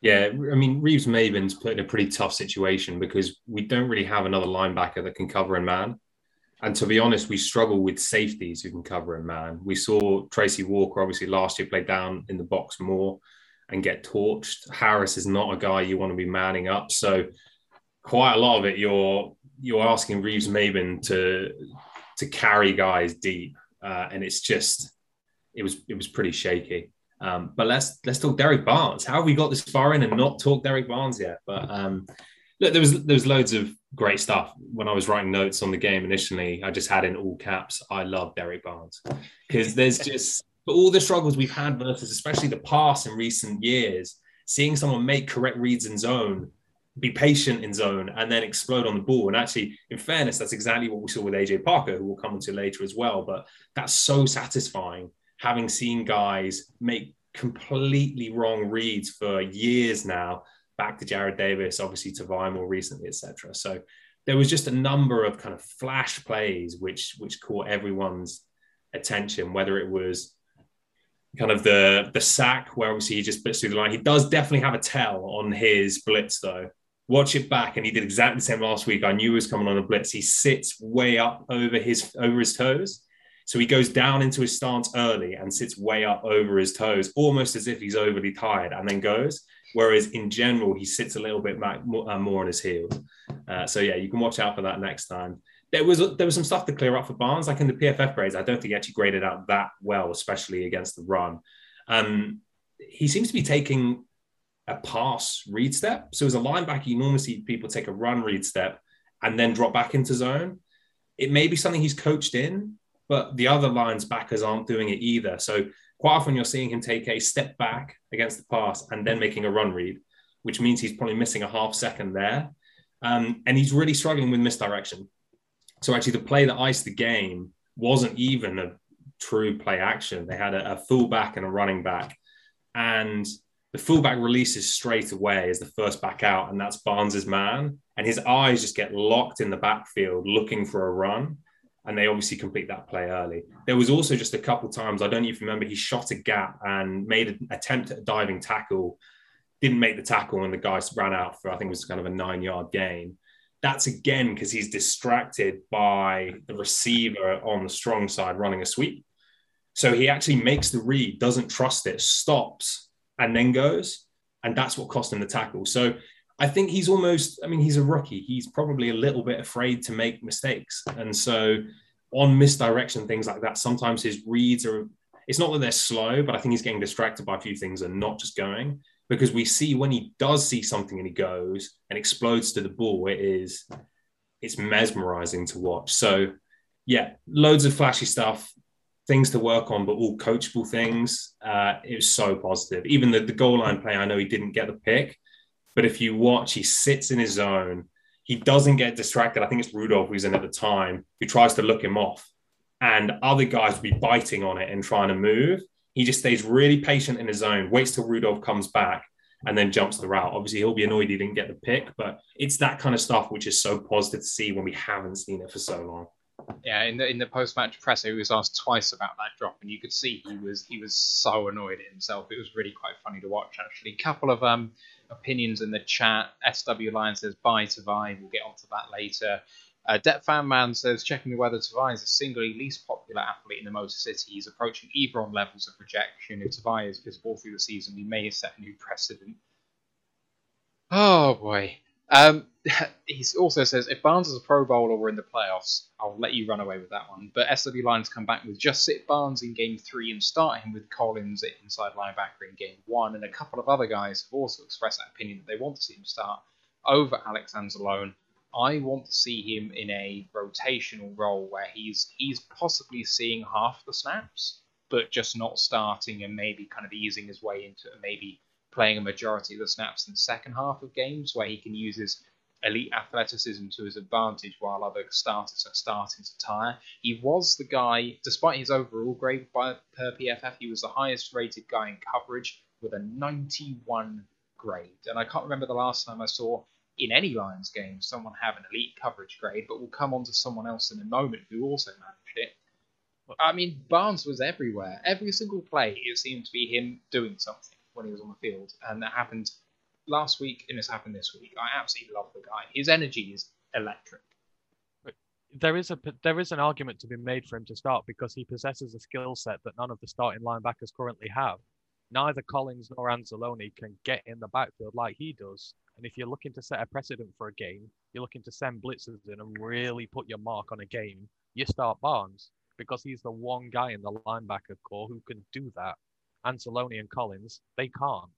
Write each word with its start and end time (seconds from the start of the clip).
Yeah, 0.00 0.30
I 0.30 0.56
mean, 0.56 0.82
Reeves-Maybin's 0.82 1.54
put 1.54 1.72
in 1.72 1.80
a 1.80 1.84
pretty 1.84 2.08
tough 2.08 2.32
situation 2.32 2.98
because 2.98 3.40
we 3.46 3.62
don't 3.62 3.88
really 3.88 4.04
have 4.04 4.26
another 4.26 4.46
linebacker 4.46 5.04
that 5.04 5.14
can 5.14 5.28
cover 5.28 5.56
in 5.56 5.64
man. 5.64 6.00
And 6.60 6.74
to 6.76 6.86
be 6.86 6.98
honest, 6.98 7.28
we 7.28 7.36
struggle 7.36 7.80
with 7.82 7.98
safeties 7.98 8.62
who 8.62 8.70
can 8.70 8.82
cover 8.82 9.16
in 9.16 9.26
man. 9.26 9.60
We 9.64 9.76
saw 9.76 10.26
Tracy 10.28 10.64
Walker, 10.64 11.00
obviously, 11.00 11.28
last 11.28 11.58
year 11.58 11.68
play 11.68 11.84
down 11.84 12.24
in 12.28 12.36
the 12.36 12.44
box 12.44 12.80
more 12.80 13.20
and 13.68 13.82
get 13.82 14.04
torched. 14.04 14.72
Harris 14.72 15.16
is 15.16 15.26
not 15.26 15.54
a 15.54 15.56
guy 15.56 15.82
you 15.82 15.98
want 15.98 16.10
to 16.10 16.16
be 16.16 16.28
manning 16.28 16.68
up. 16.68 16.90
So, 16.90 17.26
quite 18.02 18.34
a 18.34 18.38
lot 18.38 18.58
of 18.58 18.64
it, 18.64 18.78
you're 18.78 19.36
you're 19.62 19.86
asking 19.86 20.22
Reeves-Maybin 20.22 21.02
to 21.06 21.52
to 22.18 22.26
carry 22.26 22.72
guys 22.72 23.14
deep, 23.14 23.56
uh, 23.82 24.08
and 24.10 24.22
it's 24.22 24.40
just 24.40 24.90
it 25.54 25.62
was 25.62 25.76
it 25.88 25.94
was 25.94 26.08
pretty 26.08 26.32
shaky. 26.32 26.92
Um, 27.20 27.52
but 27.56 27.68
let's 27.68 28.00
let's 28.04 28.18
talk 28.18 28.36
Derrick 28.36 28.64
Barnes. 28.64 29.04
How 29.04 29.14
have 29.16 29.24
we 29.24 29.34
got 29.34 29.50
this 29.50 29.62
far 29.62 29.94
in 29.94 30.02
and 30.02 30.16
not 30.16 30.40
talk 30.40 30.64
Derrick 30.64 30.88
Barnes 30.88 31.20
yet? 31.20 31.38
But 31.46 31.70
um, 31.70 32.06
look, 32.60 32.72
there 32.72 32.80
was 32.80 33.04
there 33.04 33.14
was 33.14 33.26
loads 33.26 33.52
of 33.52 33.70
great 33.94 34.18
stuff 34.18 34.52
when 34.58 34.88
I 34.88 34.92
was 34.92 35.08
writing 35.08 35.30
notes 35.30 35.62
on 35.62 35.70
the 35.70 35.76
game 35.76 36.04
initially. 36.04 36.62
I 36.64 36.72
just 36.72 36.88
had 36.88 37.04
in 37.04 37.16
all 37.16 37.36
caps. 37.36 37.82
I 37.90 38.02
love 38.02 38.34
Derrick 38.34 38.64
Barnes 38.64 39.00
because 39.48 39.74
there's 39.74 40.00
just 40.00 40.42
for 40.64 40.74
all 40.74 40.90
the 40.90 41.00
struggles 41.00 41.36
we've 41.36 41.54
had 41.54 41.78
versus 41.78 42.10
especially 42.10 42.48
the 42.48 42.58
past 42.58 43.06
in 43.06 43.12
recent 43.12 43.62
years. 43.62 44.18
Seeing 44.44 44.74
someone 44.74 45.06
make 45.06 45.28
correct 45.28 45.56
reads 45.56 45.86
in 45.86 45.96
zone, 45.96 46.50
be 46.98 47.10
patient 47.10 47.64
in 47.64 47.72
zone, 47.72 48.10
and 48.16 48.30
then 48.30 48.42
explode 48.42 48.86
on 48.86 48.94
the 48.94 49.02
ball. 49.02 49.28
And 49.28 49.36
actually, 49.36 49.78
in 49.90 49.98
fairness, 49.98 50.38
that's 50.38 50.52
exactly 50.52 50.88
what 50.88 51.02
we 51.02 51.08
saw 51.08 51.22
with 51.22 51.34
AJ 51.34 51.64
Parker, 51.64 51.96
who 51.96 52.04
we'll 52.04 52.16
come 52.16 52.34
into 52.34 52.52
later 52.52 52.84
as 52.84 52.94
well. 52.94 53.22
But 53.22 53.46
that's 53.74 53.94
so 53.94 54.26
satisfying 54.26 55.10
having 55.42 55.68
seen 55.68 56.04
guys 56.04 56.70
make 56.80 57.14
completely 57.34 58.30
wrong 58.30 58.70
reads 58.70 59.10
for 59.10 59.40
years 59.40 60.04
now, 60.04 60.44
back 60.78 60.98
to 60.98 61.04
Jarrad 61.04 61.36
Davis, 61.36 61.80
obviously 61.80 62.12
Tavai 62.12 62.52
more 62.52 62.68
recently, 62.68 63.08
etc. 63.08 63.54
So 63.54 63.80
there 64.26 64.36
was 64.36 64.48
just 64.48 64.68
a 64.68 64.72
number 64.72 65.24
of 65.24 65.38
kind 65.38 65.54
of 65.54 65.60
flash 65.62 66.24
plays 66.24 66.76
which 66.78 67.16
which 67.18 67.40
caught 67.40 67.66
everyone's 67.66 68.44
attention, 68.94 69.52
whether 69.52 69.78
it 69.78 69.90
was 69.90 70.34
kind 71.38 71.50
of 71.50 71.62
the 71.62 72.10
the 72.14 72.20
sack 72.20 72.76
where 72.76 72.90
obviously 72.90 73.16
he 73.16 73.22
just 73.22 73.42
blitz 73.42 73.60
through 73.60 73.70
the 73.70 73.76
line. 73.76 73.90
He 73.90 73.98
does 73.98 74.28
definitely 74.28 74.60
have 74.60 74.74
a 74.74 74.78
tell 74.78 75.24
on 75.24 75.50
his 75.50 76.02
blitz 76.02 76.40
though. 76.40 76.68
Watch 77.08 77.34
it 77.34 77.50
back, 77.50 77.76
and 77.76 77.84
he 77.84 77.92
did 77.92 78.04
exactly 78.04 78.36
the 78.36 78.44
same 78.44 78.60
last 78.60 78.86
week. 78.86 79.04
I 79.04 79.12
knew 79.12 79.30
he 79.30 79.34
was 79.34 79.46
coming 79.46 79.68
on 79.68 79.78
a 79.78 79.82
blitz. 79.82 80.12
He 80.12 80.22
sits 80.22 80.80
way 80.80 81.18
up 81.18 81.44
over 81.48 81.78
his 81.78 82.14
over 82.18 82.38
his 82.38 82.54
toes, 82.54 83.04
so 83.44 83.58
he 83.58 83.66
goes 83.66 83.88
down 83.88 84.22
into 84.22 84.40
his 84.40 84.56
stance 84.56 84.90
early 84.94 85.34
and 85.34 85.52
sits 85.52 85.76
way 85.76 86.04
up 86.04 86.24
over 86.24 86.58
his 86.58 86.72
toes, 86.72 87.12
almost 87.16 87.56
as 87.56 87.66
if 87.66 87.80
he's 87.80 87.96
overly 87.96 88.32
tired, 88.32 88.72
and 88.72 88.88
then 88.88 89.00
goes. 89.00 89.42
Whereas 89.74 90.08
in 90.08 90.30
general, 90.30 90.74
he 90.74 90.84
sits 90.84 91.16
a 91.16 91.20
little 91.20 91.40
bit 91.40 91.60
back 91.60 91.84
more, 91.84 92.10
uh, 92.10 92.18
more 92.18 92.42
on 92.42 92.46
his 92.46 92.60
heels. 92.60 93.00
Uh, 93.48 93.66
so 93.66 93.80
yeah, 93.80 93.96
you 93.96 94.08
can 94.08 94.20
watch 94.20 94.38
out 94.38 94.54
for 94.54 94.62
that 94.62 94.80
next 94.80 95.08
time. 95.08 95.42
There 95.72 95.84
was 95.84 95.98
there 96.16 96.26
was 96.26 96.34
some 96.34 96.44
stuff 96.44 96.66
to 96.66 96.72
clear 96.72 96.96
up 96.96 97.06
for 97.06 97.14
Barnes, 97.14 97.48
like 97.48 97.60
in 97.60 97.66
the 97.66 97.72
PFF 97.72 98.14
grades. 98.14 98.34
I 98.34 98.42
don't 98.42 98.60
think 98.60 98.70
he 98.70 98.74
actually 98.74 98.94
graded 98.94 99.24
out 99.24 99.48
that 99.48 99.70
well, 99.80 100.10
especially 100.10 100.66
against 100.66 100.96
the 100.96 101.02
run. 101.02 101.40
Um, 101.88 102.40
he 102.78 103.08
seems 103.08 103.28
to 103.28 103.34
be 103.34 103.42
taking 103.42 104.04
a 104.68 104.76
pass 104.76 105.42
read 105.50 105.74
step. 105.74 106.14
So 106.14 106.26
as 106.26 106.34
a 106.34 106.38
linebacker, 106.38 106.86
you 106.86 106.98
normally 106.98 107.18
see 107.18 107.40
people 107.40 107.68
take 107.68 107.88
a 107.88 107.92
run 107.92 108.22
read 108.22 108.44
step 108.44 108.80
and 109.22 109.38
then 109.38 109.52
drop 109.52 109.72
back 109.72 109.94
into 109.94 110.14
zone. 110.14 110.60
It 111.18 111.30
may 111.30 111.48
be 111.48 111.56
something 111.56 111.80
he's 111.80 111.94
coached 111.94 112.34
in, 112.34 112.74
but 113.08 113.36
the 113.36 113.48
other 113.48 113.68
lines 113.68 114.04
backers 114.04 114.42
aren't 114.42 114.66
doing 114.66 114.88
it 114.88 115.00
either. 115.00 115.38
So 115.38 115.66
quite 115.98 116.14
often 116.14 116.34
you're 116.34 116.44
seeing 116.44 116.70
him 116.70 116.80
take 116.80 117.08
a 117.08 117.18
step 117.18 117.56
back 117.58 117.96
against 118.12 118.38
the 118.38 118.44
pass 118.50 118.86
and 118.90 119.06
then 119.06 119.18
making 119.18 119.44
a 119.44 119.50
run 119.50 119.72
read, 119.72 119.98
which 120.42 120.60
means 120.60 120.80
he's 120.80 120.96
probably 120.96 121.16
missing 121.16 121.42
a 121.42 121.48
half 121.48 121.74
second 121.74 122.12
there. 122.12 122.50
Um, 123.02 123.42
and 123.46 123.58
he's 123.58 123.72
really 123.72 123.94
struggling 123.94 124.30
with 124.30 124.40
misdirection. 124.40 125.08
So 125.82 125.94
actually, 125.94 126.12
the 126.12 126.20
play 126.20 126.44
that 126.44 126.58
iced 126.58 126.84
the 126.84 126.94
game 126.94 127.50
wasn't 127.76 128.18
even 128.18 128.58
a 128.58 128.72
true 129.20 129.58
play 129.58 129.78
action. 129.78 130.26
They 130.26 130.36
had 130.36 130.54
a, 130.54 130.72
a 130.72 130.76
fullback 130.76 131.36
and 131.36 131.44
a 131.44 131.50
running 131.50 131.82
back, 131.82 132.16
and 132.74 133.26
the 133.72 133.78
fullback 133.78 134.18
releases 134.18 134.72
straight 134.72 135.12
away 135.12 135.48
as 135.48 135.58
the 135.58 135.66
first 135.66 136.02
back 136.02 136.22
out, 136.22 136.50
and 136.50 136.60
that's 136.60 136.78
Barnes's 136.78 137.26
man. 137.26 137.78
And 137.96 138.06
his 138.06 138.18
eyes 138.18 138.60
just 138.60 138.76
get 138.76 138.94
locked 138.94 139.40
in 139.40 139.50
the 139.50 139.56
backfield 139.56 140.26
looking 140.26 140.64
for 140.64 140.86
a 140.86 140.92
run 140.92 141.38
and 141.84 141.98
they 141.98 142.06
obviously 142.06 142.36
complete 142.36 142.68
that 142.68 142.86
play 142.86 143.04
early. 143.04 143.42
There 143.66 143.76
was 143.76 143.90
also 143.90 144.14
just 144.14 144.34
a 144.34 144.38
couple 144.38 144.68
times 144.68 145.02
I 145.02 145.08
don't 145.08 145.24
even 145.24 145.46
remember 145.46 145.66
he 145.66 145.74
shot 145.74 146.10
a 146.10 146.14
gap 146.14 146.58
and 146.64 147.06
made 147.06 147.28
an 147.28 147.48
attempt 147.50 147.90
at 147.90 147.98
a 147.98 148.02
diving 148.02 148.40
tackle, 148.40 148.98
didn't 149.60 149.80
make 149.80 149.96
the 149.96 150.02
tackle, 150.02 150.44
and 150.44 150.52
the 150.52 150.58
guy 150.58 150.80
ran 150.96 151.12
out 151.12 151.40
for 151.40 151.50
I 151.50 151.56
think 151.56 151.68
it 151.68 151.70
was 151.70 151.84
kind 151.84 152.00
of 152.00 152.06
a 152.06 152.10
nine 152.10 152.42
yard 152.42 152.68
gain. 152.72 153.16
That's 153.62 153.86
again 153.86 154.34
because 154.34 154.52
he's 154.52 154.70
distracted 154.70 155.60
by 155.70 156.34
the 156.46 156.54
receiver 156.54 157.40
on 157.44 157.64
the 157.64 157.68
strong 157.68 158.08
side 158.08 158.36
running 158.36 158.62
a 158.62 158.66
sweep. 158.66 159.04
So 159.74 159.92
he 159.92 160.08
actually 160.08 160.36
makes 160.36 160.70
the 160.70 160.80
read, 160.80 161.18
doesn't 161.18 161.48
trust 161.48 161.86
it, 161.86 162.00
stops, 162.00 162.90
and 163.22 163.36
then 163.36 163.52
goes. 163.52 164.06
And 164.44 164.56
that's 164.56 164.76
what 164.76 164.88
cost 164.88 165.12
him 165.12 165.20
the 165.20 165.26
tackle. 165.26 165.64
So 165.64 165.94
I 166.38 166.48
think 166.48 166.70
he's 166.70 166.88
almost, 166.88 167.40
I 167.44 167.46
mean, 167.46 167.60
he's 167.60 167.76
a 167.76 167.82
rookie. 167.82 168.20
He's 168.20 168.48
probably 168.48 168.88
a 168.90 168.94
little 168.94 169.22
bit 169.22 169.38
afraid 169.38 169.82
to 169.84 169.92
make 169.92 170.24
mistakes. 170.24 170.82
And 170.96 171.14
so 171.14 171.58
on 172.10 172.36
misdirection, 172.36 173.06
things 173.06 173.26
like 173.26 173.40
that, 173.42 173.58
sometimes 173.58 174.02
his 174.02 174.22
reads 174.26 174.66
are, 174.66 174.88
it's 175.28 175.38
not 175.38 175.52
that 175.52 175.60
they're 175.60 175.70
slow, 175.70 176.22
but 176.22 176.34
I 176.34 176.38
think 176.38 176.52
he's 176.52 176.62
getting 176.62 176.80
distracted 176.80 177.24
by 177.24 177.36
a 177.36 177.40
few 177.40 177.54
things 177.54 177.82
and 177.82 178.00
not 178.00 178.18
just 178.18 178.36
going. 178.36 178.80
Because 179.08 179.32
we 179.32 179.44
see 179.44 179.74
when 179.74 179.90
he 179.90 180.14
does 180.18 180.46
see 180.48 180.62
something 180.62 180.98
and 180.98 181.06
he 181.06 181.12
goes 181.12 181.74
and 181.90 181.98
explodes 181.98 182.52
to 182.52 182.62
the 182.62 182.68
ball, 182.68 183.06
it 183.08 183.20
is, 183.20 183.66
it's 184.40 184.58
mesmerizing 184.58 185.46
to 185.46 185.58
watch. 185.58 185.92
So, 185.92 186.32
yeah, 186.86 187.10
loads 187.28 187.64
of 187.64 187.74
flashy 187.74 188.06
stuff, 188.06 188.50
things 189.06 189.30
to 189.30 189.38
work 189.38 189.70
on, 189.70 189.84
but 189.84 189.92
all 189.92 190.16
coachable 190.16 190.66
things. 190.66 191.34
Uh, 191.44 191.74
it 191.84 191.96
was 191.96 192.08
so 192.08 192.36
positive. 192.36 192.86
Even 192.86 193.10
the, 193.10 193.20
the 193.20 193.32
goal 193.32 193.58
line 193.58 193.80
play, 193.80 193.94
I 193.94 194.04
know 194.04 194.18
he 194.18 194.24
didn't 194.24 194.52
get 194.52 194.68
the 194.68 194.74
pick, 194.74 195.18
but 195.74 195.84
if 195.84 196.00
you 196.00 196.16
watch, 196.16 196.52
he 196.52 196.62
sits 196.62 197.10
in 197.10 197.18
his 197.18 197.32
zone. 197.32 197.88
He 198.24 198.36
doesn't 198.36 198.76
get 198.76 198.96
distracted. 198.96 199.42
I 199.42 199.48
think 199.48 199.64
it's 199.64 199.74
Rudolph 199.74 200.08
who's 200.08 200.24
in 200.24 200.34
at 200.34 200.42
the 200.42 200.48
time 200.48 201.04
who 201.20 201.26
tries 201.26 201.54
to 201.54 201.62
look 201.62 201.82
him 201.82 201.96
off. 201.96 202.28
And 202.80 203.12
other 203.22 203.44
guys 203.44 203.78
be 203.78 203.92
biting 203.92 204.42
on 204.42 204.58
it 204.58 204.70
and 204.70 204.82
trying 204.82 205.08
to 205.08 205.14
move. 205.14 205.62
He 205.94 206.04
just 206.04 206.20
stays 206.20 206.44
really 206.44 206.80
patient 206.80 207.20
in 207.20 207.28
his 207.28 207.38
zone, 207.38 207.70
waits 207.70 207.92
till 207.92 208.08
Rudolph 208.08 208.40
comes 208.42 208.68
back, 208.68 209.04
and 209.46 209.56
then 209.56 209.72
jumps 209.72 209.98
the 209.98 210.08
route. 210.08 210.32
Obviously, 210.32 210.60
he'll 210.60 210.74
be 210.74 210.84
annoyed 210.84 211.10
he 211.10 211.18
didn't 211.18 211.34
get 211.34 211.48
the 211.48 211.54
pick, 211.54 211.90
but 211.96 212.20
it's 212.36 212.56
that 212.58 212.78
kind 212.78 212.94
of 212.94 213.00
stuff 213.00 213.30
which 213.30 213.46
is 213.46 213.62
so 213.62 213.78
positive 213.78 214.20
to 214.20 214.26
see 214.26 214.52
when 214.52 214.64
we 214.64 214.72
haven't 214.72 215.16
seen 215.16 215.42
it 215.42 215.50
for 215.50 215.58
so 215.58 215.82
long. 215.82 216.06
Yeah, 216.64 216.84
in 216.84 216.96
the 216.96 217.08
in 217.08 217.18
the 217.18 217.26
post 217.26 217.56
match 217.56 217.80
presser, 217.80 218.08
he 218.08 218.14
was 218.14 218.30
asked 218.30 218.60
twice 218.62 218.92
about 218.92 219.16
that 219.18 219.38
drop, 219.38 219.58
and 219.62 219.70
you 219.70 219.80
could 219.80 219.92
see 219.92 220.22
he 220.26 220.36
was 220.36 220.66
he 220.68 220.78
was 220.78 220.94
so 220.94 221.48
annoyed 221.48 221.80
at 221.80 221.90
himself. 221.90 222.28
It 222.30 222.38
was 222.38 222.54
really 222.54 222.72
quite 222.72 222.94
funny 223.04 223.20
to 223.20 223.28
watch 223.28 223.58
actually. 223.64 223.92
A 223.92 224.02
couple 224.02 224.30
of 224.30 224.42
um 224.42 224.72
opinions 225.10 225.60
in 225.60 225.70
the 225.70 225.80
chat. 225.80 226.30
SW 226.52 226.92
Lion 226.92 227.16
says 227.16 227.34
bye 227.34 227.66
to 227.66 227.82
Vi. 227.82 228.16
We'll 228.20 228.30
get 228.30 228.42
onto 228.46 228.66
that 228.70 228.90
later. 228.92 229.40
Uh, 229.84 229.98
Det 229.98 230.24
Fan 230.24 230.46
Man 230.46 230.74
says 230.74 231.02
checking 231.02 231.32
the 231.32 231.38
weather. 231.38 231.58
Tavai 231.58 231.94
is 231.94 232.00
the 232.00 232.06
singly 232.06 232.54
least 232.56 232.86
popular 232.86 233.20
athlete 233.20 233.58
in 233.58 233.64
the 233.64 233.70
Motor 233.70 233.88
City. 233.88 234.32
He's 234.32 234.46
approaching 234.46 234.90
Ebron 234.96 235.34
levels 235.34 235.66
of 235.66 235.74
rejection. 235.80 236.40
If 236.40 236.52
Tavai 236.52 236.88
is 236.88 237.00
visible 237.00 237.36
through 237.36 237.52
the 237.52 237.60
season, 237.60 237.96
we 237.96 238.04
may 238.04 238.30
set 238.30 238.52
a 238.58 238.60
new 238.60 238.74
precedent. 238.78 239.36
Oh 240.90 241.34
boy. 241.34 241.78
Um, 242.12 242.46
he 243.06 243.24
also 243.40 243.64
says 243.64 243.88
if 243.88 244.02
Barnes 244.02 244.28
is 244.28 244.36
a 244.36 244.40
Pro 244.40 244.64
Bowler 244.64 244.92
or 244.92 245.08
in 245.08 245.16
the 245.16 245.24
playoffs, 245.24 245.86
I'll 245.98 246.16
let 246.18 246.34
you 246.34 246.46
run 246.46 246.60
away 246.60 246.78
with 246.78 246.90
that 246.90 247.08
one. 247.08 247.32
But 247.34 247.58
SW 247.58 247.82
Lions 247.82 248.08
come 248.08 248.26
back 248.26 248.44
with 248.44 248.58
just 248.58 248.84
sit 248.84 249.06
Barnes 249.06 249.42
in 249.42 249.54
game 249.54 249.78
three 249.78 250.12
and 250.12 250.22
start 250.22 250.60
him 250.60 250.72
with 250.72 250.88
Collins 250.90 251.42
at 251.42 251.50
inside 251.62 251.92
linebacker 251.94 252.48
in 252.48 252.54
game 252.56 252.76
one, 252.86 253.16
and 253.16 253.24
a 253.24 253.28
couple 253.28 253.58
of 253.58 253.68
other 253.68 253.86
guys 253.86 254.22
have 254.22 254.32
also 254.32 254.62
expressed 254.62 254.98
that 254.98 255.12
opinion 255.14 255.38
that 255.38 255.52
they 255.52 255.60
want 255.60 255.76
to 255.76 255.82
see 255.82 255.94
him 255.94 256.04
start 256.04 256.40
over 256.86 257.20
Alex 257.26 257.54
Anzalone. 257.54 258.14
I 258.54 258.78
want 258.78 259.06
to 259.06 259.12
see 259.12 259.56
him 259.56 259.72
in 259.74 259.90
a 259.90 260.28
rotational 260.34 261.14
role 261.16 261.48
where 261.50 261.68
he's 261.72 262.12
he's 262.18 262.40
possibly 262.40 263.02
seeing 263.02 263.44
half 263.50 263.82
the 263.86 263.94
snaps, 263.94 264.60
but 264.90 265.10
just 265.10 265.36
not 265.36 265.58
starting 265.58 266.22
and 266.22 266.36
maybe 266.36 266.66
kind 266.66 266.84
of 266.84 266.92
easing 266.92 267.26
his 267.26 267.42
way 267.42 267.64
into 267.64 267.88
maybe 268.02 268.40
playing 268.72 268.98
a 268.98 269.02
majority 269.02 269.54
of 269.54 269.60
the 269.60 269.68
snaps 269.68 270.08
in 270.08 270.14
the 270.14 270.18
second 270.18 270.54
half 270.54 270.82
of 270.82 270.94
games 270.94 271.34
where 271.34 271.46
he 271.46 271.58
can 271.58 271.74
use 271.74 271.96
his 271.96 272.24
elite 272.64 272.92
athleticism 272.92 273.68
to 273.68 273.84
his 273.84 273.96
advantage 273.96 274.56
while 274.60 274.84
other 274.84 275.04
starters 275.10 275.66
are 275.68 275.74
starting 275.74 276.24
to 276.24 276.38
tire. 276.38 276.78
He 277.02 277.20
was 277.22 277.56
the 277.56 277.64
guy, 277.64 278.18
despite 278.22 278.58
his 278.58 278.70
overall 278.70 279.14
grade 279.14 279.52
by 279.52 279.76
per 279.96 280.12
PFF, 280.12 280.54
he 280.58 280.70
was 280.70 280.80
the 280.80 280.88
highest 280.88 281.34
rated 281.34 281.68
guy 281.68 281.90
in 281.90 281.98
coverage 282.12 282.62
with 282.80 282.92
a 282.94 282.98
91 282.98 284.24
grade. 284.56 285.06
And 285.06 285.18
I 285.18 285.24
can't 285.24 285.44
remember 285.44 285.66
the 285.66 285.74
last 285.74 286.06
time 286.06 286.22
I 286.22 286.26
saw 286.26 286.64
in 286.98 287.10
any 287.10 287.34
Lions 287.34 287.70
game 287.70 288.00
someone 288.00 288.34
have 288.40 288.56
an 288.56 288.64
elite 288.72 288.94
coverage 289.00 289.38
grade, 289.40 289.64
but 289.68 289.80
we'll 289.80 289.88
come 289.88 290.14
on 290.14 290.24
to 290.24 290.32
someone 290.32 290.68
else 290.68 290.92
in 290.92 291.00
a 291.00 291.04
moment 291.04 291.42
who 291.50 291.64
also 291.64 291.90
managed 291.92 292.36
it. 292.36 292.56
I 293.40 293.52
mean, 293.52 293.84
Barnes 293.88 294.26
was 294.26 294.40
everywhere. 294.40 295.00
Every 295.04 295.32
single 295.32 295.62
play, 295.62 296.00
it 296.04 296.18
seemed 296.18 296.44
to 296.46 296.52
be 296.52 296.66
him 296.66 297.00
doing 297.10 297.36
something 297.38 297.78
when 297.94 298.06
he 298.06 298.12
was 298.12 298.20
on 298.20 298.28
the 298.28 298.48
field, 298.48 298.72
and 298.88 299.02
that 299.02 299.12
happened 299.12 299.50
last 300.08 300.40
week 300.40 300.64
and 300.68 300.78
it's 300.78 300.88
happened 300.88 301.14
this 301.14 301.36
week. 301.38 301.52
I 301.58 301.80
absolutely 301.80 302.14
love 302.14 302.26
the 302.34 302.40
guy. 302.40 302.64
His 302.74 302.88
energy 302.88 303.32
is 303.34 303.50
electric. 303.74 304.22
There 305.60 305.76
is 305.76 305.90
a 305.90 305.98
there 306.22 306.40
is 306.40 306.50
an 306.52 306.60
argument 306.60 306.98
to 307.00 307.06
be 307.06 307.16
made 307.16 307.44
for 307.44 307.56
him 307.56 307.66
to 307.66 307.76
start 307.76 308.04
because 308.06 308.32
he 308.32 308.44
possesses 308.44 308.94
a 308.94 309.00
skill 309.00 309.36
set 309.36 309.62
that 309.64 309.76
none 309.78 309.90
of 309.90 310.00
the 310.00 310.08
starting 310.08 310.42
linebackers 310.42 310.94
currently 310.96 311.28
have. 311.28 311.58
Neither 312.10 312.42
Collins 312.42 312.90
nor 312.96 313.08
Anzalone 313.08 313.74
can 313.76 313.96
get 314.04 314.22
in 314.26 314.38
the 314.40 314.48
backfield 314.48 314.94
like 314.94 315.16
he 315.18 315.34
does. 315.38 315.74
And 315.96 316.06
if 316.06 316.16
you're 316.16 316.28
looking 316.28 316.54
to 316.54 316.62
set 316.62 316.80
a 316.80 316.86
precedent 316.86 317.30
for 317.36 317.48
a 317.48 317.54
game, 317.54 317.90
you're 318.12 318.22
looking 318.22 318.42
to 318.44 318.52
send 318.52 318.82
blitzers 318.82 319.20
in 319.26 319.40
and 319.40 319.56
really 319.60 320.06
put 320.06 320.28
your 320.28 320.38
mark 320.38 320.72
on 320.72 320.80
a 320.80 320.86
game. 320.86 321.28
You 321.54 321.66
start 321.66 322.00
Barnes 322.00 322.50
because 322.78 323.02
he's 323.02 323.22
the 323.22 323.30
one 323.30 323.68
guy 323.70 323.92
in 323.92 324.00
the 324.00 324.12
linebacker 324.26 324.76
core 324.84 325.08
who 325.08 325.22
can 325.26 325.44
do 325.52 325.70
that 325.76 325.96
Anzalone 326.46 326.98
and 326.98 327.08
Collins, 327.08 327.60
they 327.76 327.88
can't. 327.88 328.30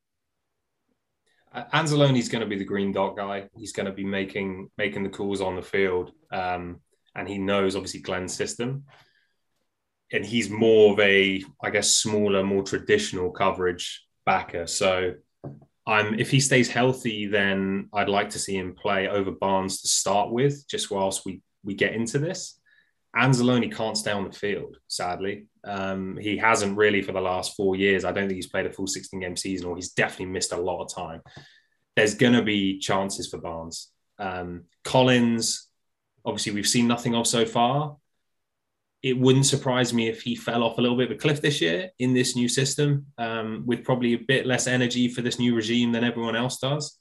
Anzalone's 1.72 2.28
going 2.28 2.42
to 2.42 2.48
be 2.48 2.58
the 2.58 2.64
green 2.64 2.92
dot 2.92 3.16
guy. 3.16 3.48
He's 3.56 3.72
going 3.72 3.86
to 3.86 3.92
be 3.92 4.04
making 4.04 4.70
making 4.76 5.04
the 5.04 5.08
calls 5.08 5.40
on 5.40 5.54
the 5.54 5.62
field, 5.62 6.10
um, 6.32 6.80
and 7.14 7.28
he 7.28 7.38
knows 7.38 7.76
obviously 7.76 8.00
Glenn's 8.00 8.34
system. 8.34 8.84
And 10.12 10.24
he's 10.24 10.50
more 10.50 10.92
of 10.92 11.00
a, 11.00 11.42
I 11.62 11.70
guess, 11.70 11.94
smaller, 11.94 12.44
more 12.44 12.62
traditional 12.62 13.30
coverage 13.30 14.04
backer. 14.26 14.66
So, 14.66 15.14
I'm 15.86 16.18
if 16.18 16.30
he 16.30 16.40
stays 16.40 16.68
healthy, 16.68 17.26
then 17.26 17.88
I'd 17.92 18.08
like 18.08 18.30
to 18.30 18.38
see 18.38 18.56
him 18.56 18.74
play 18.74 19.08
over 19.08 19.30
Barnes 19.30 19.80
to 19.82 19.88
start 19.88 20.30
with, 20.32 20.66
just 20.68 20.90
whilst 20.90 21.24
we 21.24 21.40
we 21.62 21.74
get 21.74 21.94
into 21.94 22.18
this. 22.18 22.58
Anzalone 23.16 23.74
can't 23.74 23.96
stay 23.96 24.10
on 24.10 24.24
the 24.24 24.32
field, 24.32 24.76
sadly. 24.88 25.46
Um, 25.64 26.16
he 26.20 26.36
hasn't 26.36 26.76
really 26.76 27.00
for 27.00 27.12
the 27.12 27.20
last 27.20 27.56
four 27.56 27.76
years. 27.76 28.04
I 28.04 28.12
don't 28.12 28.26
think 28.26 28.36
he's 28.36 28.48
played 28.48 28.66
a 28.66 28.72
full 28.72 28.86
16 28.86 29.20
game 29.20 29.36
season, 29.36 29.66
or 29.66 29.76
he's 29.76 29.92
definitely 29.92 30.26
missed 30.26 30.52
a 30.52 30.56
lot 30.56 30.82
of 30.82 30.94
time. 30.94 31.20
There's 31.96 32.14
going 32.14 32.32
to 32.32 32.42
be 32.42 32.78
chances 32.78 33.28
for 33.28 33.38
Barnes. 33.38 33.90
Um, 34.18 34.64
Collins, 34.82 35.68
obviously, 36.24 36.52
we've 36.52 36.66
seen 36.66 36.88
nothing 36.88 37.14
of 37.14 37.26
so 37.26 37.46
far. 37.46 37.96
It 39.02 39.18
wouldn't 39.18 39.46
surprise 39.46 39.92
me 39.92 40.08
if 40.08 40.22
he 40.22 40.34
fell 40.34 40.64
off 40.64 40.78
a 40.78 40.80
little 40.80 40.96
bit 40.96 41.10
of 41.10 41.16
a 41.16 41.20
cliff 41.20 41.40
this 41.40 41.60
year 41.60 41.90
in 41.98 42.14
this 42.14 42.34
new 42.34 42.48
system, 42.48 43.06
um, 43.18 43.62
with 43.66 43.84
probably 43.84 44.14
a 44.14 44.18
bit 44.18 44.46
less 44.46 44.66
energy 44.66 45.08
for 45.08 45.22
this 45.22 45.38
new 45.38 45.54
regime 45.54 45.92
than 45.92 46.04
everyone 46.04 46.36
else 46.36 46.58
does. 46.58 46.98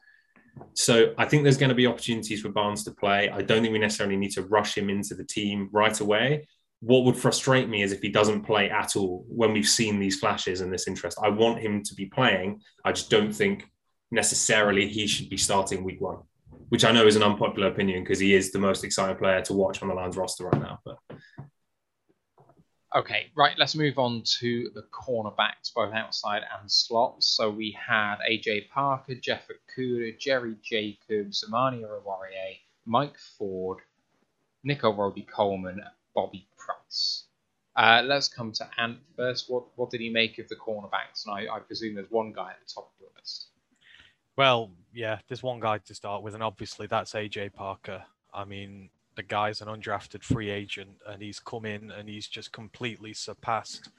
So 0.73 1.13
I 1.17 1.25
think 1.25 1.43
there's 1.43 1.57
going 1.57 1.69
to 1.69 1.75
be 1.75 1.87
opportunities 1.87 2.41
for 2.41 2.49
Barnes 2.49 2.83
to 2.85 2.91
play. 2.91 3.29
I 3.29 3.41
don't 3.41 3.61
think 3.61 3.73
we 3.73 3.79
necessarily 3.79 4.17
need 4.17 4.31
to 4.31 4.43
rush 4.43 4.77
him 4.77 4.89
into 4.89 5.15
the 5.15 5.23
team 5.23 5.69
right 5.71 5.99
away. 5.99 6.47
What 6.81 7.05
would 7.05 7.15
frustrate 7.15 7.69
me 7.69 7.81
is 7.81 7.91
if 7.91 8.01
he 8.01 8.09
doesn't 8.09 8.43
play 8.43 8.69
at 8.69 8.95
all 8.95 9.25
when 9.27 9.53
we've 9.53 9.67
seen 9.67 9.99
these 9.99 10.19
flashes 10.19 10.61
and 10.61 10.71
this 10.71 10.87
interest. 10.87 11.17
I 11.23 11.29
want 11.29 11.59
him 11.59 11.81
to 11.83 11.95
be 11.95 12.07
playing. 12.07 12.61
I 12.83 12.91
just 12.91 13.09
don't 13.09 13.33
think 13.33 13.65
necessarily 14.11 14.87
he 14.87 15.07
should 15.07 15.29
be 15.29 15.37
starting 15.37 15.83
week 15.83 16.01
one, 16.01 16.17
which 16.69 16.85
I 16.85 16.91
know 16.91 17.07
is 17.07 17.15
an 17.15 17.23
unpopular 17.23 17.69
opinion 17.69 18.03
because 18.03 18.19
he 18.19 18.35
is 18.35 18.51
the 18.51 18.59
most 18.59 18.83
exciting 18.83 19.15
player 19.15 19.41
to 19.41 19.53
watch 19.53 19.81
on 19.81 19.87
the 19.87 19.95
Lions 19.95 20.17
roster 20.17 20.45
right 20.45 20.61
now. 20.61 20.79
But 20.83 20.97
Okay, 22.95 23.31
right, 23.35 23.57
let's 23.57 23.73
move 23.73 23.97
on 23.97 24.21
to 24.39 24.69
the 24.75 24.83
cornerbacks, 24.91 25.73
both 25.75 25.93
outside 25.95 26.43
and 26.59 26.71
slots. 26.71 27.25
So 27.25 27.49
we 27.49 27.71
had 27.71 28.17
AJ 28.29 28.69
Parker, 28.69 29.15
Jeff 29.15 29.47
Okudah, 29.47 30.19
Jerry 30.19 30.55
Jacobs, 30.61 31.43
Amani 31.47 31.81
Oruwariye, 31.81 32.59
Mike 32.85 33.17
Ford, 33.17 33.79
Nico 34.63 34.93
Roby 34.93 35.23
Coleman, 35.23 35.81
Bobby 36.13 36.47
Price. 36.55 37.25
Uh, 37.75 38.03
let's 38.05 38.27
come 38.27 38.51
to 38.51 38.69
Ant 38.77 38.99
first. 39.17 39.49
What 39.49 39.63
what 39.75 39.89
did 39.89 39.99
he 39.99 40.11
make 40.11 40.37
of 40.37 40.47
the 40.47 40.55
cornerbacks? 40.55 41.25
And 41.25 41.33
I, 41.33 41.55
I 41.55 41.59
presume 41.59 41.95
there's 41.95 42.11
one 42.11 42.31
guy 42.31 42.51
at 42.51 42.59
the 42.65 42.71
top 42.71 42.91
of 42.93 43.07
the 43.07 43.19
list. 43.19 43.47
Well, 44.37 44.69
yeah, 44.93 45.17
there's 45.27 45.41
one 45.41 45.59
guy 45.59 45.79
to 45.79 45.95
start 45.95 46.21
with, 46.21 46.35
and 46.35 46.43
obviously 46.43 46.85
that's 46.85 47.13
AJ 47.13 47.53
Parker. 47.53 48.03
I 48.31 48.45
mean, 48.45 48.89
the 49.15 49.23
guy's 49.23 49.61
an 49.61 49.67
undrafted 49.67 50.23
free 50.23 50.49
agent 50.49 50.91
and 51.07 51.21
he's 51.21 51.39
come 51.39 51.65
in 51.65 51.91
and 51.91 52.09
he's 52.09 52.27
just 52.27 52.51
completely 52.51 53.13
surpassed, 53.13 53.89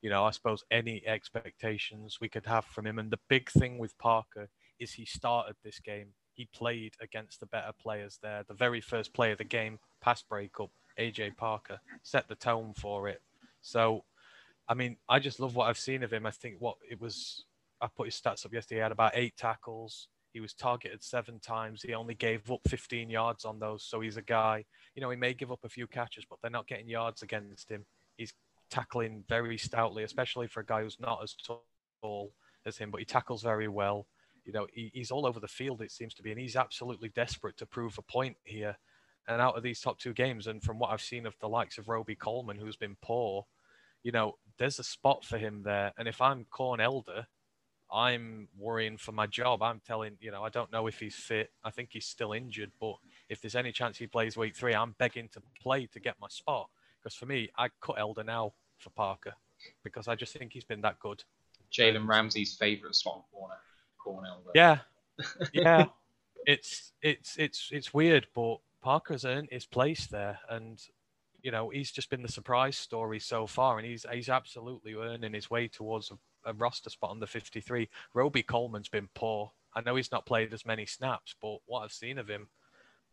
you 0.00 0.10
know, 0.10 0.24
I 0.24 0.30
suppose 0.30 0.64
any 0.70 1.02
expectations 1.06 2.18
we 2.20 2.28
could 2.28 2.46
have 2.46 2.64
from 2.64 2.86
him. 2.86 2.98
And 2.98 3.10
the 3.10 3.20
big 3.28 3.50
thing 3.50 3.78
with 3.78 3.96
Parker 3.98 4.48
is 4.78 4.92
he 4.92 5.04
started 5.04 5.56
this 5.62 5.78
game. 5.78 6.08
He 6.34 6.48
played 6.54 6.94
against 7.00 7.40
the 7.40 7.46
better 7.46 7.72
players 7.80 8.18
there. 8.22 8.44
The 8.48 8.54
very 8.54 8.80
first 8.80 9.12
play 9.12 9.32
of 9.32 9.38
the 9.38 9.44
game, 9.44 9.78
pass 10.00 10.22
breakup, 10.22 10.70
AJ 10.98 11.36
Parker 11.36 11.78
set 12.02 12.28
the 12.28 12.34
tone 12.34 12.72
for 12.76 13.08
it. 13.08 13.22
So, 13.60 14.04
I 14.68 14.74
mean, 14.74 14.96
I 15.08 15.18
just 15.18 15.40
love 15.40 15.54
what 15.54 15.68
I've 15.68 15.78
seen 15.78 16.02
of 16.02 16.12
him. 16.12 16.26
I 16.26 16.30
think 16.30 16.56
what 16.58 16.76
it 16.90 17.00
was, 17.00 17.44
I 17.80 17.88
put 17.94 18.06
his 18.06 18.20
stats 18.20 18.46
up 18.46 18.52
yesterday. 18.52 18.78
He 18.78 18.82
had 18.82 18.92
about 18.92 19.12
eight 19.14 19.36
tackles, 19.36 20.08
he 20.32 20.40
was 20.40 20.54
targeted 20.54 21.02
seven 21.02 21.38
times. 21.40 21.82
He 21.82 21.94
only 21.94 22.14
gave 22.14 22.50
up 22.50 22.60
15 22.68 23.10
yards 23.10 23.44
on 23.44 23.58
those. 23.58 23.84
So 23.84 24.00
he's 24.00 24.16
a 24.16 24.22
guy, 24.22 24.64
you 24.94 25.02
know, 25.02 25.10
he 25.10 25.16
may 25.16 25.34
give 25.34 25.52
up 25.52 25.64
a 25.64 25.68
few 25.68 25.86
catches, 25.86 26.24
but 26.28 26.38
they're 26.40 26.50
not 26.50 26.66
getting 26.66 26.88
yards 26.88 27.22
against 27.22 27.70
him. 27.70 27.84
He's 28.16 28.32
tackling 28.70 29.24
very 29.28 29.58
stoutly, 29.58 30.02
especially 30.02 30.46
for 30.46 30.60
a 30.60 30.66
guy 30.66 30.82
who's 30.82 30.98
not 30.98 31.22
as 31.22 31.34
tall 32.02 32.32
as 32.64 32.78
him, 32.78 32.90
but 32.90 33.00
he 33.00 33.04
tackles 33.04 33.42
very 33.42 33.68
well. 33.68 34.06
You 34.44 34.52
know, 34.52 34.66
he, 34.72 34.90
he's 34.94 35.10
all 35.10 35.26
over 35.26 35.38
the 35.38 35.48
field, 35.48 35.82
it 35.82 35.92
seems 35.92 36.14
to 36.14 36.22
be, 36.22 36.30
and 36.30 36.40
he's 36.40 36.56
absolutely 36.56 37.10
desperate 37.10 37.56
to 37.58 37.66
prove 37.66 37.98
a 37.98 38.02
point 38.02 38.36
here. 38.44 38.76
And 39.28 39.40
out 39.40 39.56
of 39.56 39.62
these 39.62 39.80
top 39.80 39.98
two 39.98 40.12
games, 40.12 40.46
and 40.48 40.62
from 40.62 40.78
what 40.78 40.90
I've 40.90 41.00
seen 41.00 41.26
of 41.26 41.38
the 41.40 41.48
likes 41.48 41.78
of 41.78 41.88
Roby 41.88 42.16
Coleman, 42.16 42.56
who's 42.56 42.76
been 42.76 42.96
poor, 43.02 43.46
you 44.02 44.10
know, 44.10 44.34
there's 44.58 44.80
a 44.80 44.84
spot 44.84 45.24
for 45.24 45.38
him 45.38 45.62
there. 45.62 45.92
And 45.96 46.08
if 46.08 46.20
I'm 46.20 46.44
Corn 46.50 46.80
Elder, 46.80 47.26
I'm 47.92 48.48
worrying 48.58 48.96
for 48.96 49.12
my 49.12 49.26
job. 49.26 49.62
I'm 49.62 49.80
telling, 49.86 50.16
you 50.20 50.30
know, 50.30 50.42
I 50.42 50.48
don't 50.48 50.72
know 50.72 50.86
if 50.86 50.98
he's 50.98 51.14
fit. 51.14 51.50
I 51.62 51.70
think 51.70 51.90
he's 51.92 52.06
still 52.06 52.32
injured, 52.32 52.72
but 52.80 52.94
if 53.28 53.40
there's 53.42 53.54
any 53.54 53.70
chance 53.70 53.98
he 53.98 54.06
plays 54.06 54.36
week 54.36 54.56
three, 54.56 54.74
I'm 54.74 54.94
begging 54.98 55.28
to 55.34 55.42
play 55.60 55.86
to 55.92 56.00
get 56.00 56.16
my 56.20 56.28
spot. 56.28 56.70
Because 56.98 57.14
for 57.14 57.26
me, 57.26 57.50
I 57.58 57.68
cut 57.80 57.98
Elder 57.98 58.24
now 58.24 58.54
for 58.78 58.90
Parker 58.90 59.34
because 59.84 60.08
I 60.08 60.14
just 60.14 60.36
think 60.36 60.52
he's 60.52 60.64
been 60.64 60.80
that 60.82 60.98
good. 61.00 61.22
Jalen 61.72 62.06
Ramsey's 62.06 62.54
favourite 62.54 62.94
slot 62.94 63.24
corner, 63.32 63.54
corner 63.98 64.28
Elder. 64.28 64.50
Yeah, 64.54 64.78
yeah. 65.52 65.86
it's 66.46 66.92
it's 67.02 67.36
it's 67.36 67.70
it's 67.72 67.94
weird, 67.94 68.26
but 68.34 68.58
Parker's 68.82 69.24
earned 69.24 69.48
his 69.50 69.66
place 69.66 70.06
there, 70.06 70.38
and 70.48 70.82
you 71.42 71.50
know 71.50 71.70
he's 71.70 71.90
just 71.90 72.10
been 72.10 72.22
the 72.22 72.28
surprise 72.28 72.76
story 72.76 73.18
so 73.18 73.46
far, 73.46 73.78
and 73.78 73.86
he's 73.86 74.04
he's 74.12 74.28
absolutely 74.28 74.94
earning 74.94 75.32
his 75.32 75.50
way 75.50 75.68
towards 75.68 76.10
a 76.10 76.18
a 76.44 76.52
roster 76.54 76.90
spot 76.90 77.10
on 77.10 77.20
the 77.20 77.26
53. 77.26 77.88
Roby 78.14 78.42
Coleman's 78.42 78.88
been 78.88 79.08
poor. 79.14 79.52
I 79.74 79.80
know 79.80 79.96
he's 79.96 80.12
not 80.12 80.26
played 80.26 80.52
as 80.52 80.66
many 80.66 80.86
snaps, 80.86 81.34
but 81.40 81.58
what 81.66 81.80
I've 81.80 81.92
seen 81.92 82.18
of 82.18 82.28
him, 82.28 82.48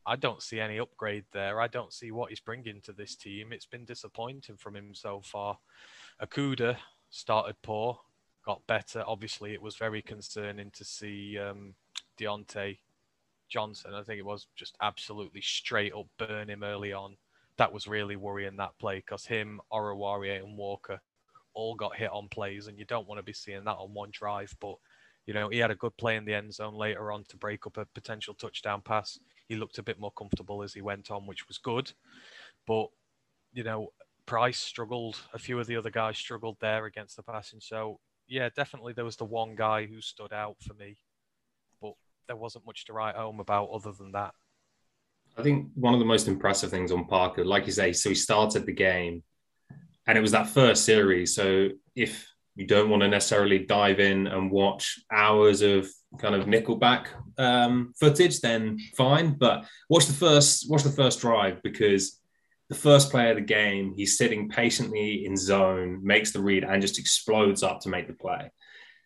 I 0.05 0.15
don't 0.15 0.41
see 0.41 0.59
any 0.59 0.79
upgrade 0.79 1.25
there. 1.31 1.61
I 1.61 1.67
don't 1.67 1.93
see 1.93 2.11
what 2.11 2.29
he's 2.29 2.39
bringing 2.39 2.81
to 2.81 2.93
this 2.93 3.15
team. 3.15 3.53
It's 3.53 3.65
been 3.65 3.85
disappointing 3.85 4.57
from 4.57 4.75
him 4.75 4.93
so 4.93 5.21
far. 5.23 5.57
Okudah 6.21 6.77
started 7.09 7.55
poor, 7.61 7.99
got 8.45 8.65
better. 8.67 9.03
Obviously, 9.05 9.53
it 9.53 9.61
was 9.61 9.75
very 9.75 10.01
concerning 10.01 10.71
to 10.71 10.83
see 10.83 11.37
um, 11.37 11.73
Diontae 12.19 12.79
Johnson. 13.47 13.93
I 13.93 14.03
think 14.03 14.19
it 14.19 14.25
was 14.25 14.47
just 14.55 14.75
absolutely 14.81 15.41
straight 15.41 15.93
up 15.93 16.07
burn 16.17 16.49
him 16.49 16.63
early 16.63 16.93
on. 16.93 17.17
That 17.57 17.73
was 17.73 17.87
really 17.87 18.15
worrying 18.15 18.55
that 18.57 18.77
play 18.79 18.97
because 18.97 19.25
him, 19.25 19.59
Oruwariye, 19.71 20.43
and 20.43 20.57
Walker 20.57 21.01
all 21.59 21.75
got 21.75 21.95
hit 21.95 22.11
on 22.11 22.27
plays, 22.29 22.67
and 22.67 22.77
you 22.77 22.85
don't 22.85 23.07
want 23.07 23.19
to 23.19 23.23
be 23.23 23.33
seeing 23.33 23.63
that 23.65 23.77
on 23.77 23.93
one 23.93 24.09
drive. 24.11 24.55
But 24.59 24.75
you 25.25 25.33
know, 25.33 25.49
he 25.49 25.59
had 25.59 25.71
a 25.71 25.75
good 25.75 25.95
play 25.97 26.15
in 26.15 26.25
the 26.25 26.33
end 26.33 26.53
zone 26.53 26.73
later 26.73 27.11
on 27.11 27.23
to 27.29 27.37
break 27.37 27.67
up 27.67 27.77
a 27.77 27.85
potential 27.93 28.33
touchdown 28.33 28.81
pass. 28.83 29.19
He 29.47 29.55
looked 29.55 29.77
a 29.77 29.83
bit 29.83 29.99
more 29.99 30.11
comfortable 30.11 30.63
as 30.63 30.73
he 30.73 30.81
went 30.81 31.11
on, 31.11 31.27
which 31.27 31.47
was 31.47 31.57
good. 31.57 31.91
But 32.65 32.87
you 33.53 33.63
know, 33.63 33.89
Price 34.25 34.59
struggled. 34.59 35.19
A 35.33 35.39
few 35.39 35.59
of 35.59 35.67
the 35.67 35.75
other 35.75 35.89
guys 35.89 36.17
struggled 36.17 36.57
there 36.61 36.85
against 36.85 37.15
the 37.15 37.23
passing. 37.23 37.59
So 37.61 37.99
yeah, 38.27 38.49
definitely 38.55 38.93
there 38.93 39.05
was 39.05 39.17
the 39.17 39.25
one 39.25 39.55
guy 39.55 39.85
who 39.85 40.01
stood 40.01 40.33
out 40.33 40.57
for 40.61 40.73
me, 40.75 40.97
but 41.81 41.93
there 42.27 42.37
wasn't 42.37 42.65
much 42.65 42.85
to 42.85 42.93
write 42.93 43.15
home 43.15 43.39
about 43.39 43.69
other 43.71 43.91
than 43.91 44.11
that. 44.13 44.33
I 45.37 45.43
think 45.43 45.69
one 45.75 45.93
of 45.93 45.99
the 45.99 46.05
most 46.05 46.27
impressive 46.27 46.69
things 46.69 46.91
on 46.91 47.05
Parker, 47.05 47.45
like 47.45 47.65
you 47.65 47.71
say, 47.71 47.93
so 47.93 48.09
he 48.09 48.15
started 48.15 48.65
the 48.65 48.73
game 48.73 49.23
and 50.09 50.17
it 50.17 50.21
was 50.21 50.31
that 50.31 50.49
first 50.49 50.85
series. 50.85 51.35
So 51.35 51.69
if 51.95 52.27
you 52.55 52.65
don't 52.65 52.89
want 52.89 53.03
to 53.03 53.07
necessarily 53.07 53.59
dive 53.59 53.99
in 53.99 54.25
and 54.25 54.49
watch 54.49 54.99
hours 55.11 55.61
of 55.61 55.87
kind 56.17 56.33
of 56.33 56.47
Nickelback 56.47 57.05
um, 57.37 57.93
footage, 57.99 58.39
then 58.39 58.79
fine. 58.97 59.35
But 59.37 59.65
watch 59.87 60.07
the 60.07 60.13
first 60.13 60.65
watch 60.67 60.81
the 60.81 60.89
first 60.89 61.21
drive 61.21 61.61
because 61.61 62.19
the 62.69 62.75
first 62.75 63.11
play 63.11 63.29
of 63.29 63.35
the 63.35 63.43
game, 63.43 63.93
he's 63.95 64.17
sitting 64.17 64.49
patiently 64.49 65.25
in 65.25 65.37
zone, 65.37 65.99
makes 66.03 66.31
the 66.31 66.41
read, 66.41 66.63
and 66.63 66.81
just 66.81 66.97
explodes 66.97 67.61
up 67.61 67.81
to 67.81 67.89
make 67.89 68.07
the 68.07 68.13
play. 68.13 68.51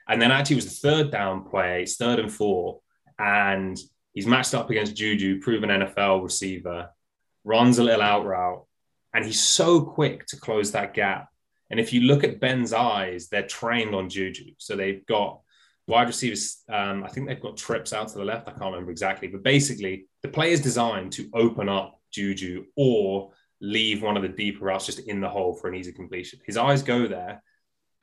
And 0.08 0.22
then 0.22 0.32
actually 0.32 0.56
it 0.56 0.64
was 0.64 0.80
the 0.80 0.88
third 0.88 1.12
down 1.12 1.44
play, 1.44 1.82
it's 1.82 1.98
third 1.98 2.20
and 2.20 2.32
four, 2.32 2.80
and 3.20 3.78
he's 4.14 4.26
matched 4.26 4.54
up 4.54 4.70
against 4.70 4.96
Juju, 4.96 5.42
proven 5.42 5.70
NFL 5.70 6.24
receiver, 6.24 6.92
runs 7.44 7.78
a 7.78 7.84
little 7.84 8.02
out 8.02 8.26
route, 8.26 8.66
and 9.14 9.26
he's 9.26 9.41
so 9.41 9.81
quick 9.81 10.26
to 10.27 10.38
close 10.38 10.72
that 10.72 10.94
gap. 10.94 11.30
And 11.69 11.80
if 11.80 11.94
you 11.94 12.02
look 12.02 12.23
at 12.23 12.40
Ben's 12.40 12.73
eyes, 12.73 13.30
they're 13.30 13.48
trained 13.48 13.95
on 13.95 14.10
Juju. 14.10 14.52
So 14.57 14.76
they've 14.76 15.06
got 15.06 15.40
wide 15.88 16.07
receivers. 16.07 16.64
Um, 16.69 17.03
I 17.03 17.07
think 17.07 17.27
they've 17.27 17.41
got 17.41 17.57
trips 17.57 17.94
out 17.94 18.10
to 18.10 18.18
the 18.18 18.26
left. 18.26 18.48
I 18.48 18.52
can't 18.52 18.65
remember 18.65 18.91
exactly, 18.91 19.27
but 19.27 19.44
basically, 19.44 20.07
the 20.22 20.30
play 20.30 20.52
is 20.52 20.61
designed 20.61 21.11
to 21.14 21.30
open 21.34 21.69
up 21.69 21.99
Juju 22.11 22.65
or 22.76 23.31
leave 23.61 24.02
one 24.02 24.18
of 24.18 24.23
the 24.23 24.30
deeper 24.30 24.65
routes 24.65 24.85
just 24.85 24.99
in 24.99 25.22
the 25.22 25.30
hole 25.30 25.56
for 25.56 25.68
an 25.68 25.76
easy 25.76 25.91
completion. 25.91 26.40
His 26.45 26.57
eyes 26.57 26.84
go 26.84 27.07
there, 27.07 27.41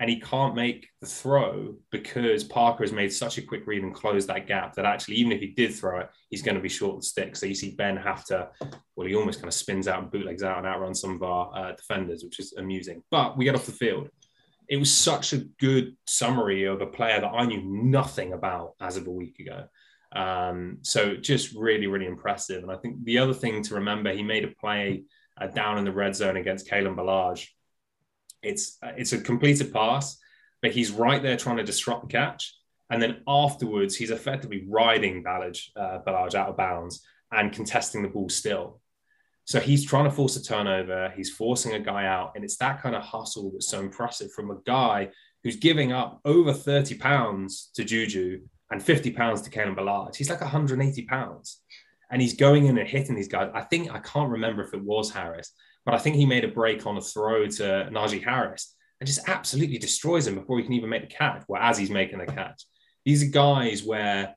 and 0.00 0.08
he 0.08 0.18
can't 0.18 0.54
make 0.54 0.88
the 1.02 1.06
throw 1.06 1.74
because 1.90 2.42
Parker 2.42 2.82
has 2.82 2.92
made 2.92 3.12
such 3.12 3.36
a 3.36 3.42
quick 3.42 3.66
read 3.66 3.82
and 3.82 3.94
closed 3.94 4.28
that 4.28 4.46
gap 4.46 4.74
that 4.74 4.86
actually, 4.86 5.16
even 5.16 5.30
if 5.30 5.40
he 5.40 5.48
did 5.48 5.74
throw 5.74 6.00
it, 6.00 6.08
he's 6.30 6.40
going 6.40 6.54
to 6.54 6.60
be 6.62 6.70
short 6.70 6.96
the 6.96 7.02
stick. 7.02 7.36
So 7.36 7.44
you 7.44 7.54
see 7.54 7.72
Ben 7.72 7.98
have 7.98 8.24
to, 8.24 8.48
well, 8.96 9.06
he 9.06 9.14
almost 9.14 9.40
kind 9.40 9.48
of 9.48 9.54
spins 9.54 9.86
out 9.86 10.02
and 10.02 10.10
bootlegs 10.10 10.42
out 10.42 10.56
and 10.56 10.66
outruns 10.66 11.02
some 11.02 11.14
of 11.14 11.22
our 11.22 11.50
uh, 11.54 11.72
defenders, 11.72 12.24
which 12.24 12.40
is 12.40 12.54
amusing. 12.54 13.02
But 13.10 13.36
we 13.36 13.44
get 13.44 13.54
off 13.54 13.66
the 13.66 13.72
field. 13.72 14.08
it 14.70 14.76
was 14.76 14.90
such 14.90 15.32
a 15.32 15.38
good 15.58 15.96
summary 16.06 16.64
of 16.64 16.80
a 16.80 16.86
player 16.86 17.20
that 17.20 17.26
I 17.28 17.44
knew 17.44 17.60
nothing 17.60 18.32
about 18.32 18.74
as 18.80 18.96
of 18.96 19.06
a 19.08 19.10
week 19.10 19.40
ago. 19.40 19.64
Um, 20.12 20.78
so 20.82 21.16
just 21.16 21.54
really, 21.54 21.88
really 21.88 22.06
impressive. 22.06 22.62
And 22.62 22.70
I 22.70 22.76
think 22.76 23.04
the 23.04 23.18
other 23.18 23.34
thing 23.34 23.62
to 23.64 23.74
remember, 23.74 24.12
he 24.12 24.22
made 24.22 24.44
a 24.44 24.54
play 24.60 25.02
uh, 25.40 25.48
down 25.48 25.76
in 25.78 25.84
the 25.84 25.92
red 25.92 26.14
zone 26.14 26.36
against 26.36 26.70
Kalen 26.70 26.94
Ballage. 26.94 27.48
It's 28.42 28.78
it's 28.82 29.12
a 29.12 29.20
completed 29.20 29.72
pass, 29.72 30.18
but 30.62 30.72
he's 30.72 30.90
right 30.90 31.22
there 31.22 31.36
trying 31.36 31.58
to 31.58 31.64
disrupt 31.64 32.02
the 32.02 32.08
catch. 32.08 32.54
And 32.90 33.00
then 33.00 33.22
afterwards, 33.28 33.96
he's 33.96 34.10
effectively 34.10 34.66
riding 34.68 35.22
Ballage, 35.22 35.68
uh, 35.76 36.00
Ballage 36.06 36.34
out 36.34 36.48
of 36.48 36.56
bounds 36.56 37.06
and 37.30 37.52
contesting 37.52 38.02
the 38.02 38.08
ball 38.08 38.28
still. 38.28 38.80
So 39.44 39.60
he's 39.60 39.84
trying 39.84 40.04
to 40.04 40.10
force 40.10 40.36
a 40.36 40.42
turnover. 40.42 41.12
He's 41.16 41.30
forcing 41.30 41.72
a 41.74 41.80
guy 41.80 42.06
out. 42.06 42.32
And 42.34 42.44
it's 42.44 42.56
that 42.56 42.82
kind 42.82 42.94
of 42.94 43.02
hustle 43.02 43.50
that's 43.52 43.68
so 43.68 43.80
impressive 43.80 44.32
from 44.32 44.50
a 44.50 44.58
guy 44.66 45.10
who's 45.42 45.56
giving 45.56 45.92
up 45.92 46.20
over 46.24 46.52
30 46.52 46.96
pounds 46.96 47.70
to 47.74 47.84
Juju 47.84 48.40
and 48.70 48.82
50 48.82 49.12
pounds 49.12 49.42
to 49.42 49.50
Kalen 49.50 49.76
Ballage. 49.76 50.16
He's 50.16 50.30
like 50.30 50.40
180 50.40 51.02
pounds. 51.06 51.62
And 52.10 52.20
he's 52.20 52.34
going 52.34 52.66
in 52.66 52.76
and 52.76 52.88
hitting 52.88 53.14
these 53.14 53.28
guys. 53.28 53.50
I 53.54 53.62
think, 53.62 53.92
I 53.92 54.00
can't 54.00 54.30
remember 54.30 54.62
if 54.62 54.74
it 54.74 54.82
was 54.82 55.12
Harris, 55.12 55.52
but 55.84 55.94
I 55.94 55.98
think 55.98 56.16
he 56.16 56.26
made 56.26 56.44
a 56.44 56.48
break 56.48 56.86
on 56.86 56.96
a 56.96 57.00
throw 57.00 57.46
to 57.46 57.88
Najee 57.90 58.24
Harris 58.24 58.74
and 59.00 59.06
just 59.06 59.28
absolutely 59.28 59.78
destroys 59.78 60.26
him 60.26 60.34
before 60.34 60.58
he 60.58 60.64
can 60.64 60.74
even 60.74 60.90
make 60.90 61.02
the 61.02 61.14
catch, 61.14 61.44
or 61.48 61.58
as 61.58 61.78
he's 61.78 61.90
making 61.90 62.18
the 62.18 62.26
catch. 62.26 62.64
These 63.04 63.22
are 63.22 63.30
guys 63.30 63.82
where 63.82 64.34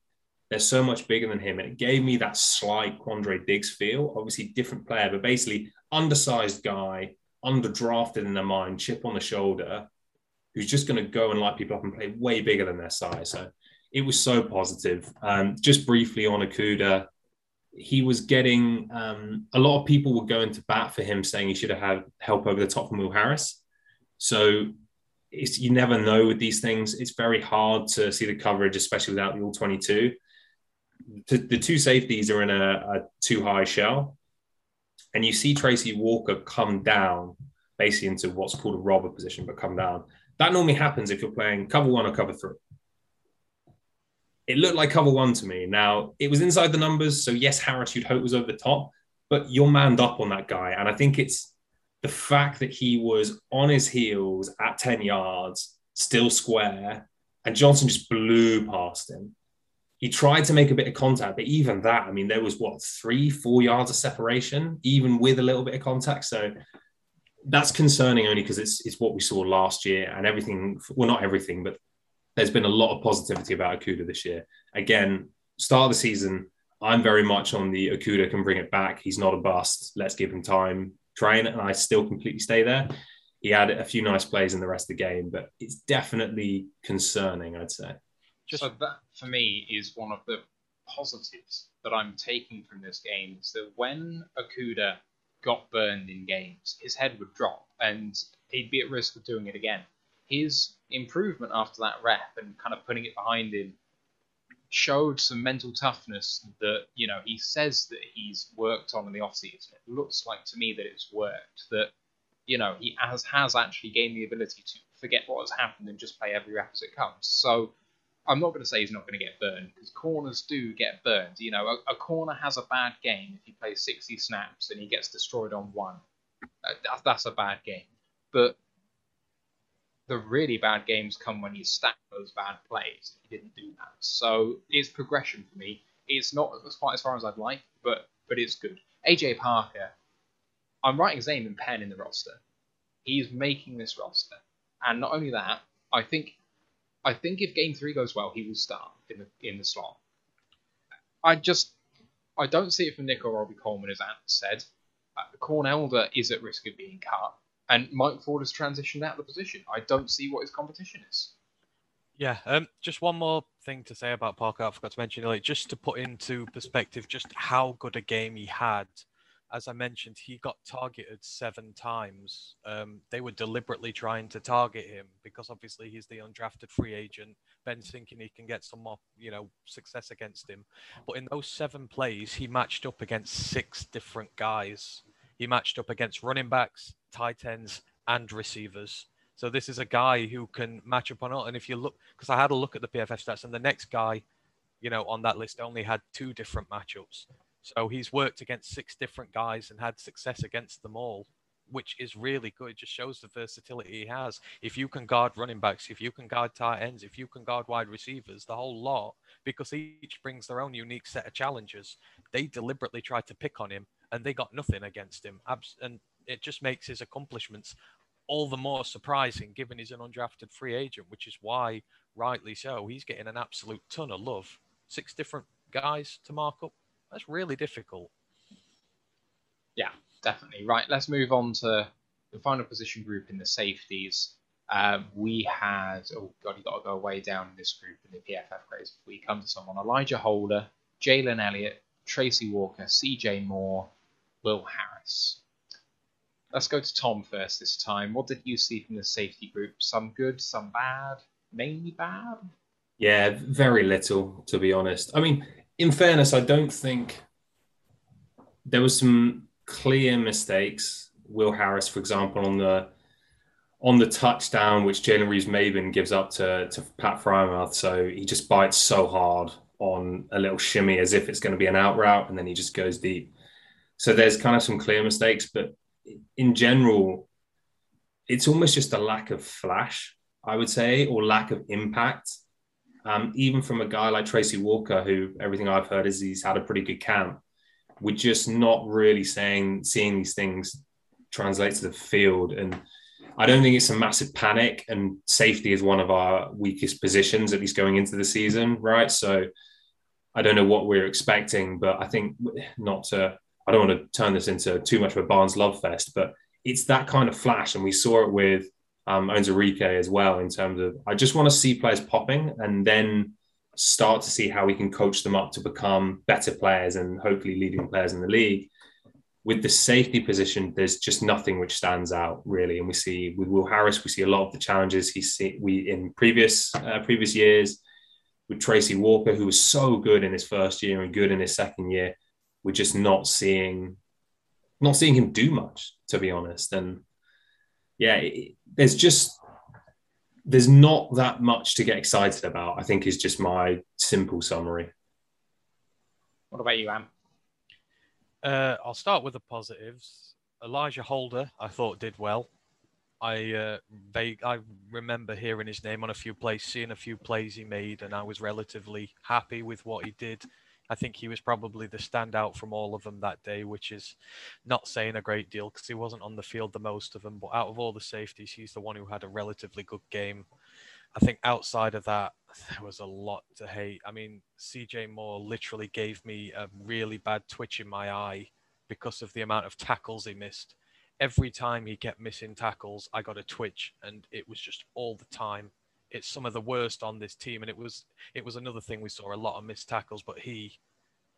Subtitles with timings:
[0.49, 1.59] they're so much bigger than him.
[1.59, 4.13] And it gave me that slight Quandre Diggs feel.
[4.15, 9.87] Obviously, different player, but basically undersized guy, underdrafted in their mind, chip on the shoulder,
[10.53, 12.89] who's just going to go and light people up and play way bigger than their
[12.89, 13.31] size.
[13.31, 13.49] So
[13.91, 15.11] it was so positive.
[15.21, 17.07] Um, just briefly on Okudah,
[17.75, 21.47] he was getting um, a lot of people were going to bat for him, saying
[21.47, 23.61] he should have had help over the top from Will Harris.
[24.17, 24.67] So
[25.31, 26.93] it's, you never know with these things.
[26.95, 30.13] It's very hard to see the coverage, especially without the all 22.
[31.27, 34.17] The, the two safeties are in a, a too high shell,
[35.13, 37.35] and you see Tracy Walker come down
[37.77, 40.03] basically into what's called a robber position, but come down.
[40.37, 42.53] That normally happens if you're playing cover one or cover three.
[44.47, 45.65] It looked like cover one to me.
[45.65, 47.23] Now, it was inside the numbers.
[47.23, 48.91] So, yes, Harris, you'd hope was over the top,
[49.29, 50.71] but you're manned up on that guy.
[50.71, 51.53] And I think it's
[52.01, 57.09] the fact that he was on his heels at 10 yards, still square,
[57.45, 59.35] and Johnson just blew past him.
[59.97, 62.59] He tried to make a bit of contact, but even that, I mean, there was
[62.59, 66.25] what, three, four yards of separation, even with a little bit of contact.
[66.25, 66.51] So,
[67.45, 70.79] that's concerning only because it's it's what we saw last year and everything.
[70.91, 71.77] Well, not everything, but
[72.35, 74.45] there's been a lot of positivity about Okudah this year.
[74.73, 76.47] Again, start of the season,
[76.81, 79.01] I'm very much on the Okudah can bring it back.
[79.01, 79.93] He's not a bust.
[79.95, 82.89] Let's give him time, train, and I still completely stay there.
[83.39, 86.67] He had a few nice plays in the rest of the game, but it's definitely
[86.83, 87.93] concerning, I'd say.
[88.49, 90.39] Just so that for me is one of the
[90.87, 94.95] positives that I'm taking from this game is that when Okudah
[95.43, 98.15] got burned in games, his head would drop and
[98.49, 99.81] he'd be at risk of doing it again.
[100.27, 103.73] His improvement after that rep and kind of putting it behind him
[104.69, 109.19] showed some mental toughness that, you know, he says that he's worked on in the
[109.19, 109.71] offseason.
[109.73, 111.89] It looks like to me that it's worked, that,
[112.47, 115.99] you know, he has, has actually gained the ability to forget what has happened and
[115.99, 117.17] just play every rep as it comes.
[117.21, 117.73] So
[118.27, 121.03] I'm not going to say he's not going to get burned because corners do get
[121.03, 121.35] burned.
[121.37, 124.79] You know, a, a, corner has a bad game if he plays 60 snaps and
[124.79, 125.95] he gets destroyed on one.
[126.63, 127.85] Uh, that's a bad game.
[128.31, 128.57] But
[130.07, 133.13] the really bad games come when you stack those bad plays.
[133.21, 133.93] He didn't do that.
[133.99, 135.83] So it's progression for me.
[136.07, 138.79] It's not quite as far as I'd like, but but it's good.
[139.07, 139.89] AJ Parker,
[140.83, 142.31] I'm writing his name in pen in the roster.
[143.03, 144.35] He's making this roster.
[144.85, 145.61] And not only that,
[145.93, 146.31] I think
[147.05, 149.97] I think if game three goes well, he will start in the in the slot.
[151.23, 151.71] I just
[152.37, 154.63] I don't see it from Nick or Roby Coleman, as Ant said.
[155.15, 157.35] Uh, Corn Elder is at risk of being cut,
[157.73, 159.63] and Mike Ford has transitioned out of the position.
[159.73, 161.33] I don't see what his competition is.
[162.17, 164.63] Yeah, um, just one more thing to say about Parker.
[164.63, 168.35] I forgot to mention earlier, just to put into perspective just how good a game
[168.35, 168.87] he had
[169.53, 172.55] as I mentioned, he got targeted seven times.
[172.65, 177.37] Um, they were deliberately trying to target him because obviously he's the undrafted free agent.
[177.63, 180.65] Ben's thinking he can get some more, you know, success against him.
[181.05, 185.03] But in those seven plays, he matched up against six different guys.
[185.37, 189.07] He matched up against running backs, tight ends, and receivers.
[189.35, 191.45] So this is a guy who can match up on all.
[191.45, 193.59] And if you look, because I had a look at the PFF stats, and the
[193.59, 194.21] next guy,
[194.81, 197.25] you know, on that list only had two different matchups.
[197.61, 201.25] So he's worked against six different guys and had success against them all,
[201.71, 202.71] which is really good.
[202.71, 204.41] It just shows the versatility he has.
[204.61, 207.45] If you can guard running backs, if you can guard tight ends, if you can
[207.45, 209.15] guard wide receivers, the whole lot,
[209.45, 211.97] because each brings their own unique set of challenges.
[212.33, 215.41] They deliberately tried to pick on him and they got nothing against him.
[215.81, 217.75] And it just makes his accomplishments
[218.27, 221.81] all the more surprising given he's an undrafted free agent, which is why,
[222.15, 224.59] rightly so, he's getting an absolute ton of love.
[224.87, 226.71] Six different guys to mark up
[227.13, 228.09] that's really difficult.
[229.75, 229.89] Yeah,
[230.23, 230.65] definitely.
[230.65, 231.87] Right, let's move on to
[232.31, 234.33] the final position group in the safeties.
[234.71, 238.11] Um, we had, oh god, you got to go way down in this group in
[238.11, 239.77] the PFF grades we come to someone.
[239.77, 240.65] Elijah Holder,
[241.01, 243.87] Jalen Elliott, Tracy Walker, CJ Moore,
[244.43, 245.41] Will Harris.
[246.51, 248.13] Let's go to Tom first this time.
[248.13, 249.73] What did you see from the safety group?
[249.79, 251.17] Some good, some bad,
[251.51, 252.37] mainly bad?
[252.99, 255.11] Yeah, very little, to be honest.
[255.15, 255.45] I mean,
[255.77, 257.21] in fairness, I don't think
[258.65, 261.09] there was some clear mistakes.
[261.27, 262.87] Will Harris, for example, on the
[263.81, 267.73] on the touchdown which Jalen Reeves Maybin gives up to, to Pat Freiermuth.
[267.73, 271.57] So he just bites so hard on a little shimmy as if it's going to
[271.57, 273.35] be an out route, and then he just goes deep.
[273.97, 275.75] So there's kind of some clear mistakes, but
[276.37, 277.29] in general,
[278.27, 282.31] it's almost just a lack of flash, I would say, or lack of impact.
[283.05, 286.57] Um, even from a guy like Tracy Walker, who everything I've heard is he's had
[286.57, 287.39] a pretty good camp.
[287.99, 290.83] We're just not really saying seeing these things
[291.31, 292.79] translate to the field, and
[293.37, 294.85] I don't think it's a massive panic.
[294.87, 299.11] And safety is one of our weakest positions, at least going into the season, right?
[299.11, 299.45] So
[300.35, 302.37] I don't know what we're expecting, but I think
[302.77, 303.37] not to.
[303.65, 306.33] I don't want to turn this into too much of a Barnes love fest, but
[306.65, 308.65] it's that kind of flash, and we saw it with
[309.07, 310.39] um, Onwuzurike as well.
[310.39, 313.33] In terms of, I just want to see players popping, and then
[313.75, 317.59] start to see how we can coach them up to become better players and hopefully
[317.59, 318.69] leading players in the league.
[319.45, 323.49] With the safety position, there's just nothing which stands out really, and we see with
[323.49, 326.99] Will Harris, we see a lot of the challenges he seen we in previous uh,
[327.03, 327.81] previous years
[328.47, 331.55] with Tracy Walker, who was so good in his first year and good in his
[331.55, 332.15] second year,
[332.63, 333.97] we're just not seeing
[334.81, 336.73] not seeing him do much, to be honest.
[336.73, 337.01] And
[337.97, 339.39] yeah, it, there's just
[340.45, 342.79] there's not that much to get excited about.
[342.79, 344.91] I think is just my simple summary.
[346.49, 347.07] What about you, Am?
[348.43, 350.35] Uh, I'll start with the positives.
[350.63, 352.49] Elijah Holder, I thought did well.
[353.21, 353.77] I uh,
[354.11, 354.59] they, I
[354.91, 358.13] remember hearing his name on a few plays, seeing a few plays he made, and
[358.13, 360.43] I was relatively happy with what he did.
[360.93, 364.15] I think he was probably the standout from all of them that day, which is
[364.63, 367.39] not saying a great deal because he wasn't on the field the most of them.
[367.39, 370.45] But out of all the safeties, he's the one who had a relatively good game.
[371.15, 372.33] I think outside of that,
[372.69, 374.01] there was a lot to hate.
[374.05, 378.49] I mean, CJ Moore literally gave me a really bad twitch in my eye
[378.87, 380.75] because of the amount of tackles he missed
[381.19, 385.15] every time he kept missing tackles, I got a twitch, and it was just all
[385.15, 385.71] the time.
[386.13, 389.01] It's some of the worst on this team, and it was it was another thing
[389.01, 390.23] we saw a lot of missed tackles.
[390.23, 390.79] But he,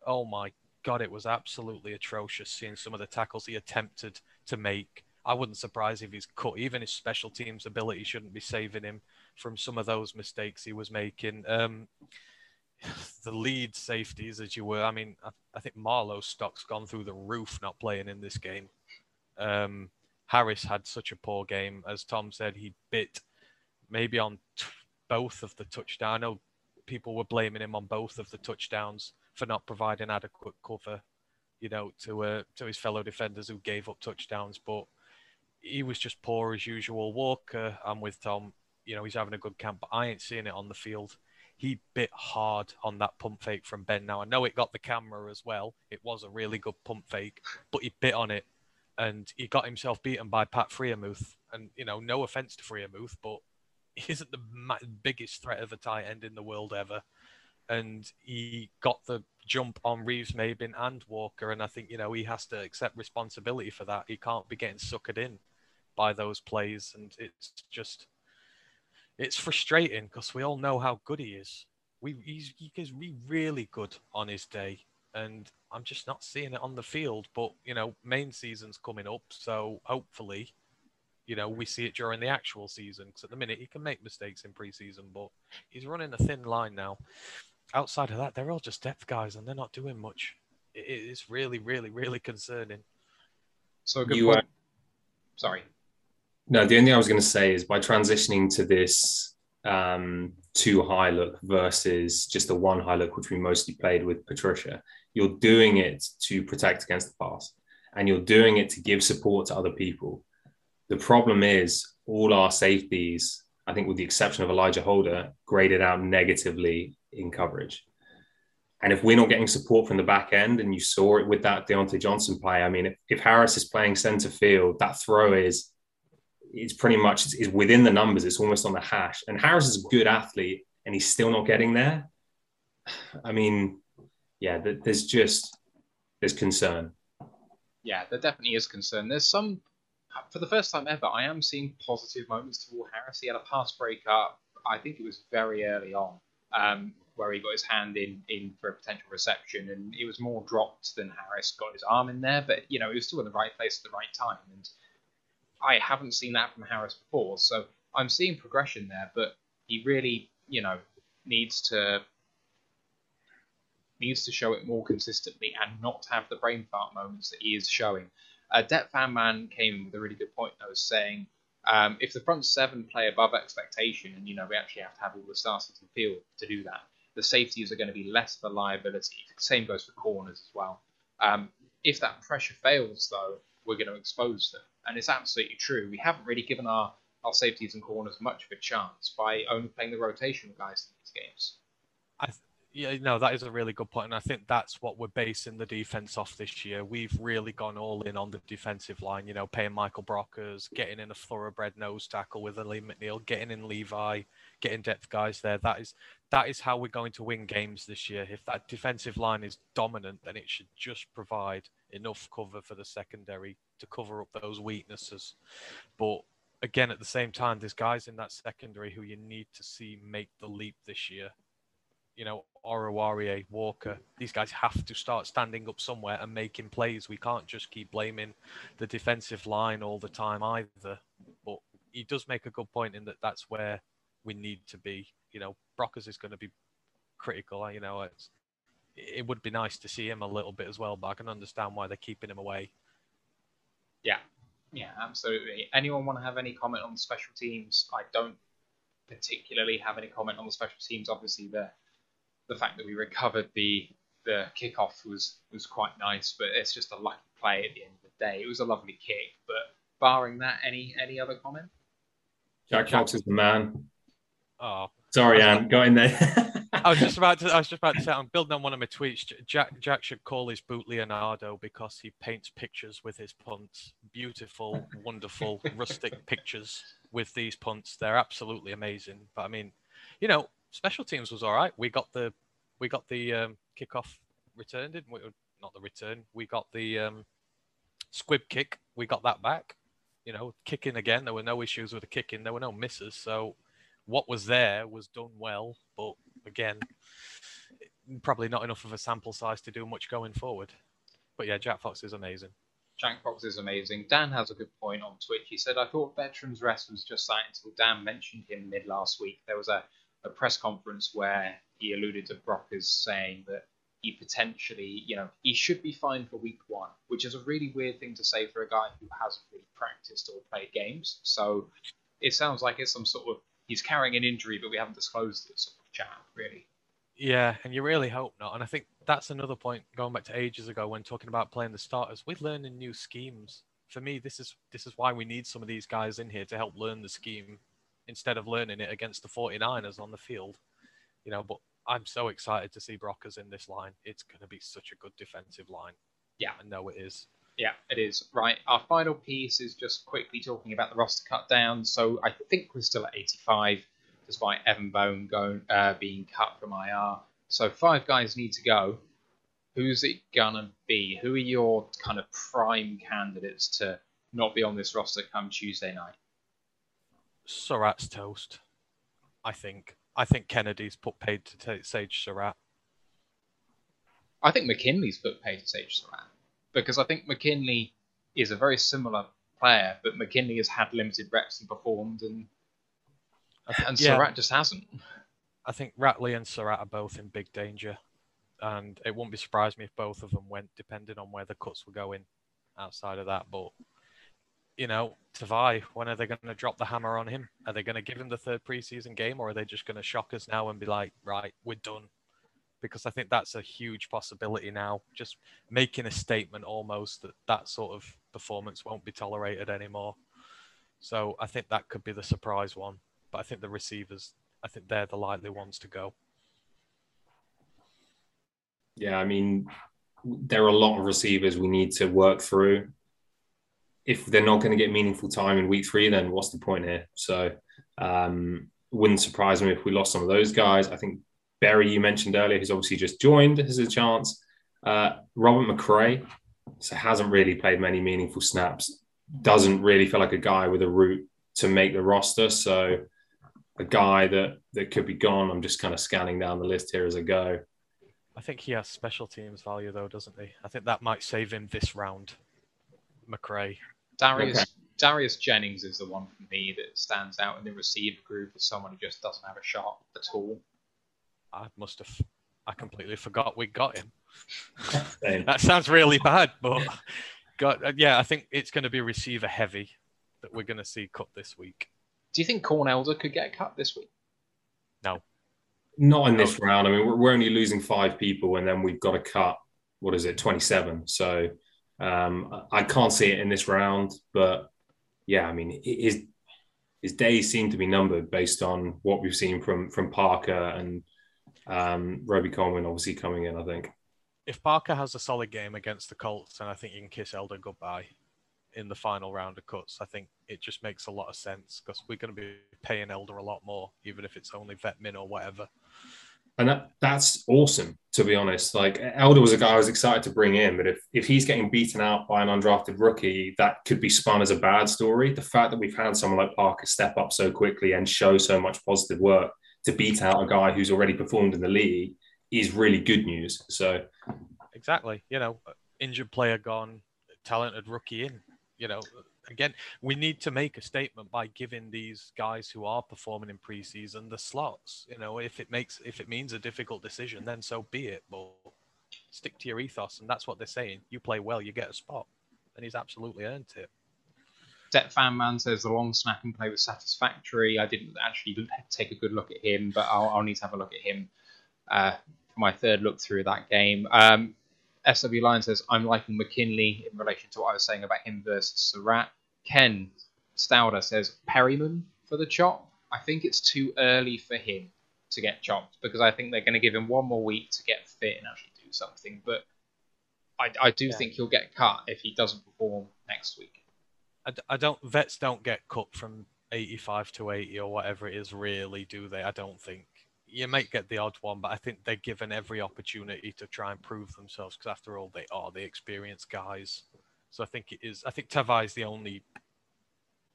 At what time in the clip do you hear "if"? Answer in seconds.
6.02-6.12, 118.92-119.02, 122.86-122.94, 123.08-123.20, 172.00-172.12, 181.82-182.00, 208.28-208.44, 389.86-389.96, 424.06-424.26, 429.72-429.84, 494.46-494.62, 504.24-504.36, 510.86-510.98, 511.12-511.26, 535.38-535.60, 536.04-536.20, 572.06-572.20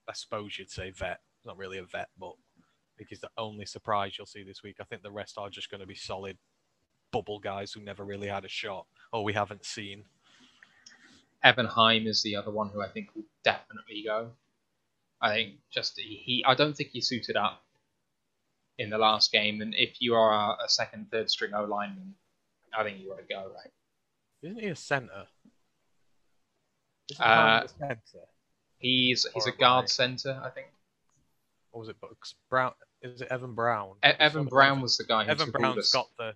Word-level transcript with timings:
i 0.08 0.14
suppose 0.14 0.58
you'd 0.58 0.70
say 0.70 0.92
vet 0.92 1.20
not 1.46 1.58
really 1.58 1.78
a 1.78 1.84
vet 1.84 2.10
but 2.20 2.34
i 2.58 2.94
think 2.98 3.10
he's 3.10 3.20
the 3.20 3.30
only 3.38 3.66
surprise 3.66 4.16
you'll 4.18 4.28
see 4.28 4.44
this 4.44 4.64
week 4.64 4.78
i 4.80 4.84
think 4.84 5.02
the 5.02 5.12
rest 5.12 5.38
are 5.38 5.50
just 5.50 5.70
going 5.72 5.82
to 5.82 5.88
be 5.88 5.96
solid 5.96 6.38
bubble 7.12 7.40
guys 7.40 7.74
who 7.74 7.82
never 7.82 8.06
really 8.06 8.28
had 8.28 8.46
a 8.46 8.50
shot 8.50 8.86
or 9.12 9.24
we 9.24 9.34
haven't 9.34 9.66
seen 9.66 10.06
Evan 11.44 11.66
Heim 11.66 12.06
is 12.06 12.22
the 12.22 12.36
other 12.36 12.52
one 12.52 12.70
who 12.70 12.82
I 12.82 12.88
think 12.88 13.16
will 13.16 13.24
definitely 13.44 14.04
go. 14.06 14.32
I 15.22 15.34
think 15.34 15.54
just 15.72 16.00
he, 16.00 16.44
I 16.46 16.54
don't 16.54 16.76
think 16.76 16.90
he 16.92 17.02
suited 17.02 17.36
up 17.36 17.64
in 18.78 18.90
the 18.90 18.98
last 18.98 19.32
game, 19.32 19.62
and 19.62 19.74
if 19.76 19.96
you 20.00 20.16
are 20.16 20.58
a 20.64 20.70
second, 20.70 21.08
third 21.12 21.30
string 21.30 21.54
O 21.54 21.64
lineman, 21.64 22.14
I 22.78 22.84
think 22.84 23.00
you 23.00 23.10
got 23.10 23.18
to 23.18 23.24
go, 23.24 23.52
right? 23.56 23.72
isn't 24.44 24.60
he 24.60 24.68
a 24.68 24.76
center 24.76 25.26
Isn't 25.41 25.41
Uh, 27.20 27.68
center 27.68 27.98
He's 28.82 29.28
he's 29.34 29.46
a 29.46 29.52
guard 29.52 29.84
right. 29.84 29.90
center, 29.90 30.42
I 30.44 30.50
think. 30.50 30.68
or 31.72 31.82
was 31.82 31.90
it 31.90 32.02
Bucks 32.02 32.34
Brown? 32.50 32.72
Is 33.04 33.22
it 33.22 33.28
Evan 33.30 33.54
Brown? 33.54 33.96
E- 34.04 34.10
Evan 34.20 34.46
Brown 34.46 34.82
was 34.82 34.98
the 34.98 35.04
guy 35.04 35.24
who 35.24 35.30
Evan 35.30 35.52
Brown's 35.52 35.92
got 35.92 36.08
the 36.18 36.34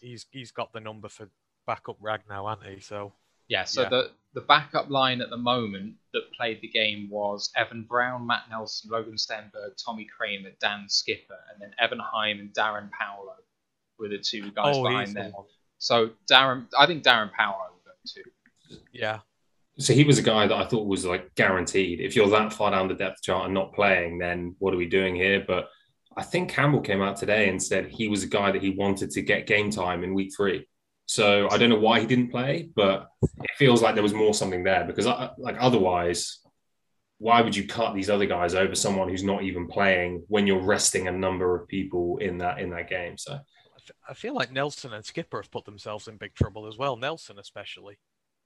he's 0.00 0.26
he's 0.30 0.50
got 0.50 0.72
the 0.72 0.80
number 0.80 1.08
for 1.08 1.28
backup 1.66 2.00
Ragnow, 2.00 2.48
hasn't 2.48 2.74
he? 2.74 2.80
So 2.80 3.12
Yeah, 3.48 3.64
so 3.64 3.82
Yeah. 3.82 3.88
the 3.90 4.10
the 4.34 4.40
backup 4.40 4.88
line 4.88 5.20
at 5.20 5.28
the 5.30 5.36
moment 5.36 5.96
that 6.12 6.32
played 6.32 6.60
the 6.62 6.68
game 6.68 7.10
was 7.10 7.50
Evan 7.54 7.82
Brown, 7.82 8.26
Matt 8.26 8.48
Nelson, 8.48 8.90
Logan 8.90 9.16
Stenberg, 9.16 9.82
Tommy 9.84 10.06
Kraemer, 10.06 10.58
Dan 10.60 10.88
Skipper, 10.88 11.38
and 11.52 11.60
then 11.60 11.74
Evan 11.78 11.98
Heim 11.98 12.40
and 12.40 12.52
Darrin 12.52 12.90
Paulo 12.98 13.34
were 13.98 14.08
the 14.08 14.18
two 14.18 14.50
guys 14.52 14.76
oh, 14.76 14.84
behind 14.84 15.14
them. 15.14 15.32
one. 15.32 15.44
So 15.78 16.10
Darrin, 16.26 16.66
I 16.78 16.86
think 16.86 17.02
Darrin 17.02 17.30
Paulo 17.36 17.58
will 17.72 17.82
go 17.84 17.92
too. 18.06 18.78
Yeah, 18.92 19.20
So 19.78 19.92
he 19.92 20.04
was 20.04 20.18
a 20.18 20.22
guy 20.22 20.46
that 20.46 20.56
I 20.56 20.66
thought 20.66 20.88
was 20.88 21.04
like 21.04 21.34
guaranteed. 21.36 22.00
If 22.00 22.16
you're 22.16 22.30
that 22.30 22.52
far 22.52 22.72
down 22.72 22.88
the 22.88 22.94
depth 22.94 23.22
chart 23.22 23.44
and 23.44 23.54
not 23.54 23.74
playing, 23.74 24.18
then 24.18 24.56
what 24.58 24.74
are 24.74 24.78
we 24.78 24.86
doing 24.86 25.14
here? 25.14 25.44
But 25.46 25.68
I 26.16 26.24
think 26.24 26.50
Campbell 26.50 26.80
came 26.80 27.00
out 27.00 27.16
today 27.16 27.48
and 27.48 27.62
said 27.62 27.86
he 27.86 28.08
was 28.08 28.24
a 28.24 28.28
guy 28.28 28.50
that 28.50 28.62
he 28.62 28.70
wanted 28.70 29.12
to 29.12 29.22
get 29.22 29.46
game 29.46 29.70
time 29.70 30.02
in 30.02 30.14
week 30.14 30.32
three. 30.36 30.66
So 31.06 31.48
I 31.48 31.58
don't 31.58 31.70
know 31.70 31.78
why 31.78 32.00
he 32.00 32.06
didn't 32.06 32.30
play, 32.30 32.68
but 32.74 33.06
it 33.22 33.50
feels 33.56 33.80
like 33.80 33.94
there 33.94 34.02
was 34.02 34.12
more 34.12 34.34
something 34.34 34.64
there 34.64 34.84
because 34.84 35.06
I, 35.06 35.30
like 35.38 35.56
otherwise, 35.60 36.40
why 37.18 37.40
would 37.40 37.56
you 37.56 37.66
cut 37.66 37.94
these 37.94 38.10
other 38.10 38.26
guys 38.26 38.54
over 38.54 38.74
someone 38.74 39.08
who's 39.08 39.24
not 39.24 39.42
even 39.42 39.68
playing 39.68 40.24
when 40.28 40.46
you're 40.46 40.62
resting 40.62 41.08
a 41.08 41.12
number 41.12 41.54
of 41.56 41.68
people 41.68 42.18
in 42.18 42.38
that 42.38 42.58
in 42.58 42.70
that 42.70 42.90
game? 42.90 43.16
So 43.16 43.38
I 44.08 44.14
feel 44.14 44.34
like 44.34 44.52
Nelson 44.52 44.92
and 44.92 45.04
Skipper 45.04 45.40
have 45.40 45.50
put 45.50 45.64
themselves 45.64 46.08
in 46.08 46.16
big 46.16 46.34
trouble 46.34 46.66
as 46.66 46.76
well. 46.76 46.96
Nelson 46.96 47.38
especially. 47.38 47.98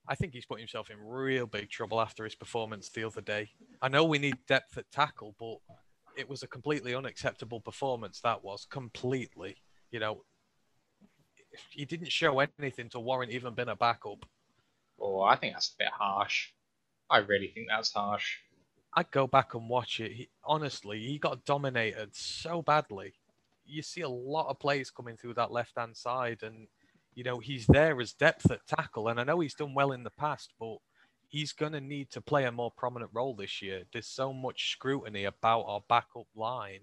I 0.07 0.15
think 0.15 0.33
he's 0.33 0.45
put 0.45 0.59
himself 0.59 0.89
in 0.89 0.97
real 0.99 1.47
big 1.47 1.69
trouble 1.69 2.01
after 2.01 2.25
his 2.25 2.35
performance 2.35 2.89
the 2.89 3.05
other 3.05 3.21
day. 3.21 3.51
I 3.81 3.87
know 3.87 4.03
we 4.03 4.19
need 4.19 4.35
depth 4.47 4.77
at 4.77 4.91
tackle, 4.91 5.35
but 5.39 5.57
it 6.17 6.27
was 6.27 6.43
a 6.43 6.47
completely 6.47 6.93
unacceptable 6.93 7.61
performance. 7.61 8.19
That 8.19 8.43
was 8.43 8.67
completely. 8.69 9.55
You 9.91 9.99
know, 9.99 10.23
he 11.69 11.85
didn't 11.85 12.11
show 12.11 12.39
anything 12.39 12.89
to 12.89 12.99
warrant 12.99 13.31
even 13.31 13.53
being 13.53 13.69
a 13.69 13.75
backup. 13.75 14.25
Oh, 14.99 15.21
I 15.21 15.35
think 15.35 15.53
that's 15.53 15.69
a 15.69 15.83
bit 15.83 15.91
harsh. 15.93 16.49
I 17.09 17.19
really 17.19 17.47
think 17.47 17.67
that's 17.69 17.93
harsh. 17.93 18.37
I'd 18.95 19.11
go 19.11 19.25
back 19.27 19.53
and 19.53 19.69
watch 19.69 19.99
it. 19.99 20.11
He, 20.11 20.29
honestly, 20.43 20.99
he 20.99 21.17
got 21.17 21.45
dominated 21.45 22.15
so 22.15 22.61
badly. 22.61 23.13
You 23.65 23.81
see 23.81 24.01
a 24.01 24.09
lot 24.09 24.49
of 24.49 24.59
plays 24.59 24.91
coming 24.91 25.17
through 25.17 25.35
that 25.35 25.51
left 25.51 25.77
hand 25.77 25.95
side, 25.95 26.43
and 26.43 26.67
you 27.15 27.23
know 27.23 27.39
he's 27.39 27.65
there 27.67 27.99
as 28.01 28.13
depth 28.13 28.49
at 28.51 28.65
tackle. 28.67 29.07
And 29.07 29.19
I 29.19 29.23
know 29.23 29.39
he's 29.39 29.53
done 29.53 29.73
well 29.73 29.91
in 29.91 30.03
the 30.03 30.09
past, 30.11 30.53
but 30.59 30.77
he's 31.27 31.51
going 31.51 31.73
to 31.73 31.81
need 31.81 32.09
to 32.11 32.21
play 32.21 32.45
a 32.45 32.51
more 32.51 32.71
prominent 32.71 33.11
role 33.13 33.35
this 33.35 33.61
year. 33.61 33.83
There's 33.91 34.07
so 34.07 34.31
much 34.33 34.71
scrutiny 34.71 35.25
about 35.25 35.65
our 35.67 35.81
backup 35.87 36.27
line 36.35 36.81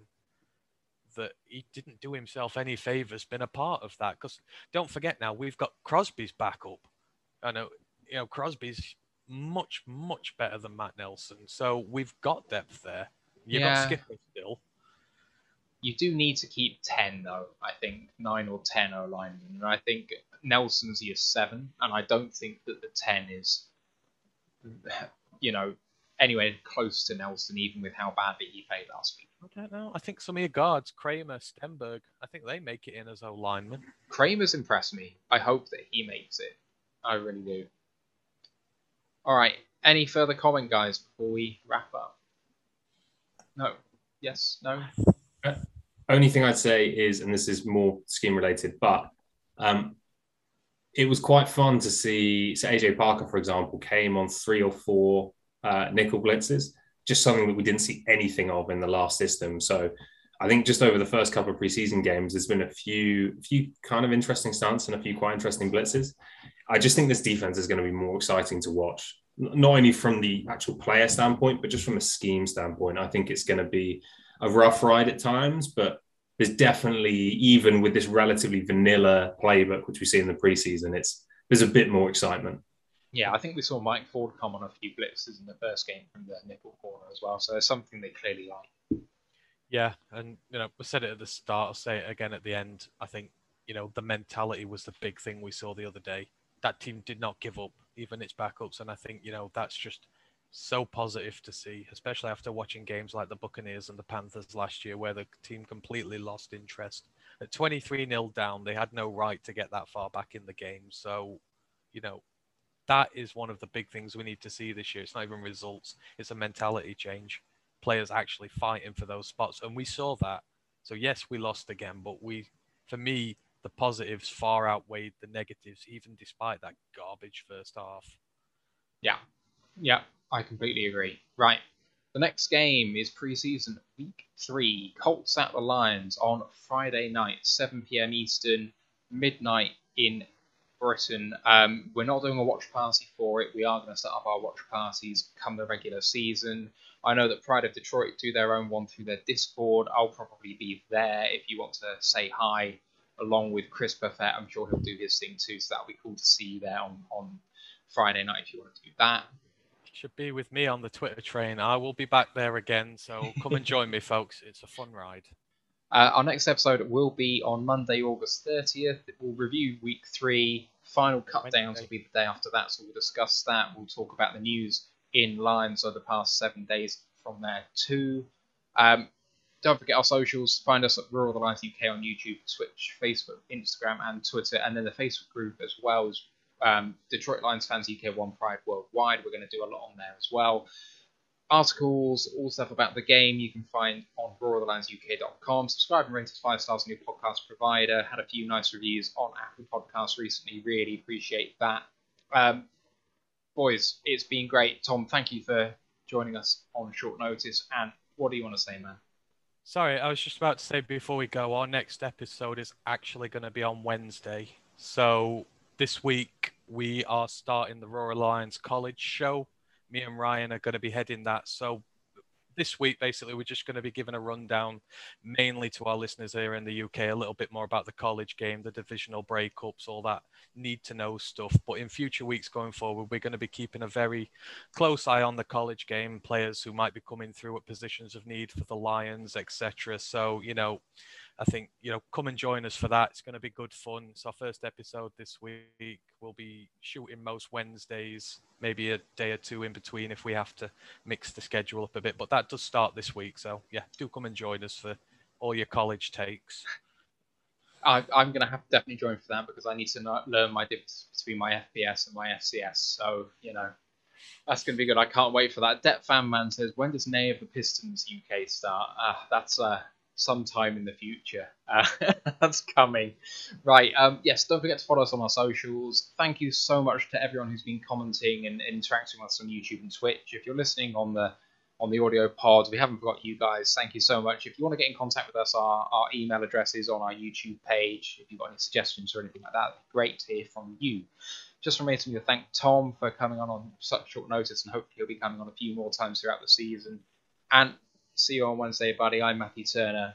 that 1.17 1.33
he 1.47 1.65
didn't 1.73 2.01
do 2.01 2.13
himself 2.13 2.57
any 2.57 2.77
favors 2.77 3.25
being 3.25 3.43
a 3.43 3.47
part 3.47 3.83
of 3.83 3.97
that. 3.99 4.17
Because 4.21 4.41
don't 4.73 4.91
forget 4.91 5.21
now, 5.21 5.33
we've 5.33 5.57
got 5.57 5.73
Crosby's 5.85 6.33
backup. 6.33 6.79
I 7.43 7.53
know, 7.53 7.69
you 8.09 8.17
know, 8.17 8.27
Crosby's 8.27 8.95
much, 9.29 9.83
much 9.87 10.35
better 10.39 10.59
than 10.59 10.77
Matt 10.77 10.93
Nelson. 10.99 11.39
So 11.47 11.85
we've 11.89 12.15
got 12.21 12.49
depth 12.49 12.83
there. 12.83 13.09
You've 13.47 13.63
Yeah. 13.63 13.75
got 13.75 13.85
Skipper 13.85 14.15
still. 14.31 14.61
You 15.83 15.95
do 15.97 16.15
need 16.15 16.37
to 16.39 16.47
keep 16.47 16.79
10, 16.83 17.23
though, 17.23 17.47
I 17.63 17.71
think. 17.81 18.11
9 18.19 18.49
or 18.49 18.61
10 18.65 18.93
are 18.93 19.07
linemen. 19.07 19.41
And 19.55 19.65
I 19.65 19.79
think 19.79 20.11
Nelson's 20.43 21.01
year 21.01 21.17
7, 21.17 21.73
and 21.81 21.93
I 21.93 22.03
don't 22.03 22.35
think 22.35 22.61
that 22.67 22.81
the 22.83 22.89
10 22.95 23.29
is, 23.31 23.67
you 25.41 25.53
know, 25.53 25.75
anywhere 26.19 26.53
close 26.65 27.05
to 27.05 27.15
Nelson, 27.15 27.57
even 27.59 27.81
with 27.81 27.95
how 27.95 28.13
badly 28.15 28.47
he 28.53 28.67
played 28.69 28.87
last 28.93 29.17
week. 29.19 29.29
I 29.43 29.61
don't 29.61 29.73
know. 29.73 29.91
I 29.95 29.99
think 29.99 30.21
some 30.21 30.37
of 30.37 30.41
your 30.41 30.51
guards, 30.51 30.93
Kraemer, 31.03 31.41
Stenberg, 31.41 32.01
I 32.23 32.27
think 32.27 32.45
they 32.47 32.61
make 32.61 32.87
it 32.87 32.95
in 32.95 33.09
as 33.09 33.23
O 33.23 33.35
linemen. 33.35 33.83
Kraemer's 34.11 34.53
impressed 34.53 34.93
me. 34.93 35.17
I 35.31 35.39
hope 35.39 35.71
that 35.71 35.81
he 35.91 36.07
makes 36.07 36.41
it. 36.41 36.59
I 37.03 37.15
really 37.15 37.41
do. 37.41 37.67
All 39.25 39.37
right. 39.37 39.55
any 39.83 40.05
further 40.05 40.35
comment, 40.35 40.71
guys, 40.71 40.99
before 40.99 41.33
we 41.33 41.61
wrap 41.67 41.95
up? 41.95 42.19
No. 43.57 43.73
Yes. 44.21 44.59
No. 44.63 44.83
Only 46.11 46.29
thing 46.29 46.43
I'd 46.43 46.59
say 46.59 46.89
is, 46.89 47.21
and 47.21 47.33
this 47.33 47.47
is 47.47 47.65
more 47.65 48.01
scheme 48.07 48.35
related, 48.35 48.75
but 48.81 49.11
um, 49.59 49.95
it 50.93 51.09
was 51.09 51.21
quite 51.21 51.49
fun 51.49 51.79
to 51.79 51.91
see. 51.91 52.57
So 52.57 52.69
AJ 52.69 52.99
Parker, 52.99 53.29
for 53.29 53.37
example, 53.37 53.79
came 53.79 54.17
on 54.17 54.29
three 54.29 54.61
or 54.61 54.73
four 54.73 55.33
uh, 55.63 55.87
nickel 55.93 56.21
blitzes, 56.21 56.73
just 57.07 57.23
something 57.23 57.47
that 57.47 57.55
we 57.55 57.63
didn't 57.63 57.81
see 57.81 58.05
anything 58.09 58.51
of 58.51 58.71
in 58.71 58.81
the 58.81 58.89
last 58.89 59.19
system. 59.19 59.61
So 59.61 59.91
I 60.41 60.49
think 60.49 60.67
just 60.67 60.83
over 60.83 60.99
the 60.99 61.07
first 61.07 61.33
couple 61.33 61.53
of 61.53 61.61
preseason 61.61 62.03
games, 62.03 62.33
there's 62.33 62.49
been 62.49 62.63
a 62.63 62.71
few, 62.71 63.41
few 63.43 63.71
kind 63.85 64.05
of 64.05 64.13
interesting 64.13 64.53
stunts 64.53 64.89
and 64.89 64.97
a 64.97 65.01
few 65.01 65.17
quite 65.17 65.35
interesting 65.35 65.71
blitzes. 65.71 66.15
I 66.69 66.79
just 66.79 66.97
think 66.97 67.09
this 67.09 67.23
defense 67.23 67.57
is 67.57 67.69
going 67.69 67.79
to 67.79 67.85
be 67.85 67.93
more 67.93 68.17
exciting 68.17 68.61
to 68.63 68.71
watch, 68.73 69.17
not 69.39 69.77
only 69.77 69.93
from 69.93 70.21
the 70.21 70.45
actual 70.49 70.75
player 70.75 71.07
standpoint, 71.07 71.61
but 71.61 71.71
just 71.71 71.85
from 71.85 71.99
a 71.99 72.01
scheme 72.01 72.49
standpoint. 72.49 72.99
I 72.99 73.07
think 73.07 73.31
it's 73.31 73.45
going 73.45 73.59
to 73.59 73.71
be 73.71 74.03
a 74.41 74.49
rough 74.49 74.83
ride 74.83 75.09
at 75.09 75.19
times, 75.19 75.69
but 75.69 76.01
there's 76.39 76.57
definitely 76.57 77.13
even 77.13 77.83
with 77.83 77.93
this 77.93 78.07
relatively 78.07 78.63
vanilla 78.63 79.35
playbook, 79.43 79.87
which 79.87 80.01
we 80.01 80.07
see 80.07 80.21
in 80.21 80.27
the 80.27 80.35
preseason, 80.35 80.97
it's 80.97 81.27
there's 81.51 81.63
a 81.63 81.67
bit 81.67 81.91
more 81.91 82.09
excitement. 82.09 82.61
Yeah, 83.13 83.33
I 83.33 83.39
think 83.39 83.57
we 83.57 83.63
saw 83.63 83.81
Mike 83.81 84.07
Ford 84.07 84.33
come 84.41 84.55
on 84.55 84.63
a 84.63 84.69
few 84.69 84.91
blitzes 84.91 85.41
in 85.41 85.47
the 85.47 85.57
first 85.61 85.87
game 85.87 86.05
from 86.13 86.27
the 86.27 86.37
nickel 86.47 86.79
corner 86.81 87.07
as 87.11 87.19
well. 87.23 87.41
So 87.41 87.57
it's 87.57 87.67
something 87.67 88.01
they 88.01 88.11
clearly 88.11 88.49
like. 88.49 89.01
Yeah, 89.69 89.95
and 90.13 90.39
you 90.51 90.59
know, 90.59 90.69
we 90.79 90.85
said 90.85 91.05
it 91.05 91.11
at 91.11 91.19
the 91.19 91.27
start. 91.27 91.69
I'll 91.69 91.75
say 91.75 91.99
it 91.99 92.11
again 92.11 92.33
at 92.33 92.45
the 92.45 92.55
end. 92.55 92.89
I 93.01 93.07
think 93.07 93.31
you 93.67 93.75
know 93.75 93.91
the 93.95 94.03
mentality 94.03 94.65
was 94.65 94.85
the 94.85 94.95
big 95.01 95.21
thing 95.21 95.43
we 95.43 95.53
saw 95.53 95.75
the 95.75 95.87
other 95.87 96.01
day. 96.01 96.29
That 96.63 96.81
team 96.81 97.03
did 97.05 97.21
not 97.21 97.41
give 97.41 97.59
up, 97.59 97.73
even 97.97 98.23
its 98.23 98.33
backups, 98.33 98.81
and 98.81 98.91
I 98.91 98.95
think 98.95 99.21
you 99.23 99.33
know 99.33 99.51
that's 99.55 99.77
just 99.77 100.07
so 100.51 100.85
positive 100.85 101.41
to 101.43 101.53
see, 101.53 101.87
especially 101.93 102.31
after 102.31 102.51
watching 102.51 102.85
games 102.85 103.15
like 103.15 103.29
the 103.29 103.37
Buccaneers 103.37 103.89
and 103.89 103.99
the 103.99 104.03
Panthers 104.05 104.55
last 104.55 104.85
year, 104.85 104.97
where 104.97 105.15
the 105.15 105.27
team 105.43 105.65
completely 105.65 106.19
lost 106.19 106.53
interest. 106.53 107.09
At 107.41 107.53
23 107.53 108.09
0 108.09 108.33
down, 108.35 108.65
they 108.65 108.75
had 108.75 108.93
no 108.93 109.09
right 109.09 109.43
to 109.45 109.53
get 109.53 109.71
that 109.71 109.89
far 109.89 110.11
back 110.11 110.35
in 110.35 110.47
the 110.47 110.53
game. 110.53 110.83
So, 110.91 111.41
you 111.93 112.01
know, 112.01 112.23
that 112.89 113.11
is 113.15 113.37
one 113.37 113.51
of 113.51 113.61
the 113.61 113.69
big 113.69 113.89
things 113.91 114.17
we 114.17 114.25
need 114.25 114.41
to 114.41 114.51
see 114.51 114.73
this 114.73 114.95
year. 114.95 115.05
It's 115.05 115.15
not 115.15 115.25
even 115.25 115.41
results, 115.41 115.97
it's 116.19 116.33
a 116.33 116.35
mentality 116.35 116.95
change. 116.95 117.43
Players 117.83 118.11
actually 118.11 118.49
fighting 118.49 118.93
for 118.93 119.07
those 119.07 119.29
spots. 119.29 119.61
And 119.63 119.77
we 119.77 119.85
saw 119.85 120.17
that. 120.17 120.43
So, 120.83 120.95
yes, 120.95 121.27
we 121.31 121.39
lost 121.39 121.71
again, 121.71 122.01
but 122.03 122.23
we, 122.23 122.49
for 122.89 122.97
me, 122.97 123.37
the 123.63 123.69
positives 123.69 124.29
far 124.29 124.69
outweighed 124.69 125.13
the 125.21 125.27
negatives, 125.29 125.85
even 125.89 126.17
despite 126.19 126.61
that 126.63 126.75
garbage 126.97 127.45
first 127.49 127.75
half. 127.77 128.17
Yeah. 129.03 129.17
Yeah. 129.81 130.01
I 130.33 130.43
completely 130.43 130.87
agree. 130.87 131.21
Right. 131.37 131.59
The 132.13 132.21
next 132.21 132.49
game 132.49 132.97
is 132.97 133.11
preseason 133.11 133.79
week 133.99 134.25
three. 134.39 134.95
Colts 135.01 135.37
at 135.39 135.53
the 135.53 135.61
Lions 135.61 136.19
on 136.19 136.43
Friday 136.69 137.09
night, 137.09 137.39
7 137.43 137.83
p.m. 137.83 138.13
Eastern, 138.13 138.73
midnight 139.11 139.73
in 139.97 140.25
Britain. 140.81 141.35
Um, 141.45 141.91
we're 141.95 142.05
not 142.05 142.23
doing 142.23 142.39
a 142.39 142.45
watch 142.45 142.73
party 142.73 143.07
for 143.17 143.43
it. 143.43 143.55
We 143.55 143.65
are 143.65 143.81
going 143.81 143.93
to 143.93 143.97
set 143.97 144.13
up 144.13 144.25
our 144.27 144.41
watch 144.41 144.59
parties 144.71 145.31
come 145.43 145.57
the 145.57 145.67
regular 145.67 146.01
season. 146.01 146.71
I 147.05 147.15
know 147.15 147.29
that 147.29 147.43
Pride 147.43 147.65
of 147.65 147.73
Detroit 147.73 148.15
do 148.19 148.33
their 148.33 148.57
own 148.57 148.69
one 148.69 148.87
through 148.87 149.07
their 149.07 149.21
Discord. 149.27 149.89
I'll 149.97 150.09
probably 150.09 150.57
be 150.59 150.85
there 150.91 151.27
if 151.31 151.43
you 151.49 151.59
want 151.59 151.75
to 151.75 151.97
say 152.01 152.29
hi 152.29 152.79
along 153.21 153.53
with 153.53 153.71
Chris 153.71 153.95
Buffett. 153.95 154.35
I'm 154.37 154.49
sure 154.49 154.69
he'll 154.69 154.81
do 154.81 154.97
his 154.99 155.19
thing 155.19 155.37
too, 155.39 155.61
so 155.61 155.75
that'll 155.75 155.87
be 155.87 155.99
cool 156.03 156.17
to 156.17 156.25
see 156.25 156.45
you 156.45 156.61
there 156.61 156.81
on, 156.81 157.03
on 157.11 157.39
Friday 157.93 158.23
night 158.23 158.45
if 158.47 158.55
you 158.55 158.61
want 158.61 158.75
to 158.77 158.83
do 158.83 158.91
that 158.99 159.25
should 159.93 160.15
be 160.17 160.33
with 160.33 160.51
me 160.53 160.67
on 160.67 160.83
the 160.83 160.91
Twitter 160.91 161.21
train. 161.21 161.59
I 161.59 161.77
will 161.77 161.93
be 161.93 162.05
back 162.05 162.29
there 162.35 162.57
again, 162.57 162.97
so 162.97 163.33
come 163.43 163.55
and 163.55 163.65
join 163.65 163.91
me, 163.91 164.01
folks. 164.01 164.43
It's 164.47 164.63
a 164.63 164.67
fun 164.67 164.93
ride. 164.93 165.25
Uh, 165.93 166.11
our 166.15 166.23
next 166.23 166.47
episode 166.47 166.89
will 166.89 167.11
be 167.11 167.43
on 167.45 167.65
Monday, 167.65 168.01
August 168.03 168.47
30th. 168.47 169.01
We'll 169.19 169.35
review 169.35 169.79
week 169.83 170.03
three. 170.15 170.71
Final 170.85 171.21
cut 171.21 171.51
downs 171.51 171.81
will 171.81 171.89
be 171.89 171.99
the 172.13 172.19
day 172.19 172.25
after 172.25 172.49
that, 172.53 172.71
so 172.71 172.85
we'll 172.85 172.95
discuss 172.95 173.43
that. 173.47 173.69
We'll 173.77 173.87
talk 173.87 174.13
about 174.13 174.35
the 174.35 174.41
news 174.41 174.87
in 175.13 175.37
lines 175.37 175.85
of 175.85 175.95
the 175.95 176.01
past 176.01 176.39
seven 176.39 176.65
days 176.65 177.03
from 177.23 177.41
there 177.43 177.65
too. 177.75 178.25
Um, 178.77 179.09
don't 179.63 179.79
forget 179.79 179.97
our 179.97 180.05
socials. 180.05 180.63
Find 180.65 180.85
us 180.85 180.97
at 180.97 181.05
Roar 181.11 181.29
of 181.29 181.35
the 181.35 181.41
Lions 181.41 181.61
UK 181.65 181.91
on 181.91 182.03
YouTube, 182.03 182.39
Twitch, 182.57 182.97
Facebook, 183.03 183.41
Instagram, 183.53 183.99
and 184.03 184.25
Twitter, 184.25 184.57
and 184.57 184.77
then 184.77 184.85
the 184.85 184.91
Facebook 184.91 185.29
group 185.33 185.57
as 185.63 185.75
well 185.83 186.09
as 186.09 186.23
um, 186.63 186.95
Detroit 187.11 187.43
Lions 187.43 187.67
fans 187.67 187.89
UK 187.91 188.17
One 188.17 188.33
Pride 188.33 188.59
Worldwide. 188.67 189.21
We're 189.25 189.31
going 189.31 189.49
to 189.49 189.57
do 189.57 189.65
a 189.65 189.71
lot 189.71 189.89
on 189.91 189.97
there 189.97 190.15
as 190.17 190.29
well. 190.33 190.67
Articles, 191.51 192.33
all 192.39 192.51
stuff 192.51 192.71
about 192.71 192.95
the 192.95 193.03
game 193.03 193.41
you 193.41 193.51
can 193.51 193.65
find 193.65 194.05
on 194.17 194.35
RoarOfTheLionsUK.com. 194.41 195.69
Subscribe 195.69 196.07
and 196.07 196.15
rate 196.15 196.25
us 196.25 196.39
five 196.39 196.61
stars 196.61 196.85
on 196.85 196.91
your 196.91 196.99
podcast 196.99 197.47
provider. 197.49 198.05
Had 198.05 198.21
a 198.21 198.27
few 198.27 198.47
nice 198.47 198.73
reviews 198.73 199.13
on 199.17 199.33
Apple 199.43 199.65
Podcasts 199.73 200.17
recently. 200.17 200.63
Really 200.65 201.01
appreciate 201.03 201.59
that. 201.59 201.83
Um, 202.33 202.67
boys, 203.57 203.99
it's 204.05 204.23
been 204.23 204.47
great. 204.47 204.85
Tom, 204.85 205.07
thank 205.07 205.33
you 205.33 205.43
for 205.43 205.75
joining 206.07 206.37
us 206.37 206.63
on 206.73 206.93
short 206.95 207.19
notice. 207.19 207.67
And 207.77 207.91
what 208.15 208.31
do 208.31 208.37
you 208.37 208.45
want 208.45 208.55
to 208.55 208.63
say, 208.63 208.79
man? 208.79 208.97
Sorry, 209.65 209.99
I 209.99 210.09
was 210.09 210.21
just 210.21 210.37
about 210.37 210.59
to 210.59 210.65
say 210.65 210.81
before 210.81 211.17
we 211.17 211.27
go, 211.27 211.55
our 211.55 211.67
next 211.67 212.03
episode 212.03 212.59
is 212.59 212.73
actually 212.87 213.29
going 213.29 213.43
to 213.43 213.51
be 213.51 213.63
on 213.63 213.83
Wednesday. 213.83 214.51
So 214.77 215.47
this 215.81 216.05
week 216.05 216.53
we 216.67 217.03
are 217.05 217.27
starting 217.27 217.81
the 217.81 217.89
Roar 217.89 218.11
Alliance 218.11 218.59
College 218.59 219.01
show. 219.01 219.49
Me 219.91 220.03
and 220.03 220.19
Ryan 220.19 220.53
are 220.53 220.59
going 220.59 220.75
to 220.75 220.79
be 220.79 220.91
heading 220.91 221.25
that. 221.25 221.49
So 221.49 221.83
this 222.55 222.79
week, 222.79 223.01
basically, 223.01 223.33
we're 223.33 223.45
just 223.45 223.65
going 223.65 223.77
to 223.77 223.81
be 223.81 223.91
giving 223.91 224.15
a 224.15 224.21
rundown, 224.21 224.83
mainly 225.25 225.71
to 225.71 225.85
our 225.85 225.97
listeners 225.97 226.35
here 226.35 226.55
in 226.55 226.65
the 226.65 226.83
UK, 226.83 226.99
a 227.09 227.15
little 227.15 227.33
bit 227.33 227.51
more 227.51 227.65
about 227.65 227.87
the 227.87 227.93
college 227.93 228.37
game, 228.37 228.61
the 228.61 228.71
divisional 228.71 229.25
breakups, 229.25 229.89
all 229.89 230.03
that 230.03 230.21
need 230.55 230.85
to 230.85 230.93
know 230.93 231.17
stuff. 231.17 231.57
But 231.67 231.79
in 231.79 231.89
future 231.89 232.27
weeks 232.27 232.51
going 232.51 232.73
forward, 232.73 233.07
we're 233.11 233.19
going 233.19 233.33
to 233.33 233.39
be 233.39 233.49
keeping 233.49 233.81
a 233.81 233.89
very 233.89 234.31
close 234.75 235.09
eye 235.09 235.23
on 235.23 235.37
the 235.37 235.45
college 235.45 235.87
game, 235.87 236.21
players 236.23 236.63
who 236.63 236.75
might 236.75 236.93
be 236.93 237.01
coming 237.09 237.33
through 237.33 237.57
at 237.57 237.65
positions 237.65 238.15
of 238.15 238.27
need 238.27 238.53
for 238.53 238.65
the 238.65 238.77
Lions, 238.77 239.35
etc. 239.35 239.99
So, 239.99 240.43
you 240.43 240.53
know, 240.53 240.83
I 241.41 241.45
think 241.45 241.71
you 241.81 241.91
know, 241.91 242.03
come 242.13 242.27
and 242.27 242.37
join 242.37 242.67
us 242.67 242.77
for 242.77 242.89
that. 242.89 243.11
It's 243.11 243.23
going 243.23 243.33
to 243.33 243.41
be 243.41 243.49
good 243.49 243.73
fun. 243.73 244.09
It's 244.11 244.27
our 244.27 244.33
first 244.33 244.63
episode 244.63 245.11
this 245.17 245.39
week. 245.41 246.01
We'll 246.21 246.35
be 246.35 246.69
shooting 246.83 247.25
most 247.25 247.51
Wednesdays, 247.51 248.41
maybe 248.61 248.91
a 248.91 249.01
day 249.17 249.33
or 249.33 249.39
two 249.39 249.63
in 249.63 249.73
between 249.73 250.13
if 250.13 250.27
we 250.27 250.35
have 250.35 250.55
to 250.57 250.71
mix 251.07 251.33
the 251.33 251.41
schedule 251.41 251.85
up 251.85 251.97
a 251.97 252.01
bit. 252.03 252.19
But 252.19 252.29
that 252.29 252.51
does 252.51 252.63
start 252.63 252.95
this 252.95 253.15
week, 253.17 253.39
so 253.39 253.63
yeah, 253.73 253.83
do 253.99 254.09
come 254.09 254.27
and 254.27 254.37
join 254.37 254.63
us 254.63 254.75
for 254.75 254.97
all 255.41 255.55
your 255.55 255.67
college 255.67 256.13
takes. 256.13 256.63
I, 257.83 258.05
am 258.15 258.33
going 258.33 258.43
to 258.43 258.47
have 258.47 258.63
to 258.63 258.71
definitely 258.71 258.97
join 258.97 259.17
for 259.17 259.29
that 259.31 259.47
because 259.47 259.65
I 259.65 259.75
need 259.75 259.89
to 259.89 260.23
learn 260.27 260.53
my 260.53 260.67
difference 260.67 261.07
between 261.17 261.39
my 261.39 261.53
FBS 261.53 262.07
and 262.07 262.15
my 262.15 262.29
FCS. 262.29 262.77
So 262.77 263.29
you 263.41 263.55
know, 263.55 263.71
that's 264.47 264.63
going 264.63 264.75
to 264.75 264.79
be 264.79 264.85
good. 264.85 264.99
I 264.99 265.07
can't 265.07 265.33
wait 265.33 265.55
for 265.55 265.61
that. 265.61 265.83
Det 265.83 266.05
Fan 266.05 266.29
Man 266.29 266.51
says, 266.51 266.73
when 266.77 266.91
does 266.91 267.07
Nay 267.07 267.31
of 267.31 267.41
the 267.41 267.47
Pistons 267.47 268.05
UK 268.15 268.47
start? 268.47 268.91
Uh, 269.01 269.15
that's 269.31 269.59
uh, 269.59 269.81
sometime 270.21 270.77
in 270.77 270.85
the 270.85 270.93
future. 270.93 271.49
Uh, 271.67 271.87
that's 272.41 272.61
coming. 272.61 273.15
Right. 273.65 273.93
Um, 273.97 274.21
yes, 274.23 274.45
don't 274.45 274.61
forget 274.61 274.79
to 274.79 274.85
follow 274.85 275.03
us 275.03 275.13
on 275.13 275.21
our 275.21 275.31
socials. 275.31 276.13
Thank 276.19 276.41
you 276.41 276.53
so 276.53 276.83
much 276.83 277.11
to 277.11 277.23
everyone 277.23 277.51
who's 277.51 277.63
been 277.63 277.81
commenting 277.87 278.47
and, 278.47 278.61
interacting 278.61 279.21
with 279.21 279.29
us 279.29 279.41
on 279.41 279.49
YouTube 279.49 279.81
and 279.81 279.93
Twitch. 279.93 280.33
If 280.33 280.47
you're 280.47 280.57
listening 280.57 280.95
on 280.95 281.15
the 281.15 281.33
on 281.81 281.91
the 281.91 281.99
audio 281.99 282.29
pod, 282.29 282.69
we 282.71 282.77
haven't 282.77 282.99
forgot 282.99 283.25
you 283.25 283.39
guys. 283.39 283.73
Thank 283.75 283.95
you 283.95 284.03
so 284.03 284.21
much. 284.21 284.47
If 284.47 284.59
you 284.59 284.65
want 284.67 284.75
to 284.75 284.77
get 284.77 284.91
in 284.91 284.97
contact 284.97 285.29
with 285.29 285.37
us, 285.37 285.55
our, 285.55 285.89
our 285.91 286.09
email 286.15 286.43
address 286.43 286.75
is 286.75 286.91
on 286.91 287.01
our 287.01 287.15
YouTube 287.15 287.57
page. 287.67 288.19
If 288.21 288.31
you've 288.31 288.39
got 288.39 288.51
any 288.51 288.59
suggestions 288.59 289.17
or 289.17 289.21
anything 289.21 289.41
like 289.41 289.55
that, 289.55 289.79
great 289.91 290.19
to 290.19 290.35
hear 290.35 290.45
from 290.45 290.77
you. 290.79 291.05
Just 291.65 291.79
for 291.79 291.85
me 291.85 291.97
to 291.97 292.21
thank 292.21 292.45
Tom 292.53 292.95
for 292.99 293.11
coming 293.11 293.41
on 293.41 293.49
on 293.49 293.73
such 293.81 294.11
short 294.11 294.29
notice, 294.29 294.67
and 294.67 294.75
hopefully 294.75 294.97
he'll 294.99 295.07
be 295.07 295.15
coming 295.15 295.41
on 295.41 295.49
a 295.49 295.53
few 295.53 295.75
more 295.75 295.91
times 295.91 296.21
throughout 296.21 296.43
the 296.43 296.49
season. 296.49 297.01
And 297.51 297.73
See 298.21 298.35
you 298.35 298.45
on 298.45 298.59
Wednesday, 298.59 298.93
buddy. 298.93 299.23
I'm 299.23 299.39
Matthew 299.39 299.65
Turner. 299.65 300.15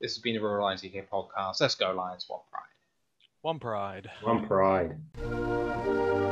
This 0.00 0.16
has 0.16 0.18
been 0.18 0.34
the 0.34 0.40
Roar 0.40 0.56
of 0.56 0.58
the 0.58 0.64
Lions 0.64 0.84
UK 0.84 1.08
podcast. 1.08 1.60
Let's 1.60 1.76
go, 1.76 1.92
Lions. 1.92 2.26
One 2.26 2.40
pride. 2.50 2.64
One 3.42 3.60
pride. 3.60 4.10
One 4.22 4.44
pride. 4.44 6.27